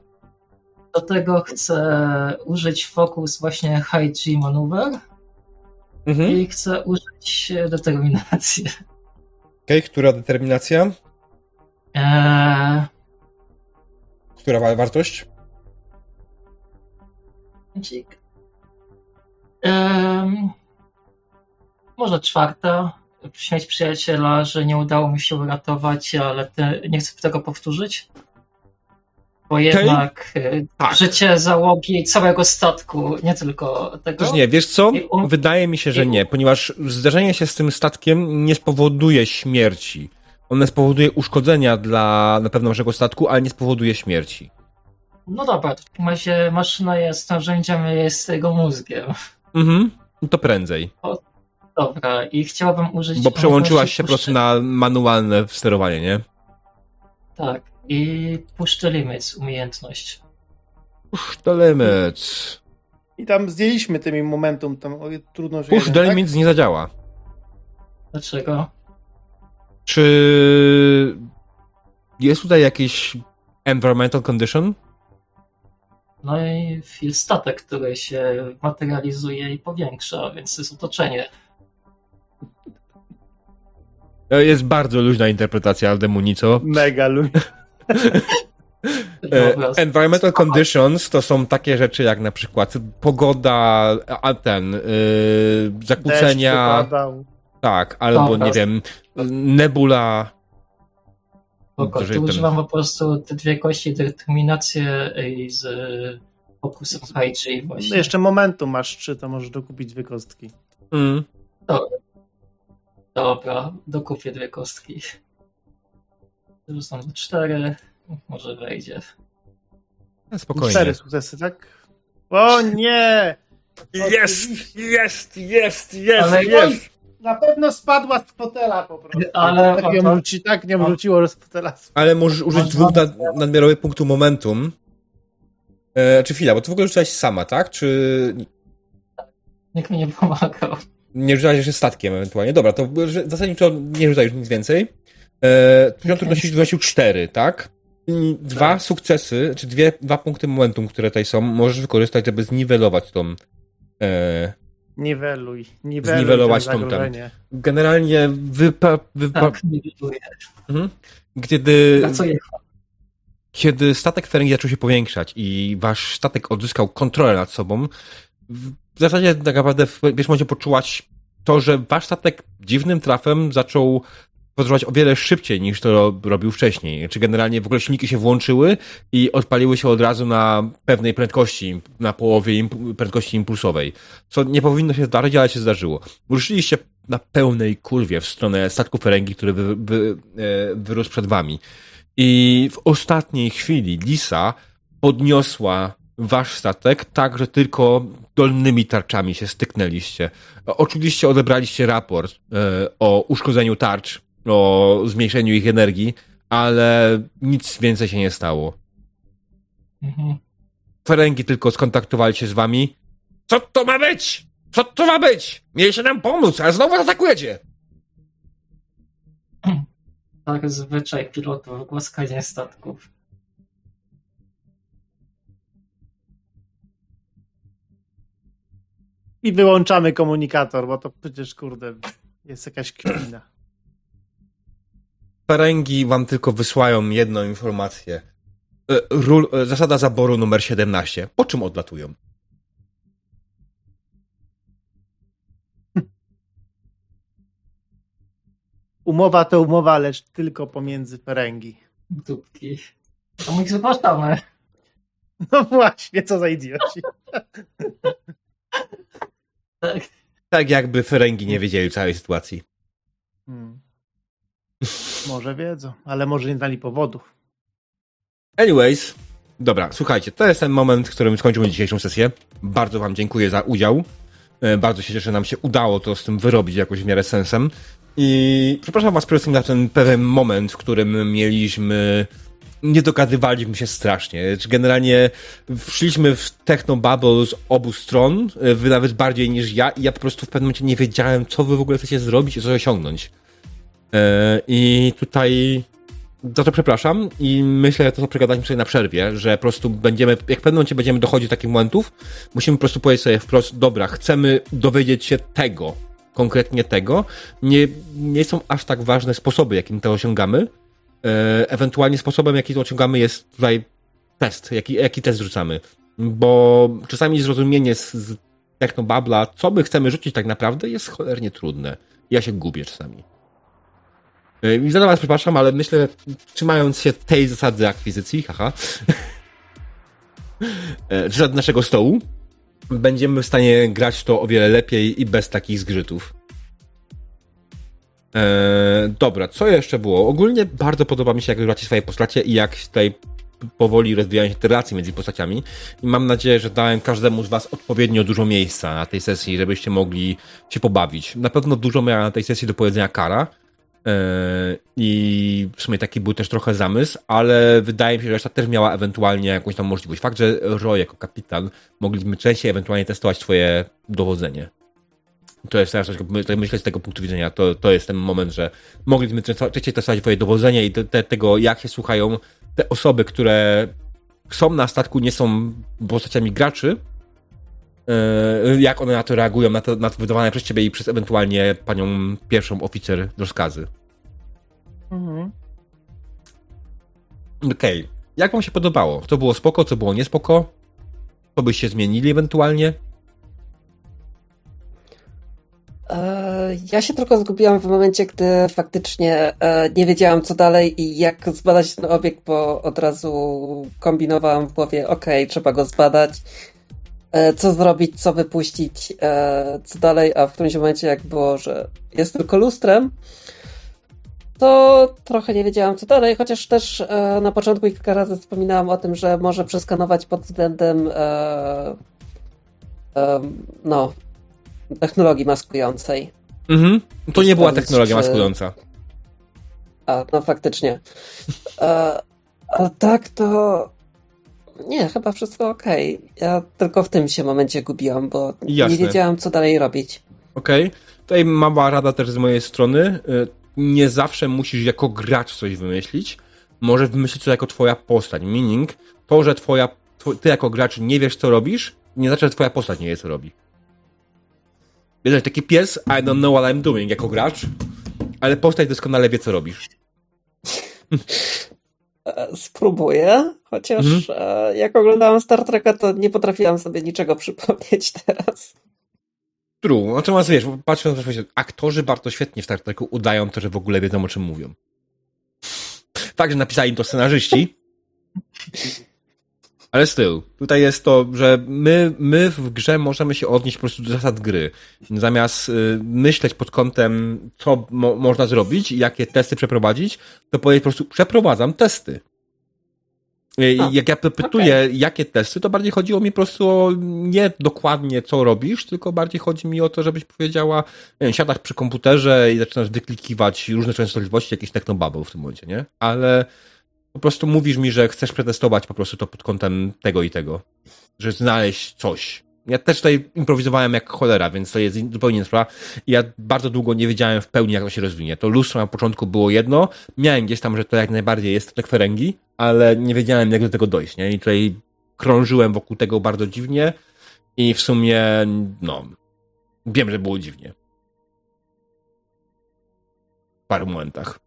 [0.95, 4.99] Do tego chcę użyć Focus właśnie High G Maneuver
[6.07, 6.31] mhm.
[6.31, 8.65] i chcę użyć determinacji.
[9.81, 10.91] Która determinacja?
[11.95, 12.83] Eee...
[14.39, 15.27] Która wartość?
[19.63, 20.49] Eee...
[21.97, 22.93] Może czwarta.
[23.33, 28.09] Śmieć przyjaciela, że nie udało mi się uratować, ale te, nie chcę tego powtórzyć.
[29.53, 30.67] Bo jednak okay.
[30.77, 30.95] tak.
[30.97, 34.25] życie załogi całego statku, nie tylko tego.
[34.25, 34.93] Też nie, wiesz co?
[35.27, 40.11] Wydaje mi się, że nie, ponieważ zdarzenie się z tym statkiem nie spowoduje śmierci.
[40.49, 44.51] One spowoduje uszkodzenia dla na pewno naszego statku, ale nie spowoduje śmierci.
[45.27, 49.13] No dobra, w takim razie maszyna jest narzędziem, jest jego mózgiem.
[49.55, 49.91] Mhm,
[50.31, 50.91] to prędzej.
[51.03, 51.19] O,
[51.77, 53.21] dobra, i chciałabym użyć...
[53.21, 56.21] Bo przełączyłaś się po prostu na manualne sterowanie, nie?
[57.37, 60.23] Tak, i push the limits umiejętność.
[61.11, 62.63] Push the limits.
[63.19, 64.95] I tam zdjęliśmy tymi momentum, tam
[65.35, 65.63] trudno...
[65.65, 66.09] Push the tak?
[66.09, 66.91] limits nie zadziała.
[68.13, 68.71] Dlaczego?
[69.85, 71.17] Czy
[72.21, 73.17] jest tutaj jakiś
[73.65, 74.75] environmental condition?
[76.25, 81.29] No i jest statek, który się materializuje i powiększa, więc jest otoczenie.
[84.31, 86.61] Jest bardzo luźna interpretacja Aldemunico.
[86.65, 87.41] Mega luźna.
[89.33, 96.89] E, environmental conditions to są takie rzeczy jak na przykład pogoda, a ten, yy, zakłócenia.
[97.61, 98.47] Tak, albo Dobra.
[98.47, 98.83] nie wiem,
[99.57, 100.31] nebula.
[101.73, 105.67] Spoko, tu używam po prostu te dwie kości, determinację i z
[106.61, 107.91] fokusem Haiji właśnie.
[107.91, 110.51] No jeszcze momentu masz trzy, to możesz dokupić dwie kostki.
[110.93, 111.25] Mm.
[111.67, 111.97] Dobra.
[113.15, 115.01] Dobra, dokupię dwie kostki.
[116.75, 117.77] Rzucam do cztery,
[118.29, 119.01] może wejdzie.
[120.39, 120.71] Spokojnie.
[120.71, 121.67] Cztery sukcesy, tak?
[122.31, 123.37] O nie!
[123.93, 126.93] Jest, jest, jest, jest, Ale jest!
[127.21, 129.31] Na pewno spadła z fotela po prostu.
[129.35, 131.73] Ale tak nie wróci, tak nie wróciło z fotela.
[131.95, 134.73] Ale możesz użyć dwóch nad, nadmiarowych punktów momentum.
[135.95, 137.71] E, czy chwila, bo ty w ogóle rzucałeś sama, tak?
[137.71, 138.35] Czy...
[139.75, 140.77] Nikt mi nie pomagał.
[141.15, 142.53] Nie rzucałeś jeszcze statkiem ewentualnie.
[142.53, 142.89] Dobra, to
[143.27, 144.89] zasadniczo nie rzucaj już nic więcej.
[145.45, 147.69] E, poziom trudności wynosił cztery, tak?
[148.41, 148.83] Dwa tak.
[148.83, 153.35] sukcesy, czy dwie, dwa punkty momentum, które tutaj są, możesz wykorzystać, żeby zniwelować tą
[154.03, 154.53] e,
[154.97, 155.67] Niweluj.
[155.85, 157.13] Niweluj zniwelować tą tam.
[157.53, 158.99] Generalnie wypa...
[159.15, 159.41] wypa...
[159.41, 159.61] Tak,
[160.69, 160.89] mhm.
[161.49, 162.03] Kiedy...
[163.53, 167.89] Kiedy statek Ferengi zaczął się powiększać i wasz statek odzyskał kontrolę nad sobą,
[168.97, 171.03] w zasadzie tak naprawdę w pierwszym momencie poczułaś
[171.45, 174.03] to, że wasz statek dziwnym trafem zaczął
[174.55, 177.09] podróżować o wiele szybciej niż to robił wcześniej.
[177.09, 178.77] Czy generalnie w ogóle silniki się włączyły
[179.13, 183.93] i odpaliły się od razu na pewnej prędkości, na połowie imp prędkości impulsowej.
[184.29, 186.01] Co nie powinno się zdarzyć, ale się zdarzyło.
[186.29, 191.59] Ruszyliście na pełnej kurwie w stronę statku Ferengi, który wy, wy, e, wyrósł przed wami.
[192.17, 194.55] I w ostatniej chwili Lisa
[195.01, 198.07] podniosła wasz statek tak, że tylko
[198.37, 200.31] dolnymi tarczami się styknęliście.
[200.67, 206.15] Oczywiście odebraliście raport e, o uszkodzeniu tarcz o zmniejszeniu ich energii,
[206.49, 208.79] ale nic więcej się nie stało.
[210.03, 210.37] Mhm.
[211.09, 212.97] Ferengi tylko skontaktowali się z wami.
[213.47, 214.47] Co to ma być?
[214.73, 215.65] Co to ma być?
[215.75, 217.59] Mieliście nam pomóc, a znowu atakujecie!
[220.45, 223.11] Tak, zwyczaj pilotów, głaskanie statków.
[229.43, 231.95] I wyłączamy komunikator, bo to przecież, kurde,
[232.45, 233.53] jest jakaś kpina.
[235.47, 238.23] Ferengi wam tylko wysłają jedną informację.
[238.91, 241.29] E, ról, e, zasada zaboru numer 17.
[241.37, 242.15] Po czym odlatują?
[249.05, 251.77] Umowa to umowa, lecz tylko pomiędzy Ferengi.
[252.11, 252.79] Dupki.
[253.37, 254.39] To my ich zapraszamy.
[255.53, 257.01] No właśnie, co za idioci.
[259.81, 260.09] tak.
[260.49, 262.63] tak jakby Ferengi nie wiedzieli całej sytuacji.
[263.47, 263.81] Hmm.
[265.29, 267.23] Może wiedzą, ale może nie znali powodów.
[268.57, 269.15] Anyways,
[269.61, 272.31] dobra, słuchajcie, to jest ten moment, w którym skończymy dzisiejszą sesję.
[272.63, 274.05] Bardzo Wam dziękuję za udział.
[274.61, 277.23] E, bardzo się cieszę, że nam się udało to z tym wyrobić jakoś w miarę
[277.23, 277.71] sensem.
[278.17, 282.27] I przepraszam Was przede wszystkim na ten pewien moment, w którym mieliśmy
[282.83, 284.57] nie dogadywaliśmy się strasznie.
[284.69, 285.31] Generalnie
[285.79, 290.47] wszliśmy w technobubble z obu stron, wy nawet bardziej niż ja i ja po prostu
[290.47, 293.31] w pewnym momencie nie wiedziałem, co wy w ogóle chcecie zrobić i co osiągnąć.
[294.15, 295.83] E, I tutaj
[296.57, 300.37] za to przepraszam i myślę, że to, przegadaliśmy sobie na przerwie, że po prostu będziemy,
[300.49, 302.13] jak w pewnym momencie będziemy dochodzić do takich momentów,
[302.55, 305.95] musimy po prostu powiedzieć sobie wprost, dobra, chcemy dowiedzieć się tego,
[306.35, 307.25] konkretnie tego.
[307.63, 310.69] Nie, nie są aż tak ważne sposoby, jakim to osiągamy.
[311.25, 313.85] E, ewentualnie sposobem, jaki to osiągamy jest tutaj
[314.39, 315.81] test, jaki, jaki test rzucamy.
[316.19, 318.37] Bo czasami zrozumienie z, z
[318.79, 321.97] technobabla, co my chcemy rzucić tak naprawdę, jest cholernie trudne.
[322.31, 323.32] Ja się gubię czasami.
[324.63, 326.09] E, I za was przepraszam, ale myślę,
[326.55, 328.73] trzymając się tej zasady akwizycji, haha,
[331.09, 332.19] e, zasady naszego stołu,
[332.91, 336.35] będziemy w stanie grać to o wiele lepiej i bez takich zgrzytów.
[338.35, 340.29] Eee, dobra, co jeszcze było?
[340.29, 343.15] Ogólnie bardzo podoba mi się, jak wygracie swoje postacie i jak tutaj
[343.79, 345.63] powoli rozwijają się te relacje między postaciami.
[346.03, 349.91] I mam nadzieję, że dałem każdemu z Was odpowiednio dużo miejsca na tej sesji, żebyście
[349.91, 350.37] mogli
[350.71, 351.37] się pobawić.
[351.37, 353.47] Na pewno dużo miała na tej sesji do powiedzenia Kara.
[354.05, 358.49] Eee, I w sumie taki był też trochę zamysł, ale wydaje mi się, że reszta
[358.49, 360.21] też miała ewentualnie jakąś tam możliwość.
[360.21, 364.69] Fakt, że Roy jako kapitan mogliśmy częściej ewentualnie testować swoje dowodzenie.
[365.69, 366.11] To jest teraz,
[366.57, 368.71] myślę z tego punktu widzenia, to, to jest ten moment, że
[369.07, 372.39] mogliśmy częściej testować swoje dowodzenie i te, te, tego, jak się słuchają
[372.75, 373.89] te osoby, które
[374.51, 375.73] są na statku, nie są
[376.09, 376.97] postaciami graczy,
[378.79, 381.75] jak one na to reagują, na to, na to wydawane przez ciebie i przez ewentualnie
[381.85, 383.87] panią pierwszą oficer rozkazy.
[385.11, 385.51] Mhm.
[387.65, 388.01] Okej.
[388.01, 388.23] Okay.
[388.37, 389.23] Jak wam się podobało?
[389.29, 390.73] Co było spoko, co było niespoko?
[391.57, 392.93] Co byście zmienili ewentualnie?
[396.11, 401.19] E, ja się tylko zgubiłam w momencie, gdy faktycznie e, nie wiedziałam co dalej i
[401.19, 406.31] jak zbadać ten obiekt, bo od razu kombinowałam w głowie, okej, okay, trzeba go zbadać,
[406.31, 406.72] e,
[407.57, 409.13] co zrobić, co wypuścić,
[409.85, 413.11] co dalej, a w którymś momencie jak było, że jest tylko lustrem,
[414.59, 417.03] to trochę nie wiedziałam co dalej, chociaż też
[417.43, 421.11] na początku kilka razy wspominałam o tym, że może przeskanować pod względem
[423.85, 424.13] no,
[425.01, 426.33] technologii maskującej.
[426.69, 427.01] Mhm.
[427.33, 428.73] To nie była technologia maskująca.
[430.07, 431.01] A, no faktycznie.
[431.81, 432.23] A,
[432.69, 433.91] a tak to.
[434.89, 435.83] Nie, chyba wszystko ok.
[436.41, 438.97] Ja tylko w tym się momencie gubiłam, bo Jasne.
[438.97, 440.23] nie wiedziałam, co dalej robić.
[440.55, 440.87] Okej.
[440.87, 440.99] Okay.
[441.21, 443.21] Tutaj mała rada też z mojej strony.
[443.29, 446.39] Y, nie zawsze musisz jako gracz coś wymyślić.
[446.81, 448.43] Możesz wymyślić to jako twoja postać.
[448.43, 448.93] Meaning,
[449.27, 449.89] to, że twoja,
[450.41, 453.29] ty jako gracz nie wiesz, co robisz, nie znaczy, że twoja postać nie wie, co
[453.29, 453.53] robi.
[455.25, 457.61] Wiesz, taki pies, I don't know what I'm doing jako gracz,
[458.41, 459.89] ale postać doskonale wie, co robisz.
[462.27, 464.39] E, spróbuję, chociaż mhm.
[464.39, 468.75] E, jak oglądałam Star Treka, to nie potrafiłam sobie niczego przypomnieć teraz.
[469.81, 470.15] True.
[470.15, 473.77] Natomiast wiesz, patrząc na to, aktorzy bardzo świetnie w Star Treku udają to, że w
[473.77, 474.75] ogóle wiedzą, o czym mówią.
[476.37, 477.77] Fakt, że napisali to scenarzyści,
[479.93, 480.43] ale styl.
[480.59, 484.41] Tutaj jest to, że my, my w grze możemy się odnieść po prostu do zasad
[484.41, 484.71] gry.
[485.11, 490.19] Zamiast y, myśleć pod kątem, co mo można zrobić i jakie testy przeprowadzić,
[490.51, 492.21] to powiedzieć po prostu przeprowadzam testy.
[493.59, 494.91] I A, jak ja pytuję, okay.
[494.93, 499.41] jakie testy, to bardziej chodziło mi po prostu o nie dokładnie co robisz, tylko bardziej
[499.41, 500.85] chodzi mi o to, żebyś powiedziała,
[501.21, 505.67] nie wiem, siadasz przy komputerze i zaczynasz wyklikiwać różne częstotliwości, jakieś technobubble w tym momencie,
[505.67, 505.85] nie?
[506.01, 506.45] Ale
[507.13, 510.61] po prostu mówisz mi, że chcesz przetestować po prostu to pod kątem tego i tego.
[511.19, 512.45] Że znaleźć coś.
[512.67, 515.67] Ja też tutaj improwizowałem jak cholera, więc to jest zupełnie inna sprawa.
[516.07, 518.37] Ja bardzo długo nie wiedziałem w pełni, jak to się rozwinie.
[518.37, 522.37] To lustro na początku było jedno, miałem gdzieś tam, że to jak najbardziej jest ferengi,
[522.57, 524.31] ale nie wiedziałem, jak do tego dojść, nie?
[524.31, 524.75] I tutaj
[525.17, 526.93] krążyłem wokół tego bardzo dziwnie
[527.57, 528.23] i w sumie,
[528.83, 529.05] no,
[529.87, 530.75] wiem, że było dziwnie.
[533.65, 534.42] W paru momentach.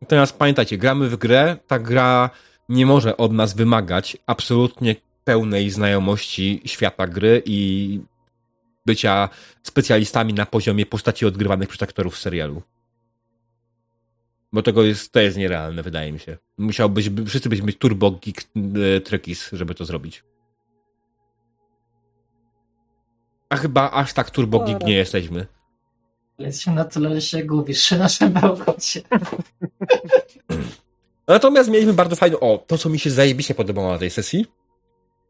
[0.00, 2.30] Natomiast pamiętajcie, gramy w grę, ta gra
[2.68, 8.00] nie może od nas wymagać absolutnie pełnej znajomości świata gry i
[8.86, 9.28] bycia
[9.62, 12.62] specjalistami na poziomie postaci odgrywanych przez aktorów serialu.
[14.52, 16.36] Bo tego jest, to jest nierealne, wydaje mi się.
[16.58, 18.44] Musiałbyś, wszyscy byśmy być turbo geek
[18.96, 20.24] e, trekis, żeby to zrobić.
[23.48, 25.46] A chyba aż tak turbo geek nie jesteśmy.
[26.38, 29.02] Jest się na tyle, że się gubisz na naszym bełkocie.
[31.28, 32.40] Natomiast mieliśmy bardzo fajną.
[32.40, 34.46] O, to co mi się zajebiście podobało na tej sesji,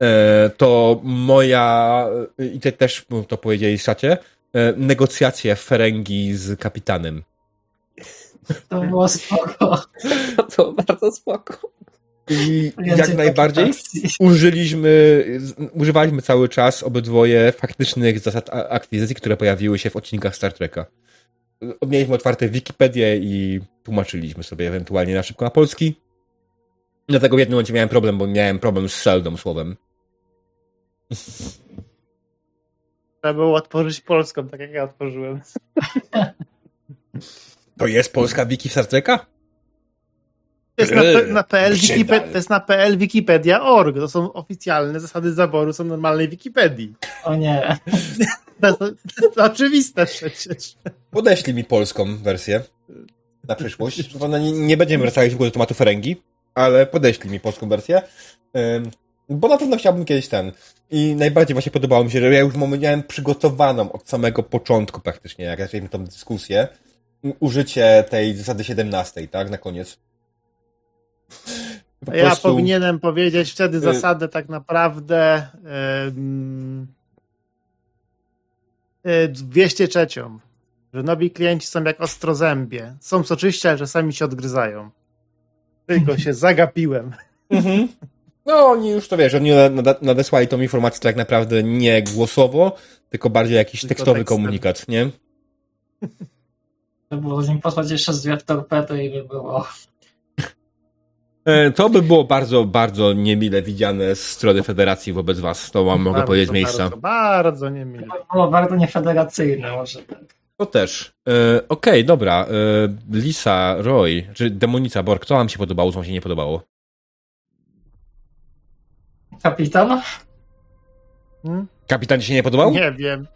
[0.03, 2.07] e, to moja.
[2.55, 4.19] I ty też to powiedzieli w szacie.
[4.53, 7.23] E, negocjacje Ferengi z kapitanem.
[8.69, 9.83] To było spoko.
[10.57, 11.71] To było bardzo spoko.
[12.31, 13.73] I jak najbardziej
[14.21, 15.25] użyliśmy,
[15.73, 20.87] używaliśmy cały czas obydwoje faktycznych zasad akwizycji, które pojawiły się w odcinkach Star Treka.
[21.87, 26.01] Mieliśmy otwarte Wikipedię i tłumaczyliśmy sobie ewentualnie na szybko na polski.
[27.09, 29.77] Dlatego w jednym momencie miałem problem, bo miałem problem z Seldą słowem.
[33.21, 35.41] Trzeba było otworzyć polską, tak jak ja otworzyłem.
[37.79, 39.27] To jest polska wiki Star Treka?
[40.77, 41.03] To jest na,
[41.35, 43.97] na PL Wikipedia, to jest na PL Wikipedia.org.
[43.97, 46.95] To są oficjalne zasady zaboru, są normalnej Wikipedii.
[47.25, 47.63] O nie.
[48.61, 48.89] To, to,
[49.35, 50.77] to oczywiste przecież.
[51.11, 52.63] Podeślij mi polską wersję
[53.49, 54.15] na przyszłość.
[54.41, 56.23] Nie, nie będziemy wracali w ogóle do tematu ferengi,
[56.55, 58.03] ale podeślij mi polską wersję.
[59.29, 60.53] Bo na pewno chciałbym kiedyś ten.
[60.91, 65.45] I najbardziej właśnie podobało mi się, że ja już miałem przygotowaną od samego początku praktycznie,
[65.45, 66.69] jak zaczęliśmy tą dyskusję,
[67.41, 69.99] użycie tej zasady 17, tak, na koniec.
[72.07, 72.49] Po ja prostu...
[72.49, 75.49] powinienem powiedzieć wtedy y- zasadę tak naprawdę
[79.05, 80.07] yy, 203,
[80.95, 82.97] że nowi klienci są jak ostrozębie.
[83.01, 84.91] Są soczyście, ale czasami się odgryzają.
[85.87, 87.13] Tylko się zagapiłem.
[87.51, 87.89] Mhm.
[88.47, 89.51] No, oni już to wiesz, oni
[90.03, 92.77] nadesłali tą informację tak naprawdę nie głosowo,
[93.11, 94.37] tylko bardziej jakiś tylko tekstowy tekstem.
[94.37, 95.11] komunikat, nie?
[97.09, 99.67] To było z nim posłać jeszcze z dwie torpedy i by było.
[101.47, 105.71] E, to by było bardzo, bardzo niemile widziane z strony Federacji wobec was.
[105.71, 106.83] To mam, mogę powiedzieć z miejsca.
[106.83, 108.07] Bardzo, bardzo niemile.
[108.07, 110.19] To było bardzo niefederacyjne, może tak.
[110.57, 111.13] To też.
[111.29, 112.47] E, Okej, okay, dobra.
[112.47, 116.63] E, Lisa, Roy, czy Demonica, Borg, co wam się podobało, co wam się nie podobało?
[119.43, 120.03] Kapitan?
[121.43, 121.67] Hmm?
[121.87, 122.71] Kapitan ci się nie podobał?
[122.71, 123.27] Nie wiem.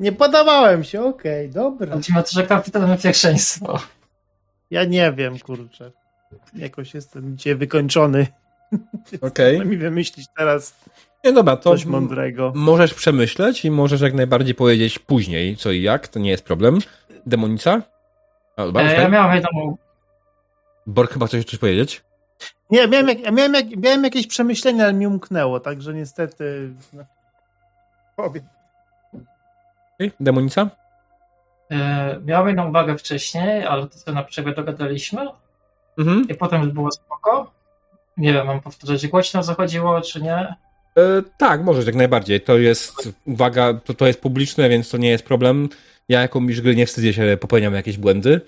[0.00, 1.94] Nie podobałem się, okej, okay, dobra.
[1.94, 3.78] Chodzi o to, że kapitan ma pierwszeństwo.
[4.70, 6.03] Ja nie wiem, kurczę.
[6.54, 8.26] Jakoś jestem dzisiaj wykończony.
[9.20, 9.56] Okej.
[9.56, 9.68] Okay.
[9.68, 10.74] mi wymyślić teraz
[11.24, 12.52] nie, dobra, to coś mądrego.
[12.54, 16.78] Możesz przemyśleć i możesz jak najbardziej powiedzieć później co i jak, to nie jest problem.
[17.26, 17.82] Demonica?
[18.56, 19.76] A, dobra, e, ja miałem jedną...
[20.86, 22.04] Borg chyba coś chcesz powiedzieć?
[22.70, 27.04] Nie, miałem, jak, miałem, jak, miałem jakieś przemyślenia, ale mi umknęło, także niestety no,
[28.16, 28.44] powiem.
[29.94, 30.10] Okay.
[30.20, 30.70] Demonica?
[31.70, 35.26] E, miałem jedną uwagę wcześniej, ale to na przykład dogadaliśmy.
[35.98, 36.28] Mhm.
[36.28, 37.52] I potem już było spoko.
[38.16, 40.36] Nie wiem, mam powtarzać głośno, co chodziło, czy nie?
[40.98, 42.40] E, tak, możesz jak najbardziej.
[42.40, 45.68] To jest uwaga, to, to jest publiczne, więc to nie jest problem.
[46.08, 48.40] Ja jako mistrz gry nie wstydzę się, popełniam jakieś błędy.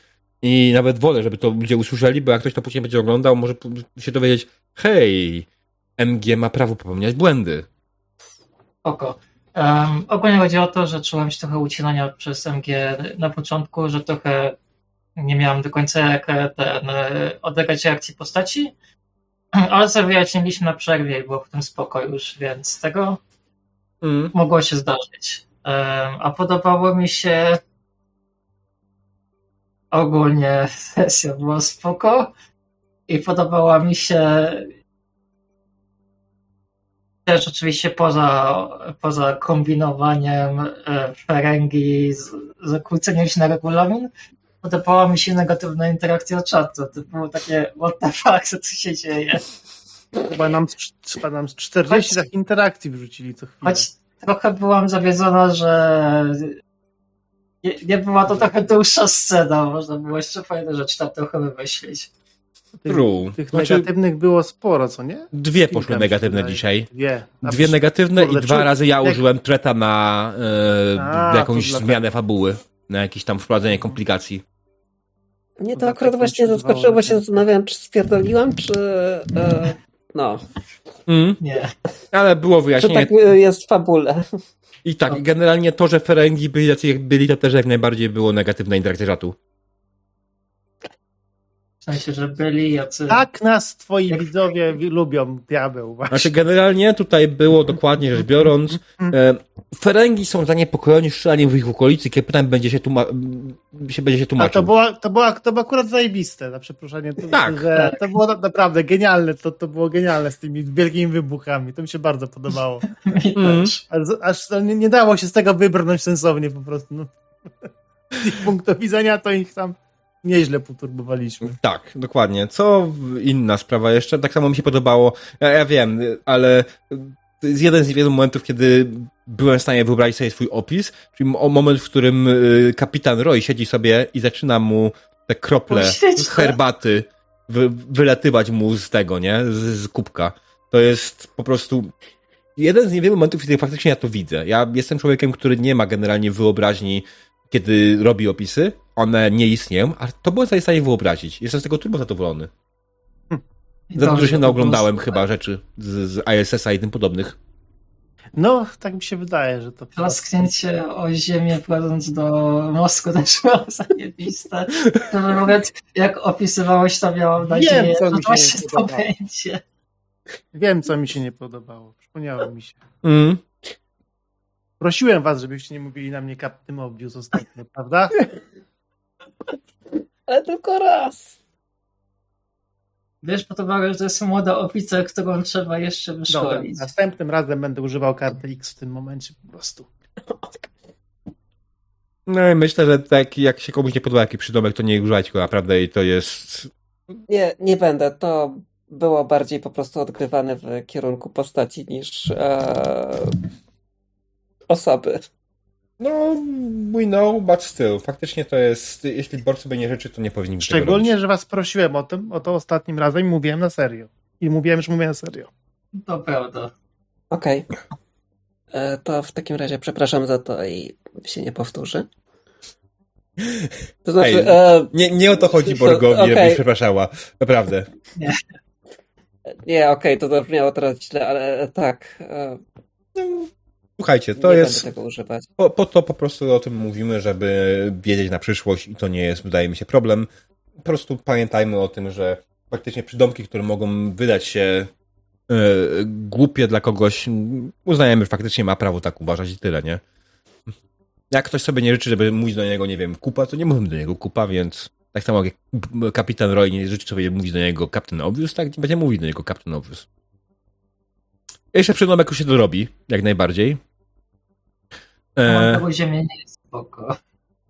[0.43, 3.55] I nawet wolę, żeby to ludzie usłyszeli, bo jak ktoś to później będzie oglądał, może
[3.99, 5.47] się dowiedzieć, hej,
[5.97, 7.65] MG ma prawo popełniać błędy.
[8.85, 9.19] Oko.
[9.55, 12.67] Um, ogólnie chodzi o to, że czułem się trochę ucinania przez MG
[13.19, 14.57] na początku, że trochę
[15.17, 16.91] nie miałem do końca jak ten,
[17.43, 18.77] odegrać reakcji postaci,
[19.71, 23.19] ale sobie wyjaśniliśmy na przerwie i było potem spoko już, więc tego
[24.03, 24.31] mm.
[24.35, 25.47] mogło się zdarzyć.
[26.21, 27.59] A podobało mi się
[29.91, 32.33] ogólnie sesja była spoko
[33.09, 34.51] i podobała mi się
[37.25, 38.69] też oczywiście poza,
[39.01, 42.31] poza kombinowaniem e, ferengi z
[42.65, 44.09] zakłóceniem się na regulamin,
[44.63, 46.83] podobała mi się negatywna interakcja czatu.
[46.95, 49.39] To było takie, what the fuck, co tu się dzieje?
[50.31, 50.67] Chyba nam,
[51.15, 53.71] chyba nam z 40 choć, tak interakcji wrzucili co chwilę.
[53.71, 56.35] Choć trochę byłam zawiedzona, że
[57.65, 62.11] nie, nie była to trochę dłuższa scena, można było jeszcze fajne rzeczy tam trochę wymyślić.
[62.83, 63.33] Tych, True.
[63.37, 65.27] tych znaczy, negatywnych było sporo, co nie?
[65.33, 66.87] Dwie Kilka poszły negatywne dzisiaj.
[66.93, 67.23] Dwie.
[67.43, 70.33] Dwie negatywne kurde, i dwa razy ja użyłem treta na
[70.97, 72.57] e, A, jakąś zmianę fabuły.
[72.89, 74.43] Na jakieś tam wprowadzenie komplikacji.
[75.61, 78.73] Nie, to, akurat tak właśnie zaskoczyło, bo się zastanawiam, czy spierdoliłam, czy...
[79.37, 79.75] E,
[80.15, 80.39] no.
[81.07, 81.37] Mm.
[81.41, 81.69] Nie.
[82.13, 83.07] Ale było wyjaśnienie.
[83.07, 84.23] Czy tak jest w fabule.
[84.85, 85.19] I tak, no.
[85.21, 89.07] generalnie to, że Ferengi byli tacy jak byli, to też jak najbardziej było negatywna interakcja
[91.87, 93.07] sensie, że byli jacy...
[93.07, 94.21] Tak nas twoi jak...
[94.21, 95.95] widzowie lubią, diabeł.
[95.95, 96.19] Właśnie.
[96.19, 99.35] Znaczy generalnie tutaj było dokładnie rzecz biorąc, e,
[99.79, 103.05] Ferengi są zaniepokojeni strzelaniem w ich okolicy, Kapitan będzie się, tłuma
[103.89, 104.49] się, będzie się tłumaczył.
[104.51, 107.13] A to, była, to, była, to było akurat zajebiste, na przeproszenie.
[107.13, 107.61] To, tak.
[107.61, 111.73] Że, to było naprawdę genialne, to, to było genialne z tymi wielkimi wybuchami.
[111.73, 112.81] To mi się bardzo podobało.
[113.37, 113.63] mm.
[113.63, 113.89] Aż,
[114.23, 116.95] aż nie, nie, dało się z tego wybrnąć sensownie po prostu.
[116.95, 117.07] No.
[118.23, 119.75] Z ich punktu widzenia to ich tam
[120.27, 121.49] nieźle poturbowaliśmy.
[121.61, 122.47] Tak, dokładnie.
[122.47, 124.19] Co inna sprawa jeszcze?
[124.19, 125.13] Tak samo mi się podobało.
[125.41, 126.65] Ja, ja wiem, ale
[127.41, 128.91] to jest jeden z niewielu momentów, kiedy
[129.27, 133.67] byłem w stanie wyobrazić sobie swój opis, czyli moment, w którym y, kapitan Roy siedzi
[133.67, 134.93] sobie i zaczyna mu
[135.27, 137.05] te krople z herbaty
[137.49, 139.41] wy, wylatywać mu z tego, nie?
[139.45, 140.33] Z, z kubka.
[140.71, 141.91] To jest po prostu
[142.57, 144.47] jeden z niewielu momentów, kiedy faktycznie ja to widzę.
[144.47, 147.03] Ja jestem człowiekiem, który nie ma generalnie wyobraźni,
[147.51, 148.73] kiedy robi opisy.
[148.97, 151.43] One nie istnieją, ale to było w stanie wyobrazić.
[151.43, 152.49] Jestem z tego turbo zadowolony.
[153.29, 153.41] Hm.
[153.97, 157.39] Za dużo się naoglądałem chyba rzeczy z, z ISS-a i tym podobnych.
[158.35, 159.87] No, tak mi się wydaje, że to...
[159.87, 164.67] Klasknięcie o ziemię wchodząc do mózgu też było zajebiste.
[165.41, 169.61] Mówiąc, jak opisywałeś to, miałam nadzieję, Wiem, co że właśnie to będzie.
[170.55, 171.95] Wiem, co mi się nie podobało.
[171.99, 172.75] Przypomniało mi się.
[173.03, 173.37] Mm.
[174.79, 178.09] Prosiłem was, żebyście nie mówili na mnie Captain Obvious ostatnio, prawda?
[180.27, 181.39] Ale tylko raz.
[183.23, 186.73] Wiesz, podobało, że to jest młoda oficer, którą trzeba jeszcze wyszkolić.
[186.73, 189.87] Dobra, następnym razem będę używał karty X w tym momencie po prostu.
[192.27, 195.33] No i myślę, że tak jak się komuś nie podoba jaki przydomek, to nie używajcie
[195.33, 196.69] go naprawdę i to jest...
[197.29, 198.11] Nie, nie będę.
[198.11, 198.55] To
[198.91, 203.29] było bardziej po prostu odgrywane w kierunku postaci niż e,
[204.69, 205.19] osoby.
[206.01, 206.37] No,
[206.93, 208.01] we know, but still.
[208.01, 211.97] Faktycznie to jest, jeśli Borg sobie nie życzy, to nie powinien Szczególnie, że was prosiłem
[211.97, 214.07] o tym, o to ostatnim razem i mówiłem na serio.
[214.41, 215.49] I mówiłem, że mówię na serio.
[216.07, 216.71] To prawda.
[217.31, 217.65] Okej.
[217.69, 217.79] Okay.
[218.73, 222.07] E, to w takim razie przepraszam za to i się nie powtórzy.
[224.05, 224.87] To znaczy, Ej, e...
[224.95, 226.29] nie, nie o to chodzi Borgowi, okay.
[226.29, 227.09] żebyś przepraszała.
[227.41, 227.85] Naprawdę.
[228.17, 228.33] Nie.
[229.67, 232.19] Nie, okej, okay, to zabrzmiało teraz źle, ale tak.
[232.21, 232.59] E,
[233.97, 234.85] Słuchajcie, to nie jest.
[234.85, 235.45] Tego używać.
[235.57, 239.23] Po, po to po prostu o tym mówimy, żeby wiedzieć na przyszłość i to nie
[239.23, 240.27] jest, wydaje mi się, problem.
[240.77, 242.37] Po prostu pamiętajmy o tym, że
[242.71, 244.87] faktycznie przydomki, które mogą wydać się
[245.49, 245.57] yy,
[246.07, 247.29] głupie dla kogoś,
[247.85, 250.01] uznajemy, że faktycznie ma prawo tak uważać i tyle, nie?
[251.31, 253.89] Jak ktoś sobie nie życzy, żeby mówić do niego, nie wiem, kupa, to nie mówimy
[253.89, 255.55] do niego kupa, więc tak samo jak
[256.13, 259.45] kapitan Roy nie życzy sobie mówić do niego Captain Obvious, tak będzie mówić do niego
[259.49, 260.07] Captain Obvious.
[261.75, 263.77] Jeszcze przydomek już się dorobi, jak najbardziej.
[265.37, 265.85] Komanda e...
[265.85, 267.17] uziemienie jest spoko.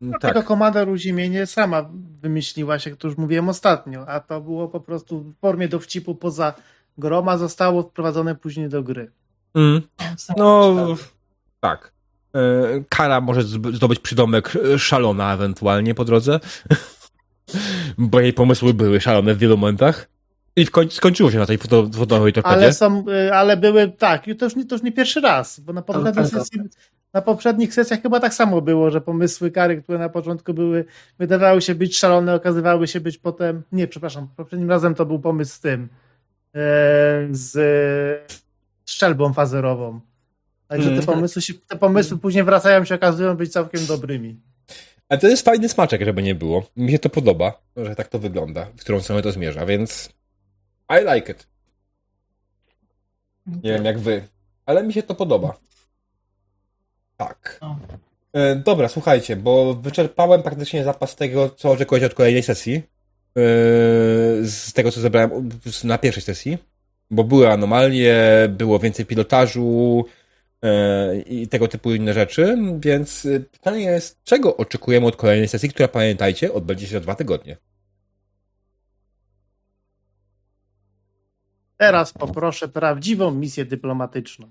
[0.01, 0.35] No, tak.
[0.35, 1.91] Tego komanda uziemienie sama
[2.23, 6.55] wymyśliła się, to już mówiłem ostatnio, a to było po prostu w formie dowcipu poza
[6.99, 9.11] groma, zostało wprowadzone później do gry.
[9.55, 9.83] Mm.
[10.37, 10.77] No,
[11.61, 11.93] tak.
[12.35, 12.41] E,
[12.89, 16.41] Kara może zdobyć przydomek szalona ewentualnie po drodze,
[17.99, 20.09] bo jej pomysły były szalone w wielu momentach.
[20.57, 22.57] I w końcu skończyło się na tej foto, fotowej torpedzie.
[22.57, 25.73] Ale, są, y, ale były, tak, to już, nie, to już nie pierwszy raz, bo
[25.73, 26.61] na poprzedniej sesji,
[27.17, 30.85] na poprzednich sesjach chyba tak samo było, że pomysły kary, które na początku były,
[31.19, 35.55] wydawały się być szalone, okazywały się być potem, nie, przepraszam, poprzednim razem to był pomysł
[35.55, 35.89] z tym,
[36.55, 36.59] e,
[37.31, 37.53] z
[38.85, 40.01] strzelbą fazerową.
[40.69, 41.07] Także te, mm.
[41.07, 44.41] pomysły się, te pomysły później wracają się, okazują być całkiem dobrymi.
[45.09, 46.67] Ale to jest fajny smaczek, żeby nie było.
[46.77, 50.09] Mi się to podoba, że tak to wygląda, w którą stronę to zmierza, więc
[50.91, 51.47] I like it.
[53.47, 54.23] Nie wiem jak wy,
[54.67, 55.67] ale mi się to podoba.
[57.17, 57.61] Tak.
[58.33, 62.75] E, dobra, słuchajcie, bo wyczerpałem praktycznie zapas tego, co oczekujesz od kolejnej sesji.
[62.75, 62.83] E,
[64.45, 65.49] z tego, co zebrałem
[65.85, 66.59] na pierwszej sesji.
[67.11, 68.17] Bo były anomalie,
[68.51, 70.05] było więcej pilotażu
[70.63, 75.89] e, i tego typu inne rzeczy, więc pytanie jest, czego oczekujemy od kolejnej sesji, która
[75.89, 77.57] pamiętajcie, odbędzie się za dwa tygodnie.
[81.77, 84.51] Teraz poproszę prawdziwą misję dyplomatyczną.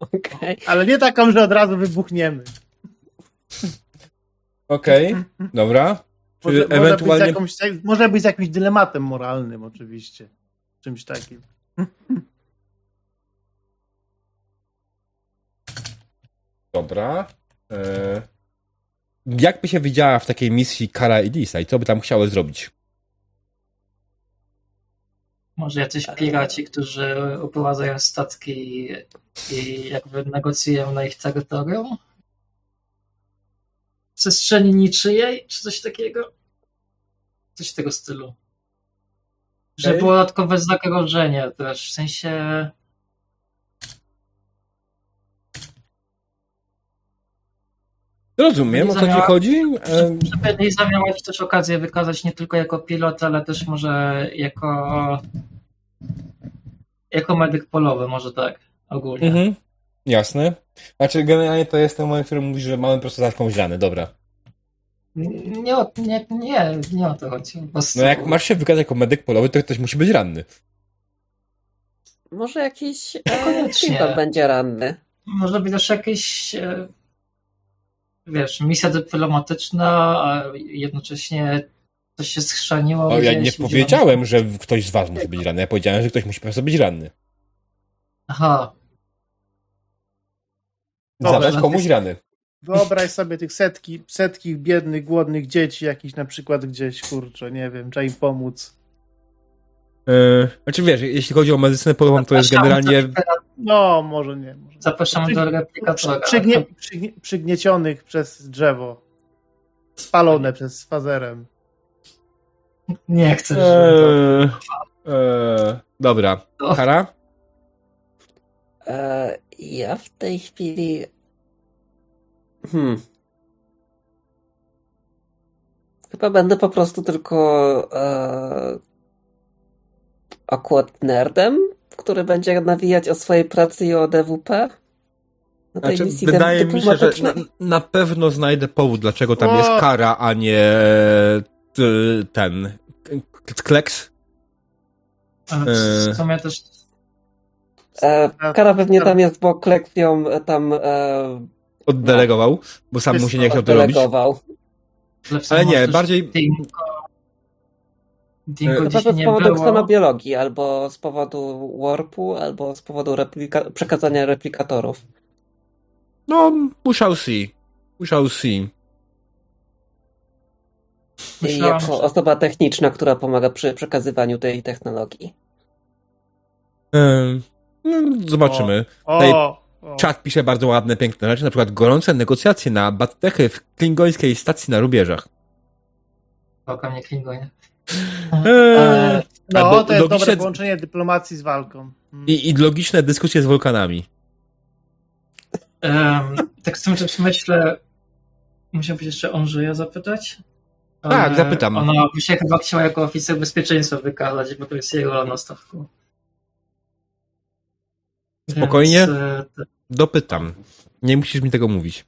[0.00, 0.56] Okay.
[0.66, 2.44] Ale nie taką, że od razu wybuchniemy.
[4.68, 5.24] Okej, okay.
[5.54, 6.04] dobra.
[6.44, 7.06] Może, ewentualnie...
[7.06, 10.28] może, być jakąś, może być z jakimś dylematem moralnym, oczywiście.
[10.80, 11.40] Czymś takim.
[16.72, 17.26] Dobra.
[17.70, 18.22] E...
[19.26, 22.28] Jak by się widziała w takiej misji Kara i Lisa i co by tam chciały
[22.28, 22.70] zrobić?
[25.58, 28.88] Może jacyś piraci, którzy oprowadzają statki
[29.50, 31.96] i jakby negocjują na ich terytorium?
[34.14, 36.32] W przestrzeni niczyjej, czy coś takiego?
[37.54, 38.34] Coś tego stylu.
[39.76, 42.70] Że było dodatkowe zagrożenie też, w sensie...
[48.38, 49.62] Rozumiem, o co ci chodzi.
[50.32, 55.18] Żeby nie zamiałeś też okazję wykazać nie tylko jako pilot, ale też może jako
[57.10, 58.58] jako medyk polowy, może tak,
[58.90, 59.28] ogólnie.
[59.28, 59.54] Mhm.
[60.06, 60.52] Jasne.
[60.96, 63.78] Znaczy, generalnie to jest ten moment, w którym mówisz, że mamy po prostu taką źlany,
[63.78, 64.08] dobra.
[65.16, 67.62] Nie, o, nie, nie, nie o to chodzi.
[67.96, 70.44] No jak masz się wykazać jako medyk polowy, to ktoś musi być ranny.
[72.30, 74.94] Może jakiś e, będzie ranny.
[75.26, 76.88] Może być też jakiś e,
[78.28, 79.90] wiesz, misja dyplomatyczna,
[80.24, 81.68] a jednocześnie
[82.16, 83.08] coś się schrzaniło.
[83.08, 85.60] O, ja nie powiedziałem, że ktoś z was musi być ranny.
[85.60, 87.10] Ja powiedziałem, że ktoś musi po prostu być ranny.
[88.26, 88.72] Aha.
[91.20, 92.16] Zadać komuś rany.
[92.62, 97.90] Wyobraź sobie tych setki, setki biednych, głodnych dzieci, jakiś na przykład gdzieś, kurczę, nie wiem,
[97.90, 98.76] trzeba im pomóc.
[100.06, 103.08] Yy, znaczy wiesz, jeśli chodzi o medycynę polową, to jest generalnie...
[103.58, 104.54] No, może nie.
[104.54, 104.76] Może.
[104.80, 106.20] Zapraszamy do replikatora.
[106.20, 109.00] Przygnie, przygnie, przygniecionych przez drzewo.
[109.94, 111.46] Spalone przez fazerem.
[113.08, 113.56] Nie chcę.
[113.56, 114.48] Eee,
[115.06, 116.40] eee, dobra.
[116.76, 117.06] Kara?
[118.86, 121.06] Eee, ja w tej chwili
[122.66, 123.00] Hmm.
[126.10, 128.78] Chyba będę po prostu tylko e,
[130.46, 131.58] akurat nerdem,
[131.98, 134.68] który będzie nawijać o swojej pracy i o DWP.
[135.74, 139.50] Na tej znaczy, misji wydaje mi się, że na, na, pewno znajdę powód, dlaczego tam
[139.50, 139.58] o!
[139.58, 140.72] jest kara, a nie
[142.32, 142.72] ten
[143.64, 144.10] kleks.
[145.50, 145.64] Ale
[146.12, 146.62] w sumie też
[148.02, 150.78] E, kara pewnie tam jest, bo kleks ją e, tam e,
[151.86, 152.58] oddelegował,
[152.92, 153.96] bo sam mu się nie chciał to robić.
[155.50, 156.30] Ale nie, bardziej...
[158.48, 164.26] Dingo, Dingo Chyba z powodu ksonobiologii, albo z powodu warpu, albo z powodu replika przekazania
[164.26, 165.02] replikatorów.
[166.28, 166.52] No,
[166.84, 167.54] we shall see.
[168.00, 168.68] We shall see.
[171.42, 175.34] I jako osoba techniczna, która pomaga przy przekazywaniu tej technologii.
[176.92, 177.42] Hmm.
[177.84, 177.92] No,
[178.26, 178.84] zobaczymy.
[179.04, 179.18] O,
[179.82, 179.96] o.
[179.96, 184.70] Czat pisze bardzo ładne, piękne rzeczy, na przykład gorące negocjacje na Battechy w klingońskiej stacji
[184.70, 185.28] na rubieżach.
[186.62, 187.50] Spoko, nie klingonie.
[188.32, 190.18] Eee, no, to jest logiczne...
[190.18, 191.92] dobre połączenie dyplomacji z walką.
[192.10, 192.28] Hmm.
[192.28, 194.06] I, I logiczne dyskusje z wulkanami.
[195.82, 197.80] Um, tak sobie myślę,
[198.72, 200.38] musiałbyś jeszcze Andrzeja zapytać?
[201.00, 201.76] Tak, zapytam.
[201.76, 205.36] Ona by się chyba chciała jako oficer bezpieczeństwa wykazać, bo to jest jej rola na
[205.36, 205.86] stawku.
[208.50, 209.44] Spokojnie, Więc, e,
[209.90, 210.52] dopytam.
[211.02, 212.04] Nie musisz mi tego mówić.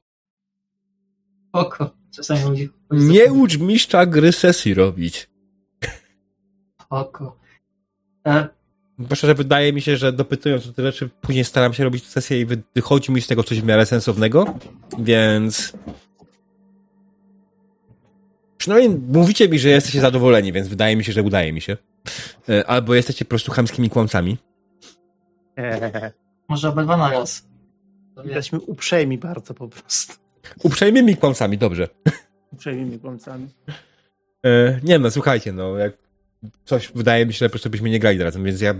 [1.52, 1.90] Oko.
[2.10, 2.70] Czasami ludzi...
[2.90, 5.29] Nie ucz mistrza gry sesji robić.
[6.90, 7.36] Oko.
[8.26, 8.48] E...
[9.08, 12.40] Proszę, że wydaje mi się, że dopytując o te rzeczy, później staram się robić sesję
[12.40, 14.54] i wychodzi mi z tego coś w miarę sensownego,
[14.98, 15.72] więc...
[18.56, 21.76] Przynajmniej mówicie mi, że jesteście zadowoleni, więc wydaje mi się, że udaje mi się.
[22.48, 24.38] E, albo jesteście po prostu chamskimi kłamcami.
[26.48, 27.48] Może obydwa na raz.
[28.24, 30.14] Jesteśmy uprzejmi bardzo po prostu.
[30.62, 31.88] Uprzejmymi kłamcami, dobrze.
[32.52, 33.48] Uprzejmymi kłamcami.
[34.46, 35.92] E, nie no, słuchajcie, no, jak
[36.64, 38.74] coś wydaje mi się, że po prostu byśmy nie grali razem, więc ja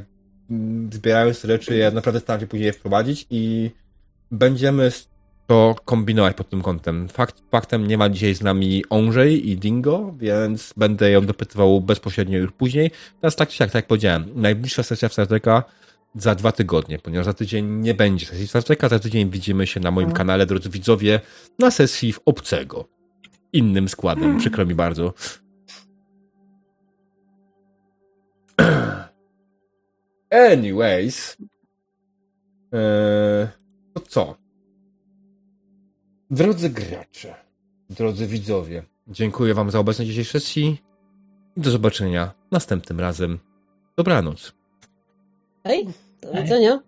[0.51, 3.71] mm, zbierając te rzeczy, ja naprawdę staram się później je wprowadzić i
[4.31, 4.91] będziemy
[5.47, 7.09] to kombinować pod tym kątem.
[7.09, 12.39] Fakt, faktem nie ma dzisiaj z nami Onżej i Dingo, więc będę ją dopytywał bezpośrednio
[12.39, 12.91] już później.
[13.21, 15.65] Teraz tak czy jak, tak jak powiedziałem, najbliższa sesja w Star Treka
[16.15, 19.81] za dwa tygodnie, ponieważ za tydzień nie będzie sesji Star Treka, za tydzień widzimy się
[19.81, 20.17] na moim hmm.
[20.17, 21.21] kanale, drodzy widzowie,
[21.59, 22.89] na sesji w Obcego.
[23.53, 24.41] Innym składem, hmm.
[24.41, 25.15] przykro mi bardzo.
[30.51, 31.37] Anyways,
[32.73, 33.49] eee,
[33.95, 34.37] to co?
[36.31, 37.35] Drodzy gracze,
[37.91, 40.83] drodzy widzowie, dziękuję Wam za obecność dzisiejszej sesji
[41.57, 43.39] i do zobaczenia następnym razem.
[43.97, 44.53] Dobranoc.
[45.65, 45.87] Hej,
[46.23, 46.81] do widzenia.